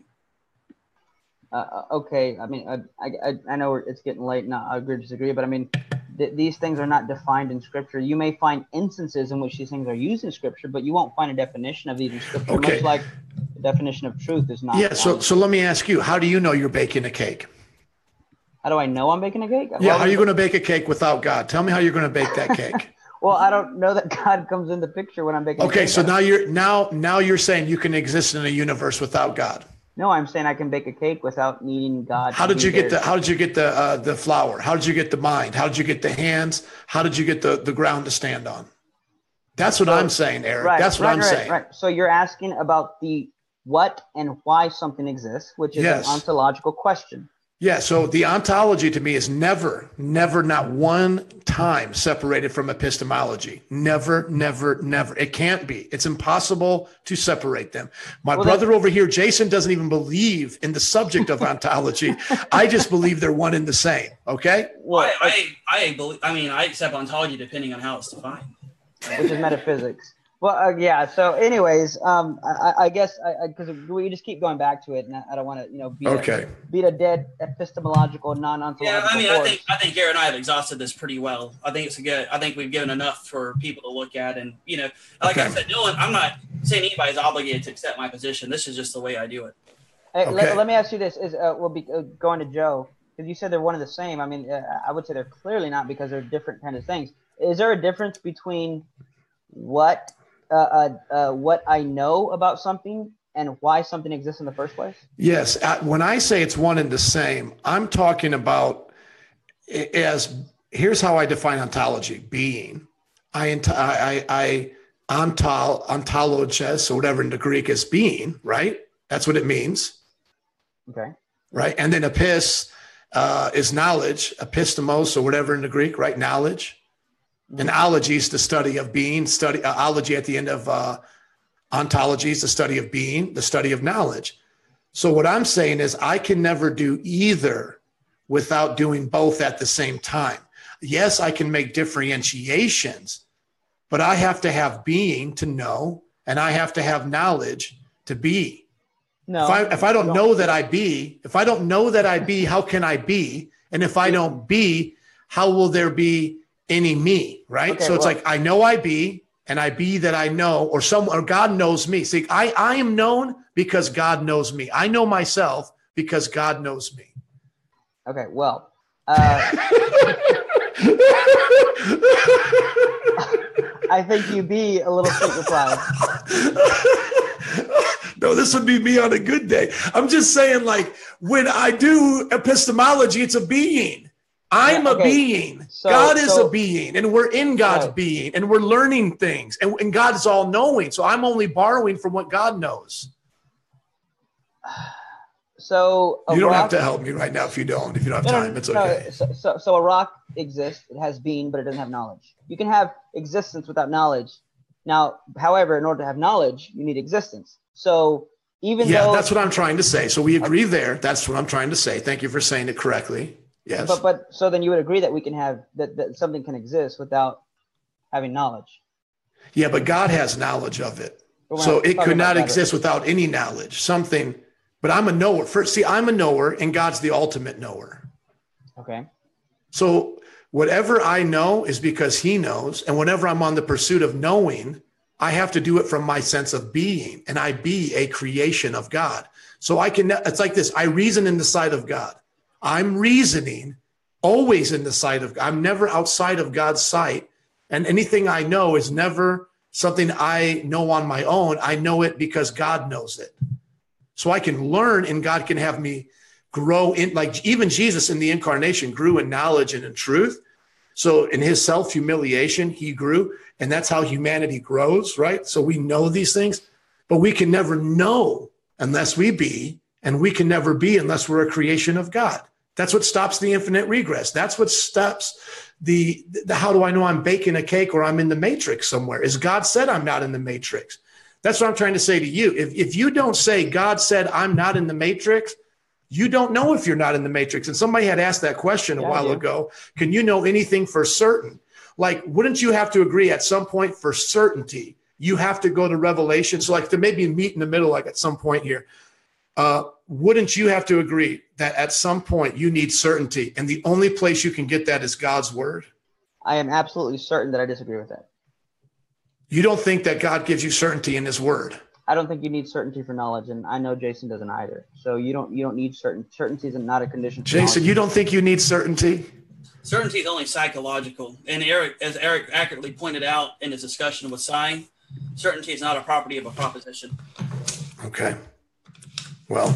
Uh, 1.50 1.82
okay, 1.90 2.36
I 2.38 2.46
mean, 2.46 2.68
I, 2.68 3.06
I 3.06 3.38
I 3.48 3.56
know 3.56 3.76
it's 3.76 4.02
getting 4.02 4.22
late, 4.22 4.44
and 4.44 4.52
I 4.52 4.76
agree 4.76 5.00
disagree, 5.00 5.32
but 5.32 5.44
I 5.44 5.46
mean, 5.46 5.70
th- 6.18 6.34
these 6.34 6.58
things 6.58 6.78
are 6.78 6.86
not 6.86 7.08
defined 7.08 7.50
in 7.50 7.60
Scripture. 7.60 7.98
You 7.98 8.16
may 8.16 8.32
find 8.32 8.64
instances 8.72 9.32
in 9.32 9.40
which 9.40 9.56
these 9.56 9.70
things 9.70 9.88
are 9.88 9.94
used 9.94 10.24
in 10.24 10.32
Scripture, 10.32 10.68
but 10.68 10.82
you 10.82 10.92
won't 10.92 11.14
find 11.14 11.30
a 11.30 11.34
definition 11.34 11.90
of 11.90 11.96
these 11.96 12.12
in 12.12 12.20
Scripture. 12.20 12.52
Okay. 12.52 12.74
Much 12.74 12.82
like 12.82 13.02
the 13.54 13.62
definition 13.62 14.06
of 14.06 14.18
truth 14.20 14.50
is 14.50 14.62
not. 14.62 14.76
Yeah. 14.76 14.94
So 14.94 15.20
so 15.20 15.36
let 15.36 15.50
me 15.50 15.60
ask 15.60 15.88
you, 15.88 16.00
how 16.00 16.18
do 16.18 16.26
you 16.26 16.40
know 16.40 16.52
you're 16.52 16.68
baking 16.68 17.04
a 17.04 17.10
cake? 17.10 17.46
How 18.62 18.70
do 18.70 18.78
I 18.78 18.86
know 18.86 19.10
I'm 19.10 19.20
baking 19.20 19.42
a 19.44 19.48
cake? 19.48 19.70
Yeah. 19.80 19.96
How 19.96 20.04
are 20.04 20.08
you 20.08 20.16
going 20.16 20.28
to 20.28 20.34
bake 20.34 20.54
a 20.54 20.60
cake 20.60 20.88
without 20.88 21.22
God? 21.22 21.48
Tell 21.48 21.62
me 21.62 21.72
how 21.72 21.78
you're 21.78 21.92
going 21.92 22.04
to 22.04 22.10
bake 22.10 22.34
that 22.34 22.56
cake. 22.56 22.90
well, 23.22 23.36
I 23.36 23.50
don't 23.50 23.78
know 23.78 23.94
that 23.94 24.08
God 24.10 24.46
comes 24.48 24.70
in 24.70 24.80
the 24.80 24.88
picture 24.88 25.24
when 25.24 25.34
I'm 25.34 25.44
baking. 25.44 25.64
Okay, 25.64 25.86
so 25.86 26.02
now 26.02 26.18
you're 26.18 26.48
now 26.48 26.88
now 26.92 27.18
you're 27.18 27.38
saying 27.38 27.68
you 27.68 27.78
can 27.78 27.94
exist 27.94 28.34
in 28.34 28.44
a 28.44 28.48
universe 28.48 29.00
without 29.00 29.36
God. 29.36 29.64
No, 29.98 30.10
I'm 30.10 30.28
saying 30.28 30.46
I 30.46 30.54
can 30.54 30.70
bake 30.70 30.86
a 30.86 30.92
cake 30.92 31.24
without 31.24 31.64
needing 31.64 32.04
God. 32.04 32.32
How 32.32 32.46
did 32.46 32.62
you 32.62 32.70
get 32.70 32.88
the 32.88 33.00
How 33.00 33.16
did 33.16 33.26
you 33.26 33.34
get 33.34 33.54
the 33.54 33.66
uh, 33.66 33.96
the 33.96 34.14
flour? 34.14 34.60
How 34.60 34.76
did 34.76 34.86
you 34.86 34.94
get 34.94 35.10
the 35.10 35.16
mind? 35.16 35.56
How 35.56 35.66
did 35.66 35.76
you 35.76 35.82
get 35.82 36.02
the 36.02 36.12
hands? 36.12 36.64
How 36.86 37.02
did 37.02 37.18
you 37.18 37.24
get 37.24 37.42
the 37.42 37.56
the 37.56 37.72
ground 37.72 38.04
to 38.04 38.12
stand 38.12 38.46
on? 38.46 38.66
That's 39.56 39.80
what 39.80 39.88
so, 39.88 39.94
I'm 39.94 40.08
saying, 40.08 40.44
Eric. 40.44 40.66
Right, 40.66 40.78
That's 40.80 41.00
what 41.00 41.06
right, 41.06 41.12
I'm 41.14 41.18
right, 41.18 41.28
saying. 41.28 41.50
Right. 41.50 41.66
So 41.72 41.88
you're 41.88 42.08
asking 42.08 42.52
about 42.52 43.00
the 43.00 43.28
what 43.64 44.02
and 44.14 44.36
why 44.44 44.68
something 44.68 45.08
exists, 45.08 45.52
which 45.56 45.76
is 45.76 45.82
yes. 45.82 46.06
an 46.06 46.14
ontological 46.14 46.72
question. 46.72 47.28
Yeah, 47.60 47.80
so 47.80 48.06
the 48.06 48.24
ontology 48.24 48.88
to 48.88 49.00
me 49.00 49.16
is 49.16 49.28
never, 49.28 49.90
never, 49.98 50.44
not 50.44 50.70
one 50.70 51.26
time 51.44 51.92
separated 51.92 52.52
from 52.52 52.70
epistemology. 52.70 53.62
Never, 53.68 54.28
never, 54.28 54.80
never. 54.80 55.18
It 55.18 55.32
can't 55.32 55.66
be. 55.66 55.88
It's 55.90 56.06
impossible 56.06 56.88
to 57.06 57.16
separate 57.16 57.72
them. 57.72 57.90
My 58.22 58.36
well, 58.36 58.44
brother 58.44 58.72
over 58.72 58.88
here, 58.88 59.08
Jason, 59.08 59.48
doesn't 59.48 59.72
even 59.72 59.88
believe 59.88 60.56
in 60.62 60.72
the 60.72 60.78
subject 60.78 61.30
of 61.30 61.42
ontology. 61.42 62.14
I 62.52 62.68
just 62.68 62.90
believe 62.90 63.18
they're 63.18 63.32
one 63.32 63.54
and 63.54 63.66
the 63.66 63.72
same. 63.72 64.10
Okay. 64.28 64.68
Well, 64.78 65.10
I, 65.20 65.56
I, 65.66 65.84
I 65.86 65.94
believe. 65.94 66.20
I 66.22 66.32
mean, 66.32 66.50
I 66.50 66.64
accept 66.64 66.94
ontology 66.94 67.36
depending 67.36 67.74
on 67.74 67.80
how 67.80 67.98
it's 67.98 68.14
defined, 68.14 68.44
which 69.18 69.32
is 69.32 69.38
metaphysics. 69.40 70.14
Well, 70.40 70.56
uh, 70.56 70.76
yeah. 70.76 71.08
So, 71.08 71.32
anyways, 71.32 71.98
um, 72.02 72.38
I, 72.44 72.72
I 72.78 72.88
guess 72.90 73.18
because 73.48 73.76
we 73.88 74.08
just 74.08 74.24
keep 74.24 74.40
going 74.40 74.56
back 74.56 74.84
to 74.86 74.94
it, 74.94 75.06
and 75.06 75.16
I 75.30 75.34
don't 75.34 75.44
want 75.44 75.64
to, 75.64 75.72
you 75.72 75.78
know, 75.78 75.90
beat, 75.90 76.06
okay. 76.06 76.44
a, 76.44 76.66
beat 76.70 76.84
a 76.84 76.92
dead 76.92 77.26
epistemological, 77.40 78.36
non-ontological. 78.36 78.86
Yeah, 78.86 79.04
I 79.04 79.18
mean, 79.18 79.26
force. 79.26 79.40
I 79.40 79.42
think 79.42 79.62
I 79.68 79.76
think 79.78 79.94
Garrett 79.96 80.10
and 80.10 80.18
I 80.20 80.26
have 80.26 80.36
exhausted 80.36 80.78
this 80.78 80.92
pretty 80.92 81.18
well. 81.18 81.56
I 81.64 81.72
think 81.72 81.88
it's 81.88 81.98
a 81.98 82.02
good. 82.02 82.28
I 82.30 82.38
think 82.38 82.56
we've 82.56 82.70
given 82.70 82.90
enough 82.90 83.26
for 83.26 83.54
people 83.60 83.82
to 83.82 83.90
look 83.90 84.14
at, 84.14 84.38
and 84.38 84.54
you 84.64 84.76
know, 84.76 84.88
like 85.20 85.36
okay. 85.36 85.46
I 85.46 85.50
said, 85.50 85.66
Dylan, 85.66 85.96
I'm 85.98 86.12
not 86.12 86.34
saying 86.62 86.84
anybody's 86.84 87.18
obligated 87.18 87.64
to 87.64 87.70
accept 87.72 87.98
my 87.98 88.08
position. 88.08 88.48
This 88.48 88.68
is 88.68 88.76
just 88.76 88.92
the 88.92 89.00
way 89.00 89.16
I 89.16 89.26
do 89.26 89.46
it. 89.46 89.56
Hey, 90.14 90.22
okay. 90.22 90.30
let, 90.30 90.56
let, 90.56 90.66
me 90.68 90.74
ask 90.74 90.92
you 90.92 90.98
this: 90.98 91.16
Is 91.16 91.34
uh, 91.34 91.56
we'll 91.58 91.68
be 91.68 91.84
uh, 91.92 92.02
going 92.16 92.38
to 92.38 92.44
Joe 92.44 92.88
because 93.16 93.28
you 93.28 93.34
said 93.34 93.50
they're 93.50 93.60
one 93.60 93.74
of 93.74 93.80
the 93.80 93.88
same. 93.88 94.20
I 94.20 94.26
mean, 94.26 94.48
uh, 94.48 94.62
I 94.86 94.92
would 94.92 95.04
say 95.04 95.14
they're 95.14 95.24
clearly 95.24 95.68
not 95.68 95.88
because 95.88 96.12
they're 96.12 96.22
different 96.22 96.62
kind 96.62 96.76
of 96.76 96.84
things. 96.84 97.10
Is 97.40 97.58
there 97.58 97.72
a 97.72 97.80
difference 97.80 98.18
between 98.18 98.84
what 99.50 100.12
uh, 100.50 100.54
uh, 100.54 100.88
uh, 101.10 101.32
what 101.32 101.62
I 101.66 101.82
know 101.82 102.30
about 102.30 102.60
something 102.60 103.12
and 103.34 103.56
why 103.60 103.82
something 103.82 104.12
exists 104.12 104.40
in 104.40 104.46
the 104.46 104.52
first 104.52 104.74
place? 104.74 104.96
Yes. 105.16 105.58
When 105.82 106.02
I 106.02 106.18
say 106.18 106.42
it's 106.42 106.56
one 106.56 106.78
and 106.78 106.90
the 106.90 106.98
same, 106.98 107.54
I'm 107.64 107.88
talking 107.88 108.34
about 108.34 108.92
as 109.94 110.34
here's 110.70 111.00
how 111.00 111.16
I 111.16 111.26
define 111.26 111.58
ontology: 111.58 112.18
being. 112.18 112.86
I 113.34 113.60
I 113.68 114.24
I 114.28 114.70
ontol 115.08 115.86
ontologes 115.86 116.90
or 116.90 116.94
whatever 116.94 117.22
in 117.22 117.30
the 117.30 117.38
Greek 117.38 117.68
is 117.68 117.84
being. 117.84 118.40
Right. 118.42 118.80
That's 119.08 119.26
what 119.26 119.36
it 119.36 119.46
means. 119.46 119.98
Okay. 120.90 121.12
Right. 121.52 121.74
And 121.78 121.92
then 121.92 122.02
epis 122.02 122.70
uh, 123.12 123.50
is 123.54 123.72
knowledge, 123.72 124.34
epistemos 124.38 125.16
or 125.16 125.22
whatever 125.22 125.54
in 125.54 125.62
the 125.62 125.68
Greek. 125.68 125.98
Right. 125.98 126.18
Knowledge. 126.18 126.77
And 127.56 127.70
ology 127.70 128.16
is 128.16 128.28
the 128.28 128.38
study 128.38 128.76
of 128.76 128.92
being. 128.92 129.26
Study 129.26 129.64
uh, 129.64 129.74
ology 129.74 130.16
at 130.16 130.24
the 130.24 130.36
end 130.36 130.48
of 130.48 130.68
uh, 130.68 130.98
ontology 131.72 132.30
is 132.30 132.42
the 132.42 132.48
study 132.48 132.78
of 132.78 132.90
being, 132.90 133.34
the 133.34 133.42
study 133.42 133.72
of 133.72 133.82
knowledge. 133.82 134.38
So 134.92 135.12
what 135.12 135.26
I'm 135.26 135.44
saying 135.44 135.80
is 135.80 135.94
I 135.96 136.18
can 136.18 136.42
never 136.42 136.70
do 136.70 137.00
either 137.02 137.80
without 138.26 138.76
doing 138.76 139.08
both 139.08 139.40
at 139.40 139.58
the 139.58 139.66
same 139.66 139.98
time. 139.98 140.40
Yes, 140.82 141.20
I 141.20 141.30
can 141.30 141.50
make 141.50 141.74
differentiations, 141.74 143.24
but 143.88 144.00
I 144.00 144.14
have 144.14 144.40
to 144.42 144.52
have 144.52 144.84
being 144.84 145.34
to 145.36 145.46
know, 145.46 146.04
and 146.26 146.38
I 146.38 146.50
have 146.50 146.74
to 146.74 146.82
have 146.82 147.08
knowledge 147.08 147.78
to 148.04 148.14
be. 148.14 148.66
No, 149.26 149.44
if 149.44 149.50
I, 149.50 149.62
if 149.74 149.84
I 149.84 149.92
don't, 149.92 150.06
don't 150.06 150.16
know 150.16 150.34
that 150.34 150.48
I 150.48 150.62
be, 150.62 151.20
if 151.24 151.36
I 151.36 151.44
don't 151.44 151.68
know 151.68 151.90
that 151.90 152.06
I 152.06 152.18
be, 152.18 152.44
how 152.44 152.62
can 152.62 152.84
I 152.84 152.96
be? 152.96 153.50
And 153.72 153.82
if 153.82 153.96
I 153.96 154.10
don't 154.10 154.48
be, 154.48 154.96
how 155.28 155.50
will 155.50 155.68
there 155.68 155.90
be 155.90 156.38
any 156.68 156.94
me, 156.94 157.44
right? 157.48 157.72
Okay, 157.72 157.84
so 157.84 157.94
it's 157.94 158.04
well- 158.04 158.14
like 158.14 158.22
I 158.26 158.38
know 158.38 158.62
I 158.62 158.76
be, 158.76 159.24
and 159.46 159.58
I 159.58 159.70
be 159.70 159.98
that 159.98 160.14
I 160.14 160.28
know, 160.28 160.66
or 160.66 160.80
some 160.80 161.08
or 161.08 161.22
God 161.22 161.52
knows 161.52 161.88
me. 161.88 162.04
See, 162.04 162.26
I 162.28 162.52
I 162.56 162.76
am 162.76 162.94
known 162.94 163.34
because 163.54 163.88
God 163.88 164.24
knows 164.24 164.52
me. 164.52 164.70
I 164.72 164.88
know 164.88 165.06
myself 165.06 165.72
because 165.94 166.28
God 166.28 166.62
knows 166.62 166.94
me. 166.96 167.04
Okay, 168.06 168.26
well, 168.30 168.72
uh, 169.06 169.50
I 173.90 174.04
think 174.06 174.30
you 174.30 174.42
be 174.42 174.80
a 174.80 174.90
little 174.90 175.10
sweet 175.10 175.36
reply. 175.36 175.76
no, 178.20 178.34
this 178.34 178.54
would 178.54 178.66
be 178.66 178.78
me 178.78 178.98
on 178.98 179.12
a 179.12 179.18
good 179.18 179.48
day. 179.48 179.72
I'm 179.94 180.08
just 180.08 180.34
saying, 180.34 180.64
like, 180.64 180.94
when 181.20 181.48
I 181.48 181.70
do 181.70 182.28
epistemology, 182.30 183.22
it's 183.22 183.34
a 183.34 183.44
being. 183.44 184.07
I'm 184.50 184.86
Yeah, 184.86 184.92
a 184.92 185.02
being. 185.02 185.66
So- 185.68 185.90
God 185.90 186.16
is 186.16 186.32
so- 186.32 186.46
a 186.46 186.50
being, 186.50 186.96
and 186.96 187.12
we're 187.12 187.30
in 187.30 187.56
God's 187.56 187.86
Right. 187.86 187.94
being, 187.94 188.34
and 188.34 188.48
we're 188.48 188.60
learning 188.60 189.16
things, 189.18 189.58
and, 189.60 189.78
and 189.80 189.92
God 189.92 190.14
is 190.14 190.26
all 190.26 190.46
knowing. 190.46 190.90
So 190.90 191.04
I'm 191.04 191.24
only 191.24 191.46
borrowing 191.46 191.98
from 191.98 192.12
what 192.12 192.30
God 192.30 192.58
knows. 192.58 193.10
So 195.60 196.22
a 196.28 196.34
You 196.36 196.40
don't 196.42 196.52
rock, 196.52 196.60
have 196.62 196.70
to 196.70 196.80
help 196.80 197.02
me 197.02 197.10
right 197.10 197.32
now 197.32 197.44
if 197.44 197.58
you 197.58 197.64
don't. 197.64 197.96
If 197.96 198.04
you 198.04 198.10
don't 198.10 198.24
have 198.24 198.32
no, 198.32 198.40
time, 198.48 198.56
it's 198.56 198.68
no, 198.68 198.80
okay. 198.80 199.10
so, 199.10 199.32
so, 199.32 199.58
so 199.58 199.74
a 199.74 199.82
rock 199.82 200.12
exists. 200.36 200.84
It 200.88 201.00
has 201.00 201.18
being, 201.18 201.50
but 201.50 201.58
it 201.58 201.64
doesn't 201.64 201.80
have 201.80 201.90
knowledge. 201.90 202.36
You 202.46 202.56
can 202.56 202.68
have 202.68 202.94
existence 203.16 203.66
without 203.66 203.90
knowledge. 203.90 204.30
Now, 204.86 205.16
however, 205.36 205.76
in 205.76 205.84
order 205.84 206.02
to 206.02 206.06
have 206.06 206.16
knowledge, 206.16 206.70
you 206.74 206.84
need 206.84 206.96
existence. 206.96 207.58
So 207.74 208.28
even 208.62 208.86
Yeah, 208.86 209.06
though, 209.06 209.12
that's 209.12 209.32
what 209.32 209.38
I'm 209.38 209.50
trying 209.50 209.78
to 209.78 209.82
say. 209.82 210.06
So 210.06 210.22
we 210.22 210.36
agree 210.36 210.62
there. 210.62 210.94
That's 210.94 211.28
what 211.28 211.36
I'm 211.36 211.46
trying 211.46 211.70
to 211.70 211.76
say. 211.76 211.98
Thank 211.98 212.22
you 212.22 212.28
for 212.28 212.40
saying 212.40 212.68
it 212.68 212.78
correctly. 212.78 213.36
Yes. 213.68 213.86
but 213.86 214.02
but 214.02 214.34
so 214.34 214.48
then 214.50 214.62
you 214.62 214.70
would 214.70 214.78
agree 214.78 215.00
that 215.00 215.12
we 215.12 215.20
can 215.20 215.34
have 215.34 215.64
that, 215.74 215.96
that 215.96 216.16
something 216.16 216.42
can 216.42 216.54
exist 216.54 216.98
without 216.98 217.42
having 218.12 218.32
knowledge. 218.32 218.80
Yeah, 219.54 219.68
but 219.68 219.84
God 219.84 220.10
has 220.10 220.36
knowledge 220.36 220.80
of 220.80 221.00
it. 221.00 221.22
So 221.56 221.80
it 221.80 221.98
could 221.98 222.18
not 222.18 222.36
exist 222.36 222.72
without 222.72 223.08
any 223.08 223.26
knowledge. 223.26 223.80
Something, 223.80 224.34
but 224.82 224.90
I'm 224.90 225.08
a 225.08 225.12
knower. 225.12 225.46
First, 225.46 225.74
see, 225.74 225.84
I'm 225.84 226.08
a 226.08 226.12
knower 226.12 226.50
and 226.52 226.74
God's 226.74 227.00
the 227.00 227.10
ultimate 227.10 227.58
knower. 227.58 228.10
Okay. 228.78 229.06
So 229.70 230.20
whatever 230.50 231.00
I 231.00 231.22
know 231.22 231.64
is 231.64 231.80
because 231.80 232.18
he 232.18 232.36
knows. 232.36 232.82
And 232.82 232.98
whenever 232.98 233.26
I'm 233.26 233.42
on 233.42 233.54
the 233.54 233.62
pursuit 233.62 234.02
of 234.02 234.14
knowing, 234.14 234.82
I 235.18 235.30
have 235.30 235.52
to 235.52 235.60
do 235.60 235.78
it 235.78 235.86
from 235.86 236.04
my 236.04 236.20
sense 236.20 236.52
of 236.52 236.72
being. 236.72 237.22
And 237.26 237.38
I 237.38 237.52
be 237.52 237.94
a 237.94 238.08
creation 238.08 238.74
of 238.74 238.90
God. 238.90 239.26
So 239.58 239.78
I 239.78 239.88
can, 239.88 240.10
it's 240.10 240.40
like 240.40 240.54
this 240.54 240.72
I 240.76 240.84
reason 240.84 241.26
in 241.26 241.38
the 241.38 241.44
sight 241.44 241.72
of 241.72 241.86
God. 241.86 242.14
I'm 242.60 242.96
reasoning 242.96 243.76
always 244.22 244.72
in 244.72 244.84
the 244.84 244.92
sight 244.92 245.22
of 245.22 245.36
I'm 245.40 245.62
never 245.62 245.88
outside 245.88 246.40
of 246.40 246.52
God's 246.52 246.82
sight. 246.82 247.28
And 247.70 247.86
anything 247.86 248.28
I 248.28 248.42
know 248.42 248.76
is 248.76 248.90
never 248.90 249.48
something 249.70 250.10
I 250.10 250.62
know 250.64 250.90
on 250.90 251.06
my 251.06 251.24
own. 251.24 251.58
I 251.60 251.76
know 251.76 252.02
it 252.02 252.18
because 252.18 252.50
God 252.50 252.90
knows 252.90 253.18
it. 253.18 253.34
So 254.14 254.30
I 254.30 254.40
can 254.40 254.70
learn 254.70 255.04
and 255.04 255.22
God 255.22 255.46
can 255.46 255.56
have 255.56 255.78
me 255.78 256.08
grow 256.50 256.92
in 256.92 257.14
like 257.14 257.44
even 257.44 257.68
Jesus 257.68 258.10
in 258.10 258.18
the 258.18 258.30
incarnation 258.30 258.90
grew 258.90 259.18
in 259.18 259.28
knowledge 259.28 259.74
and 259.74 259.84
in 259.84 259.94
truth. 259.94 260.40
So 260.94 261.26
in 261.26 261.40
his 261.40 261.64
self 261.64 261.92
humiliation, 261.92 262.70
he 262.70 262.92
grew, 262.92 263.34
and 263.60 263.70
that's 263.70 263.88
how 263.88 264.02
humanity 264.02 264.58
grows, 264.58 265.16
right? 265.18 265.46
So 265.46 265.60
we 265.60 265.78
know 265.78 266.08
these 266.08 266.34
things, 266.34 266.62
but 267.08 267.18
we 267.18 267.30
can 267.30 267.50
never 267.52 267.76
know 267.76 268.50
unless 268.80 269.16
we 269.16 269.30
be, 269.30 269.78
and 270.02 270.20
we 270.20 270.30
can 270.30 270.48
never 270.48 270.74
be 270.74 270.96
unless 270.98 271.28
we're 271.28 271.46
a 271.46 271.50
creation 271.50 271.96
of 271.96 272.10
God. 272.10 272.40
That's 272.76 272.94
what 272.94 273.04
stops 273.04 273.38
the 273.38 273.52
infinite 273.52 273.88
regress. 273.88 274.30
That's 274.30 274.58
what 274.58 274.70
stops 274.70 275.72
the, 275.80 276.24
the 276.44 276.54
how 276.54 276.72
do 276.72 276.84
I 276.84 276.92
know 276.92 277.04
I'm 277.04 277.22
baking 277.22 277.56
a 277.56 277.62
cake 277.62 277.92
or 277.92 278.04
I'm 278.04 278.20
in 278.20 278.28
the 278.28 278.36
matrix 278.36 278.88
somewhere? 278.88 279.20
Is 279.22 279.36
God 279.36 279.66
said 279.66 279.88
I'm 279.88 280.04
not 280.04 280.22
in 280.22 280.32
the 280.32 280.38
matrix? 280.38 280.98
That's 281.42 281.60
what 281.60 281.68
I'm 281.68 281.76
trying 281.76 281.94
to 281.94 281.98
say 281.98 282.18
to 282.18 282.26
you. 282.26 282.54
If, 282.56 282.74
if 282.74 282.96
you 282.96 283.10
don't 283.10 283.36
say 283.36 283.68
God 283.68 284.00
said 284.00 284.28
I'm 284.28 284.54
not 284.54 284.76
in 284.76 284.86
the 284.86 284.94
matrix, 284.94 285.54
you 286.08 286.28
don't 286.28 286.52
know 286.52 286.72
if 286.72 286.86
you're 286.86 286.96
not 286.96 287.14
in 287.14 287.22
the 287.22 287.28
matrix. 287.28 287.68
And 287.68 287.76
somebody 287.76 288.06
had 288.06 288.18
asked 288.18 288.40
that 288.42 288.56
question 288.56 288.98
a 288.98 289.02
Yeah, 289.02 289.08
while 289.08 289.26
do. 289.26 289.32
ago. 289.32 289.70
Can 289.96 290.12
you 290.12 290.22
know 290.22 290.44
anything 290.44 290.86
for 290.86 291.04
certain? 291.04 291.60
Like, 291.96 292.22
wouldn't 292.26 292.62
you 292.62 292.72
have 292.72 292.90
to 292.92 293.02
agree 293.02 293.30
at 293.30 293.42
some 293.42 293.66
point 293.66 293.94
for 293.94 294.12
certainty? 294.12 294.96
You 295.18 295.36
have 295.36 295.60
to 295.60 295.68
go 295.68 295.88
to 295.88 295.96
Revelation. 295.96 296.60
So, 296.60 296.72
like, 296.72 296.88
to 296.90 296.96
maybe 296.96 297.26
meet 297.28 297.54
in 297.54 297.60
the 297.60 297.66
middle, 297.66 297.90
like 297.90 298.06
at 298.06 298.16
some 298.16 298.36
point 298.36 298.62
here. 298.62 298.86
Uh, 299.58 299.90
wouldn't 300.06 300.56
you 300.56 300.68
have 300.68 300.86
to 300.86 301.00
agree 301.00 301.42
that 301.56 301.74
at 301.74 301.92
some 301.92 302.22
point 302.22 302.56
you 302.56 302.70
need 302.70 302.92
certainty? 302.92 303.52
And 303.56 303.68
the 303.68 303.82
only 303.84 304.08
place 304.08 304.44
you 304.44 304.52
can 304.52 304.66
get 304.66 304.86
that 304.86 305.02
is 305.02 305.16
God's 305.16 305.52
word? 305.52 305.84
I 306.46 306.56
am 306.56 306.70
absolutely 306.70 307.18
certain 307.18 307.50
that 307.52 307.60
I 307.60 307.66
disagree 307.66 307.98
with 307.98 308.08
that. 308.08 308.28
You 309.48 309.62
don't 309.62 309.80
think 309.80 310.04
that 310.04 310.20
God 310.20 310.46
gives 310.46 310.62
you 310.62 310.70
certainty 310.70 311.16
in 311.16 311.26
his 311.26 311.40
word? 311.40 311.78
I 312.06 312.14
don't 312.14 312.28
think 312.28 312.44
you 312.44 312.48
need 312.48 312.68
certainty 312.68 313.02
for 313.02 313.12
knowledge, 313.12 313.48
and 313.48 313.66
I 313.66 313.78
know 313.78 313.94
Jason 313.94 314.28
doesn't 314.28 314.48
either. 314.48 314.86
So 314.94 315.16
you 315.16 315.32
don't 315.32 315.52
you 315.52 315.64
don't 315.64 315.76
need 315.76 315.94
certain 315.94 316.24
certainty 316.30 316.68
is 316.68 316.74
not 316.74 317.02
a 317.02 317.06
condition. 317.06 317.42
For 317.42 317.48
Jason, 317.48 317.82
knowledge. 317.82 317.88
you 317.88 317.94
don't 317.94 318.10
think 318.10 318.32
you 318.32 318.40
need 318.40 318.62
certainty? 318.62 319.26
Certainty 319.82 320.20
is 320.20 320.26
only 320.26 320.46
psychological. 320.46 321.36
And 321.46 321.62
Eric, 321.62 321.96
as 322.00 322.16
Eric 322.16 322.48
accurately 322.52 322.92
pointed 322.92 323.24
out 323.24 323.50
in 323.60 323.72
his 323.72 323.82
discussion 323.82 324.30
with 324.30 324.40
Sye, 324.40 324.84
certainty 325.34 325.72
is 325.72 325.80
not 325.80 325.96
a 325.96 326.02
property 326.02 326.38
of 326.38 326.46
a 326.46 326.50
proposition. 326.50 327.18
Okay. 328.04 328.36
Well, 329.48 329.74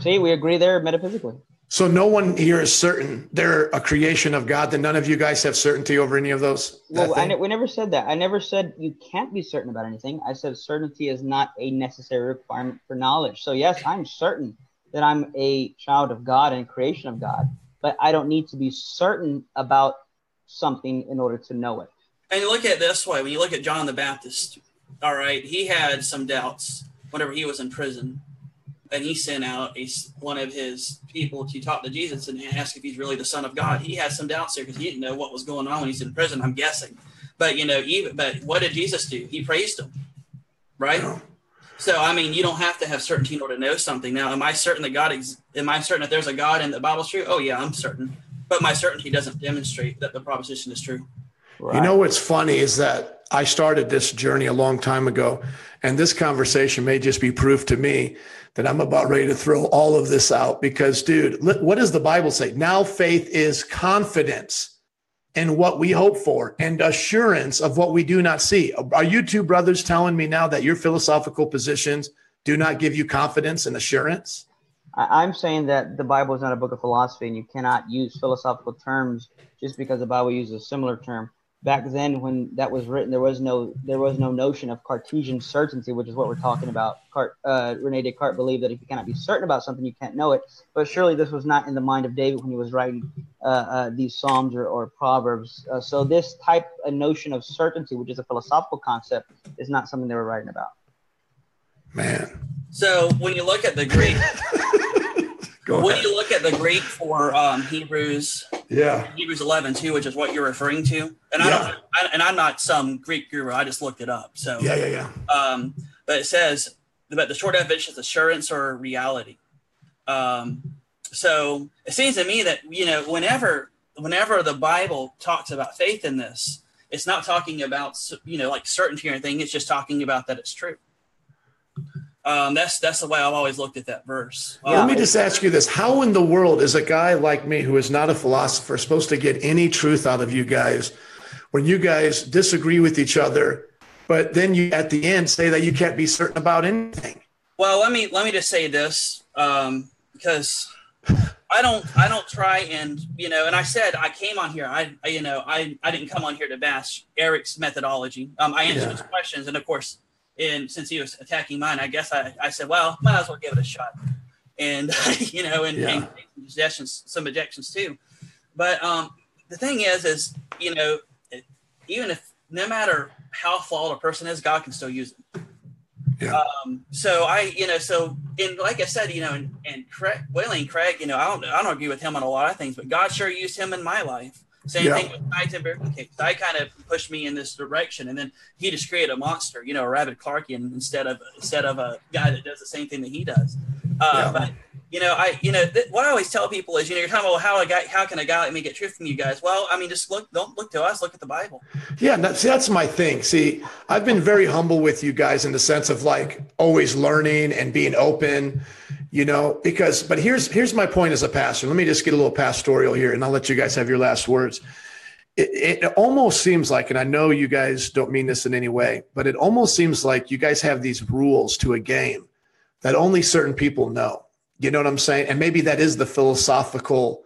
see 0.00 0.18
we 0.18 0.32
agree 0.32 0.58
there 0.58 0.80
metaphysically. 0.80 1.34
so 1.68 1.88
no 1.88 2.06
one 2.06 2.36
here 2.36 2.60
is 2.60 2.74
certain 2.74 3.28
they're 3.32 3.66
a 3.66 3.80
creation 3.80 4.34
of 4.34 4.46
God. 4.46 4.70
Then 4.70 4.82
none 4.82 4.96
of 4.96 5.08
you 5.08 5.16
guys 5.16 5.42
have 5.42 5.56
certainty 5.56 5.98
over 5.98 6.16
any 6.16 6.30
of 6.30 6.40
those. 6.40 6.80
Well, 6.90 7.14
I 7.16 7.26
ne- 7.26 7.36
we 7.36 7.48
never 7.48 7.66
said 7.66 7.90
that. 7.92 8.06
I 8.08 8.14
never 8.14 8.40
said 8.40 8.74
you 8.78 8.94
can't 9.10 9.32
be 9.32 9.42
certain 9.42 9.70
about 9.70 9.86
anything. 9.86 10.20
I 10.26 10.34
said 10.34 10.56
certainty 10.56 11.08
is 11.08 11.22
not 11.22 11.52
a 11.58 11.70
necessary 11.70 12.26
requirement 12.26 12.80
for 12.86 12.94
knowledge. 12.94 13.42
So 13.42 13.52
yes, 13.52 13.82
I'm 13.86 14.04
certain 14.06 14.56
that 14.92 15.02
I'm 15.02 15.32
a 15.36 15.72
child 15.74 16.10
of 16.10 16.24
God 16.24 16.52
and 16.52 16.68
creation 16.68 17.08
of 17.08 17.20
God, 17.20 17.48
but 17.82 17.96
I 18.00 18.12
don't 18.12 18.28
need 18.28 18.48
to 18.48 18.56
be 18.56 18.70
certain 18.70 19.44
about 19.56 19.94
something 20.46 21.08
in 21.08 21.18
order 21.20 21.38
to 21.38 21.54
know 21.54 21.80
it. 21.80 21.90
And 22.30 22.40
you 22.40 22.50
look 22.50 22.64
at 22.64 22.72
it 22.72 22.78
this 22.80 23.06
way 23.06 23.22
when 23.22 23.32
you 23.32 23.38
look 23.38 23.52
at 23.52 23.62
John 23.62 23.86
the 23.86 23.92
Baptist, 23.92 24.58
all 25.02 25.14
right, 25.14 25.44
he 25.44 25.66
had 25.66 26.04
some 26.04 26.26
doubts 26.26 26.84
whenever 27.10 27.32
he 27.32 27.44
was 27.44 27.60
in 27.60 27.70
prison. 27.70 28.20
And 28.92 29.02
he 29.04 29.14
sent 29.14 29.44
out 29.44 29.76
a, 29.76 29.88
one 30.20 30.38
of 30.38 30.52
his 30.52 31.00
people 31.12 31.46
to 31.46 31.60
talk 31.60 31.82
to 31.82 31.90
Jesus 31.90 32.28
and 32.28 32.42
ask 32.54 32.76
if 32.76 32.82
he's 32.82 32.98
really 32.98 33.16
the 33.16 33.24
Son 33.24 33.44
of 33.44 33.54
God. 33.54 33.80
He 33.80 33.94
had 33.94 34.12
some 34.12 34.26
doubts 34.26 34.54
there 34.54 34.64
because 34.64 34.80
he 34.80 34.84
didn't 34.84 35.00
know 35.00 35.14
what 35.14 35.32
was 35.32 35.42
going 35.42 35.66
on 35.66 35.80
when 35.80 35.88
he's 35.88 36.02
in 36.02 36.14
prison, 36.14 36.40
I'm 36.40 36.54
guessing. 36.54 36.96
But, 37.38 37.56
you 37.56 37.64
know, 37.64 37.78
even, 37.80 38.16
but 38.16 38.36
what 38.44 38.62
did 38.62 38.72
Jesus 38.72 39.06
do? 39.06 39.26
He 39.30 39.44
praised 39.44 39.78
him, 39.78 39.92
right? 40.78 41.02
So, 41.78 42.00
I 42.00 42.14
mean, 42.14 42.32
you 42.32 42.42
don't 42.42 42.56
have 42.56 42.78
to 42.78 42.88
have 42.88 43.02
certainty 43.02 43.34
in 43.34 43.42
order 43.42 43.54
to 43.54 43.60
know 43.60 43.76
something. 43.76 44.14
Now, 44.14 44.32
am 44.32 44.42
I 44.42 44.52
certain 44.52 44.82
that 44.82 44.90
God, 44.94 45.12
ex- 45.12 45.36
am 45.54 45.68
I 45.68 45.80
certain 45.80 46.00
that 46.02 46.10
there's 46.10 46.26
a 46.26 46.32
God 46.32 46.62
and 46.62 46.72
the 46.72 46.80
Bible's 46.80 47.10
true? 47.10 47.24
Oh, 47.26 47.38
yeah, 47.38 47.58
I'm 47.58 47.74
certain. 47.74 48.16
But 48.48 48.62
my 48.62 48.72
certainty 48.72 49.10
doesn't 49.10 49.40
demonstrate 49.40 50.00
that 50.00 50.12
the 50.12 50.20
proposition 50.20 50.72
is 50.72 50.80
true. 50.80 51.06
You 51.60 51.80
know 51.80 51.96
what's 51.96 52.18
funny 52.18 52.58
is 52.58 52.76
that 52.76 53.22
I 53.30 53.44
started 53.44 53.88
this 53.88 54.12
journey 54.12 54.46
a 54.46 54.52
long 54.52 54.78
time 54.78 55.08
ago, 55.08 55.42
and 55.82 55.98
this 55.98 56.12
conversation 56.12 56.84
may 56.84 56.98
just 56.98 57.20
be 57.20 57.32
proof 57.32 57.66
to 57.66 57.76
me 57.76 58.16
that 58.54 58.66
I'm 58.66 58.80
about 58.80 59.08
ready 59.08 59.26
to 59.26 59.34
throw 59.34 59.66
all 59.66 59.96
of 59.96 60.08
this 60.08 60.32
out 60.32 60.62
because, 60.62 61.02
dude, 61.02 61.42
what 61.42 61.76
does 61.76 61.92
the 61.92 62.00
Bible 62.00 62.30
say? 62.30 62.52
Now 62.52 62.84
faith 62.84 63.28
is 63.28 63.64
confidence 63.64 64.78
in 65.34 65.56
what 65.56 65.78
we 65.78 65.90
hope 65.90 66.16
for 66.16 66.56
and 66.58 66.80
assurance 66.80 67.60
of 67.60 67.76
what 67.76 67.92
we 67.92 68.02
do 68.02 68.22
not 68.22 68.40
see. 68.40 68.72
Are 68.92 69.04
you 69.04 69.22
two 69.22 69.42
brothers 69.42 69.84
telling 69.84 70.16
me 70.16 70.26
now 70.26 70.48
that 70.48 70.62
your 70.62 70.76
philosophical 70.76 71.46
positions 71.46 72.08
do 72.44 72.56
not 72.56 72.78
give 72.78 72.94
you 72.94 73.04
confidence 73.04 73.66
and 73.66 73.76
assurance? 73.76 74.46
I'm 74.94 75.34
saying 75.34 75.66
that 75.66 75.98
the 75.98 76.04
Bible 76.04 76.34
is 76.34 76.40
not 76.40 76.54
a 76.54 76.56
book 76.56 76.72
of 76.72 76.80
philosophy, 76.80 77.26
and 77.26 77.36
you 77.36 77.44
cannot 77.44 77.84
use 77.90 78.18
philosophical 78.18 78.72
terms 78.72 79.28
just 79.60 79.76
because 79.76 80.00
the 80.00 80.06
Bible 80.06 80.30
uses 80.30 80.62
a 80.62 80.64
similar 80.64 80.96
term. 80.96 81.30
Back 81.66 81.90
then, 81.90 82.20
when 82.20 82.48
that 82.54 82.70
was 82.70 82.86
written, 82.86 83.10
there 83.10 83.18
was 83.18 83.40
no 83.40 83.74
there 83.82 83.98
was 83.98 84.20
no 84.20 84.30
notion 84.30 84.70
of 84.70 84.84
Cartesian 84.84 85.40
certainty, 85.40 85.90
which 85.90 86.06
is 86.06 86.14
what 86.14 86.28
we're 86.28 86.36
talking 86.36 86.68
about. 86.68 86.98
Cart, 87.12 87.36
uh, 87.44 87.74
Rene 87.80 88.02
Descartes 88.02 88.36
believed 88.36 88.62
that 88.62 88.70
if 88.70 88.80
you 88.80 88.86
cannot 88.86 89.04
be 89.04 89.14
certain 89.14 89.42
about 89.42 89.64
something, 89.64 89.84
you 89.84 89.92
can't 90.00 90.14
know 90.14 90.30
it. 90.30 90.42
But 90.74 90.86
surely 90.86 91.16
this 91.16 91.32
was 91.32 91.44
not 91.44 91.66
in 91.66 91.74
the 91.74 91.80
mind 91.80 92.06
of 92.06 92.14
David 92.14 92.40
when 92.40 92.52
he 92.52 92.56
was 92.56 92.72
writing 92.72 93.10
uh, 93.42 93.48
uh, 93.48 93.90
these 93.92 94.16
psalms 94.16 94.54
or, 94.54 94.68
or 94.68 94.86
proverbs. 94.86 95.66
Uh, 95.72 95.80
so 95.80 96.04
this 96.04 96.36
type 96.36 96.68
of 96.84 96.94
notion 96.94 97.32
of 97.32 97.44
certainty, 97.44 97.96
which 97.96 98.10
is 98.10 98.20
a 98.20 98.24
philosophical 98.24 98.78
concept, 98.78 99.32
is 99.58 99.68
not 99.68 99.88
something 99.88 100.08
they 100.08 100.14
were 100.14 100.24
writing 100.24 100.48
about. 100.48 100.68
Man, 101.94 102.48
So 102.70 103.10
when 103.18 103.34
you 103.34 103.44
look 103.44 103.64
at 103.64 103.74
the 103.74 103.86
Greek, 103.86 104.16
go 105.66 105.82
when 105.82 105.92
ahead. 105.92 106.04
you 106.04 106.14
look 106.16 106.32
at 106.32 106.42
the 106.42 106.52
Greek 106.52 106.82
for 106.82 107.34
um, 107.34 107.60
Hebrews, 107.62 108.44
Yeah. 108.70 109.06
Hebrews 109.14 109.40
11 109.42 109.74
too, 109.74 109.92
which 109.92 110.06
is 110.06 110.14
what 110.16 110.32
you're 110.32 110.44
referring 110.46 110.84
to, 110.84 111.14
and 111.32 111.42
I 111.42 111.48
Yeah. 111.48 111.58
don't, 111.58 111.76
I, 111.94 112.08
and 112.14 112.22
I'm 112.22 112.36
not 112.36 112.60
some 112.60 112.96
Greek 112.98 113.30
guru. 113.30 113.52
I 113.52 113.64
just 113.64 113.82
looked 113.82 114.00
it 114.00 114.08
up. 114.08 114.30
So, 114.38 114.58
Yeah, 114.60 114.76
yeah, 114.76 114.86
yeah. 115.28 115.32
um, 115.34 115.74
but 116.06 116.18
it 116.20 116.24
says, 116.26 116.76
but 117.10 117.28
the 117.28 117.34
short 117.34 117.54
definition 117.54 117.92
is 117.92 117.98
assurance 117.98 118.50
or 118.50 118.76
reality. 118.76 119.36
Um, 120.06 120.62
so 121.12 121.68
it 121.84 121.92
seems 121.92 122.16
to 122.16 122.24
me 122.24 122.42
that 122.42 122.60
you 122.68 122.86
know 122.86 123.02
whenever 123.10 123.70
whenever 123.96 124.42
the 124.42 124.54
Bible 124.54 125.14
talks 125.18 125.50
about 125.50 125.76
faith 125.76 126.04
in 126.04 126.16
this, 126.16 126.62
it's 126.90 127.06
not 127.06 127.24
talking 127.24 127.62
about 127.62 127.96
you 128.24 128.38
know 128.38 128.50
like 128.50 128.66
certainty 128.66 129.08
or 129.08 129.12
anything. 129.12 129.40
It's 129.40 129.52
just 129.52 129.68
talking 129.68 130.02
about 130.02 130.26
that 130.26 130.38
it's 130.38 130.52
true. 130.52 130.76
Um, 132.26 132.54
that's 132.54 132.80
that's 132.80 132.98
the 132.98 133.06
way 133.06 133.20
I've 133.20 133.32
always 133.32 133.56
looked 133.56 133.76
at 133.76 133.86
that 133.86 134.04
verse. 134.04 134.58
Let 134.64 134.88
me 134.88 134.96
just 134.96 135.14
ask 135.14 135.44
you 135.44 135.50
this: 135.50 135.68
How 135.68 136.02
in 136.02 136.12
the 136.12 136.24
world 136.24 136.60
is 136.60 136.74
a 136.74 136.82
guy 136.82 137.14
like 137.14 137.46
me, 137.46 137.62
who 137.62 137.76
is 137.76 137.88
not 137.88 138.10
a 138.10 138.14
philosopher, 138.16 138.76
supposed 138.76 139.08
to 139.10 139.16
get 139.16 139.38
any 139.44 139.68
truth 139.68 140.08
out 140.08 140.20
of 140.20 140.32
you 140.32 140.44
guys 140.44 140.92
when 141.52 141.64
you 141.64 141.78
guys 141.78 142.24
disagree 142.24 142.80
with 142.80 142.98
each 142.98 143.16
other, 143.16 143.68
but 144.08 144.34
then 144.34 144.56
you 144.56 144.70
at 144.72 144.90
the 144.90 145.04
end 145.04 145.30
say 145.30 145.50
that 145.50 145.62
you 145.62 145.72
can't 145.72 145.96
be 145.96 146.06
certain 146.06 146.36
about 146.36 146.64
anything? 146.64 147.20
Well, 147.58 147.78
let 147.78 147.92
me 147.92 148.08
let 148.08 148.24
me 148.24 148.32
just 148.32 148.48
say 148.48 148.66
this 148.66 149.22
um, 149.36 149.88
because 150.12 150.68
I 151.48 151.62
don't 151.62 151.84
I 151.96 152.08
don't 152.08 152.26
try 152.26 152.58
and 152.70 153.00
you 153.16 153.28
know, 153.28 153.46
and 153.46 153.54
I 153.54 153.62
said 153.62 153.94
I 153.94 154.08
came 154.08 154.36
on 154.36 154.50
here. 154.50 154.66
I, 154.66 154.94
I 155.04 155.08
you 155.08 155.22
know 155.22 155.44
I 155.46 155.78
I 155.82 155.92
didn't 155.92 156.08
come 156.08 156.24
on 156.24 156.34
here 156.34 156.48
to 156.48 156.56
bash 156.56 157.06
Eric's 157.16 157.56
methodology. 157.56 158.30
Um, 158.38 158.52
I 158.52 158.64
answered 158.64 158.82
yeah. 158.82 158.90
his 158.90 159.02
questions, 159.02 159.46
and 159.46 159.56
of 159.56 159.64
course, 159.64 159.98
and 160.38 160.70
since 160.70 160.88
he 160.88 161.00
was 161.00 161.16
attacking 161.20 161.58
mine, 161.58 161.80
I 161.80 161.86
guess 161.86 162.12
I, 162.12 162.34
I 162.40 162.50
said, 162.50 162.68
well, 162.68 162.98
might 163.02 163.20
as 163.20 163.28
well 163.28 163.38
give 163.38 163.52
it 163.52 163.58
a 163.58 163.64
shot, 163.64 163.92
and 164.58 164.90
you 165.18 165.42
know, 165.42 165.64
and, 165.64 165.78
yeah. 165.78 165.94
and 165.94 166.08
suggestions, 166.46 167.02
some 167.06 167.26
objections 167.26 167.70
too. 167.70 167.96
But 168.54 168.82
um, 168.82 169.10
the 169.48 169.56
thing 169.56 169.80
is, 169.80 170.04
is 170.04 170.34
you 170.60 170.74
know, 170.74 170.98
even 171.88 172.10
if 172.10 172.32
no 172.50 172.68
matter 172.68 173.10
how 173.30 173.58
flawed 173.58 173.96
a 173.96 174.00
person 174.00 174.26
is, 174.26 174.40
God 174.40 174.64
can 174.64 174.72
still 174.72 174.88
use 174.88 175.12
them. 175.12 175.46
Yeah. 176.20 176.42
Um, 176.64 176.86
so 176.90 177.24
I, 177.24 177.52
you 177.56 177.66
know, 177.66 177.78
so 177.78 178.16
and 178.38 178.58
like 178.58 178.80
I 178.80 178.84
said, 178.84 179.12
you 179.12 179.20
know, 179.20 179.32
and, 179.32 179.54
and 179.66 179.90
Craig, 179.90 180.20
Craig, 180.68 180.96
you 181.00 181.06
know, 181.06 181.16
I 181.16 181.26
don't, 181.26 181.44
I 181.44 181.62
don't 181.62 181.72
agree 181.72 181.88
with 181.88 182.00
him 182.00 182.16
on 182.16 182.22
a 182.22 182.28
lot 182.28 182.50
of 182.50 182.56
things, 182.56 182.76
but 182.76 182.88
God 182.88 183.12
sure 183.12 183.28
used 183.28 183.58
him 183.58 183.72
in 183.72 183.82
my 183.82 184.02
life. 184.02 184.42
Same 184.66 184.86
yeah. 184.86 184.98
thing 184.98 185.12
with 185.12 185.32
Ty 185.32 185.44
Timberlake. 185.46 186.10
I 186.18 186.34
kind 186.34 186.58
of 186.58 186.68
pushed 186.88 187.10
me 187.10 187.26
in 187.26 187.34
this 187.34 187.54
direction, 187.54 188.08
and 188.08 188.18
then 188.18 188.32
he 188.56 188.70
just 188.70 188.88
created 188.88 189.12
a 189.12 189.16
monster, 189.16 189.62
you 189.62 189.74
know, 189.74 189.84
a 189.84 189.88
rabid 189.88 190.18
Clarkian 190.18 190.72
instead 190.72 191.06
of 191.06 191.20
instead 191.36 191.64
of 191.64 191.78
a 191.78 191.98
guy 192.12 192.30
that 192.30 192.44
does 192.44 192.58
the 192.58 192.66
same 192.66 192.88
thing 192.88 193.00
that 193.02 193.10
he 193.10 193.24
does. 193.24 193.56
Uh, 194.00 194.10
yeah. 194.14 194.32
But 194.32 194.52
you 194.90 195.00
know, 195.00 195.14
I 195.16 195.38
you 195.42 195.52
know 195.52 195.64
th- 195.66 195.86
what 195.90 196.04
I 196.04 196.10
always 196.10 196.30
tell 196.30 196.48
people 196.48 196.76
is, 196.76 196.88
you 196.88 196.94
know, 196.94 197.00
you're 197.00 197.08
talking 197.08 197.28
about 197.28 197.40
how 197.40 197.60
a 197.60 197.66
guy, 197.66 197.86
how 197.88 198.06
can 198.06 198.18
a 198.18 198.24
guy 198.24 198.38
like 198.38 198.52
me 198.52 198.60
get 198.60 198.76
truth 198.76 198.94
from 198.94 199.06
you 199.06 199.14
guys? 199.14 199.42
Well, 199.42 199.66
I 199.70 199.78
mean, 199.78 199.88
just 199.88 200.10
look, 200.10 200.30
don't 200.32 200.56
look 200.56 200.70
to 200.72 200.82
us, 200.82 201.02
look 201.02 201.14
at 201.14 201.20
the 201.20 201.26
Bible. 201.26 201.62
Yeah, 201.98 202.16
that's 202.16 202.42
that's 202.42 202.68
my 202.68 202.86
thing. 202.86 203.22
See, 203.22 203.64
I've 203.88 204.04
been 204.04 204.20
very 204.20 204.46
humble 204.46 204.80
with 204.80 205.02
you 205.02 205.12
guys 205.12 205.44
in 205.44 205.52
the 205.52 205.58
sense 205.58 205.90
of 205.90 206.02
like 206.02 206.40
always 206.58 206.94
learning 206.94 207.52
and 207.52 207.72
being 207.72 207.94
open 207.94 208.62
you 209.10 209.24
know 209.24 209.58
because 209.62 210.02
but 210.02 210.18
here's 210.18 210.46
here's 210.48 210.74
my 210.74 210.84
point 210.84 211.12
as 211.12 211.22
a 211.22 211.28
pastor 211.28 211.66
let 211.66 211.76
me 211.76 211.84
just 211.84 212.04
get 212.04 212.12
a 212.12 212.16
little 212.16 212.30
pastoral 212.30 212.92
here 212.92 213.14
and 213.14 213.24
i'll 213.24 213.30
let 213.30 213.48
you 213.48 213.54
guys 213.54 213.74
have 213.74 213.88
your 213.88 213.98
last 213.98 214.28
words 214.28 214.60
it, 215.36 215.82
it, 215.82 215.92
almost 215.96 216.42
seems 216.42 216.70
like 216.70 216.90
and 216.90 216.98
i 216.98 217.04
know 217.04 217.30
you 217.30 217.48
guys 217.48 217.90
don't 217.90 218.10
mean 218.10 218.26
this 218.26 218.46
in 218.46 218.52
any 218.52 218.68
way 218.68 219.02
but 219.14 219.26
it 219.26 219.36
almost 219.36 219.74
seems 219.76 220.04
like 220.04 220.30
you 220.30 220.38
guys 220.38 220.60
have 220.60 220.82
these 220.82 221.08
rules 221.08 221.56
to 221.56 221.72
a 221.72 221.78
game 221.78 222.28
that 222.82 222.94
only 222.94 223.22
certain 223.22 223.54
people 223.54 223.88
know 223.88 224.25
you 224.58 224.70
know 224.70 224.78
what 224.78 224.86
i'm 224.86 224.98
saying 224.98 225.28
and 225.28 225.38
maybe 225.38 225.60
that 225.60 225.80
is 225.80 225.96
the 225.96 226.06
philosophical 226.06 227.22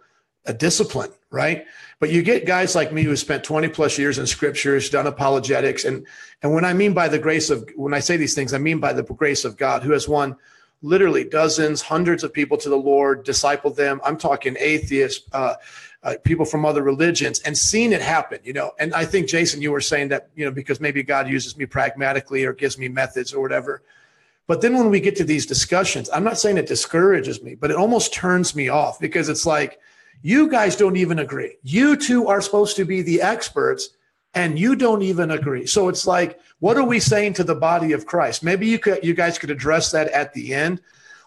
uh, 0.47 0.53
discipline 0.53 1.11
right 1.29 1.65
but 1.99 2.09
you 2.09 2.23
get 2.23 2.45
guys 2.45 2.75
like 2.75 2.91
me 2.91 3.03
who 3.03 3.15
spent 3.15 3.43
20 3.43 3.67
plus 3.69 3.97
years 3.97 4.17
in 4.17 4.25
scriptures 4.25 4.89
done 4.89 5.07
apologetics 5.07 5.85
and 5.85 6.05
and 6.41 6.53
when 6.53 6.65
i 6.65 6.73
mean 6.73 6.93
by 6.93 7.07
the 7.07 7.19
grace 7.19 7.49
of 7.49 7.67
when 7.75 7.93
i 7.93 7.99
say 7.99 8.17
these 8.17 8.33
things 8.33 8.53
i 8.53 8.57
mean 8.57 8.79
by 8.79 8.93
the 8.93 9.03
grace 9.03 9.45
of 9.45 9.57
god 9.57 9.83
who 9.83 9.91
has 9.91 10.07
won 10.07 10.35
literally 10.81 11.23
dozens, 11.23 11.81
hundreds 11.81 12.23
of 12.23 12.33
people 12.33 12.57
to 12.57 12.69
the 12.69 12.77
Lord, 12.77 13.25
discipled 13.25 13.75
them. 13.75 14.01
I'm 14.03 14.17
talking 14.17 14.55
atheists, 14.59 15.27
uh, 15.33 15.55
uh, 16.03 16.15
people 16.23 16.45
from 16.45 16.65
other 16.65 16.81
religions, 16.81 17.39
and 17.41 17.55
seen 17.55 17.93
it 17.93 18.01
happen. 18.01 18.39
You 18.43 18.53
know, 18.53 18.71
and 18.79 18.93
I 18.93 19.05
think 19.05 19.27
Jason, 19.27 19.61
you 19.61 19.71
were 19.71 19.81
saying 19.81 20.09
that 20.09 20.29
you 20.35 20.45
know 20.45 20.51
because 20.51 20.79
maybe 20.79 21.03
God 21.03 21.29
uses 21.29 21.55
me 21.55 21.65
pragmatically 21.65 22.45
or 22.45 22.53
gives 22.53 22.77
me 22.77 22.87
methods 22.87 23.33
or 23.33 23.41
whatever. 23.41 23.83
But 24.51 24.59
then 24.59 24.77
when 24.77 24.89
we 24.89 24.99
get 24.99 25.15
to 25.15 25.23
these 25.23 25.45
discussions, 25.45 26.09
I'm 26.13 26.25
not 26.25 26.37
saying 26.37 26.57
it 26.57 26.67
discourages 26.67 27.41
me, 27.41 27.55
but 27.55 27.71
it 27.71 27.77
almost 27.77 28.13
turns 28.13 28.53
me 28.53 28.67
off 28.67 28.99
because 28.99 29.29
it's 29.29 29.45
like 29.45 29.79
you 30.23 30.49
guys 30.49 30.75
don't 30.75 30.97
even 30.97 31.19
agree. 31.19 31.55
You 31.63 31.95
two 31.95 32.27
are 32.27 32.41
supposed 32.41 32.75
to 32.75 32.83
be 32.83 33.01
the 33.01 33.21
experts 33.21 33.91
and 34.33 34.59
you 34.59 34.75
don't 34.75 35.03
even 35.03 35.31
agree. 35.31 35.67
So 35.67 35.87
it's 35.87 36.05
like, 36.05 36.37
what 36.59 36.75
are 36.75 36.83
we 36.83 36.99
saying 36.99 37.35
to 37.35 37.45
the 37.45 37.55
body 37.55 37.93
of 37.93 38.05
Christ? 38.05 38.43
Maybe 38.43 38.67
you 38.67 38.77
could, 38.77 39.01
you 39.05 39.13
guys 39.13 39.37
could 39.37 39.51
address 39.51 39.89
that 39.91 40.09
at 40.09 40.33
the 40.33 40.53
end. 40.53 40.81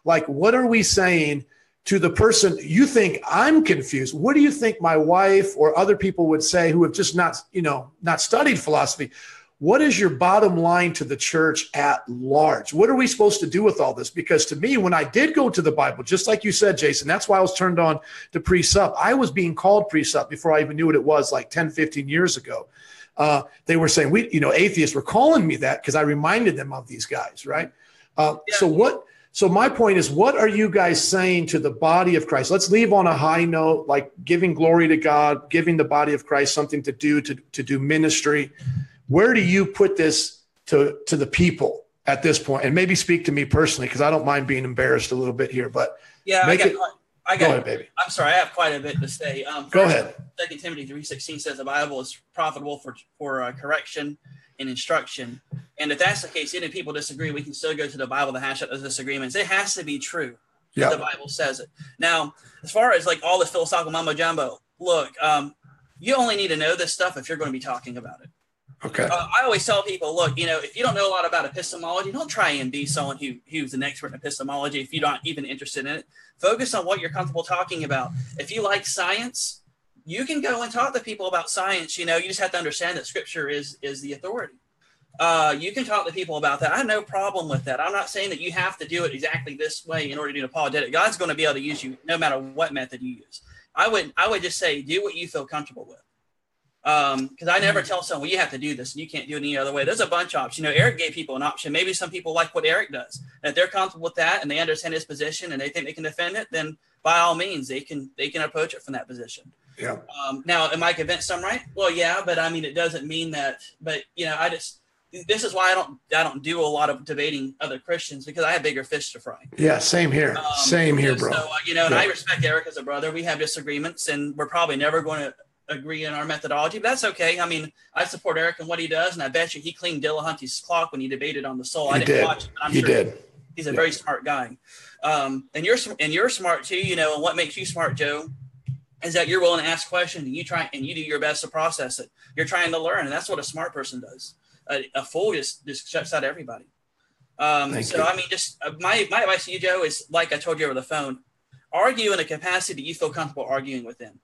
Like, 0.05 0.27
what 0.27 0.55
are 0.55 0.67
we 0.67 0.83
saying 0.83 1.47
to 1.87 1.99
the 1.99 2.11
person 2.11 2.59
you 2.61 2.87
think 2.87 3.23
I'm 3.27 3.65
confused? 3.65 4.13
What 4.15 4.35
do 4.35 4.43
you 4.43 4.51
think 4.51 4.83
my 4.83 4.99
wife 4.99 5.55
or 5.57 5.79
other 5.79 5.97
people 5.97 6.27
would 6.27 6.43
say 6.43 6.71
who 6.73 6.83
have 6.83 6.93
just 6.93 7.17
not, 7.17 7.39
you 7.53 7.63
know, 7.63 7.91
not 8.03 8.21
studied 8.21 8.59
philosophy? 8.59 9.13
What 9.59 9.81
is 9.81 9.99
your 9.99 10.11
bottom 10.11 10.57
line 10.57 10.93
to 10.95 11.05
the 11.05 11.17
church 11.17 11.71
at 11.75 12.07
large? 12.09 12.75
What 12.75 12.91
are 12.91 12.97
we 12.97 13.07
supposed 13.07 13.41
to 13.41 13.47
do 13.47 13.63
with 13.63 13.81
all 13.81 13.95
this? 13.95 14.11
Because 14.11 14.45
to 14.47 14.57
me, 14.57 14.77
when 14.77 14.93
I 14.93 15.05
did 15.05 15.35
go 15.35 15.49
to 15.49 15.63
the 15.63 15.73
Bible, 15.73 16.05
just 16.05 16.27
like 16.27 16.45
you 16.45 16.53
said, 16.53 16.77
Jason, 16.77 17.09
that's 17.09 17.29
why 17.29 17.39
I 17.39 17.41
was 17.41 17.55
turned 17.55 17.79
on 17.79 18.01
to 18.33 18.41
pre-sup. 18.41 18.95
I 18.99 19.15
was 19.15 19.31
being 19.31 19.55
called 19.55 19.89
pre-sup 19.89 20.29
before 20.29 20.53
I 20.53 20.61
even 20.61 20.77
knew 20.77 20.87
what 20.87 20.97
it 20.97 21.05
was 21.05 21.33
like 21.33 21.51
10, 21.51 21.71
15 21.71 22.09
years 22.09 22.37
ago 22.37 22.69
uh, 23.17 23.43
they 23.67 23.77
were 23.77 23.89
saying 23.89 24.11
we, 24.11 24.29
you 24.31 24.41
know, 24.41 24.53
atheists 24.53 24.95
were 24.95 25.03
calling 25.03 25.47
me 25.47 25.57
that 25.57 25.83
because 25.83 25.95
I 25.95 26.03
reminded 26.03 26.57
them 26.57 26.73
of 26.73 26.87
these 26.87 27.07
guys, 27.07 27.47
right? 27.47 27.71
Uh, 28.17 28.37
yeah. 28.49 28.57
So 28.57 28.67
what? 28.67 29.05
So 29.33 29.49
my 29.49 29.69
point 29.69 29.99
is, 29.99 30.11
what 30.11 30.37
are 30.37 30.49
you 30.49 30.71
guys 30.71 31.03
saying 31.03 31.47
to 31.47 31.59
the 31.59 31.71
body 31.71 32.15
of 32.15 32.29
Christ? 32.29 32.53
Let's 32.53 32.71
leave 32.71 32.93
on 32.93 33.09
a 33.09 33.17
high 33.17 33.45
note, 33.45 33.89
like 33.89 34.13
giving 34.25 34.55
glory 34.55 34.87
to 34.87 34.97
God, 34.97 35.51
giving 35.51 35.77
the 35.77 35.85
body 35.85 36.13
of 36.15 36.25
Christ 36.25 36.55
something 36.55 36.83
to 36.83 36.93
do 36.93 37.21
to 37.21 37.35
to 37.35 37.63
do 37.63 37.79
ministry. 37.79 38.53
Where 39.09 39.35
do 39.35 39.41
you 39.41 39.67
put 39.67 39.97
this 39.97 40.43
to 40.67 40.99
to 41.07 41.17
the 41.17 41.27
people 41.27 41.85
at 42.07 42.23
this 42.23 42.39
point? 42.39 42.65
And 42.65 42.75
maybe 42.75 42.95
speak 42.95 43.25
to 43.27 43.33
me 43.33 43.45
personally 43.45 43.89
because 43.89 44.01
I 44.01 44.11
don't 44.11 44.25
mind 44.25 44.47
being 44.47 44.65
embarrassed 44.65 45.13
a 45.13 45.15
little 45.15 45.35
bit 45.35 45.51
here, 45.51 45.69
but 45.69 45.99
yeah, 46.25 46.47
make 46.47 46.61
it. 46.61 46.77
I 47.27 47.37
got, 47.37 47.47
Go 47.47 47.53
ahead, 47.53 47.65
baby. 47.65 47.89
I'm 47.99 48.11
sorry, 48.11 48.33
I 48.33 48.37
have 48.37 48.53
quite 48.53 48.75
a 48.75 48.81
bit 48.81 49.01
to 49.01 49.09
say. 49.09 49.45
Um, 49.45 49.69
Go 49.71 49.85
ahead. 49.85 50.15
Second 50.39 50.59
Timothy 50.59 50.85
three 50.87 51.03
sixteen 51.03 51.39
says 51.39 51.57
the 51.57 51.65
Bible 51.65 52.01
is 52.01 52.21
profitable 52.35 52.79
for 52.79 52.95
for 53.19 53.43
uh, 53.43 53.53
correction 53.53 54.19
and 54.59 54.69
instruction. 54.69 55.41
And 55.79 55.91
if 55.91 55.99
that's 55.99 56.23
the 56.23 56.29
case, 56.29 56.55
even 56.55 56.69
if 56.69 56.73
people 56.73 56.93
disagree, 56.93 57.31
we 57.31 57.43
can 57.43 57.55
still 57.55 57.75
go 57.75 57.89
to 57.89 57.97
the 57.97 58.07
Bible 58.07 58.33
to 58.35 58.41
hash 58.41 58.63
out 58.63 58.71
those 58.71 58.83
disagreements. 58.83 59.35
It 59.35 59.47
has 59.47 59.75
to 59.75 59.85
be 59.85 59.99
true. 59.99 60.37
Yeah. 60.75 60.91
The 60.91 60.99
Bible 60.99 61.29
says 61.29 61.61
it. 61.61 61.69
Now, 61.99 62.35
as 62.63 62.71
far 62.71 62.93
as 62.93 63.07
like 63.07 63.21
all 63.23 63.39
the 63.39 63.47
philosophical 63.47 63.93
mumbo 63.93 64.13
jumbo, 64.13 64.59
look, 64.79 65.13
um, 65.23 65.55
you 65.99 66.15
only 66.17 66.37
need 66.37 66.49
to 66.49 66.57
know 66.57 66.77
this 66.77 66.93
stuff 66.93 67.17
if 67.17 67.29
you're 67.29 67.39
going 67.39 67.49
to 67.49 67.53
be 67.53 67.65
talking 67.65 67.97
about 67.97 68.23
it. 68.23 68.31
Okay. 68.85 69.05
Uh, 69.05 69.27
I 69.35 69.45
always 69.45 69.65
tell 69.65 69.83
people, 69.83 70.15
look, 70.15 70.39
you 70.39 70.47
know, 70.47 70.59
if 70.59 70.77
you 70.77 70.83
don't 70.83 70.95
know 70.95 71.09
a 71.09 71.11
lot 71.11 71.27
about 71.27 71.47
epistemology, 71.47 72.13
don't 72.13 72.29
try 72.29 72.51
and 72.51 72.71
be 72.71 72.85
someone 72.85 73.17
who 73.17 73.37
who's 73.51 73.73
an 73.73 73.83
expert 73.83 74.09
in 74.09 74.15
epistemology 74.15 74.81
if 74.81 74.93
you're 74.93 75.03
not 75.03 75.21
even 75.25 75.45
interested 75.45 75.87
in 75.87 75.93
it. 75.93 76.07
Focus 76.39 76.75
on 76.75 76.85
what 76.85 77.01
you're 77.01 77.11
comfortable 77.11 77.45
talking 77.45 77.85
about. 77.85 78.11
If 78.39 78.51
you 78.51 78.63
like 78.63 78.87
science, 78.87 79.63
you 80.05 80.27
can 80.27 80.43
go 80.43 80.63
and 80.63 80.71
talk 80.71 80.93
to 80.95 81.01
people 81.01 81.27
about 81.29 81.49
science. 81.49 81.97
You 81.97 82.05
know, 82.05 82.19
you 82.19 82.29
just 82.29 82.41
have 82.41 82.51
to 82.51 82.59
understand 82.59 82.99
that 82.99 83.07
Scripture 83.07 83.49
is 83.49 83.79
is 83.81 84.03
the 84.03 84.13
authority. 84.13 84.55
Uh, 85.19 85.55
you 85.59 85.73
can 85.73 85.85
talk 85.85 86.07
to 86.07 86.13
people 86.13 86.37
about 86.37 86.61
that. 86.61 86.73
I 86.73 86.79
have 86.79 86.87
no 86.87 87.01
problem 87.01 87.49
with 87.49 87.65
that. 87.65 87.81
I'm 87.81 87.93
not 87.93 88.11
saying 88.11 88.31
that 88.31 88.41
you 88.41 88.51
have 88.53 88.77
to 88.79 88.87
do 88.87 89.05
it 89.05 89.15
exactly 89.15 89.55
this 89.55 89.87
way 89.87 90.11
in 90.11 90.19
order 90.19 90.33
to 90.33 90.41
do 90.41 90.45
an 90.45 90.51
apologetic. 90.51 90.93
God's 90.93 91.17
going 91.17 91.29
to 91.29 91.37
be 91.37 91.45
able 91.45 91.55
to 91.55 91.61
use 91.61 91.85
you 91.85 91.97
no 92.05 92.19
matter 92.19 92.39
what 92.39 92.75
method 92.75 93.01
you 93.01 93.15
use. 93.15 93.41
I 93.75 93.89
would 93.89 94.13
I 94.17 94.29
would 94.29 94.43
just 94.43 94.59
say 94.59 94.83
do 94.83 95.03
what 95.03 95.15
you 95.15 95.27
feel 95.27 95.47
comfortable 95.47 95.87
with 95.89 96.04
because 96.85 97.49
um, 97.49 97.49
I 97.49 97.59
never 97.61 97.81
mm. 97.81 97.87
tell 97.87 98.03
someone, 98.03 98.23
well, 98.23 98.31
you 98.31 98.39
have 98.39 98.51
to 98.51 98.59
do 98.59 98.75
this 98.75 98.93
and 98.93 99.01
you 99.01 99.09
can't 99.09 99.27
do 99.27 99.37
it 99.37 99.39
any 99.39 99.57
other 99.57 99.73
way. 99.73 99.85
There's 99.85 100.01
a 100.01 100.07
bunch 100.07 100.35
of 100.35 100.43
options. 100.43 100.59
You 100.59 100.65
know, 100.65 100.79
Eric 100.79 100.99
gave 100.99 101.13
people 101.13 101.35
an 101.35 101.43
option. 101.43 101.73
Maybe 101.73 101.95
some 101.95 102.11
people 102.11 102.35
like 102.35 102.55
what 102.55 102.67
Eric 102.67 102.93
does. 102.93 103.23
And 103.43 103.49
if 103.49 103.55
they're 103.55 103.69
comfortable 103.69 104.05
with 104.05 104.17
that 104.17 104.43
and 104.43 104.51
they 104.51 104.59
understand 104.59 104.93
his 104.93 105.07
position 105.07 105.53
and 105.53 105.61
they 105.61 105.71
think 105.71 105.87
they 105.87 105.95
can 105.95 106.03
defend 106.03 106.37
it, 106.37 106.49
then 106.51 106.77
by 107.03 107.19
all 107.21 107.35
means, 107.35 107.69
they 107.69 107.81
can 107.81 108.11
they 108.19 108.29
can 108.29 108.43
approach 108.43 108.75
it 108.75 108.83
from 108.83 108.93
that 108.93 109.09
position. 109.09 109.53
Yeah. 109.79 109.97
Um, 110.27 110.43
now, 110.47 110.71
am 110.71 110.83
I 110.83 110.93
convinced 110.93 111.33
I'm 111.33 111.43
right? 111.43 111.61
Well, 111.75 111.91
yeah, 111.91 112.21
but 112.25 112.39
I 112.39 112.49
mean, 112.51 112.65
it 112.65 112.75
doesn't 112.75 113.07
mean 113.07 113.31
that. 113.33 113.61
But 113.81 114.03
you 114.15 114.27
know, 114.27 114.37
I 114.39 114.49
just 114.49 114.81
this 115.29 115.45
is 115.45 115.55
why 115.55 115.71
I 115.71 115.75
don't 115.75 115.99
I 116.17 116.23
don't 116.23 116.43
do 116.43 116.61
a 116.61 116.67
lot 116.67 116.91
of 116.91 117.05
debating 117.05 117.55
other 117.61 117.79
Christians 117.79 118.25
because 118.25 118.45
I 118.45 118.53
have 118.53 118.63
bigger 118.63 118.85
fish 118.85 119.13
to 119.13 119.21
fry. 119.21 119.39
Yeah, 119.57 119.79
same 119.79 120.11
here. 120.11 120.35
Um, 120.37 120.45
same 120.57 120.97
here, 120.97 121.17
bro. 121.17 121.33
So, 121.33 121.39
uh, 121.39 121.57
you 121.67 121.75
know, 121.75 121.87
and 121.87 121.95
I 121.95 122.07
respect 122.07 122.45
Eric 122.45 122.67
as 122.67 122.77
a 122.77 122.83
brother. 122.83 123.13
We 123.13 123.23
have 123.25 123.39
disagreements, 123.39 124.09
and 124.09 124.37
we're 124.37 124.49
probably 124.49 124.77
never 124.77 125.03
going 125.03 125.21
to 125.21 125.35
agree 125.69 126.05
in 126.05 126.13
our 126.13 126.25
methodology, 126.25 126.79
but 126.79 126.89
that's 126.89 127.05
okay. 127.05 127.41
I 127.41 127.47
mean, 127.47 127.73
I 127.95 128.05
support 128.05 128.39
Eric 128.39 128.59
and 128.59 128.69
what 128.69 128.79
he 128.79 128.87
does, 128.87 129.15
and 129.15 129.23
I 129.23 129.29
bet 129.29 129.55
you 129.55 129.61
he 129.61 129.73
cleaned 129.73 130.03
Dillahunty's 130.03 130.61
clock 130.61 130.93
when 130.93 131.01
he 131.01 131.09
debated 131.09 131.45
on 131.45 131.59
the 131.59 131.65
soul. 131.65 131.89
He 131.89 131.97
I 131.97 131.99
didn't 132.01 132.17
did. 132.17 132.25
watch 132.25 132.45
it, 132.45 132.51
I'm 132.61 132.73
he 132.73 132.81
sure 132.81 132.89
did. 132.89 133.19
He's 133.57 133.67
a 133.67 133.71
yeah. 133.71 133.77
very 133.77 133.93
smart 133.93 134.25
guy. 134.25 134.57
Um, 135.03 135.49
and 135.55 135.65
you're 135.65 135.77
and 136.01 136.13
you're 136.13 136.29
smart 136.29 136.65
too, 136.65 136.77
you 136.77 136.97
know, 136.97 137.15
and 137.15 137.23
what 137.23 137.37
makes 137.37 137.57
you 137.57 137.65
smart, 137.65 137.97
Joe, 137.97 138.29
is 139.03 139.15
that 139.15 139.29
you're 139.29 139.41
willing 139.41 139.63
to 139.63 139.71
ask 139.71 139.89
questions 139.89 140.25
and 140.25 140.35
you 140.35 140.45
try 140.45 140.69
and 140.73 140.85
you 140.85 140.95
do 140.95 141.01
your 141.01 141.21
best 141.21 141.43
to 141.43 141.49
process 141.49 141.99
it. 141.99 142.11
You're 142.37 142.47
trying 142.47 142.73
to 142.73 142.79
learn, 142.79 143.01
and 143.01 143.13
that's 143.13 143.29
what 143.29 143.39
a 143.39 143.45
smart 143.45 143.73
person 143.73 144.01
does. 144.01 144.35
A, 144.69 144.91
a 144.95 145.05
fool 145.05 145.33
just 145.35 145.65
just 145.67 145.89
shuts 145.89 146.13
out 146.13 146.25
everybody. 146.25 146.67
Um, 147.39 147.81
so 147.83 147.99
you. 147.99 148.03
I 148.03 148.17
mean, 148.17 148.27
just 148.29 148.57
uh, 148.65 148.73
my 148.81 149.07
my 149.11 149.23
advice 149.23 149.45
to 149.47 149.53
you, 149.53 149.61
Joe, 149.61 149.85
is 149.85 150.05
like 150.11 150.33
I 150.33 150.39
told 150.39 150.59
you 150.59 150.67
over 150.67 150.75
the 150.75 150.83
phone, 150.83 151.21
argue 151.73 152.13
in 152.13 152.21
a 152.21 152.25
capacity 152.25 152.83
that 152.83 152.87
you 152.87 152.95
feel 152.95 153.11
comfortable 153.11 153.45
arguing 153.45 153.85
with 153.85 153.99
them 153.99 154.21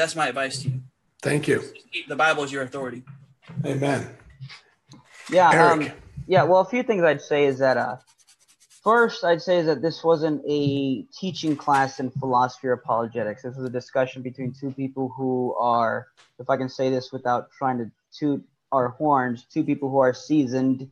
That's 0.00 0.16
my 0.16 0.28
advice 0.28 0.62
to 0.62 0.70
you. 0.70 0.80
Thank 1.20 1.46
you. 1.46 1.62
The 2.08 2.16
Bible 2.16 2.42
is 2.44 2.50
your 2.50 2.62
authority. 2.62 3.02
Amen. 3.66 4.08
Yeah. 5.30 5.50
Eric. 5.52 5.90
Um, 5.90 5.96
yeah. 6.26 6.44
Well, 6.44 6.60
a 6.60 6.64
few 6.64 6.82
things 6.82 7.02
I'd 7.02 7.20
say 7.20 7.44
is 7.44 7.58
that 7.58 7.76
uh, 7.76 7.96
first 8.82 9.22
I'd 9.24 9.42
say 9.42 9.58
is 9.58 9.66
that 9.66 9.82
this 9.82 10.02
wasn't 10.02 10.42
a 10.48 11.02
teaching 11.02 11.54
class 11.54 12.00
in 12.00 12.10
philosophy 12.12 12.68
or 12.68 12.72
apologetics. 12.72 13.42
This 13.42 13.54
was 13.56 13.66
a 13.66 13.70
discussion 13.70 14.22
between 14.22 14.54
two 14.58 14.70
people 14.70 15.12
who 15.14 15.54
are, 15.60 16.06
if 16.38 16.48
I 16.48 16.56
can 16.56 16.70
say 16.70 16.88
this 16.88 17.12
without 17.12 17.50
trying 17.50 17.76
to 17.76 17.90
toot 18.18 18.42
our 18.72 18.88
horns, 18.88 19.44
two 19.52 19.64
people 19.64 19.90
who 19.90 19.98
are 19.98 20.14
seasoned 20.14 20.90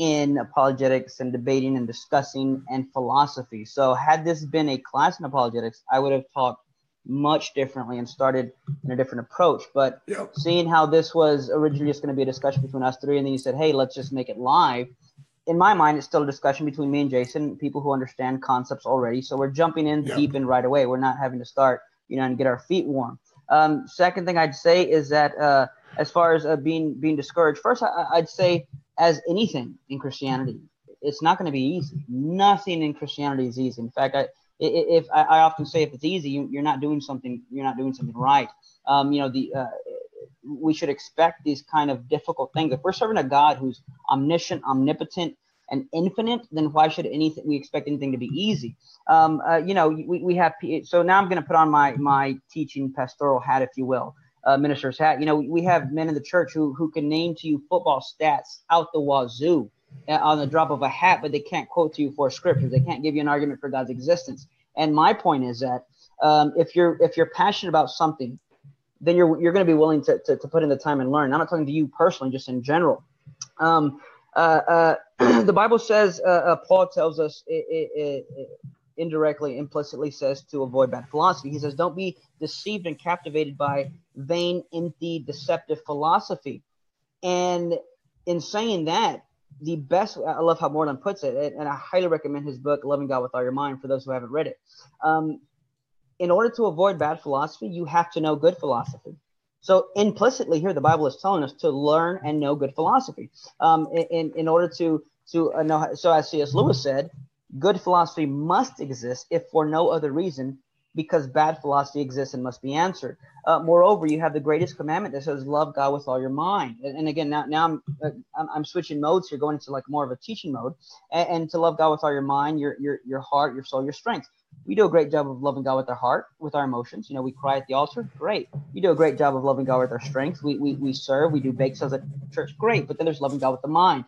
in 0.00 0.36
apologetics 0.36 1.20
and 1.20 1.30
debating 1.30 1.76
and 1.76 1.86
discussing 1.86 2.64
and 2.68 2.92
philosophy. 2.92 3.64
So 3.64 3.94
had 3.94 4.24
this 4.24 4.44
been 4.44 4.68
a 4.68 4.78
class 4.78 5.20
in 5.20 5.26
apologetics, 5.26 5.84
I 5.92 6.00
would 6.00 6.10
have 6.10 6.24
talked 6.34 6.64
much 7.08 7.54
differently 7.54 7.98
and 7.98 8.08
started 8.08 8.52
in 8.84 8.90
a 8.90 8.96
different 8.96 9.20
approach. 9.20 9.64
But 9.74 10.02
Yep. 10.06 10.36
seeing 10.36 10.68
how 10.68 10.86
this 10.86 11.14
was 11.14 11.50
originally 11.50 11.90
just 11.90 12.02
going 12.02 12.14
to 12.14 12.16
be 12.16 12.22
a 12.22 12.26
discussion 12.26 12.62
between 12.62 12.82
us 12.82 12.96
three, 12.98 13.16
and 13.18 13.26
then 13.26 13.32
you 13.32 13.38
said, 13.38 13.54
"Hey, 13.54 13.72
let's 13.72 13.94
just 13.94 14.12
make 14.12 14.28
it 14.28 14.38
live." 14.38 14.88
In 15.46 15.56
my 15.56 15.72
mind, 15.72 15.96
it's 15.96 16.06
still 16.06 16.22
a 16.22 16.26
discussion 16.26 16.66
between 16.66 16.90
me 16.90 17.00
and 17.00 17.10
Jason, 17.10 17.56
people 17.56 17.80
who 17.80 17.92
understand 17.92 18.42
concepts 18.42 18.84
already. 18.84 19.22
So 19.22 19.36
we're 19.36 19.50
jumping 19.50 19.86
in 19.86 20.04
Yep. 20.04 20.16
deep 20.16 20.34
in 20.34 20.46
right 20.46 20.64
away. 20.64 20.84
We're 20.84 20.98
not 20.98 21.16
having 21.18 21.38
to 21.38 21.44
start, 21.46 21.80
you 22.08 22.18
know, 22.18 22.24
and 22.24 22.36
get 22.36 22.46
our 22.46 22.58
feet 22.58 22.86
warm. 22.86 23.18
Um, 23.48 23.88
second 23.88 24.26
thing 24.26 24.36
I'd 24.36 24.54
say 24.54 24.82
is 24.82 25.08
that 25.08 25.36
uh, 25.38 25.68
as 25.96 26.10
far 26.10 26.34
as 26.34 26.44
uh, 26.44 26.56
being 26.56 26.92
being 27.00 27.16
discouraged, 27.16 27.60
first 27.60 27.82
I, 27.82 28.04
I'd 28.12 28.28
say 28.28 28.66
as 28.98 29.22
anything 29.28 29.78
in 29.88 29.98
Christianity, 29.98 30.60
it's 31.00 31.22
not 31.22 31.38
going 31.38 31.46
to 31.46 31.52
be 31.52 31.62
easy. 31.76 31.96
Nothing 32.08 32.82
in 32.82 32.92
Christianity 32.92 33.46
is 33.46 33.58
easy. 33.58 33.80
In 33.80 33.90
fact, 33.90 34.14
I, 34.16 34.28
if 34.60 35.06
I, 35.12 35.40
often 35.40 35.66
say 35.66 35.82
if 35.82 35.92
it's 35.92 36.04
easy, 36.04 36.30
you, 36.30 36.48
you're 36.50 36.62
not 36.62 36.80
doing 36.80 37.00
something. 37.00 37.42
You're 37.50 37.64
not 37.64 37.76
doing 37.76 37.94
something 37.94 38.16
right. 38.16 38.48
Um, 38.86 39.12
you 39.12 39.20
know, 39.20 39.28
the 39.28 39.52
uh, 39.54 39.66
we 40.44 40.74
should 40.74 40.88
expect 40.88 41.44
these 41.44 41.62
kind 41.62 41.90
of 41.90 42.08
difficult 42.08 42.52
things. 42.52 42.72
If 42.72 42.80
we're 42.82 42.92
serving 42.92 43.18
a 43.18 43.24
God 43.24 43.58
who's 43.58 43.82
omniscient, 44.10 44.64
omnipotent, 44.64 45.36
and 45.70 45.84
infinite, 45.92 46.42
then 46.50 46.72
why 46.72 46.88
should 46.88 47.06
anything 47.06 47.44
we 47.46 47.56
expect 47.56 47.88
anything 47.88 48.12
to 48.12 48.18
be 48.18 48.30
easy? 48.32 48.76
Um, 49.06 49.40
uh, 49.46 49.58
you 49.58 49.74
know, 49.74 49.88
we, 49.88 50.22
we 50.22 50.34
have 50.36 50.54
so 50.84 51.02
now 51.02 51.18
I'm 51.18 51.28
going 51.28 51.40
to 51.40 51.46
put 51.46 51.56
on 51.56 51.70
my 51.70 51.92
my 51.92 52.38
teaching 52.50 52.92
pastoral 52.92 53.40
hat, 53.40 53.62
if 53.62 53.70
you 53.76 53.84
will, 53.84 54.14
uh, 54.44 54.56
minister's 54.56 54.98
hat. 54.98 55.20
You 55.20 55.26
know, 55.26 55.36
we 55.36 55.62
have 55.64 55.92
men 55.92 56.08
in 56.08 56.14
the 56.14 56.22
church 56.22 56.52
who 56.54 56.74
who 56.74 56.90
can 56.90 57.08
name 57.08 57.34
to 57.36 57.48
you 57.48 57.62
football 57.68 58.02
stats 58.02 58.60
out 58.70 58.88
the 58.92 59.00
wazoo 59.00 59.70
on 60.08 60.38
the 60.38 60.46
drop 60.46 60.70
of 60.70 60.82
a 60.82 60.88
hat, 60.88 61.20
but 61.22 61.32
they 61.32 61.40
can't 61.40 61.68
quote 61.68 61.94
to 61.94 62.02
you 62.02 62.12
for 62.12 62.30
scriptures. 62.30 62.70
They 62.70 62.80
can't 62.80 63.02
give 63.02 63.14
you 63.14 63.20
an 63.20 63.28
argument 63.28 63.60
for 63.60 63.68
God's 63.68 63.90
existence. 63.90 64.46
And 64.76 64.94
my 64.94 65.12
point 65.12 65.44
is 65.44 65.60
that 65.60 65.86
um, 66.22 66.52
if 66.56 66.74
you're 66.74 66.96
if 67.00 67.16
you're 67.16 67.30
passionate 67.34 67.70
about 67.70 67.90
something, 67.90 68.38
then 69.00 69.16
you're 69.16 69.40
you're 69.40 69.52
going 69.52 69.66
to 69.66 69.70
be 69.70 69.76
willing 69.76 70.02
to, 70.04 70.18
to, 70.26 70.36
to 70.36 70.48
put 70.48 70.62
in 70.62 70.68
the 70.68 70.76
time 70.76 71.00
and 71.00 71.10
learn. 71.10 71.32
I'm 71.32 71.38
not 71.38 71.50
talking 71.50 71.66
to 71.66 71.72
you 71.72 71.88
personally, 71.88 72.32
just 72.32 72.48
in 72.48 72.62
general. 72.62 73.04
Um, 73.58 74.00
uh, 74.34 74.96
uh, 75.18 75.42
the 75.42 75.52
Bible 75.52 75.78
says, 75.78 76.20
uh, 76.24 76.30
uh, 76.30 76.56
Paul 76.56 76.88
tells 76.88 77.18
us 77.18 77.42
i 77.50 77.62
i 77.72 77.88
i 77.98 78.22
indirectly, 78.98 79.58
implicitly 79.58 80.10
says 80.10 80.42
to 80.42 80.62
avoid 80.64 80.90
bad 80.90 81.08
philosophy. 81.08 81.50
He 81.50 81.58
says, 81.58 81.74
don't 81.74 81.96
be 81.96 82.16
deceived 82.40 82.86
and 82.86 82.98
captivated 82.98 83.56
by 83.56 83.92
vain, 84.16 84.64
empty, 84.74 85.20
deceptive 85.20 85.82
philosophy. 85.86 86.62
And 87.22 87.78
in 88.26 88.40
saying 88.40 88.86
that, 88.86 89.24
the 89.60 89.76
best, 89.76 90.16
I 90.16 90.40
love 90.40 90.60
how 90.60 90.68
Moreland 90.68 91.00
puts 91.02 91.24
it, 91.24 91.54
and 91.58 91.68
I 91.68 91.74
highly 91.74 92.06
recommend 92.06 92.46
his 92.46 92.58
book, 92.58 92.84
Loving 92.84 93.06
God 93.06 93.22
with 93.22 93.32
All 93.34 93.42
Your 93.42 93.52
Mind, 93.52 93.80
for 93.80 93.88
those 93.88 94.04
who 94.04 94.12
haven't 94.12 94.30
read 94.30 94.46
it. 94.46 94.58
Um, 95.02 95.40
in 96.18 96.30
order 96.30 96.50
to 96.56 96.66
avoid 96.66 96.98
bad 96.98 97.20
philosophy, 97.20 97.68
you 97.68 97.84
have 97.84 98.10
to 98.12 98.20
know 98.20 98.36
good 98.36 98.56
philosophy. 98.56 99.16
So 99.60 99.88
implicitly 99.96 100.60
here, 100.60 100.72
the 100.72 100.80
Bible 100.80 101.06
is 101.06 101.18
telling 101.20 101.42
us 101.42 101.52
to 101.60 101.70
learn 101.70 102.20
and 102.24 102.40
know 102.40 102.54
good 102.54 102.74
philosophy. 102.74 103.30
Um, 103.60 103.88
in, 103.92 104.32
in 104.36 104.48
order 104.48 104.68
to 104.78 105.02
to 105.32 105.52
uh, 105.52 105.62
know, 105.62 105.94
so 105.94 106.12
as 106.12 106.30
C.S. 106.30 106.54
Lewis 106.54 106.82
said, 106.82 107.10
good 107.58 107.80
philosophy 107.80 108.24
must 108.24 108.80
exist 108.80 109.26
if 109.30 109.42
for 109.52 109.66
no 109.66 109.88
other 109.88 110.10
reason, 110.10 110.58
because 110.98 111.26
bad 111.26 111.60
philosophy 111.62 112.00
exists 112.00 112.34
and 112.34 112.42
must 112.42 112.60
be 112.60 112.74
answered. 112.74 113.16
Uh, 113.46 113.60
moreover, 113.60 114.06
you 114.06 114.20
have 114.20 114.34
the 114.34 114.40
greatest 114.48 114.76
commandment 114.76 115.14
that 115.14 115.22
says, 115.22 115.46
"Love 115.46 115.74
God 115.74 115.94
with 115.94 116.08
all 116.08 116.20
your 116.20 116.36
mind." 116.50 116.76
And, 116.82 116.98
and 116.98 117.08
again, 117.08 117.30
now 117.30 117.46
now 117.46 117.64
I'm, 117.64 117.82
uh, 118.04 118.46
I'm 118.54 118.64
switching 118.64 119.00
modes 119.00 119.28
here, 119.28 119.38
going 119.38 119.54
into 119.54 119.70
like 119.70 119.88
more 119.88 120.04
of 120.04 120.10
a 120.10 120.16
teaching 120.16 120.52
mode, 120.52 120.74
and, 121.12 121.28
and 121.28 121.50
to 121.50 121.58
love 121.58 121.78
God 121.78 121.92
with 121.92 122.02
all 122.02 122.12
your 122.12 122.28
mind, 122.36 122.60
your 122.60 122.76
your 122.78 123.00
your 123.06 123.20
heart, 123.20 123.54
your 123.54 123.64
soul, 123.64 123.82
your 123.82 123.94
strength 123.94 124.28
we 124.66 124.74
do 124.74 124.84
a 124.84 124.88
great 124.88 125.10
job 125.10 125.30
of 125.30 125.42
loving 125.42 125.62
God 125.62 125.76
with 125.76 125.88
our 125.88 125.94
heart, 125.94 126.26
with 126.38 126.54
our 126.54 126.64
emotions. 126.64 127.08
You 127.08 127.16
know, 127.16 127.22
we 127.22 127.32
cry 127.32 127.56
at 127.56 127.66
the 127.66 127.74
altar, 127.74 128.08
great. 128.18 128.48
You 128.72 128.82
do 128.82 128.90
a 128.90 128.94
great 128.94 129.18
job 129.18 129.34
of 129.34 129.44
loving 129.44 129.64
God 129.64 129.78
with 129.80 129.92
our 129.92 130.00
strength. 130.00 130.42
We 130.42 130.58
we, 130.58 130.74
we 130.74 130.92
serve, 130.92 131.32
we 131.32 131.40
do 131.40 131.52
bake 131.52 131.76
sales 131.76 131.92
at 131.92 132.02
church, 132.32 132.56
great. 132.58 132.86
But 132.86 132.98
then 132.98 133.06
there's 133.06 133.20
loving 133.20 133.38
God 133.38 133.52
with 133.52 133.62
the 133.62 133.68
mind. 133.68 134.04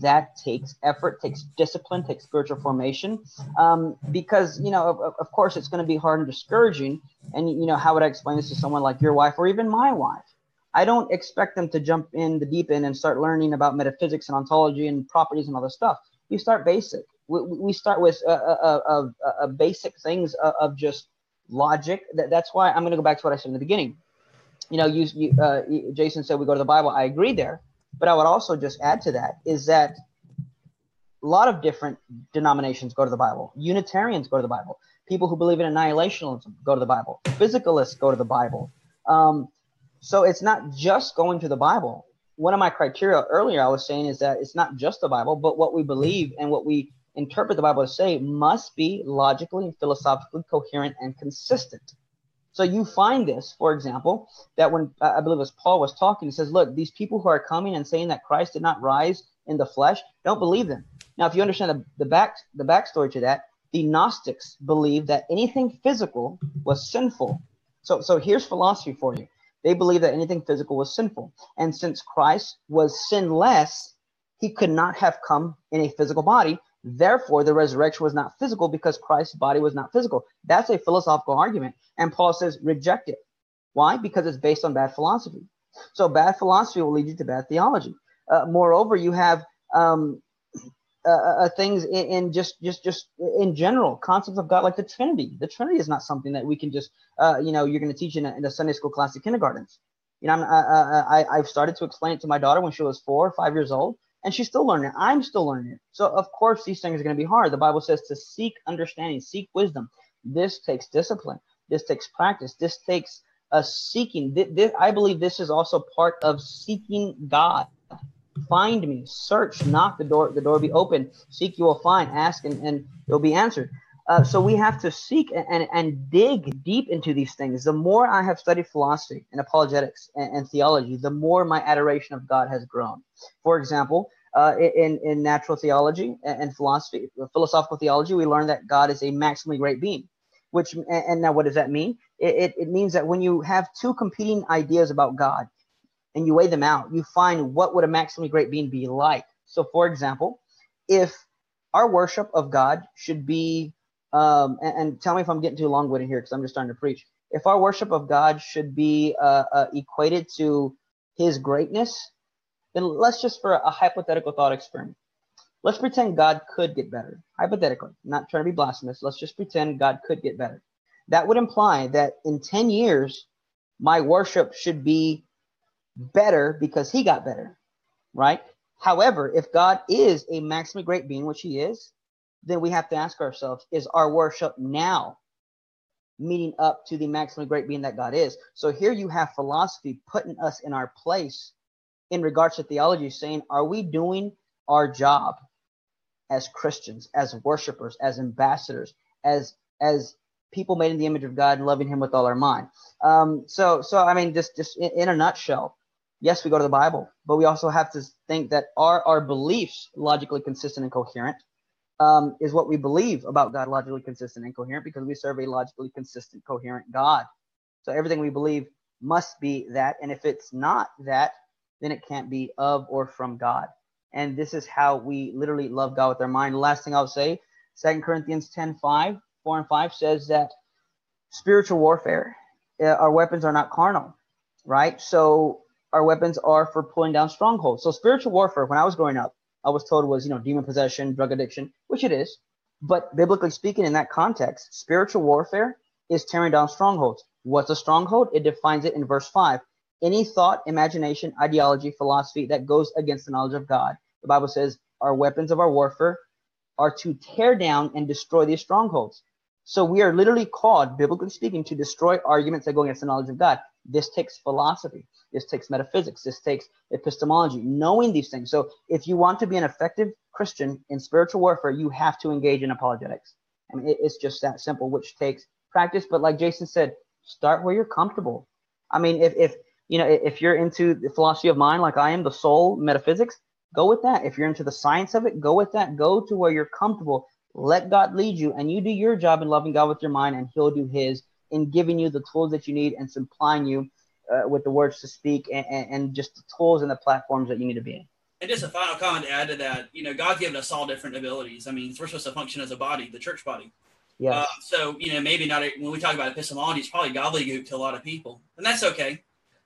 That 0.00 0.36
takes 0.36 0.74
effort, 0.82 1.20
takes 1.22 1.44
discipline, 1.56 2.04
takes 2.04 2.24
spiritual 2.24 2.60
formation. 2.60 3.22
Um, 3.58 3.96
because 4.10 4.60
you 4.60 4.70
know, 4.70 4.88
of, 4.88 5.14
of 5.18 5.30
course, 5.32 5.56
it's 5.56 5.68
going 5.68 5.82
to 5.82 5.86
be 5.86 5.96
hard 5.96 6.20
and 6.20 6.28
discouraging. 6.28 7.00
And 7.32 7.48
you 7.48 7.66
know, 7.66 7.76
how 7.76 7.94
would 7.94 8.02
I 8.02 8.06
explain 8.06 8.36
this 8.36 8.48
to 8.48 8.56
someone 8.56 8.82
like 8.82 9.00
your 9.00 9.12
wife 9.12 9.34
or 9.38 9.46
even 9.46 9.68
my 9.68 9.92
wife? 9.92 10.24
I 10.74 10.84
don't 10.84 11.10
expect 11.12 11.54
them 11.54 11.68
to 11.68 11.78
jump 11.78 12.08
in 12.14 12.40
the 12.40 12.46
deep 12.46 12.70
end 12.70 12.84
and 12.84 12.96
start 12.96 13.20
learning 13.20 13.52
about 13.52 13.76
metaphysics 13.76 14.28
and 14.28 14.36
ontology 14.36 14.88
and 14.88 15.08
properties 15.08 15.46
and 15.46 15.64
this 15.64 15.74
stuff. 15.74 15.98
You 16.28 16.38
start 16.38 16.64
basic 16.64 17.02
we, 17.28 17.42
we 17.42 17.72
start 17.72 18.00
with 18.00 18.22
uh, 18.28 19.46
basic 19.56 19.98
things 20.00 20.34
of, 20.34 20.54
of 20.60 20.76
just 20.76 21.08
logic. 21.48 22.04
That, 22.14 22.30
that's 22.30 22.52
why 22.52 22.70
I'm 22.70 22.80
going 22.80 22.90
to 22.90 22.96
go 22.96 23.02
back 23.02 23.18
to 23.20 23.26
what 23.26 23.32
I 23.32 23.36
said 23.36 23.46
in 23.46 23.52
the 23.54 23.58
beginning. 23.58 23.96
You 24.70 24.78
know, 24.78 24.86
you, 24.86 25.06
you 25.14 25.42
uh, 25.42 25.62
Jason 25.92 26.24
said 26.24 26.38
we 26.38 26.46
go 26.46 26.54
to 26.54 26.58
the 26.58 26.64
Bible. 26.64 26.90
I 26.90 27.04
agree 27.04 27.32
there, 27.32 27.60
but 27.98 28.08
I 28.08 28.14
would 28.14 28.26
also 28.26 28.56
just 28.56 28.80
add 28.80 29.00
to 29.02 29.12
that 29.12 29.38
is 29.46 29.66
that 29.66 29.96
a 31.22 31.26
lot 31.26 31.48
of 31.48 31.62
different 31.62 31.98
denominations 32.32 32.92
go 32.92 33.04
to 33.04 33.10
the 33.10 33.16
Bible. 33.16 33.52
Unitarians 33.56 34.28
go 34.28 34.36
to 34.36 34.42
the 34.42 34.48
Bible. 34.48 34.78
People 35.08 35.28
who 35.28 35.36
believe 35.36 35.60
in 35.60 35.72
annihilationism 35.72 36.52
go 36.64 36.74
to 36.74 36.80
the 36.80 36.86
Bible. 36.86 37.20
Physicalists 37.24 37.98
go 37.98 38.10
to 38.10 38.16
the 38.16 38.24
Bible. 38.24 38.70
Um, 39.08 39.48
so 40.00 40.24
it's 40.24 40.42
not 40.42 40.74
just 40.74 41.16
going 41.16 41.40
to 41.40 41.48
the 41.48 41.56
Bible. 41.56 42.06
One 42.36 42.52
of 42.52 42.60
my 42.60 42.68
criteria 42.68 43.22
earlier 43.30 43.62
I 43.62 43.68
was 43.68 43.86
saying 43.86 44.06
is 44.06 44.18
that 44.18 44.38
it's 44.40 44.54
not 44.54 44.76
just 44.76 45.00
the 45.00 45.08
Bible, 45.08 45.36
but 45.36 45.56
what 45.56 45.72
we 45.72 45.82
believe 45.82 46.32
and 46.38 46.50
what 46.50 46.66
we 46.66 46.92
interpret 47.14 47.56
the 47.56 47.62
Bible 47.62 47.86
to 47.86 47.88
say 47.88 48.18
must 48.18 48.74
be 48.76 49.02
logically 49.06 49.64
and 49.64 49.76
philosophically 49.78 50.42
coherent 50.50 50.94
and 51.00 51.16
consistent. 51.16 51.94
So 52.54 52.62
you 52.62 52.84
find 52.84 53.26
this, 53.26 53.52
for 53.58 53.72
example, 53.72 54.28
that 54.56 54.70
when 54.70 54.92
uh, 55.00 55.14
I 55.16 55.20
believe 55.20 55.40
as 55.40 55.50
Paul 55.50 55.80
was 55.80 55.92
talking, 55.98 56.28
he 56.28 56.32
says, 56.32 56.52
"Look, 56.52 56.74
these 56.74 56.92
people 56.92 57.20
who 57.20 57.28
are 57.28 57.40
coming 57.40 57.74
and 57.74 57.86
saying 57.86 58.08
that 58.08 58.22
Christ 58.22 58.52
did 58.52 58.62
not 58.62 58.80
rise 58.80 59.24
in 59.48 59.56
the 59.56 59.66
flesh, 59.66 60.00
don't 60.24 60.38
believe 60.38 60.68
them." 60.68 60.84
Now, 61.18 61.26
if 61.26 61.34
you 61.34 61.42
understand 61.42 61.70
the, 61.72 61.84
the 61.98 62.08
back 62.08 62.36
the 62.54 62.64
backstory 62.64 63.10
to 63.10 63.20
that, 63.20 63.46
the 63.72 63.82
Gnostics 63.82 64.56
believed 64.64 65.08
that 65.08 65.24
anything 65.28 65.80
physical 65.82 66.38
was 66.64 66.90
sinful. 66.92 67.42
So, 67.82 68.00
so 68.00 68.18
here's 68.18 68.46
philosophy 68.46 68.92
for 68.92 69.16
you. 69.16 69.26
They 69.64 69.74
believe 69.74 70.02
that 70.02 70.14
anything 70.14 70.42
physical 70.42 70.76
was 70.76 70.94
sinful, 70.94 71.32
and 71.58 71.74
since 71.74 72.02
Christ 72.02 72.58
was 72.68 73.08
sinless, 73.08 73.94
he 74.38 74.50
could 74.50 74.70
not 74.70 74.94
have 74.96 75.18
come 75.26 75.56
in 75.72 75.80
a 75.80 75.88
physical 75.88 76.22
body 76.22 76.60
Therefore, 76.84 77.44
the 77.44 77.54
resurrection 77.54 78.04
was 78.04 78.14
not 78.14 78.38
physical 78.38 78.68
because 78.68 78.98
Christ's 78.98 79.34
body 79.34 79.58
was 79.58 79.74
not 79.74 79.90
physical. 79.92 80.24
That's 80.44 80.68
a 80.70 80.78
philosophical 80.78 81.38
argument. 81.38 81.74
And 81.98 82.12
Paul 82.12 82.34
says, 82.34 82.58
reject 82.62 83.08
it. 83.08 83.16
Why? 83.72 83.96
Because 83.96 84.26
it's 84.26 84.36
based 84.36 84.64
on 84.64 84.74
bad 84.74 84.94
philosophy. 84.94 85.42
So 85.94 86.08
bad 86.08 86.36
philosophy 86.38 86.82
will 86.82 86.92
lead 86.92 87.08
you 87.08 87.16
to 87.16 87.24
bad 87.24 87.48
theology. 87.48 87.94
Uh, 88.30 88.46
moreover, 88.46 88.96
you 88.96 89.12
have 89.12 89.44
um, 89.74 90.22
uh, 91.06 91.10
uh, 91.10 91.48
things 91.56 91.84
in, 91.84 92.06
in, 92.06 92.32
just 92.32 92.56
just 92.62 92.84
just 92.84 93.08
in 93.40 93.56
general 93.56 93.96
concepts 93.96 94.38
of 94.38 94.48
God, 94.48 94.62
like 94.62 94.76
the 94.76 94.84
Trinity. 94.84 95.36
The 95.40 95.48
Trinity 95.48 95.78
is 95.78 95.88
not 95.88 96.02
something 96.02 96.32
that 96.34 96.46
we 96.46 96.56
can 96.56 96.72
just 96.72 96.90
uh, 97.18 97.38
you 97.42 97.52
know 97.52 97.64
you're 97.64 97.80
going 97.80 97.92
to 97.92 97.98
teach 97.98 98.16
in 98.16 98.24
a, 98.24 98.36
in 98.36 98.44
a 98.44 98.50
Sunday 98.50 98.72
school 98.72 98.90
class 98.90 99.16
at 99.16 99.22
kindergartens. 99.22 99.78
You 100.20 100.28
know, 100.28 100.34
I'm, 100.34 100.42
I, 100.44 101.22
I 101.24 101.38
I've 101.38 101.48
started 101.48 101.76
to 101.76 101.84
explain 101.84 102.14
it 102.14 102.20
to 102.22 102.26
my 102.26 102.38
daughter 102.38 102.60
when 102.60 102.72
she 102.72 102.82
was 102.82 103.00
four 103.00 103.26
or 103.26 103.32
five 103.32 103.54
years 103.54 103.72
old 103.72 103.96
and 104.24 104.34
she's 104.34 104.48
still 104.48 104.66
learning. 104.66 104.92
I'm 104.98 105.22
still 105.22 105.46
learning. 105.46 105.78
So 105.92 106.06
of 106.06 106.26
course 106.32 106.64
these 106.64 106.80
things 106.80 107.00
are 107.00 107.04
going 107.04 107.16
to 107.16 107.22
be 107.22 107.28
hard. 107.28 107.52
The 107.52 107.58
Bible 107.58 107.80
says 107.80 108.02
to 108.08 108.16
seek 108.16 108.54
understanding, 108.66 109.20
seek 109.20 109.50
wisdom. 109.54 109.88
This 110.24 110.60
takes 110.60 110.88
discipline. 110.88 111.38
This 111.68 111.84
takes 111.84 112.08
practice. 112.08 112.54
This 112.58 112.78
takes 112.78 113.22
a 113.52 113.62
seeking. 113.62 114.34
This, 114.34 114.48
this, 114.52 114.72
I 114.78 114.90
believe 114.90 115.20
this 115.20 115.40
is 115.40 115.50
also 115.50 115.84
part 115.94 116.14
of 116.22 116.40
seeking 116.40 117.14
God. 117.28 117.66
Find 118.48 118.86
me, 118.86 119.04
search, 119.06 119.64
knock 119.64 119.98
the 119.98 120.04
door. 120.04 120.32
The 120.34 120.40
door 120.40 120.58
be 120.58 120.72
open. 120.72 121.10
Seek, 121.30 121.56
you 121.56 121.64
will 121.64 121.78
find. 121.78 122.10
Ask, 122.10 122.44
and, 122.44 122.66
and 122.66 122.86
it'll 123.06 123.20
be 123.20 123.34
answered. 123.34 123.70
Uh, 124.08 124.22
so 124.24 124.40
we 124.40 124.54
have 124.54 124.80
to 124.80 124.90
seek 124.90 125.32
and, 125.34 125.46
and, 125.50 125.68
dig 126.10 126.62
deep 126.62 126.88
into 126.90 127.14
these 127.14 127.34
things. 127.36 127.64
The 127.64 127.72
more 127.72 128.06
I 128.06 128.22
have 128.22 128.38
studied 128.38 128.66
philosophy 128.68 129.24
and 129.32 129.40
apologetics 129.40 130.10
and, 130.16 130.36
and 130.36 130.50
theology, 130.50 130.96
the 130.96 131.10
more 131.10 131.44
my 131.44 131.60
adoration 131.62 132.14
of 132.14 132.28
God 132.28 132.48
has 132.50 132.66
grown. 132.66 133.02
For 133.42 133.58
example, 133.58 134.10
uh, 134.36 134.56
in, 134.58 135.00
in 135.04 135.22
natural 135.22 135.56
theology 135.56 136.16
and 136.24 136.54
philosophy, 136.54 137.08
philosophical 137.32 137.78
theology, 137.78 138.14
we 138.14 138.26
learn 138.26 138.48
that 138.48 138.66
God 138.66 138.90
is 138.90 139.02
a 139.02 139.06
maximally 139.06 139.58
great 139.58 139.80
being. 139.80 140.08
which 140.50 140.74
and, 140.74 140.86
and 140.88 141.22
now 141.22 141.32
what 141.32 141.46
does 141.46 141.54
that 141.54 141.70
mean? 141.70 141.98
It, 142.18 142.34
it, 142.36 142.54
it 142.58 142.68
means 142.68 142.92
that 142.94 143.06
when 143.06 143.22
you 143.22 143.40
have 143.42 143.68
two 143.80 143.94
competing 143.94 144.44
ideas 144.50 144.90
about 144.90 145.16
God 145.16 145.46
and 146.14 146.26
you 146.26 146.34
weigh 146.34 146.48
them 146.48 146.64
out, 146.64 146.92
you 146.92 147.04
find 147.04 147.54
what 147.54 147.74
would 147.74 147.84
a 147.84 147.88
maximally 147.88 148.30
great 148.30 148.50
being 148.50 148.70
be 148.70 148.86
like. 148.88 149.24
So, 149.46 149.66
for 149.72 149.86
example, 149.86 150.40
if 150.88 151.14
our 151.74 151.88
worship 151.90 152.30
of 152.34 152.50
God 152.50 152.82
should 152.96 153.26
be, 153.26 153.74
um, 154.14 154.58
and, 154.62 154.78
and 154.78 155.02
tell 155.02 155.14
me 155.14 155.22
if 155.22 155.28
I'm 155.28 155.40
getting 155.40 155.58
too 155.58 155.68
long 155.68 155.90
winded 155.90 156.08
here 156.08 156.20
because 156.20 156.32
I'm 156.32 156.42
just 156.42 156.54
starting 156.54 156.72
to 156.74 156.78
preach. 156.78 157.04
If 157.32 157.46
our 157.46 157.60
worship 157.60 157.92
of 157.92 158.08
God 158.08 158.40
should 158.40 158.74
be 158.74 159.16
uh, 159.20 159.44
uh, 159.52 159.66
equated 159.74 160.28
to 160.36 160.76
His 161.16 161.38
greatness, 161.38 162.12
then 162.74 162.84
let's 162.84 163.20
just 163.20 163.40
for 163.42 163.54
a 163.54 163.70
hypothetical 163.70 164.32
thought 164.32 164.52
experiment. 164.52 164.96
Let's 165.64 165.78
pretend 165.78 166.16
God 166.16 166.42
could 166.54 166.76
get 166.76 166.90
better. 166.90 167.20
Hypothetically, 167.38 167.88
I'm 167.90 168.10
not 168.10 168.28
trying 168.28 168.44
to 168.44 168.50
be 168.50 168.54
blasphemous. 168.54 169.02
Let's 169.02 169.18
just 169.18 169.36
pretend 169.36 169.78
God 169.80 170.00
could 170.06 170.22
get 170.22 170.38
better. 170.38 170.62
That 171.08 171.26
would 171.26 171.38
imply 171.38 171.88
that 171.88 172.14
in 172.24 172.40
10 172.40 172.70
years, 172.70 173.26
my 173.80 174.00
worship 174.02 174.54
should 174.54 174.84
be 174.84 175.24
better 175.96 176.56
because 176.60 176.92
he 176.92 177.02
got 177.02 177.24
better, 177.24 177.58
right? 178.14 178.42
However, 178.78 179.32
if 179.34 179.52
God 179.52 179.80
is 179.88 180.26
a 180.30 180.40
maximally 180.40 180.84
great 180.84 181.08
being, 181.08 181.26
which 181.26 181.40
he 181.40 181.60
is, 181.60 181.92
then 182.46 182.60
we 182.60 182.70
have 182.70 182.88
to 182.90 182.96
ask 182.96 183.20
ourselves, 183.20 183.66
is 183.72 183.86
our 183.88 184.12
worship 184.12 184.54
now 184.58 185.18
meeting 186.18 186.54
up 186.58 186.86
to 186.86 186.96
the 186.96 187.06
maximally 187.06 187.48
great 187.48 187.68
being 187.68 187.82
that 187.82 187.96
God 187.96 188.14
is? 188.14 188.36
So 188.54 188.72
here 188.72 188.92
you 188.92 189.08
have 189.08 189.34
philosophy 189.34 190.00
putting 190.06 190.38
us 190.40 190.60
in 190.60 190.72
our 190.72 190.92
place 191.02 191.52
in 192.10 192.22
regards 192.22 192.56
to 192.56 192.62
theology, 192.62 193.10
saying, 193.10 193.42
are 193.50 193.64
we 193.64 193.82
doing 193.82 194.32
our 194.68 194.90
job? 194.90 195.36
as 196.30 196.48
Christians, 196.48 197.08
as 197.14 197.34
worshipers, 197.44 197.96
as 198.00 198.18
ambassadors, 198.18 198.94
as 199.24 199.54
as 199.80 200.16
people 200.52 200.76
made 200.76 200.92
in 200.92 200.98
the 200.98 201.06
image 201.06 201.24
of 201.24 201.34
God 201.34 201.58
and 201.58 201.66
loving 201.66 201.88
Him 201.88 202.00
with 202.00 202.14
all 202.14 202.26
our 202.26 202.34
mind. 202.34 202.68
Um, 203.02 203.44
so, 203.46 203.82
so 203.82 203.98
I 203.98 204.14
mean, 204.14 204.34
just 204.34 204.56
just 204.56 204.76
in, 204.78 204.90
in, 204.96 205.08
a 205.08 205.16
nutshell, 205.16 205.76
yes, 206.20 206.44
we 206.44 206.50
go 206.50 206.58
to 206.58 206.64
the 206.64 206.70
Bible, 206.70 207.08
but 207.26 207.36
we 207.36 207.44
also 207.44 207.68
have 207.68 207.90
to 207.92 208.02
think 208.28 208.50
that 208.50 208.66
are 208.76 209.02
our 209.06 209.20
beliefs 209.20 209.90
logically 209.96 210.40
consistent 210.40 210.84
and 210.84 210.92
coherent 210.92 211.36
um, 212.00 212.36
is 212.40 212.52
what 212.52 212.68
we 212.68 212.76
believe 212.76 213.24
about 213.24 213.52
God, 213.52 213.68
logically 213.68 214.02
consistent 214.02 214.46
and 214.46 214.56
coherent, 214.56 214.84
because 214.84 215.04
we 215.04 215.14
serve 215.14 215.38
a 215.40 215.46
logically 215.46 215.90
consistent, 215.94 216.44
coherent 216.46 216.92
God. 216.92 217.24
So 217.84 217.92
everything 217.92 218.20
we 218.20 218.30
believe 218.30 218.66
must 219.02 219.40
be 219.40 219.66
that, 219.72 219.96
and 220.02 220.12
if 220.12 220.24
it's 220.24 220.52
not 220.52 220.90
that, 221.06 221.32
then 221.80 221.92
it 221.92 222.02
can't 222.08 222.30
be 222.30 222.52
of 222.58 222.86
or 222.90 223.06
from 223.06 223.38
God 223.38 223.66
and 224.14 224.36
this 224.36 224.54
is 224.54 224.66
how 224.66 224.96
we 224.96 225.32
literally 225.34 225.68
love 225.68 225.96
God 225.96 226.10
with 226.10 226.20
our 226.20 226.28
mind. 226.28 226.56
Last 226.58 226.84
thing 226.84 226.94
I'll 226.94 227.08
say, 227.08 227.40
Second 227.74 228.02
Corinthians 228.02 228.48
10 228.50 228.76
5, 228.76 229.16
4 229.44 229.58
and 229.58 229.68
5 229.68 229.94
says 229.94 230.28
that 230.28 230.50
spiritual 231.30 231.78
warfare, 231.80 232.36
uh, 232.82 232.86
our 232.86 233.12
weapons 233.12 233.44
are 233.44 233.52
not 233.52 233.70
carnal, 233.70 234.16
right? 234.64 235.00
So 235.00 235.62
our 235.92 236.04
weapons 236.04 236.38
are 236.38 236.66
for 236.66 236.82
pulling 236.84 237.12
down 237.12 237.30
strongholds. 237.30 237.84
So 237.84 237.92
spiritual 237.92 238.32
warfare, 238.32 238.66
when 238.66 238.78
I 238.78 238.84
was 238.84 238.96
growing 238.96 239.16
up, 239.18 239.34
I 239.64 239.70
was 239.70 239.84
told 239.84 240.06
was, 240.06 240.24
you 240.24 240.30
know, 240.30 240.38
demon 240.38 240.64
possession, 240.64 241.14
drug 241.14 241.32
addiction, 241.32 241.72
which 241.88 242.04
it 242.04 242.12
is. 242.12 242.38
But 242.82 243.14
biblically 243.16 243.50
speaking, 243.50 243.86
in 243.86 243.94
that 243.94 244.10
context, 244.10 244.74
spiritual 244.74 245.22
warfare 245.22 245.78
is 246.10 246.24
tearing 246.24 246.52
down 246.52 246.68
strongholds. 246.68 247.24
What's 247.44 247.70
a 247.70 247.76
stronghold? 247.76 248.28
It 248.34 248.44
defines 248.44 248.84
it 248.84 248.94
in 248.94 249.06
verse 249.06 249.28
5. 249.28 249.60
Any 250.02 250.24
thought, 250.24 250.62
imagination, 250.66 251.34
ideology, 251.40 251.92
philosophy 251.92 252.46
that 252.46 252.66
goes 252.66 252.92
against 252.96 253.26
the 253.26 253.32
knowledge 253.32 253.54
of 253.54 253.66
God 253.68 253.96
the 254.24 254.28
Bible 254.28 254.48
says 254.48 254.78
our 255.02 255.14
weapons 255.14 255.50
of 255.50 255.60
our 255.60 255.70
warfare 255.70 256.18
are 256.78 256.94
to 257.00 257.14
tear 257.14 257.54
down 257.54 257.92
and 257.94 258.08
destroy 258.08 258.46
these 258.46 258.62
strongholds. 258.62 259.22
So 259.64 259.84
we 259.84 260.02
are 260.02 260.14
literally 260.14 260.46
called, 260.46 260.98
biblically 260.98 261.30
speaking, 261.30 261.62
to 261.64 261.74
destroy 261.74 262.18
arguments 262.24 262.64
that 262.64 262.72
go 262.72 262.82
against 262.82 263.02
the 263.02 263.06
knowledge 263.06 263.28
of 263.28 263.38
God. 263.38 263.60
This 263.84 264.10
takes 264.10 264.38
philosophy. 264.38 265.06
This 265.32 265.46
takes 265.46 265.70
metaphysics. 265.70 266.22
This 266.22 266.40
takes 266.40 266.68
epistemology, 266.92 267.60
knowing 267.62 268.12
these 268.12 268.30
things. 268.30 268.50
So 268.50 268.70
if 268.88 269.06
you 269.06 269.16
want 269.16 269.38
to 269.40 269.46
be 269.46 269.56
an 269.56 269.64
effective 269.64 270.08
Christian 270.32 270.82
in 270.90 270.98
spiritual 271.00 271.40
warfare, 271.40 271.70
you 271.70 271.90
have 271.90 272.18
to 272.20 272.30
engage 272.30 272.62
in 272.62 272.70
apologetics. 272.70 273.34
I 273.72 273.76
mean, 273.76 273.96
it's 274.00 274.16
just 274.16 274.42
that 274.42 274.60
simple, 274.60 274.90
which 274.90 275.16
takes 275.16 275.46
practice. 275.70 276.06
But 276.10 276.20
like 276.20 276.38
Jason 276.38 276.66
said, 276.66 276.94
start 277.22 277.64
where 277.64 277.74
you're 277.74 277.84
comfortable. 277.84 278.48
I 278.90 278.98
mean, 278.98 279.22
if, 279.22 279.34
if 279.36 279.54
you 279.88 279.98
know, 279.98 280.06
if 280.06 280.40
you're 280.40 280.56
into 280.56 280.94
the 280.94 281.10
philosophy 281.10 281.48
of 281.48 281.56
mind, 281.56 281.82
like 281.82 281.96
I 281.96 282.10
am, 282.10 282.22
the 282.22 282.30
soul, 282.30 282.76
metaphysics, 282.76 283.38
Go 283.74 283.88
with 283.88 284.02
that. 284.02 284.24
If 284.24 284.38
you're 284.38 284.48
into 284.48 284.62
the 284.62 284.72
science 284.72 285.14
of 285.14 285.26
it, 285.26 285.40
go 285.40 285.52
with 285.54 285.72
that. 285.72 285.96
Go 285.96 286.20
to 286.20 286.36
where 286.36 286.52
you're 286.52 286.64
comfortable. 286.64 287.26
Let 287.54 287.90
God 287.90 288.14
lead 288.14 288.38
you, 288.38 288.52
and 288.52 288.70
you 288.70 288.80
do 288.80 288.90
your 288.90 289.16
job 289.16 289.42
in 289.42 289.48
loving 289.48 289.72
God 289.72 289.88
with 289.88 290.00
your 290.00 290.12
mind, 290.12 290.36
and 290.36 290.48
He'll 290.54 290.70
do 290.70 290.86
His 290.86 291.22
in 291.54 291.70
giving 291.70 291.98
you 291.98 292.10
the 292.10 292.22
tools 292.30 292.50
that 292.50 292.66
you 292.68 292.74
need 292.74 292.94
and 292.98 293.10
supplying 293.10 293.64
you 293.64 293.88
uh, 294.32 294.48
with 294.48 294.64
the 294.64 294.70
words 294.70 295.00
to 295.00 295.08
speak 295.08 295.48
and, 295.52 295.64
and, 295.70 295.86
and 295.90 296.14
just 296.14 296.34
the 296.34 296.42
tools 296.56 296.82
and 296.82 296.90
the 296.90 296.96
platforms 296.96 297.48
that 297.48 297.58
you 297.58 297.66
need 297.66 297.74
to 297.74 297.80
be 297.80 297.96
in. 297.96 298.06
And 298.40 298.50
just 298.50 298.64
a 298.64 298.68
final 298.68 298.96
comment 298.96 299.26
to 299.26 299.30
add 299.30 299.48
to 299.48 299.56
that, 299.56 299.88
you 299.92 300.02
know, 300.02 300.12
God's 300.12 300.40
given 300.40 300.56
us 300.56 300.70
all 300.72 300.86
different 300.86 301.16
abilities. 301.16 301.66
I 301.66 301.70
mean, 301.70 301.94
we're 301.98 302.08
supposed 302.08 302.26
to 302.26 302.32
function 302.32 302.60
as 302.60 302.70
a 302.72 302.76
body, 302.76 303.08
the 303.08 303.18
church 303.18 303.44
body. 303.44 303.72
Yeah. 304.18 304.40
Uh, 304.40 304.46
so, 304.60 304.96
you 304.98 305.12
know, 305.12 305.20
maybe 305.20 305.46
not 305.46 305.62
when 305.78 305.90
we 305.90 305.98
talk 305.98 306.14
about 306.14 306.32
epistemology, 306.32 306.80
it's 306.80 306.90
probably 306.90 307.12
gobbledygook 307.12 307.66
to 307.68 307.76
a 307.76 307.78
lot 307.78 307.94
of 307.94 308.02
people, 308.02 308.42
and 308.56 308.66
that's 308.66 308.82
okay. 308.82 309.22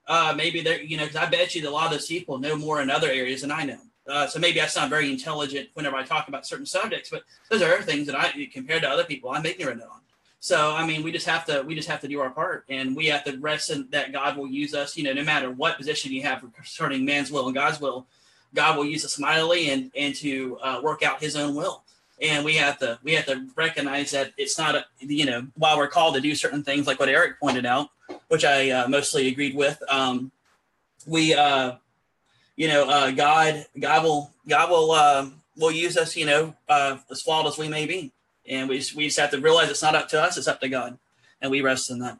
Uh, 0.07 0.33
maybe 0.35 0.61
they're, 0.61 0.81
you 0.81 0.97
know, 0.97 1.03
because 1.03 1.21
I 1.21 1.29
bet 1.29 1.53
you 1.53 1.61
that 1.61 1.69
a 1.69 1.71
lot 1.71 1.85
of 1.85 1.91
those 1.91 2.07
people 2.07 2.39
know 2.39 2.55
more 2.55 2.81
in 2.81 2.89
other 2.89 3.09
areas 3.09 3.41
than 3.41 3.51
I 3.51 3.63
know. 3.63 3.79
Uh, 4.07 4.25
so 4.25 4.39
maybe 4.39 4.59
I 4.59 4.65
sound 4.65 4.89
very 4.89 5.11
intelligent 5.11 5.69
whenever 5.75 5.97
I 5.97 6.03
talk 6.03 6.27
about 6.27 6.47
certain 6.47 6.65
subjects, 6.65 7.11
but 7.11 7.23
those 7.51 7.61
are 7.61 7.81
things 7.83 8.07
that 8.07 8.15
I, 8.15 8.49
compared 8.51 8.81
to 8.81 8.89
other 8.89 9.03
people, 9.03 9.29
I'm 9.29 9.45
ignorant 9.45 9.83
on. 9.83 9.98
So 10.39 10.73
I 10.73 10.85
mean, 10.85 11.03
we 11.03 11.11
just 11.11 11.25
have 11.27 11.45
to 11.45 11.63
we 11.63 11.75
just 11.75 11.89
have 11.89 12.01
to 12.01 12.07
do 12.07 12.19
our 12.21 12.29
part, 12.29 12.65
and 12.69 12.95
we 12.95 13.07
have 13.07 13.23
to 13.25 13.37
rest 13.37 13.69
in 13.69 13.87
that 13.91 14.13
God 14.13 14.37
will 14.37 14.47
use 14.47 14.73
us. 14.73 14.95
You 14.97 15.03
know, 15.03 15.13
no 15.13 15.23
matter 15.23 15.51
what 15.51 15.77
position 15.77 16.11
you 16.11 16.21
have 16.23 16.43
concerning 16.55 17.05
man's 17.05 17.31
will 17.31 17.45
and 17.47 17.55
God's 17.55 17.81
will, 17.81 18.05
God 18.53 18.77
will 18.77 18.85
use 18.85 19.03
us 19.03 19.19
mightily 19.19 19.69
and 19.69 19.91
and 19.95 20.15
to 20.15 20.57
uh, 20.61 20.79
work 20.81 21.03
out 21.03 21.21
His 21.21 21.35
own 21.35 21.55
will. 21.55 21.83
And 22.21 22.43
we 22.43 22.55
have 22.55 22.79
to 22.79 22.99
we 23.03 23.13
have 23.13 23.25
to 23.25 23.47
recognize 23.55 24.11
that 24.11 24.33
it's 24.37 24.57
not 24.57 24.75
a 24.75 24.85
you 24.99 25.25
know 25.25 25.47
while 25.55 25.77
we're 25.77 25.87
called 25.87 26.15
to 26.15 26.21
do 26.21 26.35
certain 26.35 26.63
things 26.63 26.87
like 26.87 26.99
what 26.99 27.09
Eric 27.09 27.39
pointed 27.39 27.65
out, 27.65 27.89
which 28.29 28.45
I 28.45 28.69
uh, 28.71 28.87
mostly 28.87 29.27
agreed 29.27 29.55
with. 29.55 29.81
Um, 29.89 30.31
we 31.05 31.33
uh, 31.33 31.73
you 32.59 32.67
know, 32.67 32.89
uh, 32.89 33.11
God, 33.11 33.65
God 33.79 34.03
will, 34.03 34.33
God 34.45 34.69
will, 34.69 34.91
uh, 34.91 35.29
will 35.55 35.71
use 35.71 35.95
us, 35.95 36.17
you 36.17 36.25
know, 36.25 36.53
uh, 36.67 36.97
as 37.09 37.21
flawed 37.21 37.47
as 37.47 37.57
we 37.57 37.69
may 37.69 37.85
be, 37.85 38.11
and 38.49 38.67
we 38.67 38.79
just, 38.79 38.95
we 38.95 39.05
just 39.05 39.19
have 39.19 39.31
to 39.31 39.39
realize 39.39 39.69
it's 39.69 39.83
not 39.83 39.95
up 39.95 40.09
to 40.09 40.21
us; 40.21 40.37
it's 40.37 40.47
up 40.47 40.59
to 40.61 40.69
God, 40.69 40.97
and 41.41 41.51
we 41.51 41.61
rest 41.61 41.89
in 41.89 41.99
that. 41.99 42.19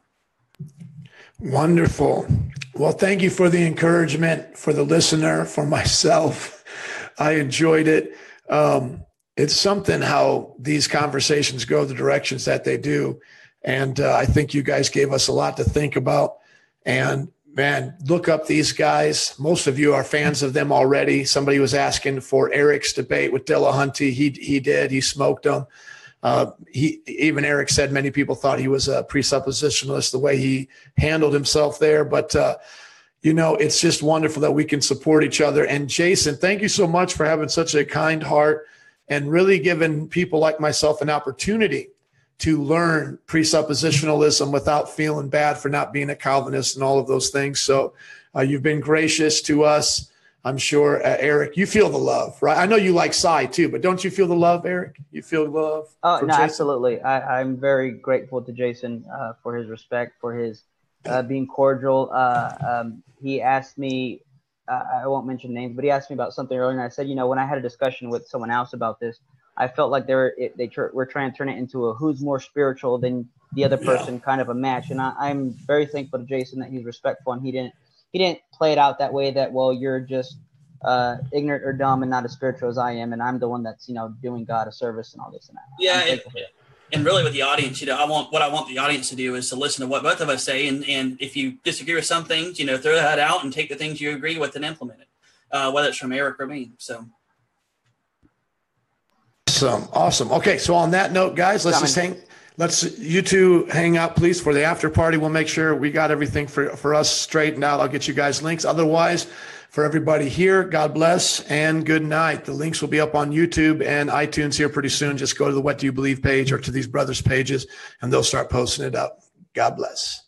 Wonderful. 1.40 2.26
Well, 2.74 2.92
thank 2.92 3.22
you 3.22 3.30
for 3.30 3.48
the 3.48 3.66
encouragement 3.66 4.56
for 4.56 4.72
the 4.72 4.82
listener, 4.82 5.44
for 5.44 5.66
myself. 5.66 6.64
I 7.18 7.32
enjoyed 7.32 7.88
it. 7.88 8.16
Um, 8.48 9.04
it's 9.36 9.54
something 9.54 10.02
how 10.02 10.54
these 10.58 10.86
conversations 10.86 11.64
go 11.64 11.84
the 11.84 11.94
directions 11.94 12.44
that 12.44 12.64
they 12.64 12.76
do. 12.76 13.20
And 13.62 14.00
uh, 14.00 14.14
I 14.14 14.26
think 14.26 14.54
you 14.54 14.62
guys 14.62 14.88
gave 14.88 15.12
us 15.12 15.28
a 15.28 15.32
lot 15.32 15.56
to 15.56 15.64
think 15.64 15.96
about. 15.96 16.38
And 16.84 17.28
man, 17.54 17.96
look 18.06 18.28
up 18.28 18.46
these 18.46 18.72
guys. 18.72 19.34
Most 19.38 19.66
of 19.66 19.78
you 19.78 19.94
are 19.94 20.04
fans 20.04 20.42
of 20.42 20.52
them 20.52 20.72
already. 20.72 21.24
Somebody 21.24 21.58
was 21.58 21.74
asking 21.74 22.20
for 22.20 22.52
Eric's 22.52 22.92
debate 22.92 23.32
with 23.32 23.44
Dillahunty. 23.44 24.12
He 24.12 24.30
he 24.30 24.60
did. 24.60 24.90
He 24.90 25.00
smoked 25.00 25.44
them. 25.44 25.66
Uh, 26.22 26.50
he 26.68 27.00
even 27.06 27.44
Eric 27.44 27.70
said 27.70 27.92
many 27.92 28.10
people 28.10 28.34
thought 28.34 28.58
he 28.58 28.68
was 28.68 28.88
a 28.88 29.04
presuppositionalist 29.04 30.12
the 30.12 30.18
way 30.18 30.36
he 30.36 30.68
handled 30.98 31.32
himself 31.32 31.78
there. 31.78 32.04
But 32.04 32.36
uh, 32.36 32.58
you 33.22 33.34
know, 33.34 33.54
it's 33.56 33.80
just 33.80 34.02
wonderful 34.02 34.42
that 34.42 34.52
we 34.52 34.64
can 34.64 34.80
support 34.80 35.24
each 35.24 35.40
other. 35.40 35.66
And 35.66 35.88
Jason, 35.88 36.36
thank 36.36 36.62
you 36.62 36.68
so 36.68 36.86
much 36.86 37.14
for 37.14 37.26
having 37.26 37.48
such 37.48 37.74
a 37.74 37.84
kind 37.84 38.22
heart 38.22 38.66
and 39.08 39.30
really 39.30 39.58
giving 39.58 40.08
people 40.08 40.38
like 40.38 40.60
myself 40.60 41.00
an 41.02 41.10
opportunity 41.10 41.88
to 42.38 42.62
learn 42.62 43.18
presuppositionalism 43.26 44.50
without 44.50 44.90
feeling 44.90 45.28
bad 45.28 45.58
for 45.58 45.68
not 45.68 45.92
being 45.92 46.08
a 46.08 46.16
Calvinist 46.16 46.76
and 46.76 46.82
all 46.82 46.98
of 46.98 47.06
those 47.06 47.28
things. 47.28 47.60
So 47.60 47.92
uh, 48.34 48.40
you've 48.40 48.62
been 48.62 48.80
gracious 48.80 49.42
to 49.42 49.64
us. 49.64 50.09
I'm 50.44 50.56
sure, 50.56 51.04
uh, 51.04 51.16
Eric, 51.18 51.56
you 51.56 51.66
feel 51.66 51.90
the 51.90 51.98
love, 51.98 52.42
right? 52.42 52.56
I 52.56 52.66
know 52.66 52.76
you 52.76 52.92
like 52.92 53.12
Sye 53.12 53.46
too, 53.46 53.68
but 53.68 53.82
don't 53.82 54.02
you 54.02 54.10
feel 54.10 54.26
the 54.26 54.34
love, 54.34 54.64
Eric? 54.64 54.96
You 55.10 55.22
feel 55.22 55.44
the 55.44 55.50
love? 55.50 55.88
Oh, 56.02 56.20
no, 56.20 56.28
Jason? 56.28 56.42
absolutely. 56.42 57.00
I, 57.02 57.40
am 57.40 57.58
very 57.58 57.90
grateful 57.90 58.40
to 58.42 58.52
Jason 58.52 59.04
uh, 59.12 59.34
for 59.42 59.54
his 59.56 59.68
respect, 59.68 60.14
for 60.20 60.34
his 60.34 60.62
uh, 61.04 61.22
being 61.22 61.46
cordial. 61.46 62.10
Uh, 62.12 62.54
um, 62.66 63.02
he 63.22 63.42
asked 63.42 63.76
me, 63.76 64.22
I 64.68 65.06
won't 65.06 65.26
mention 65.26 65.52
names, 65.52 65.74
but 65.74 65.84
he 65.84 65.90
asked 65.90 66.10
me 66.10 66.14
about 66.14 66.32
something 66.32 66.56
earlier, 66.56 66.72
and 66.72 66.80
I 66.80 66.88
said, 66.88 67.08
you 67.08 67.16
know, 67.16 67.26
when 67.26 67.40
I 67.40 67.44
had 67.44 67.58
a 67.58 67.60
discussion 67.60 68.08
with 68.08 68.28
someone 68.28 68.50
else 68.50 68.72
about 68.72 69.00
this, 69.00 69.18
I 69.56 69.68
felt 69.68 69.90
like 69.90 70.06
they 70.06 70.14
were 70.14 70.34
it, 70.38 70.56
they 70.56 70.68
tr- 70.68 70.86
were 70.92 71.04
trying 71.04 71.30
to 71.30 71.36
turn 71.36 71.48
it 71.48 71.58
into 71.58 71.86
a 71.86 71.94
who's 71.94 72.22
more 72.22 72.40
spiritual 72.40 72.98
than 72.98 73.28
the 73.52 73.64
other 73.64 73.76
person 73.76 74.14
yeah. 74.14 74.20
kind 74.20 74.40
of 74.40 74.48
a 74.48 74.54
match. 74.54 74.90
And 74.90 75.00
I, 75.00 75.28
am 75.28 75.50
very 75.50 75.86
thankful 75.86 76.20
to 76.20 76.24
Jason 76.24 76.60
that 76.60 76.70
he's 76.70 76.84
respectful 76.84 77.32
and 77.32 77.42
he 77.42 77.52
didn't 77.52 77.74
he 78.12 78.18
didn't 78.18 78.40
play 78.52 78.72
it 78.72 78.78
out 78.78 78.98
that 78.98 79.12
way 79.12 79.30
that 79.30 79.52
well 79.52 79.72
you're 79.72 80.00
just 80.00 80.36
uh, 80.82 81.16
ignorant 81.32 81.64
or 81.64 81.72
dumb 81.72 82.02
and 82.02 82.10
not 82.10 82.24
as 82.24 82.32
spiritual 82.32 82.68
as 82.68 82.78
I 82.78 82.92
am 82.92 83.12
and 83.12 83.22
I'm 83.22 83.38
the 83.38 83.48
one 83.48 83.62
that's 83.62 83.88
you 83.88 83.94
know 83.94 84.14
doing 84.22 84.44
God 84.44 84.68
a 84.68 84.72
service 84.72 85.12
and 85.12 85.22
all 85.22 85.30
this 85.30 85.48
and 85.48 85.56
that. 85.56 85.64
Yeah, 85.78 86.16
and 86.92 87.04
really 87.04 87.22
with 87.22 87.32
the 87.32 87.42
audience, 87.42 87.80
you 87.80 87.86
know, 87.86 87.96
I 87.96 88.08
want 88.08 88.32
what 88.32 88.42
I 88.42 88.48
want 88.48 88.68
the 88.68 88.78
audience 88.78 89.08
to 89.10 89.16
do 89.16 89.34
is 89.34 89.48
to 89.50 89.56
listen 89.56 89.84
to 89.84 89.88
what 89.88 90.02
both 90.02 90.20
of 90.20 90.28
us 90.28 90.42
say, 90.42 90.66
and 90.66 90.84
and 90.88 91.16
if 91.20 91.36
you 91.36 91.58
disagree 91.62 91.94
with 91.94 92.04
some 92.04 92.24
things, 92.24 92.58
you 92.58 92.66
know, 92.66 92.76
throw 92.76 92.94
that 92.94 93.18
out 93.18 93.44
and 93.44 93.52
take 93.52 93.68
the 93.68 93.76
things 93.76 94.00
you 94.00 94.14
agree 94.14 94.38
with 94.38 94.56
and 94.56 94.64
implement 94.64 95.00
it, 95.00 95.08
uh, 95.52 95.70
whether 95.70 95.88
it's 95.88 95.98
from 95.98 96.12
Eric 96.12 96.40
or 96.40 96.46
me. 96.46 96.72
So. 96.78 97.06
Awesome, 99.48 99.88
awesome. 99.92 100.32
Okay, 100.32 100.56
so 100.56 100.74
on 100.74 100.92
that 100.92 101.12
note, 101.12 101.36
guys, 101.36 101.66
let's 101.66 101.80
just 101.80 101.94
hang. 101.94 102.16
Let's 102.60 102.98
you 102.98 103.22
two 103.22 103.64
hang 103.70 103.96
out, 103.96 104.16
please, 104.16 104.38
for 104.38 104.52
the 104.52 104.64
after 104.64 104.90
party. 104.90 105.16
We'll 105.16 105.30
make 105.30 105.48
sure 105.48 105.74
we 105.74 105.90
got 105.90 106.10
everything 106.10 106.46
for 106.46 106.76
for 106.76 106.94
us 106.94 107.10
straightened 107.10 107.64
out. 107.64 107.80
I'll 107.80 107.88
get 107.88 108.06
you 108.06 108.12
guys 108.12 108.42
links. 108.42 108.66
Otherwise, 108.66 109.28
for 109.70 109.82
everybody 109.82 110.28
here, 110.28 110.64
God 110.64 110.92
bless 110.92 111.40
and 111.48 111.86
good 111.86 112.04
night. 112.04 112.44
The 112.44 112.52
links 112.52 112.82
will 112.82 112.90
be 112.90 113.00
up 113.00 113.14
on 113.14 113.32
YouTube 113.32 113.82
and 113.82 114.10
iTunes 114.10 114.58
here 114.58 114.68
pretty 114.68 114.90
soon. 114.90 115.16
Just 115.16 115.38
go 115.38 115.48
to 115.48 115.54
the 115.54 115.60
What 115.62 115.78
Do 115.78 115.86
You 115.86 115.92
Believe 115.92 116.22
page 116.22 116.52
or 116.52 116.58
to 116.58 116.70
these 116.70 116.86
brothers' 116.86 117.22
pages, 117.22 117.66
and 118.02 118.12
they'll 118.12 118.22
start 118.22 118.50
posting 118.50 118.84
it 118.84 118.94
up. 118.94 119.20
God 119.54 119.78
bless. 119.78 120.24